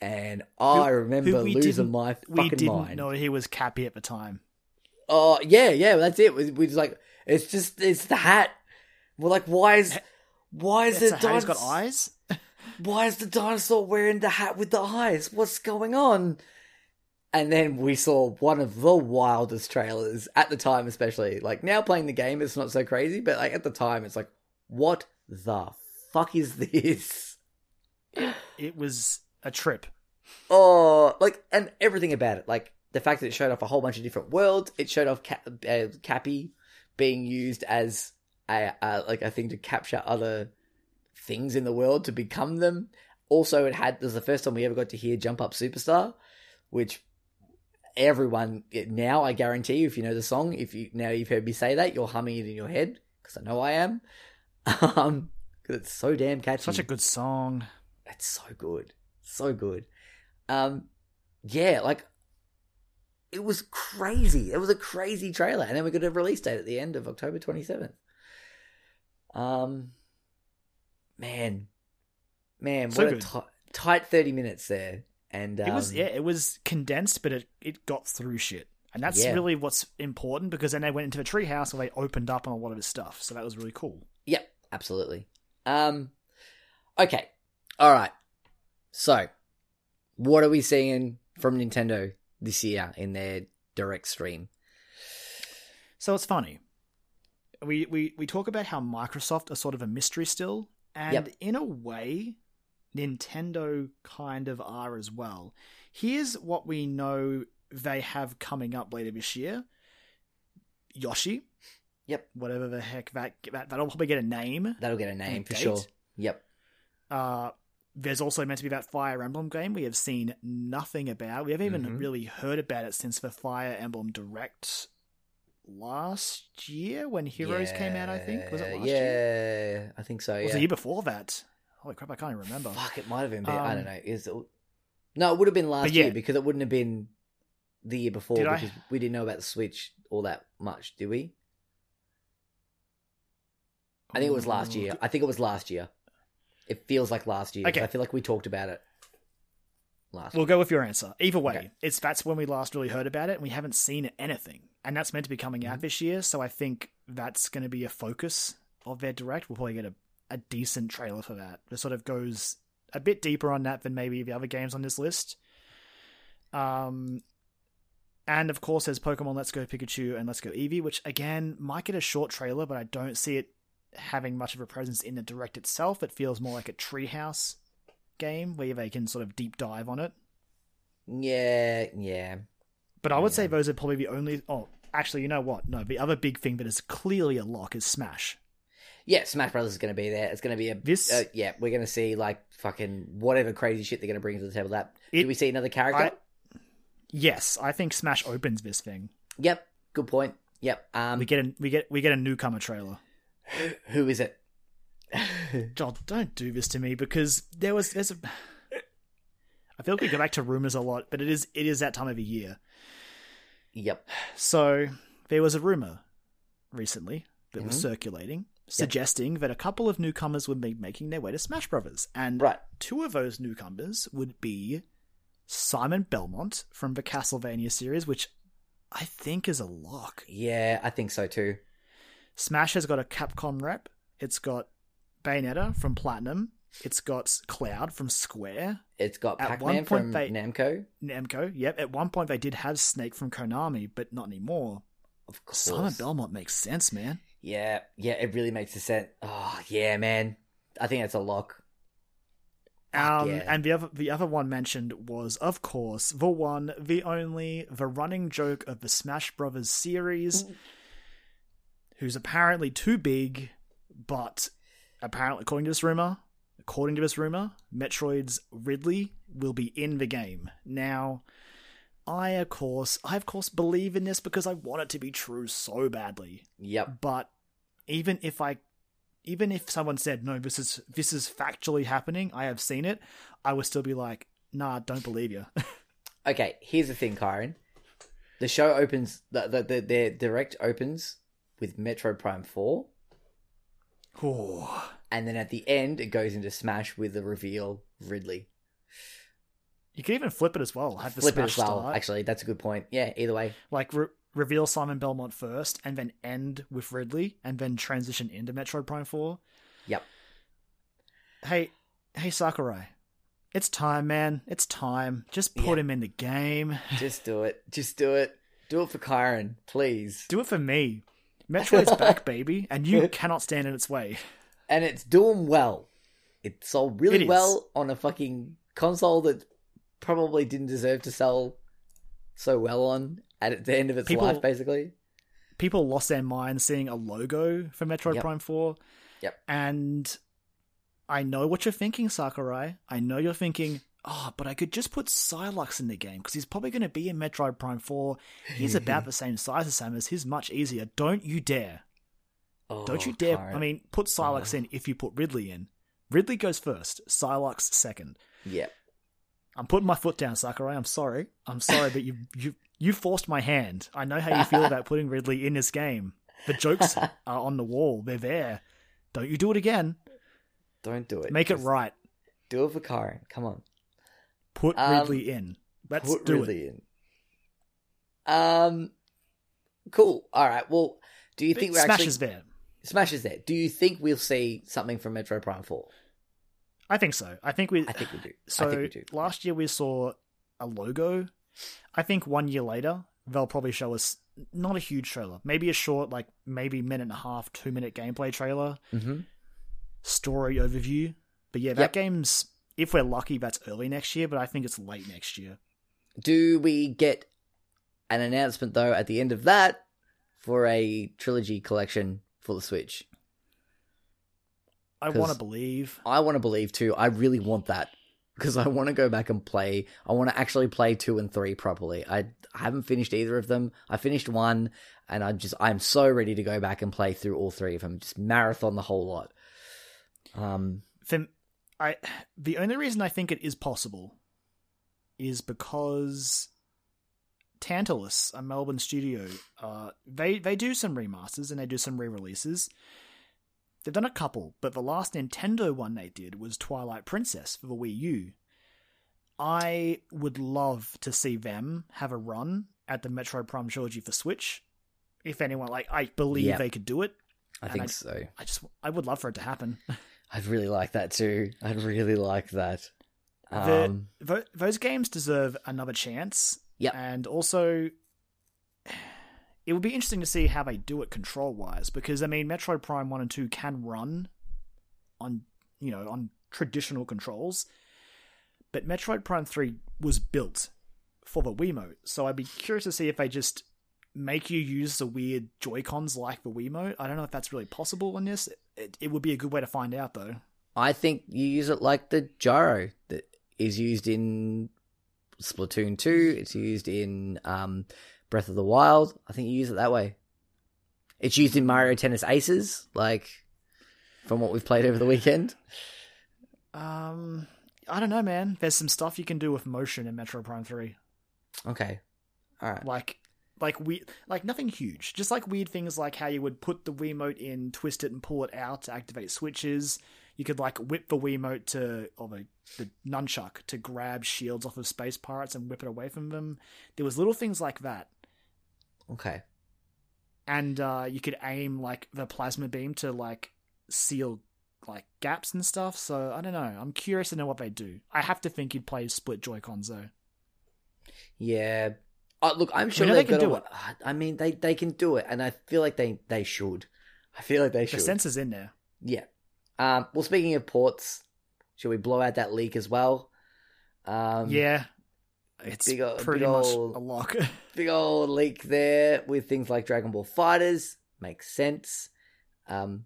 [0.00, 2.96] and I Who- remember who we losing my We fucking didn't mind.
[2.96, 4.40] know he was Cappy at the time.
[5.08, 6.34] Oh yeah, yeah, that's it.
[6.34, 8.50] We, we just like it's just it's the hat.
[9.18, 9.98] We're like, why is
[10.52, 12.10] why is the he's got eyes.
[12.78, 15.30] Why is the dinosaur wearing the hat with the eyes?
[15.32, 16.38] What's going on?
[17.32, 21.80] And then we saw one of the wildest trailers at the time, especially like now
[21.80, 24.28] playing the game, it's not so crazy, but like at the time, it's like,
[24.66, 25.68] what the
[26.12, 27.36] fuck is this?
[28.58, 29.86] It was a trip.
[30.48, 32.48] Oh, like, and everything about it.
[32.48, 34.72] Like, the fact that it showed off a whole bunch of different worlds.
[34.76, 36.52] It showed off Cap- uh, Cappy
[36.96, 38.12] being used as
[38.48, 40.50] a, uh, like, a thing to capture other
[41.16, 42.88] things in the world to become them.
[43.28, 45.52] Also, it had, this was the first time we ever got to hear Jump Up
[45.52, 46.14] Superstar,
[46.70, 47.02] which
[48.00, 51.44] everyone, now I guarantee you, if you know the song, if you, now you've heard
[51.44, 54.00] me say that, you're humming it in your head, because I know I am.
[54.96, 55.30] Um,
[55.62, 56.62] because it's so damn catchy.
[56.64, 57.64] Such a good song.
[58.06, 58.92] It's so good.
[59.22, 59.84] So good.
[60.48, 60.84] Um
[61.44, 62.04] yeah, like
[63.30, 64.52] it was crazy.
[64.52, 65.64] It was a crazy trailer.
[65.64, 67.92] And then we got a release date at the end of October 27th.
[69.32, 69.92] Um
[71.18, 71.68] man.
[72.60, 73.22] Man, So what good.
[73.22, 75.04] a ti- tight 30 minutes there.
[75.30, 78.68] And um, It was yeah, it was condensed, but it, it got through shit.
[78.92, 79.32] And that's Yeah.
[79.34, 82.52] really what's important because then they went into the treehouse where they opened up on
[82.52, 83.22] a lot of his stuff.
[83.22, 84.06] So that was really cool.
[84.26, 85.28] Yep, absolutely.
[85.66, 86.10] Um
[86.98, 87.28] okay.
[87.78, 88.10] All right.
[88.92, 89.28] So,
[90.16, 93.42] what are we seeing from Nintendo this year in their
[93.76, 94.48] direct stream?
[95.98, 96.58] So it's funny.
[97.64, 101.28] We we we talk about how Microsoft are sort of a mystery still, and Yep.
[101.40, 102.34] in a way,
[102.96, 105.54] Nintendo kind of are as well.
[105.92, 109.64] Here's what we know they have coming up later this year.
[110.94, 111.42] Yoshi.
[112.06, 112.28] Yep.
[112.34, 114.74] Whatever the heck that, that that'll probably get a name.
[114.80, 115.62] That'll get a name for date.
[115.62, 115.78] sure.
[116.16, 116.42] Yep.
[117.10, 117.50] Uh,
[117.94, 121.44] there's also meant to be that Fire Emblem game we have seen nothing about.
[121.44, 121.98] We haven't even Mhm.
[121.98, 124.88] really heard about it since the Fire Emblem Direct
[125.66, 128.08] last year when Heroes came out.
[128.08, 129.82] I think was it last yeah, year?
[129.86, 130.34] Yeah, I think so.
[130.34, 130.42] Or Yeah.
[130.44, 131.44] was it the year before that?
[131.80, 132.10] Holy crap!
[132.10, 132.70] I can't even remember.
[132.70, 133.46] Fuck, it might have been.
[133.46, 133.98] I Um, don't know.
[134.04, 134.34] Is it...
[135.16, 136.04] no, it would have been last yeah.
[136.04, 137.08] year because it wouldn't have been
[137.84, 140.96] the year before Did I- because we didn't know about the Switch all that much,
[140.96, 141.32] did we?
[144.12, 144.96] I think it was last year.
[145.00, 145.88] I think it was last year.
[146.68, 147.66] It feels like last year.
[147.68, 147.82] Okay.
[147.82, 148.80] I feel like we talked about it
[150.12, 150.34] last.
[150.34, 151.14] We'll go with your answer.
[151.20, 151.70] Either way, Okay.
[151.80, 154.62] it's that's when we last really heard about it, and we haven't seen anything.
[154.84, 155.72] And that's meant to be coming Mm-hmm.
[155.72, 158.54] out this year, so I think that's going to be a focus
[158.86, 159.48] of their direct.
[159.48, 159.94] We'll probably get a,
[160.30, 161.60] a decent trailer for that.
[161.70, 162.56] It sort of goes
[162.92, 165.36] a bit deeper on that than maybe the other games on this list.
[166.52, 167.22] Um,
[168.26, 171.84] and of course, there's Pokemon Let's Go Pikachu and Let's Go Eevee, which again might
[171.84, 173.48] get a short trailer, but I don't see it
[173.96, 176.02] having much of a presence in the direct itself.
[176.02, 177.56] It feels more like a treehouse
[178.18, 180.12] game where they can sort of deep dive on it.
[181.08, 182.36] Yeah, yeah.
[183.02, 183.36] But I would Yeah.
[183.36, 184.42] say those are probably the only.
[184.48, 185.68] Oh, actually, you know what?
[185.68, 188.38] No, the other big thing that is clearly a lock is Smash.
[189.06, 190.30] Yeah, Smash Brothers is going to be there.
[190.30, 193.52] It's going to be a This- Uh, yeah, we're going to see like fucking whatever
[193.52, 194.70] crazy shit they're going to bring to the table.
[194.70, 196.02] That It- do we see another character?
[196.14, 196.58] I-
[197.12, 199.08] Yes, I think Smash opens this thing.
[199.38, 200.36] Yep, good point.
[200.60, 200.88] Yep.
[200.94, 202.98] Um, We get a we get we get a newcomer trailer.
[203.88, 204.38] who is it?
[205.74, 208.16] John, don't do this to me because there was there's a.
[209.76, 211.80] I feel like we go back to rumors a lot, but it is it is
[211.80, 212.58] that time of the year.
[213.72, 214.06] Yep.
[214.36, 214.86] So
[215.30, 216.00] there was a rumor
[216.72, 217.80] recently that was Mhm.
[217.80, 222.08] circulating suggesting that a couple of newcomers would be making their way to Smash Brothers,
[222.14, 222.58] and Right.
[222.78, 224.82] two of those newcomers would be
[225.46, 228.28] Simon Belmont from the Castlevania series, which
[228.92, 230.24] I think is a lock.
[230.28, 231.58] Yeah, I think so too.
[232.36, 233.88] Smash has got a Capcom rep.
[234.18, 234.68] It's got
[235.24, 236.52] Bayonetta from Platinum.
[236.84, 238.80] It's got Cloud from Square.
[238.98, 240.86] It's got Pac Man from they- Namco.
[241.02, 241.50] Namco.
[241.54, 241.80] Yep.
[241.80, 244.82] At one point they did have Snake from Konami, but not anymore.
[245.28, 245.58] Of course.
[245.58, 247.18] Simon Belmont makes sense, man.
[247.42, 249.08] Yeah, yeah, it really makes a sense.
[249.22, 250.36] Oh, yeah, man.
[250.80, 251.62] I think that's a lock.
[252.92, 253.44] Um, yeah.
[253.46, 257.86] and the other the other one mentioned was, of course, the one, the only, the
[257.86, 260.44] running joke of the Smash Brothers series,
[261.98, 263.50] who's apparently too big,
[264.06, 264.48] but
[265.00, 266.16] apparently, according to this rumor,
[266.58, 270.50] according to this rumor, Metroid's Ridley will be in the game.
[270.64, 271.22] Now,
[272.06, 275.10] I of course, I of course believe in this because I want it to be
[275.10, 276.44] true so badly.
[276.58, 276.98] Yep.
[277.00, 277.30] But
[277.86, 278.58] even if I
[279.24, 282.98] even if someone said no this is this is factually happening i have seen it
[283.44, 285.44] i would still be like nah don't believe you
[286.26, 287.54] Okay, here's the thing, Kyron.
[288.40, 291.16] The show opens, the, the, the, their direct opens
[291.60, 292.86] with Metroid Prime 4,
[294.22, 298.48] oh, and then at the end, it goes into Smash with the reveal Ridley.
[300.00, 301.80] You can even flip it as well have the Flip it as well.
[301.80, 302.86] start Actually, that's a good point.
[302.90, 303.54] Yeah, either way.
[303.70, 308.52] like re- reveal simon belmont first and then end with ridley and then transition into
[308.52, 309.38] metroid prime 4
[309.88, 310.02] Yep.
[311.44, 311.70] hey
[312.14, 312.88] hey sakurai
[313.52, 315.82] it's time man it's time just put Yeah.
[315.82, 317.62] him in the game Just do it.
[317.70, 318.36] Just do it.
[318.68, 320.26] Do it for Kyron, please.
[320.28, 321.02] do it for me
[321.50, 324.18] metroid's back baby and you cannot stand in its way
[324.68, 325.88] and it's doing well.
[326.44, 329.44] It sold really It well on a fucking console that
[330.00, 331.56] probably didn't deserve to sell
[332.34, 334.92] so well on at the end of its People- life, basically.
[335.58, 338.22] people lost their minds seeing a logo for Metroid Yep.
[338.22, 338.76] Prime 4.
[339.22, 339.40] Yep.
[339.48, 340.18] And
[341.08, 342.76] I know what you're thinking, Sakurai.
[342.88, 346.32] I know you're thinking, oh, but I could just put Sylux in the game because
[346.32, 348.16] he's probably going to be in Metroid Prime 4.
[348.56, 350.08] He's about the same size as Samus.
[350.08, 350.88] He's much easier.
[350.96, 351.82] Don't you dare.
[352.70, 353.38] Don't you Oh, dare.
[353.54, 354.36] I mean, put Sylux Oh.
[354.36, 354.56] Uh-huh.
[354.58, 355.66] in if you put Ridley in.
[356.10, 358.16] Ridley goes first, Sylux second.
[358.46, 358.66] yeah.
[359.60, 360.74] I'm putting my foot down, Sakurai.
[360.74, 361.26] I'm sorry.
[361.46, 363.90] I'm sorry, but you you you forced my hand.
[363.92, 366.14] I know how you feel about putting Ridley in this game.
[366.46, 368.00] The jokes are on the wall.
[368.02, 368.62] They're there.
[369.12, 369.96] Don't you do it again.
[370.82, 371.30] Don't do it.
[371.30, 371.92] Make it right.
[372.48, 373.20] Do it for Kyron.
[373.28, 373.60] Come on.
[374.54, 375.58] Put Um, Ridley in.
[375.90, 376.82] Let's Put do Ridley in.
[378.26, 378.92] Um,
[379.90, 380.26] cool.
[380.32, 380.68] All right.
[380.70, 380.96] Well,
[381.36, 381.58] do you it.
[381.58, 382.42] think we're Smash actually is there.
[382.84, 383.36] Smash is there?
[383.44, 385.88] Do you think we'll see something from Metroid Prime Four?
[386.90, 387.38] I think so.
[387.42, 387.86] I think we.
[387.88, 388.32] I think we do.
[388.48, 389.04] So I think we do.
[389.12, 390.12] last year we saw
[390.58, 391.26] a logo.
[391.94, 394.16] I think one year later they'll probably show us
[394.52, 397.94] not a huge trailer, maybe a short, like maybe minute and a half, two minute
[397.94, 399.20] gameplay trailer, hmm
[400.02, 401.14] story overview.
[401.52, 401.92] But yeah, that Yep.
[401.92, 402.46] game's
[402.76, 404.26] if we're lucky, that's early next year.
[404.28, 405.58] But I think it's late next year.
[406.18, 407.26] Do we get
[408.08, 409.84] an announcement though at the end of that
[410.38, 413.04] for a trilogy collection for the Switch?
[415.02, 415.98] I want to believe.
[416.04, 416.94] I want to believe too.
[416.94, 417.88] I really want that
[418.34, 419.86] because I want to go back and play.
[420.06, 422.04] I want to actually play two and three properly.
[422.06, 422.18] I,
[422.54, 423.72] I haven't finished either of them.
[423.88, 424.70] I finished one,
[425.08, 427.82] and I just I'm so ready to go back and play through all three of
[427.82, 427.98] them.
[428.00, 429.32] Just marathon the whole lot.
[430.34, 431.26] Um, For,
[431.78, 431.96] I
[432.36, 434.16] the only reason I think it is possible
[435.18, 436.48] is because
[437.60, 439.26] Tantalus, a Melbourne studio,
[439.62, 442.70] uh, they they do some remasters and they do some re-releases.
[443.84, 447.66] They've done a couple, but the last Nintendo one they did was Twilight Princess for
[447.66, 448.32] the Wii U.
[449.38, 454.12] I would love to see them have a run at the Metroid Prime trilogy for
[454.12, 454.62] Switch.
[455.24, 456.58] If anyone like, I believe Yeah.
[456.58, 457.14] they could do it.
[457.62, 458.22] I think I- so.
[458.38, 459.78] I just, I would love for it to happen.
[460.32, 461.50] I'd really like that too.
[461.62, 462.88] I'd really like that.
[463.50, 466.58] Um, Th- those games deserve another chance.
[466.78, 467.90] Yeah, And also,
[469.66, 472.48] it would be interesting to see how they do it control wise, because I mean,
[472.48, 474.28] Metroid Prime One and Two can run
[475.20, 475.42] on
[475.80, 477.66] you know on traditional controls,
[478.72, 480.70] but Metroid Prime Three was built
[481.24, 483.64] for the Wiimote, so I'd be curious to see if they just
[484.14, 486.96] make you use the weird Joy Cons like the Wiimote.
[486.98, 488.48] I don't know if that's really possible in this.
[488.76, 490.36] It, it would be a good way to find out, though.
[490.76, 494.70] I think you use it like the gyro that is used in
[495.42, 496.36] Splatoon 2.
[496.38, 497.86] It's used in um,
[498.30, 499.18] Breath of the Wild.
[499.26, 500.16] I think you use it that way.
[501.18, 503.28] It's used in Mario Tennis Aces, like
[504.26, 505.54] from what we've played over the weekend.
[506.72, 507.46] Um,
[507.88, 508.56] I don't know, man.
[508.60, 510.96] There's some stuff you can do with motion in Metroid Prime Three.
[511.66, 512.00] Okay,
[512.62, 512.84] all right.
[512.84, 513.18] Like,
[513.60, 515.12] like we like nothing huge.
[515.14, 518.22] Just like weird things like how you would put the Wiimote in, twist it, and
[518.22, 519.98] pull it out to activate switches.
[520.36, 522.46] You could like whip the Wiimote to or the
[522.78, 526.58] the nunchuck to grab shields off of space pirates and whip it away from them.
[526.96, 528.08] There was little things like that.
[529.12, 529.42] Okay.
[530.46, 533.52] and uh, you could aim like the plasma beam to like
[533.88, 534.40] seal
[534.88, 535.96] like gaps and stuff.
[535.96, 536.60] So I don't know.
[536.80, 538.00] I'm curious to know what they do.
[538.12, 540.08] I have to think you'd play split Joy Cons though.
[541.38, 541.90] Yeah.
[542.42, 543.64] Uh, look, I'm sure they can do it.
[543.70, 546.86] uh, I mean, they they can do it, and I feel like they they should.
[547.38, 548.00] I feel like they should.
[548.00, 548.72] The sensor's in there.
[549.02, 549.24] Yeah.
[549.78, 550.06] Um.
[550.14, 551.22] Well, speaking of ports,
[551.76, 553.30] should we blow out that leak as well?
[554.06, 554.84] Um, yeah,
[555.64, 557.36] it's big ol- pretty big much a lock.
[557.74, 562.10] big old leak there with things like Dragon Ball FighterZ makes sense.
[562.68, 563.04] Um,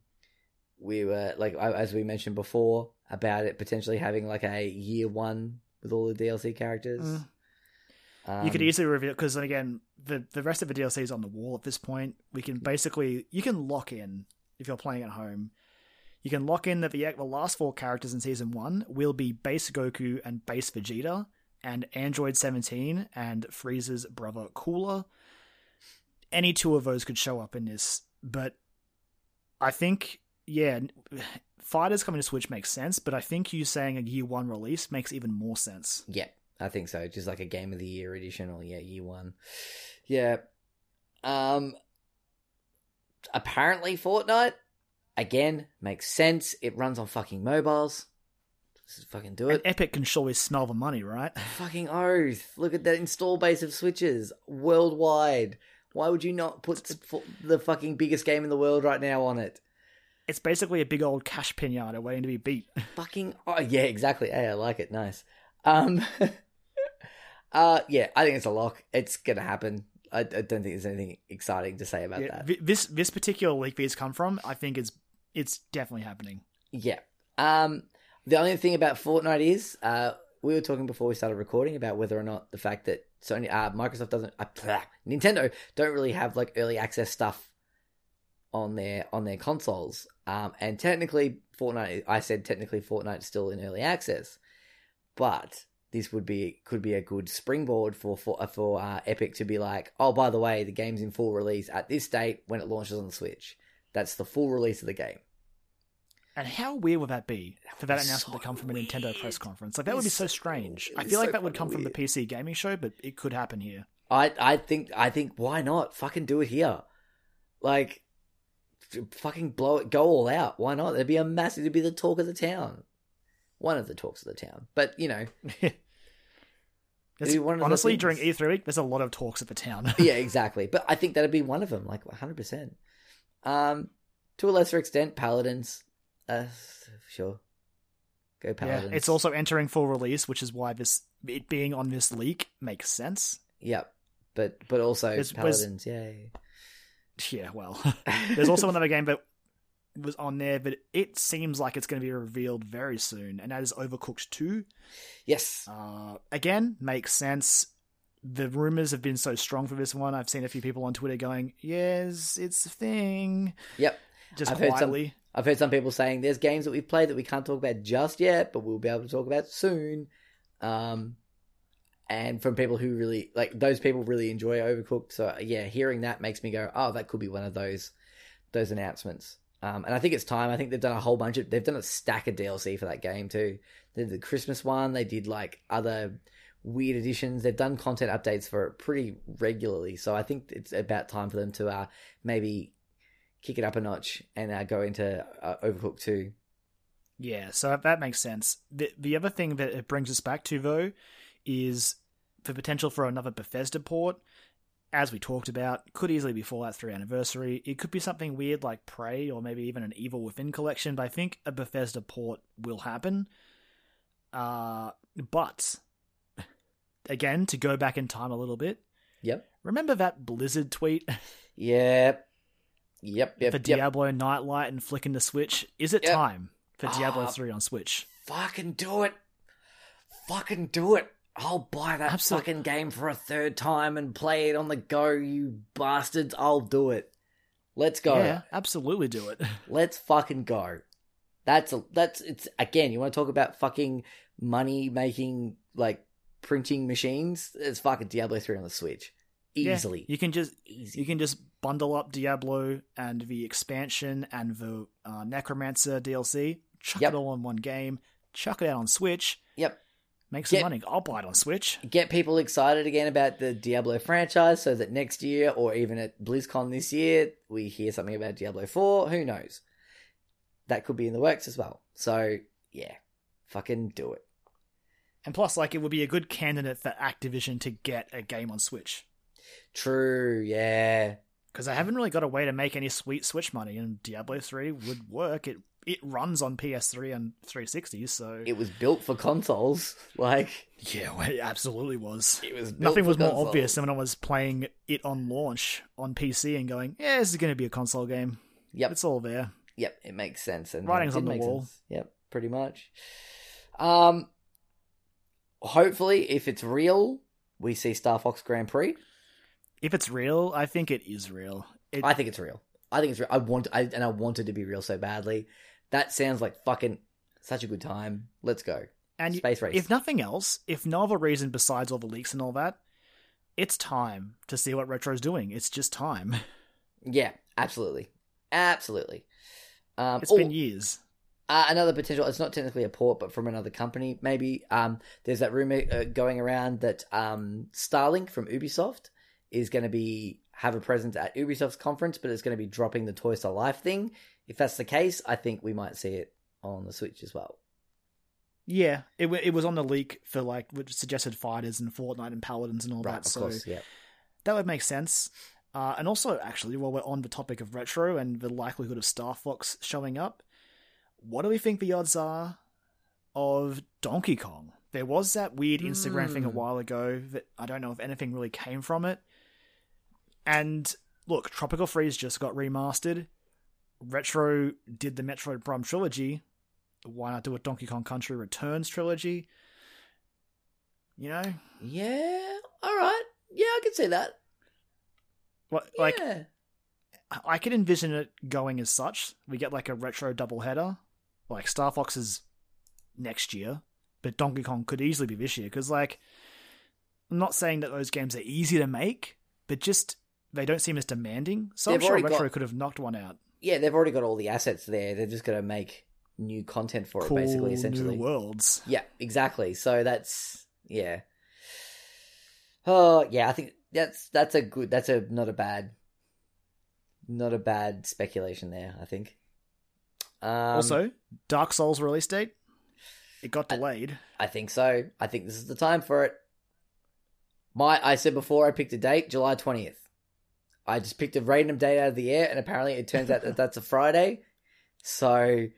[0.78, 5.60] we were like as we mentioned before about it potentially having like a year one
[5.82, 7.04] with all the DLC characters.
[7.04, 7.28] Mm.
[8.26, 11.20] Um, you could easily reveal because again, the the rest of the DLC is on
[11.20, 12.16] the wall at this point.
[12.32, 14.24] We can basically you can lock in
[14.58, 15.50] if you're playing at home.
[16.22, 19.32] You can lock in that the the last four characters in season one will be
[19.32, 21.26] base Goku and base Vegeta,
[21.64, 25.06] and Android 17 and Frieza's brother Cooler.
[26.30, 28.54] Any two of those could show up in this, but
[29.60, 30.80] I think yeah,
[31.72, 34.92] FighterZ coming to Switch makes sense, but I think you saying a year one release
[34.92, 36.04] makes even more sense.
[36.06, 36.26] Yeah,
[36.60, 37.08] I think so.
[37.08, 39.32] Just like a game of the year edition or yeah, year one.
[40.06, 40.36] Yeah.
[41.22, 41.74] Um
[43.32, 44.52] apparently Fortnite
[45.16, 46.54] again makes sense.
[46.60, 48.06] It runs on fucking mobiles.
[48.96, 49.62] Just fucking do And it.
[49.64, 51.36] Epic can surely smell the money, right?
[51.56, 52.52] fucking oath.
[52.56, 55.58] Look at that install base of Switches worldwide.
[55.92, 56.90] Why would you not put
[57.42, 59.60] the, fucking biggest game in the world right now on it?
[60.26, 62.66] It's basically a big old cash pinata waiting to be beat.
[62.96, 64.30] Fucking oh yeah, exactly.
[64.30, 64.90] Hey, I like it.
[64.90, 65.22] Nice.
[65.66, 66.02] Um,
[67.52, 68.82] uh, yeah, I think it's a lock.
[68.92, 69.84] It's gonna happen.
[70.10, 72.58] I, I don't think there's anything exciting to say about Yeah, that.
[72.66, 74.92] this this particular leak these come from, I think it's
[75.34, 76.40] it's definitely happening.
[76.72, 77.00] Yeah.
[77.36, 77.82] Um,
[78.26, 80.12] the only thing about Fortnite is, uh,
[80.42, 83.52] we were talking before we started recording about whether or not the fact that Sony,
[83.52, 87.50] uh, Microsoft doesn't, uh, blah, Nintendo don't really have like early access stuff
[88.52, 90.06] on their on their consoles.
[90.26, 94.38] Um, and technically, Fortnite, I said technically Fortnite's still in early access,
[95.16, 99.34] but this would be could be a good springboard for for uh, for uh, Epic
[99.36, 102.42] to be like, oh, by the way, the game's in full release at this date
[102.46, 103.56] when it launches on the Switch.
[103.92, 105.18] That's the full release of the game.
[106.36, 109.04] And how weird would that be for that announcement so to come from a Nintendo
[109.04, 109.16] weird.
[109.18, 109.78] press conference?
[109.78, 110.90] Like that would be so strange.
[110.96, 111.90] I feel like so that would come from the.
[111.90, 113.86] PC gaming show, but it could happen here.
[114.10, 115.94] I I think I think why not?
[115.94, 116.82] Fucking do it here.
[117.62, 118.02] Like
[119.12, 120.58] fucking blow it go all out.
[120.58, 120.94] Why not?
[120.94, 122.82] It'd be a massive it'd be the talk of the town.
[123.58, 124.66] One of the talks of the town.
[124.74, 125.26] But you know,
[127.40, 128.18] one of honestly, during.
[128.18, 129.94] E3 week, there's a lot of talks at the town.
[129.98, 130.66] yeah, exactly.
[130.66, 132.70] But I think that'd be one of them, like 100%.
[133.44, 133.90] Um
[134.38, 135.84] to a lesser extent Paladins.
[136.28, 136.44] Uh
[137.08, 137.40] sure.
[138.40, 142.12] Go yeah, it's also entering full release, which is why this it being on this
[142.12, 143.40] leak makes sense.
[143.60, 143.90] Yep.
[144.34, 146.30] But but also It's- Paladins, yay.
[147.30, 147.80] Yeah, well,
[148.34, 149.20] there's also another game that
[149.96, 153.52] was on there, but it seems like it's going to be revealed very soon, and
[153.52, 154.64] that is Overcooked 2.
[155.24, 155.68] Yes.
[155.70, 157.68] Uh, again, makes sense.
[158.24, 160.12] The rumors have been so strong for this one.
[160.16, 163.96] I've seen a few people on Twitter going, "Yes, it's a thing." Yep.
[164.34, 165.14] Just I've heard some- quietly.
[165.34, 167.82] I've heard some people saying there's games that we've played that we can't talk about
[167.82, 170.06] just yet, but we'll be able to talk about soon.
[170.60, 171.16] Um,
[172.08, 176.20] and from people who really like those people really enjoy Overcooked, so yeah, hearing that
[176.20, 177.90] makes me go, oh, that could be one of those
[178.52, 179.38] those announcements.
[179.62, 180.50] Um, and I think it's time.
[180.50, 182.84] I think they've done a whole bunch of they've done a stack of DLC for
[182.84, 183.58] that game too.
[183.94, 184.92] They did the Christmas one.
[184.92, 186.20] They did like other
[186.62, 187.42] weird additions.
[187.42, 189.96] They've done content updates for it pretty regularly.
[189.96, 191.86] So I think it's about time for them to uh,
[192.22, 192.74] maybe
[193.44, 196.32] kick it up a notch and uh, go into uh, Overcooked 2.
[197.18, 198.56] Yeah, so that makes sense.
[198.72, 200.90] The the other thing that it brings us back to though
[201.46, 201.94] is
[202.42, 204.16] the potential for another Bethesda port.
[204.92, 207.62] As we talked about, could easily be Fallout 3 Anniversary.
[207.64, 211.02] It could be something weird like Prey or maybe even an Evil Within collection, but
[211.02, 213.26] I think a Bethesda port will happen.
[214.32, 214.90] Uh,
[215.30, 215.76] but
[217.08, 218.80] again, to go back in time a little bit,
[219.22, 219.46] Yep.
[219.64, 221.08] remember that Blizzard tweet
[221.56, 222.28] Yep.
[223.04, 223.36] Yep.
[223.40, 223.50] Yep.
[223.52, 223.62] for yep.
[223.62, 225.66] Diablo Nightlight and flicking the Switch?
[225.78, 226.12] Is it Yep.
[226.12, 227.26] time for Diablo Ah.
[227.30, 228.06] 3 on Switch?
[228.26, 229.12] Fucking do it.
[230.28, 231.10] Fucking do it.
[231.36, 235.10] I'll buy that fucking game for a third time and play it on the go,
[235.10, 236.34] you bastards.
[236.38, 237.10] I'll do it.
[237.76, 238.16] Let's go.
[238.18, 239.40] Yeah, absolutely do it.
[239.68, 240.78] Let's fucking go.
[241.44, 242.92] That's a, that's it's again.
[242.92, 244.04] You want to talk about fucking
[244.40, 246.06] money making like
[246.40, 247.50] printing machines?
[247.58, 249.12] It's fucking Diablo three on the Switch,
[249.56, 251.00] Yeah, easily, you can just easy.
[251.00, 256.58] you can just bundle up Diablo and the expansion and the uh, Necromancer DLC.
[256.80, 257.12] Chuck Yep.
[257.14, 257.98] it all in one game.
[258.34, 259.40] Chuck it out on Switch.
[259.56, 259.80] Yep.
[260.30, 260.82] Make some Get- money.
[260.86, 261.78] I'll buy it on Switch.
[261.88, 266.22] Get people excited again about the Diablo franchise, so that next year or even at
[266.22, 269.08] BlizzCon this year we hear something about Diablo four.
[269.08, 269.62] Who knows?
[270.68, 271.80] That could be in the works as well.
[271.94, 272.36] So
[272.72, 272.92] yeah,
[273.46, 274.24] fucking do it.
[275.24, 278.50] And plus, like, it would be a good candidate for Activision to get a game
[278.50, 279.06] on Switch.
[279.72, 280.42] True.
[280.44, 281.14] Yeah.
[281.54, 284.40] Because I haven't really got a way to make any sweet Switch money, and Diablo
[284.40, 285.46] 3 would work.
[285.46, 288.42] It it runs on PS3 and 360, so.
[288.44, 289.94] It was built for consoles.
[290.16, 292.40] Like yeah, well, it absolutely was.
[292.44, 292.72] it was.
[292.78, 293.48] Nothing was more consoles.
[293.48, 297.30] obvious than when I was playing it on launch on PC and going, yeah, this
[297.30, 298.38] is going to be a console game.
[298.72, 298.92] Yep.
[298.92, 299.52] It's all there.
[299.76, 300.74] Yep, it makes sense.
[300.74, 301.60] And Writing's on the wall.
[301.60, 301.80] sense.
[301.88, 302.90] Yep, pretty much.
[303.78, 304.28] Um,
[305.62, 307.20] hopefully, if it's real,
[307.58, 308.94] we see Star Fox Grand Prix.
[309.84, 311.66] If it's real, I think it is real.
[311.92, 312.62] It, I think it's real.
[312.90, 313.28] I think it's real.
[313.30, 315.46] I want, I, and I want it to be real so badly.
[315.90, 316.96] That sounds like fucking
[317.42, 318.28] such a good time.
[318.42, 318.86] Let's go.
[319.18, 319.76] and Space race.
[319.76, 322.78] if nothing else, if no other reason besides all the leaks and all that,
[323.58, 325.50] it's time to see what Retro's doing.
[325.50, 326.34] It's just time.
[327.04, 328.08] yeah, absolutely,
[328.52, 329.26] absolutely.
[329.98, 330.98] Um, It's oh, been years.
[331.46, 332.24] Uh, another potential.
[332.24, 334.64] It's not technically a port, but from another company, maybe.
[334.70, 339.10] Um, there's that rumor uh, going around that um, Starlink from Ubisoft
[339.54, 342.66] is going to be have a presence at Ubisoft's conference, but it's going to be
[342.68, 344.12] dropping the Toys to Life thing.
[344.46, 347.58] If that's the case, I think we might see it on the Switch as well.
[348.66, 352.42] Yeah, it it was on the leak for like which suggested FighterZ and Fortnite and
[352.42, 353.26] Paladins and all Right, that.
[353.26, 353.80] of So course, yeah.
[354.44, 355.30] that would make sense.
[355.74, 359.04] Uh, and also, actually, while we're on the topic of retro and the likelihood of
[359.04, 360.42] Star Fox showing up,
[361.18, 362.58] what do we think the odds are
[363.34, 364.72] of Donkey Kong?
[364.92, 366.54] There was that weird Instagram thing a Hmm.
[366.54, 369.18] while ago that I don't know if anything really came from it.
[370.46, 370.92] And
[371.26, 373.26] look, Tropical Freeze just got remastered.
[374.00, 376.42] Retro did the Metroid Prime trilogy.
[377.04, 379.48] Why not do a Donkey Kong Country Returns trilogy?
[381.16, 383.22] You know, Yeah, all right.
[383.50, 384.38] Yeah, I can see that.
[385.68, 386.18] what like.
[387.44, 389.34] I could envision it going as such.
[389.48, 390.98] We get like a retro doubleheader,
[391.48, 392.42] like Star Fox is
[393.16, 393.82] next year,
[394.22, 395.66] but Donkey Kong could easily be this year.
[395.66, 396.20] Because like,
[397.30, 400.16] I'm not saying that those games are easy to make, but just
[400.54, 401.70] they don't seem as demanding.
[401.74, 403.36] So I'm sure retro got- could have knocked one out.
[403.60, 405.14] yeah, they've already got all the assets there.
[405.14, 406.06] They're just going to make
[406.38, 408.16] new content for cool it, basically, essentially.
[408.16, 408.82] new worlds.
[408.86, 409.74] Yeah, exactly.
[409.74, 411.20] So that's yeah.
[412.86, 414.90] Oh yeah, I think that's that's a good.
[414.90, 415.90] That's a not a bad,
[417.28, 418.94] not a bad speculation there.
[419.00, 419.36] I think.
[420.42, 421.10] Um, also,
[421.48, 422.52] Dark Souls release date,
[423.42, 424.18] it got delayed.
[424.38, 425.04] I think so.
[425.18, 426.34] I think this is the time for it.
[427.76, 429.96] My, I said before, I picked a date, July twentieth.
[430.86, 433.42] I just picked a random date out of the air, and apparently it turns out
[433.42, 434.42] that that's a Friday.
[435.02, 435.68] So,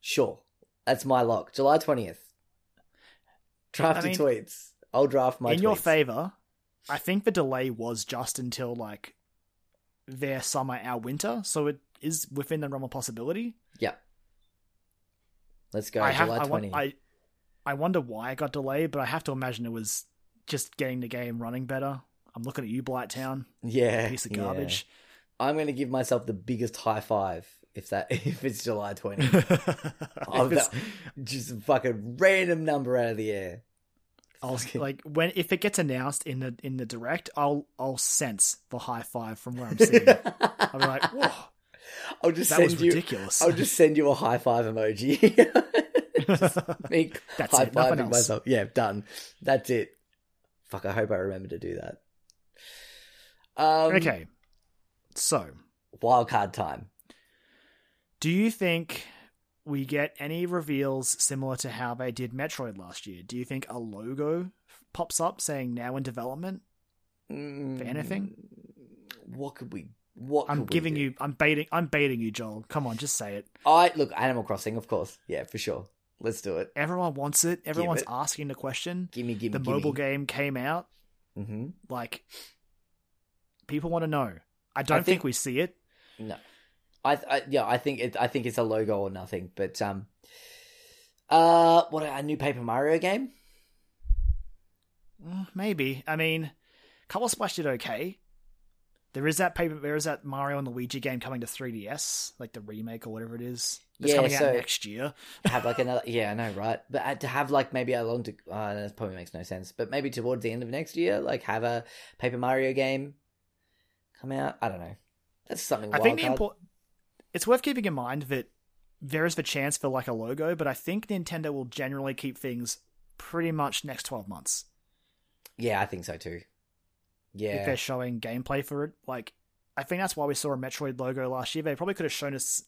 [0.00, 0.40] sure,
[0.86, 1.52] that's my lock.
[1.52, 2.22] July twentieth.
[3.72, 4.70] Draft I your tweets.
[4.92, 5.52] I'll draft my.
[5.52, 6.32] In your favor,
[6.88, 9.14] I think the delay was just until like
[10.06, 13.56] their summer, our winter, so it is within the realm of possibility.
[13.78, 13.92] Yeah.
[15.72, 16.02] Let's go.
[16.02, 16.94] I have, July I, want, I,
[17.66, 20.06] I wonder why it got delayed, but I have to imagine it was
[20.46, 22.00] just getting the game running better.
[22.38, 24.08] I'm looking at you, Blighttown, yeah.
[24.08, 24.44] piece of yeah.
[24.44, 24.86] garbage.
[25.40, 29.24] I'm going to give myself the biggest high five if that if it's July 20th.
[30.46, 33.62] If it's- that, just a fucking random number out of the air.
[34.40, 38.58] I'll like when if it gets announced in the in the direct, I'll I'll sense
[38.70, 40.06] the high five from where I'm sitting.
[40.40, 41.30] I'll be like, whoa,
[42.22, 42.90] I'll just that send you.
[42.92, 43.42] ridiculous.
[43.42, 45.20] I'll just send you a high five emoji.
[46.88, 48.12] Me That's high it, nothing fiving else.
[48.12, 48.42] myself.
[48.46, 49.02] Yeah, done.
[49.42, 49.96] That's it.
[50.68, 50.84] Fuck.
[50.86, 52.02] I hope I remember to do that.
[53.58, 54.26] Um, okay,
[55.14, 55.48] so
[56.00, 56.86] Wildcard time.
[58.20, 59.04] Do you think
[59.64, 63.22] we get any reveals similar to how they did Metroid last year?
[63.24, 64.50] Do you think a logo
[64.92, 66.62] pops up saying now in development?
[67.30, 68.34] Mm, anything?
[69.26, 69.88] What could we?
[70.14, 72.64] What I'm giving you I'm baiting I'm baiting you, Joel.
[72.68, 73.46] Come on, just say it.
[73.64, 75.16] I look Animal Crossing, of course.
[75.28, 75.86] Yeah, for sure.
[76.20, 76.72] Let's do it.
[76.74, 77.60] Everyone wants it.
[77.64, 78.08] Everyone's it.
[78.08, 79.08] asking the question.
[79.12, 80.88] Gimme, gimme, The mobile game came out.
[81.36, 82.24] hmm Like
[83.68, 84.32] people want to know.
[84.74, 85.76] I don't think- think we see it.
[86.18, 86.36] No,
[87.04, 88.16] I, I yeah, I think it.
[88.18, 89.52] I think it's a logo or nothing.
[89.54, 90.06] But um,
[91.30, 93.30] uh, what a new Paper Mario game?
[95.24, 96.02] Mm, Maybe.
[96.06, 96.50] I mean,
[97.08, 98.18] Color Splash did okay.
[99.14, 99.74] There is that paper.
[99.74, 103.34] There is that Mario and Luigi game coming to 3DS, like the remake or whatever
[103.34, 103.80] it is.
[104.00, 105.14] It's Yeah, coming so- out next year.
[105.46, 108.22] have like another yeah i know right but uh, to have like maybe a long
[108.24, 111.18] to uh, that probably makes no sense but maybe towards the end of next year
[111.20, 111.82] like have a
[112.18, 113.14] paper mario game
[114.20, 114.96] come out i don't know
[115.48, 116.66] that's something I think the important.
[117.32, 118.50] It's worth keeping in mind that
[119.00, 122.36] there is the chance for like a logo, but I think Nintendo will generally keep
[122.36, 122.78] things
[123.16, 124.66] pretty much next 12 months.
[125.56, 126.40] yeah i think so too
[127.32, 128.92] Yeah, if they're showing gameplay for it.
[129.06, 129.32] Like,
[129.76, 131.62] I think that's why we saw a Metroid logo last year.
[131.62, 132.64] They probably could have shown us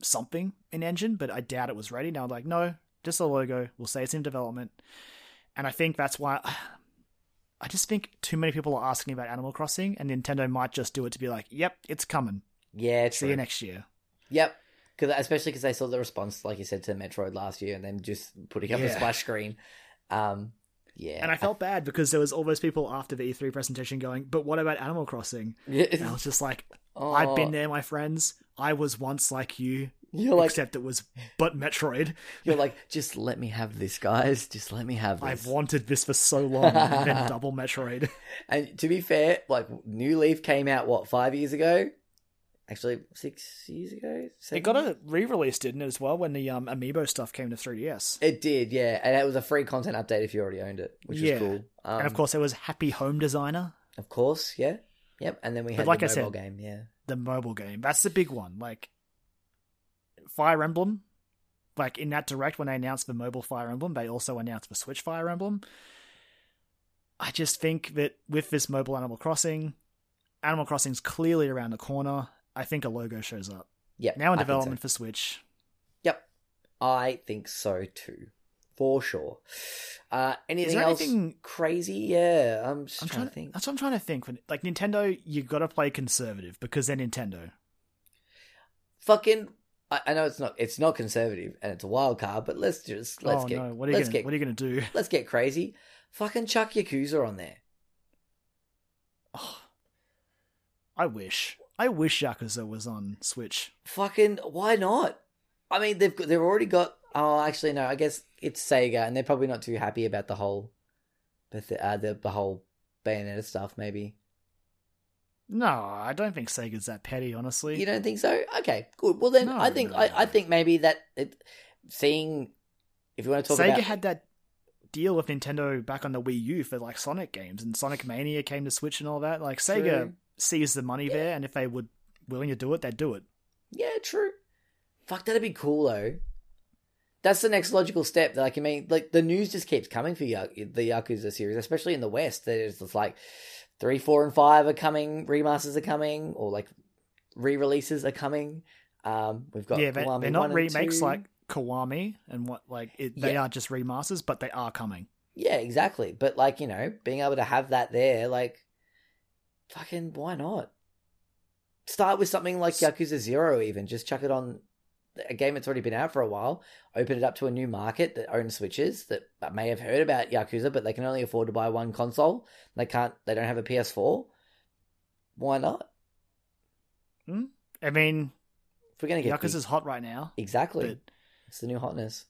[0.00, 2.10] something in engine, but I doubt it was ready.
[2.10, 2.74] Now, like, no,
[3.04, 3.68] just a logo.
[3.78, 4.70] We'll say it's in development.
[5.56, 6.40] And I think that's why.
[7.62, 10.92] I just think too many people are asking about Animal Crossing, and Nintendo might just
[10.94, 12.42] do it to be like, "Yep, it's coming.
[12.74, 13.28] yeah See true.
[13.30, 13.84] you next year."
[14.28, 14.56] yep
[14.96, 17.84] because especially because they saw the response like you said to metroid last year and
[17.84, 18.96] then just putting up a Yeah.
[18.96, 19.56] splash screen
[20.10, 20.52] um
[20.96, 23.98] yeah And I felt bad because there was all those people after the E3 presentation
[23.98, 26.64] going, "But what about Animal Crossing?" And I was just like,
[26.96, 28.34] "I've been Oh, there, my friends.
[28.58, 31.02] I was once like you, you're like except it was
[31.38, 35.28] but Metroid." you're like just let me have this guys just let me have this
[35.28, 38.08] I've wanted this for so long, and then double Metroid.
[38.48, 41.90] And to be fair, like New Leaf came out what five years ago?
[42.68, 44.28] Actually, six years ago.
[44.50, 47.56] It got a re-release, didn't it, as well, when the um, Amiibo stuff came to
[47.56, 48.18] 3DS.
[48.22, 50.96] It did, yeah, and it was a free content update if you already owned it,
[51.04, 51.32] which Yeah.
[51.34, 51.64] was cool.
[51.84, 54.76] Um, and of course, there was Happy Home Designer, of course, yeah,
[55.20, 55.38] yep.
[55.42, 57.80] And then we had like the I mobile said- game, yeah, the mobile game.
[57.82, 58.58] That's the big one.
[58.58, 58.88] Like
[60.28, 61.02] Fire Emblem,
[61.76, 64.74] like in that direct when they announced the mobile Fire Emblem, they also announced the
[64.74, 65.60] Switch Fire Emblem.
[67.20, 69.74] I just think that with this mobile Animal Crossing,
[70.42, 72.28] Animal Crossing's clearly around the corner.
[72.56, 73.68] I think a logo shows up.
[73.98, 74.16] yep.
[74.16, 74.52] Now in think so.
[74.52, 75.42] development for Switch.
[76.02, 76.22] Yep,
[76.80, 78.26] I think so too,
[78.76, 79.38] for sure.
[80.10, 81.94] Uh, anything else anything- crazy?
[81.94, 83.52] Yeah, I'm I'm trying, trying to think.
[83.54, 84.26] That's what I'm trying to think.
[84.48, 87.52] Like Nintendo, you got to play conservative because they're Nintendo.
[89.00, 89.48] Fucking.
[89.92, 92.82] I, I know it's not it's not conservative and it's a wild card, but let's
[92.82, 93.74] just let's oh get no!
[93.74, 94.82] What are you let's gonna get What are you gonna do?
[94.94, 95.74] let's get crazy.
[96.12, 97.58] Fucking chuck Yakuza on there.
[99.34, 99.58] Oh,
[100.96, 101.58] I wish.
[101.78, 103.74] I wish Yakuza was on Switch.
[103.84, 105.18] Fucking why not?
[105.70, 106.96] I mean, they've got, they've already got.
[107.14, 107.84] Oh, actually, no.
[107.84, 110.70] I guess it's Sega, and they're probably not too happy about the whole,
[111.50, 112.64] Beth- uh, the the whole
[113.04, 113.74] Bayonetta stuff.
[113.76, 114.14] Maybe
[115.54, 117.34] No, I don't think Sega's that petty.
[117.34, 118.42] Honestly, you don't think so?
[118.60, 119.20] Okay, good.
[119.20, 120.22] Well, then No, I think no, I.
[120.22, 121.36] I think maybe that it,
[121.90, 122.52] seeing
[123.18, 123.68] if you want to talk about.
[123.70, 124.24] Sega about had that
[124.92, 128.42] deal with Nintendo back on the Wii U for like Sonic games, and Sonic Mania
[128.42, 129.42] came to Switch and all that.
[129.42, 130.12] Like Sega True.
[130.38, 131.12] sees the money Yeah.
[131.12, 131.88] there, and if they would
[132.28, 133.22] willing to do it, they'd do it.
[133.72, 134.30] Yeah, true.
[135.06, 136.14] Fuck, that'd be cool though.
[137.22, 138.36] That's the next logical step.
[138.36, 142.00] Like, I mean, like the news just keeps coming for the Yakuza series, especially in
[142.00, 142.46] the West.
[142.46, 143.16] There's just like
[143.82, 145.26] three, four, and five are coming.
[145.26, 146.68] Remasters are coming, or like
[147.34, 148.62] re-releases are coming.
[149.02, 151.04] Um, we've got yeah, Kiwami they're not remakes 2.
[151.04, 153.42] like Kiwami and what like it, they Yeah.
[153.42, 155.08] are just remasters, but they are coming.
[155.34, 156.12] Yeah, exactly.
[156.16, 158.64] But like you know, being able to have that there, like,
[159.70, 160.70] fucking, why not?
[161.88, 164.60] Start with something like Yakuza Zero, even just chuck it on
[165.28, 166.62] a game that's already been out for a while.
[166.96, 170.30] Open it up to a new market that owns Switches that may have heard about
[170.30, 172.46] Yakuza, but they can only afford to buy one console.
[172.76, 173.14] They can't.
[173.26, 174.24] They don't have a PS4.
[175.36, 175.88] Why not?
[177.82, 178.30] I mean,
[178.96, 180.98] If we're gonna get Yakuza's hot right now, exactly,
[181.46, 182.26] it's the new hotness.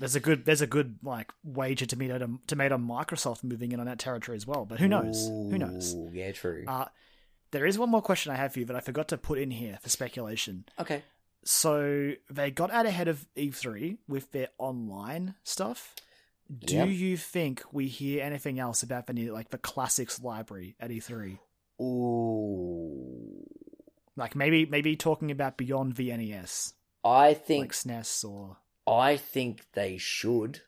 [0.00, 3.86] there's a good there's a good like wager tomato to, tomato Microsoft moving in on
[3.86, 4.64] that territory as well.
[4.64, 5.28] But who knows?
[5.28, 5.94] Who knows?
[6.12, 6.64] Yeah, true.
[6.66, 6.86] Uh,
[7.52, 9.50] there is one more question I have for you that I forgot to put in
[9.52, 10.64] here for speculation.
[10.80, 11.02] okay.
[11.44, 15.94] So they got out ahead of E3 with their online stuff.
[16.58, 16.88] Do Yep.
[16.88, 21.38] you think we hear anything else about the new, like the classics library at E3?
[21.80, 23.44] Ooh.
[24.16, 29.66] Like maybe maybe talking about beyond the NES, I think like SNES or I think
[29.72, 30.60] they should.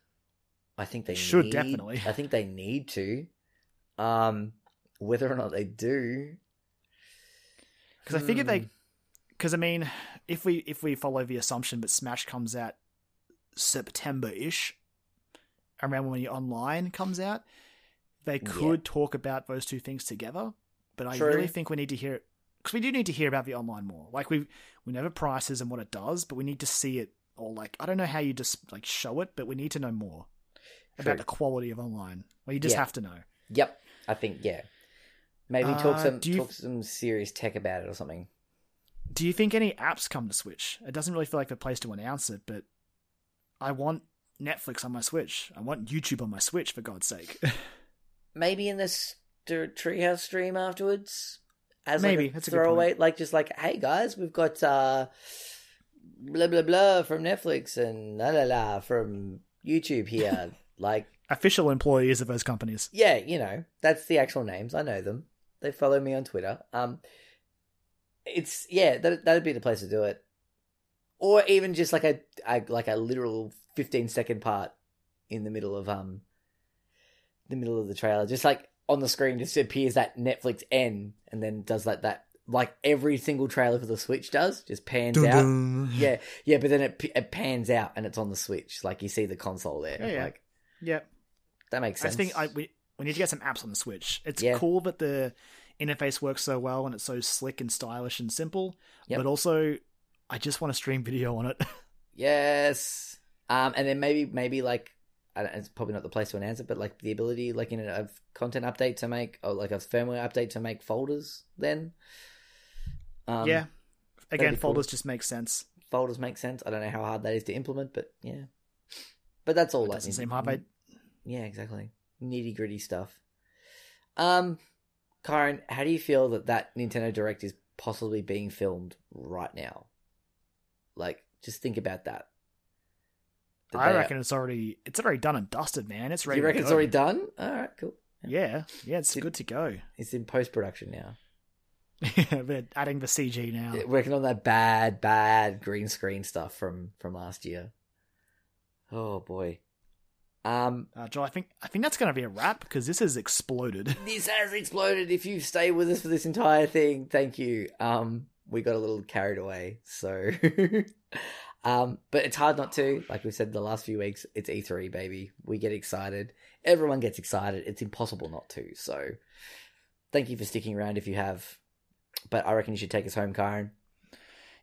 [0.79, 2.03] I think they Should, need- definitely.
[2.05, 3.27] I think they need to.
[3.99, 4.53] Um,
[4.99, 6.37] whether or not they do,
[8.05, 8.67] because I figure they Hmm.
[9.37, 9.91] Because I mean
[10.29, 12.75] if we if we follow the assumption that Smash comes out
[13.55, 14.77] September ish,
[15.83, 17.43] around when the online comes out,
[18.25, 18.41] they Yeah.
[18.51, 20.53] could talk about those two things together.
[20.97, 21.29] But I True.
[21.29, 22.23] really think we need to hear
[22.59, 24.09] because we do need to hear about the online more.
[24.13, 24.47] Like we
[24.85, 27.53] we know the prices and what it does, but we need to see it or
[27.53, 29.93] like I don't know how you just like show it, but we need to know
[29.93, 30.27] more
[30.99, 31.13] True.
[31.13, 32.25] about the quality of online.
[32.47, 32.81] Well, you just Yeah.
[32.81, 33.19] have to know.
[33.51, 34.63] Yep, I think yeah.
[35.49, 38.27] Maybe talk Uh, some do you- talk some serious tech about it or something.
[39.13, 40.79] Do you think any apps come to Switch?
[40.87, 42.65] It doesn't really feel like the place to announce it, but
[43.61, 44.03] I want
[44.41, 45.51] Netflix on my Switch.
[45.57, 47.41] I want YouTube on my Switch for God's sake.
[48.35, 49.17] maybe in this
[49.49, 51.39] st- treehouse stream afterwards
[51.87, 52.25] as Maybe.
[52.25, 55.07] like a That's a good throwaway, like just like, hey guys, we've got uh,
[56.21, 60.53] blah blah blah from Netflix and la la la from YouTube here.
[60.79, 62.91] like, Official employees of those companies.
[62.93, 64.75] yeah, you know, that's the actual names.
[64.75, 65.25] I know them.
[65.61, 66.59] They follow me on Twitter.
[66.73, 66.99] Um,
[68.27, 70.23] it's yeah, that that'd be the place to do it,
[71.19, 74.73] or even just like a, a like a literal fifteen second part
[75.31, 76.21] in the middle of um,
[77.49, 81.15] the middle of the trailer, just like on the screen, just appears that Netflix N,
[81.33, 85.19] and then does like that, like every single trailer for the Switch does, just pans
[85.19, 85.45] out.
[85.95, 89.09] Yeah, yeah, but then it it pans out and it's on the Switch, like you
[89.09, 89.97] see the console there.
[90.01, 90.25] Yeah, yeah.
[90.25, 90.41] Like
[90.81, 91.01] Yeah.
[91.71, 92.15] that makes sense.
[92.15, 94.23] I think I, we, we need to get some apps on the Switch.
[94.25, 94.57] It's Yeah.
[94.59, 95.33] cool that the
[95.81, 98.77] interface works so well and it's so slick and stylish and simple,
[99.09, 99.19] Yep.
[99.19, 99.77] but also
[100.29, 101.61] I just want to stream video on it.
[102.19, 103.19] Yes.
[103.51, 104.91] Um, and then maybe maybe like
[105.37, 108.09] it's probably not the place to announce it, but like the ability, like in a,
[108.33, 111.45] content update to make, or like a firmware update to make folders.
[111.59, 111.93] Then,
[113.29, 113.67] um, yeah.
[114.31, 114.61] Again, be cool.
[114.71, 115.67] folders just make sense.
[115.91, 116.63] folders make sense.
[116.67, 118.45] I don't know how hard that is to implement, but yeah.
[119.45, 119.85] But that's all.
[119.85, 120.63] It that doesn't seem hard, mate.
[121.25, 121.91] Yeah, exactly.
[122.23, 123.21] Nitty gritty stuff.
[124.17, 124.59] Um,
[125.27, 129.87] Kyron, how do you feel that that Nintendo Direct is possibly being filmed right now?
[130.95, 132.29] Like, just think about that.
[133.73, 136.13] That I they are- reckon it's already it's already done and dusted, man.
[136.13, 136.41] It's ready.
[136.41, 137.27] you reckon it's already done?
[137.39, 137.95] All right, cool.
[138.25, 139.77] Yeah, yeah, it's Did- good to go.
[139.99, 141.17] It's in post production now.
[142.17, 143.73] Yeah, we're adding the CG now.
[143.75, 147.73] Yeah, Working on that bad, bad green screen stuff from from last year.
[148.93, 149.59] Oh boy.
[150.47, 153.01] Um, Uh, Joel, I think I think that's going to be a wrap because this
[153.01, 153.97] has exploded.
[154.05, 155.11] this has exploded.
[155.11, 157.69] If you stay with us for this entire thing, thank you.
[157.81, 160.31] Um, we got a little carried away, so.
[161.65, 163.03] um, but it's hard not to.
[163.09, 165.33] Like we said the last few weeks, it's E3, baby.
[165.45, 166.33] We get excited.
[166.65, 167.65] Everyone gets excited.
[167.67, 168.75] It's impossible not to.
[168.77, 169.09] So,
[170.13, 171.59] thank you for sticking around if you have.
[172.31, 173.71] But I reckon you should take us home, Kyron.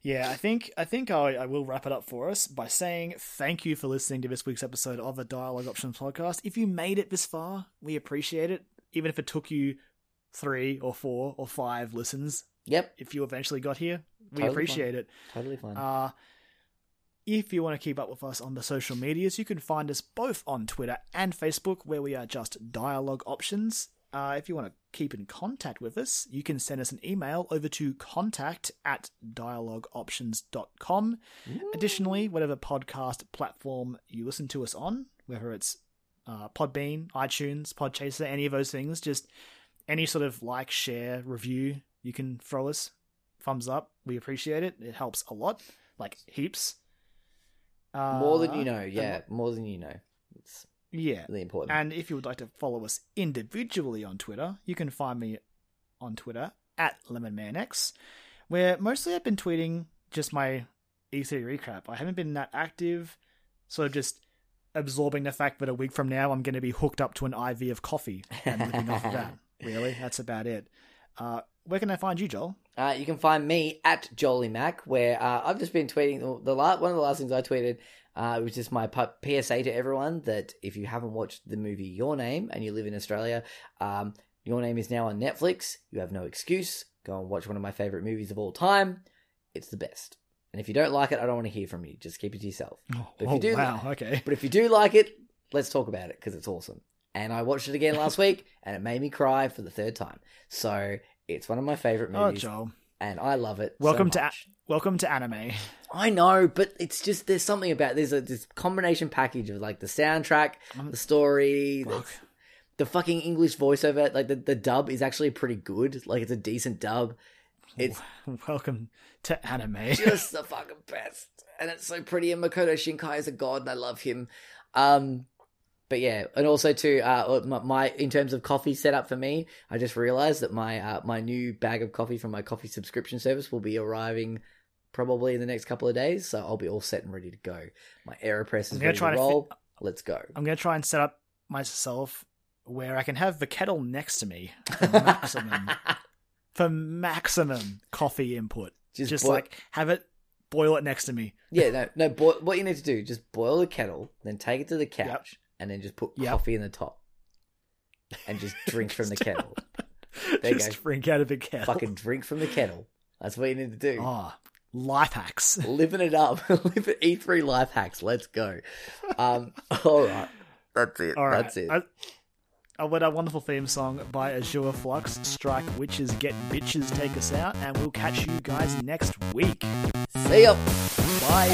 [0.03, 3.15] Yeah, I think I think I, I will wrap it up for us by saying
[3.17, 6.41] thank you for listening to this week's episode of the Dialogue Options podcast.
[6.43, 8.65] If you made it this far, we appreciate it.
[8.91, 9.75] Even if it took you
[10.33, 14.95] three or four or five listens, Yep, if you eventually got here, we Totally appreciate
[14.95, 15.09] it.
[15.33, 15.77] totally fine.
[15.77, 16.11] Uh,
[17.25, 19.89] if you want to keep up with us on the social medias, you can find
[19.89, 23.87] us both on Twitter and Facebook, where we are just Dialogue Options.
[24.13, 26.99] Uh, if you want to keep in contact with us, you can send us an
[27.03, 31.17] email over to contact at dialogueoptions.com.
[31.73, 35.77] Additionally, whatever podcast platform you listen to us on, whether it's
[36.27, 39.27] uh, Podbean, iTunes, Podchaser, any of those things, just
[39.87, 42.91] any sort of like, share, review you can throw us.
[43.39, 43.91] Thumbs up.
[44.05, 44.75] We appreciate it.
[44.79, 45.61] It helps a lot,
[45.97, 46.75] like heaps.
[47.93, 49.93] Uh, more than you know, yeah, more than you know.
[50.35, 51.25] It's yeah.
[51.27, 51.77] really important.
[51.77, 55.39] And if you would like to follow us individually on Twitter, you can find me
[55.99, 57.93] on Twitter at LemonManX,
[58.47, 60.65] where mostly I've been tweeting just my
[61.11, 61.83] E3 recap.
[61.89, 63.17] I haven't been that active,
[63.67, 64.17] sort of just
[64.75, 67.25] absorbing the fact that a week from now I'm going to be hooked up to
[67.25, 69.33] an IV of coffee and living off of that.
[69.63, 70.67] Really, that's about it.
[71.17, 72.57] Uh, where can I find you, Joel?
[72.77, 76.19] Uh, you can find me at Jolly Mac, where uh, I've just been tweeting.
[76.43, 77.77] The la- one of the last things I tweeted
[78.15, 81.85] uh, it was just my PSA to everyone that if you haven't watched the movie
[81.87, 83.43] Your Name and you live in Australia,
[83.81, 85.77] um, Your Name is now on Netflix.
[85.91, 86.85] You have no excuse.
[87.05, 89.01] Go and watch one of my favorite movies of all time.
[89.53, 90.17] It's the best.
[90.53, 91.97] And if you don't like it, I don't want to hear from you.
[91.99, 92.79] Just keep it to yourself.
[92.89, 94.21] But if oh, you do- wow, okay.
[94.23, 95.17] But if you do like it,
[95.51, 96.81] let's talk about it because it's awesome.
[97.15, 99.95] And I watched it again last week, and it made me cry for the third
[99.95, 100.19] time.
[100.49, 102.21] So it's one of my favorite movies.
[102.21, 102.71] Oh, movies Joel.
[103.01, 103.75] and I love it.
[103.79, 104.31] so Welcome to a-
[104.67, 105.51] welcome to anime.
[105.93, 109.79] I know, but it's just there's something about there's a this combination package of like
[109.79, 112.03] the soundtrack, Um, the story, the,
[112.77, 114.11] the fucking English voiceover.
[114.11, 116.05] Like the the dub is actually pretty good.
[116.07, 117.13] Like it's a decent dub.
[117.77, 118.01] It's
[118.47, 118.89] Welcome
[119.23, 119.77] to anime.
[119.93, 121.27] just the fucking best,
[121.59, 122.31] and it's so pretty.
[122.31, 124.27] And Makoto Shinkai is a god, and I love him.
[124.73, 125.27] Um,
[125.89, 129.45] but yeah, and also too, uh, my, my in terms of coffee setup for me,
[129.69, 133.19] I just realized that my uh, my new bag of coffee from my coffee subscription
[133.19, 134.39] service will be arriving
[134.93, 137.37] probably in the next couple of days, so I'll be all set and ready to
[137.37, 137.59] go.
[138.05, 139.49] My Aeropress is ready to roll.
[139.81, 140.21] Let's go.
[140.35, 142.23] I'm going to try and set up myself
[142.63, 145.69] where I can have the kettle next to me for maximum
[146.55, 148.71] for maximum coffee input.
[148.93, 150.03] Just, Just, boi- like have it
[150.49, 151.33] boil it next to me.
[151.51, 152.09] yeah, no, no.
[152.09, 155.07] What you need to do, just boil the kettle, then take it to the couch,
[155.07, 155.25] Yep.
[155.59, 156.29] and then just put Yep.
[156.29, 156.99] coffee in the top,
[158.27, 159.55] and just drink from the kettle.
[160.43, 160.83] There you Just go.
[160.83, 161.65] drink out of the kettle.
[161.73, 162.87] Fucking drink from the kettle.
[163.19, 163.97] That's what you need to do.
[163.99, 164.31] Oh,
[164.73, 165.57] life hacks.
[165.65, 166.39] Living it up.
[166.47, 168.01] E3 life hacks.
[168.03, 168.59] Let's go.
[169.17, 169.53] Um,
[169.85, 170.27] all right.
[170.75, 171.17] That's it.
[171.17, 171.43] All right.
[171.43, 171.69] That's it.
[171.69, 171.81] I-
[172.79, 177.31] I went a wonderful theme song by Azure Flux, Strike Witches, Get Bitches, Take Us
[177.31, 179.63] Out, and we'll catch you guys next week.
[180.17, 180.55] See ya.
[181.29, 181.53] Bye.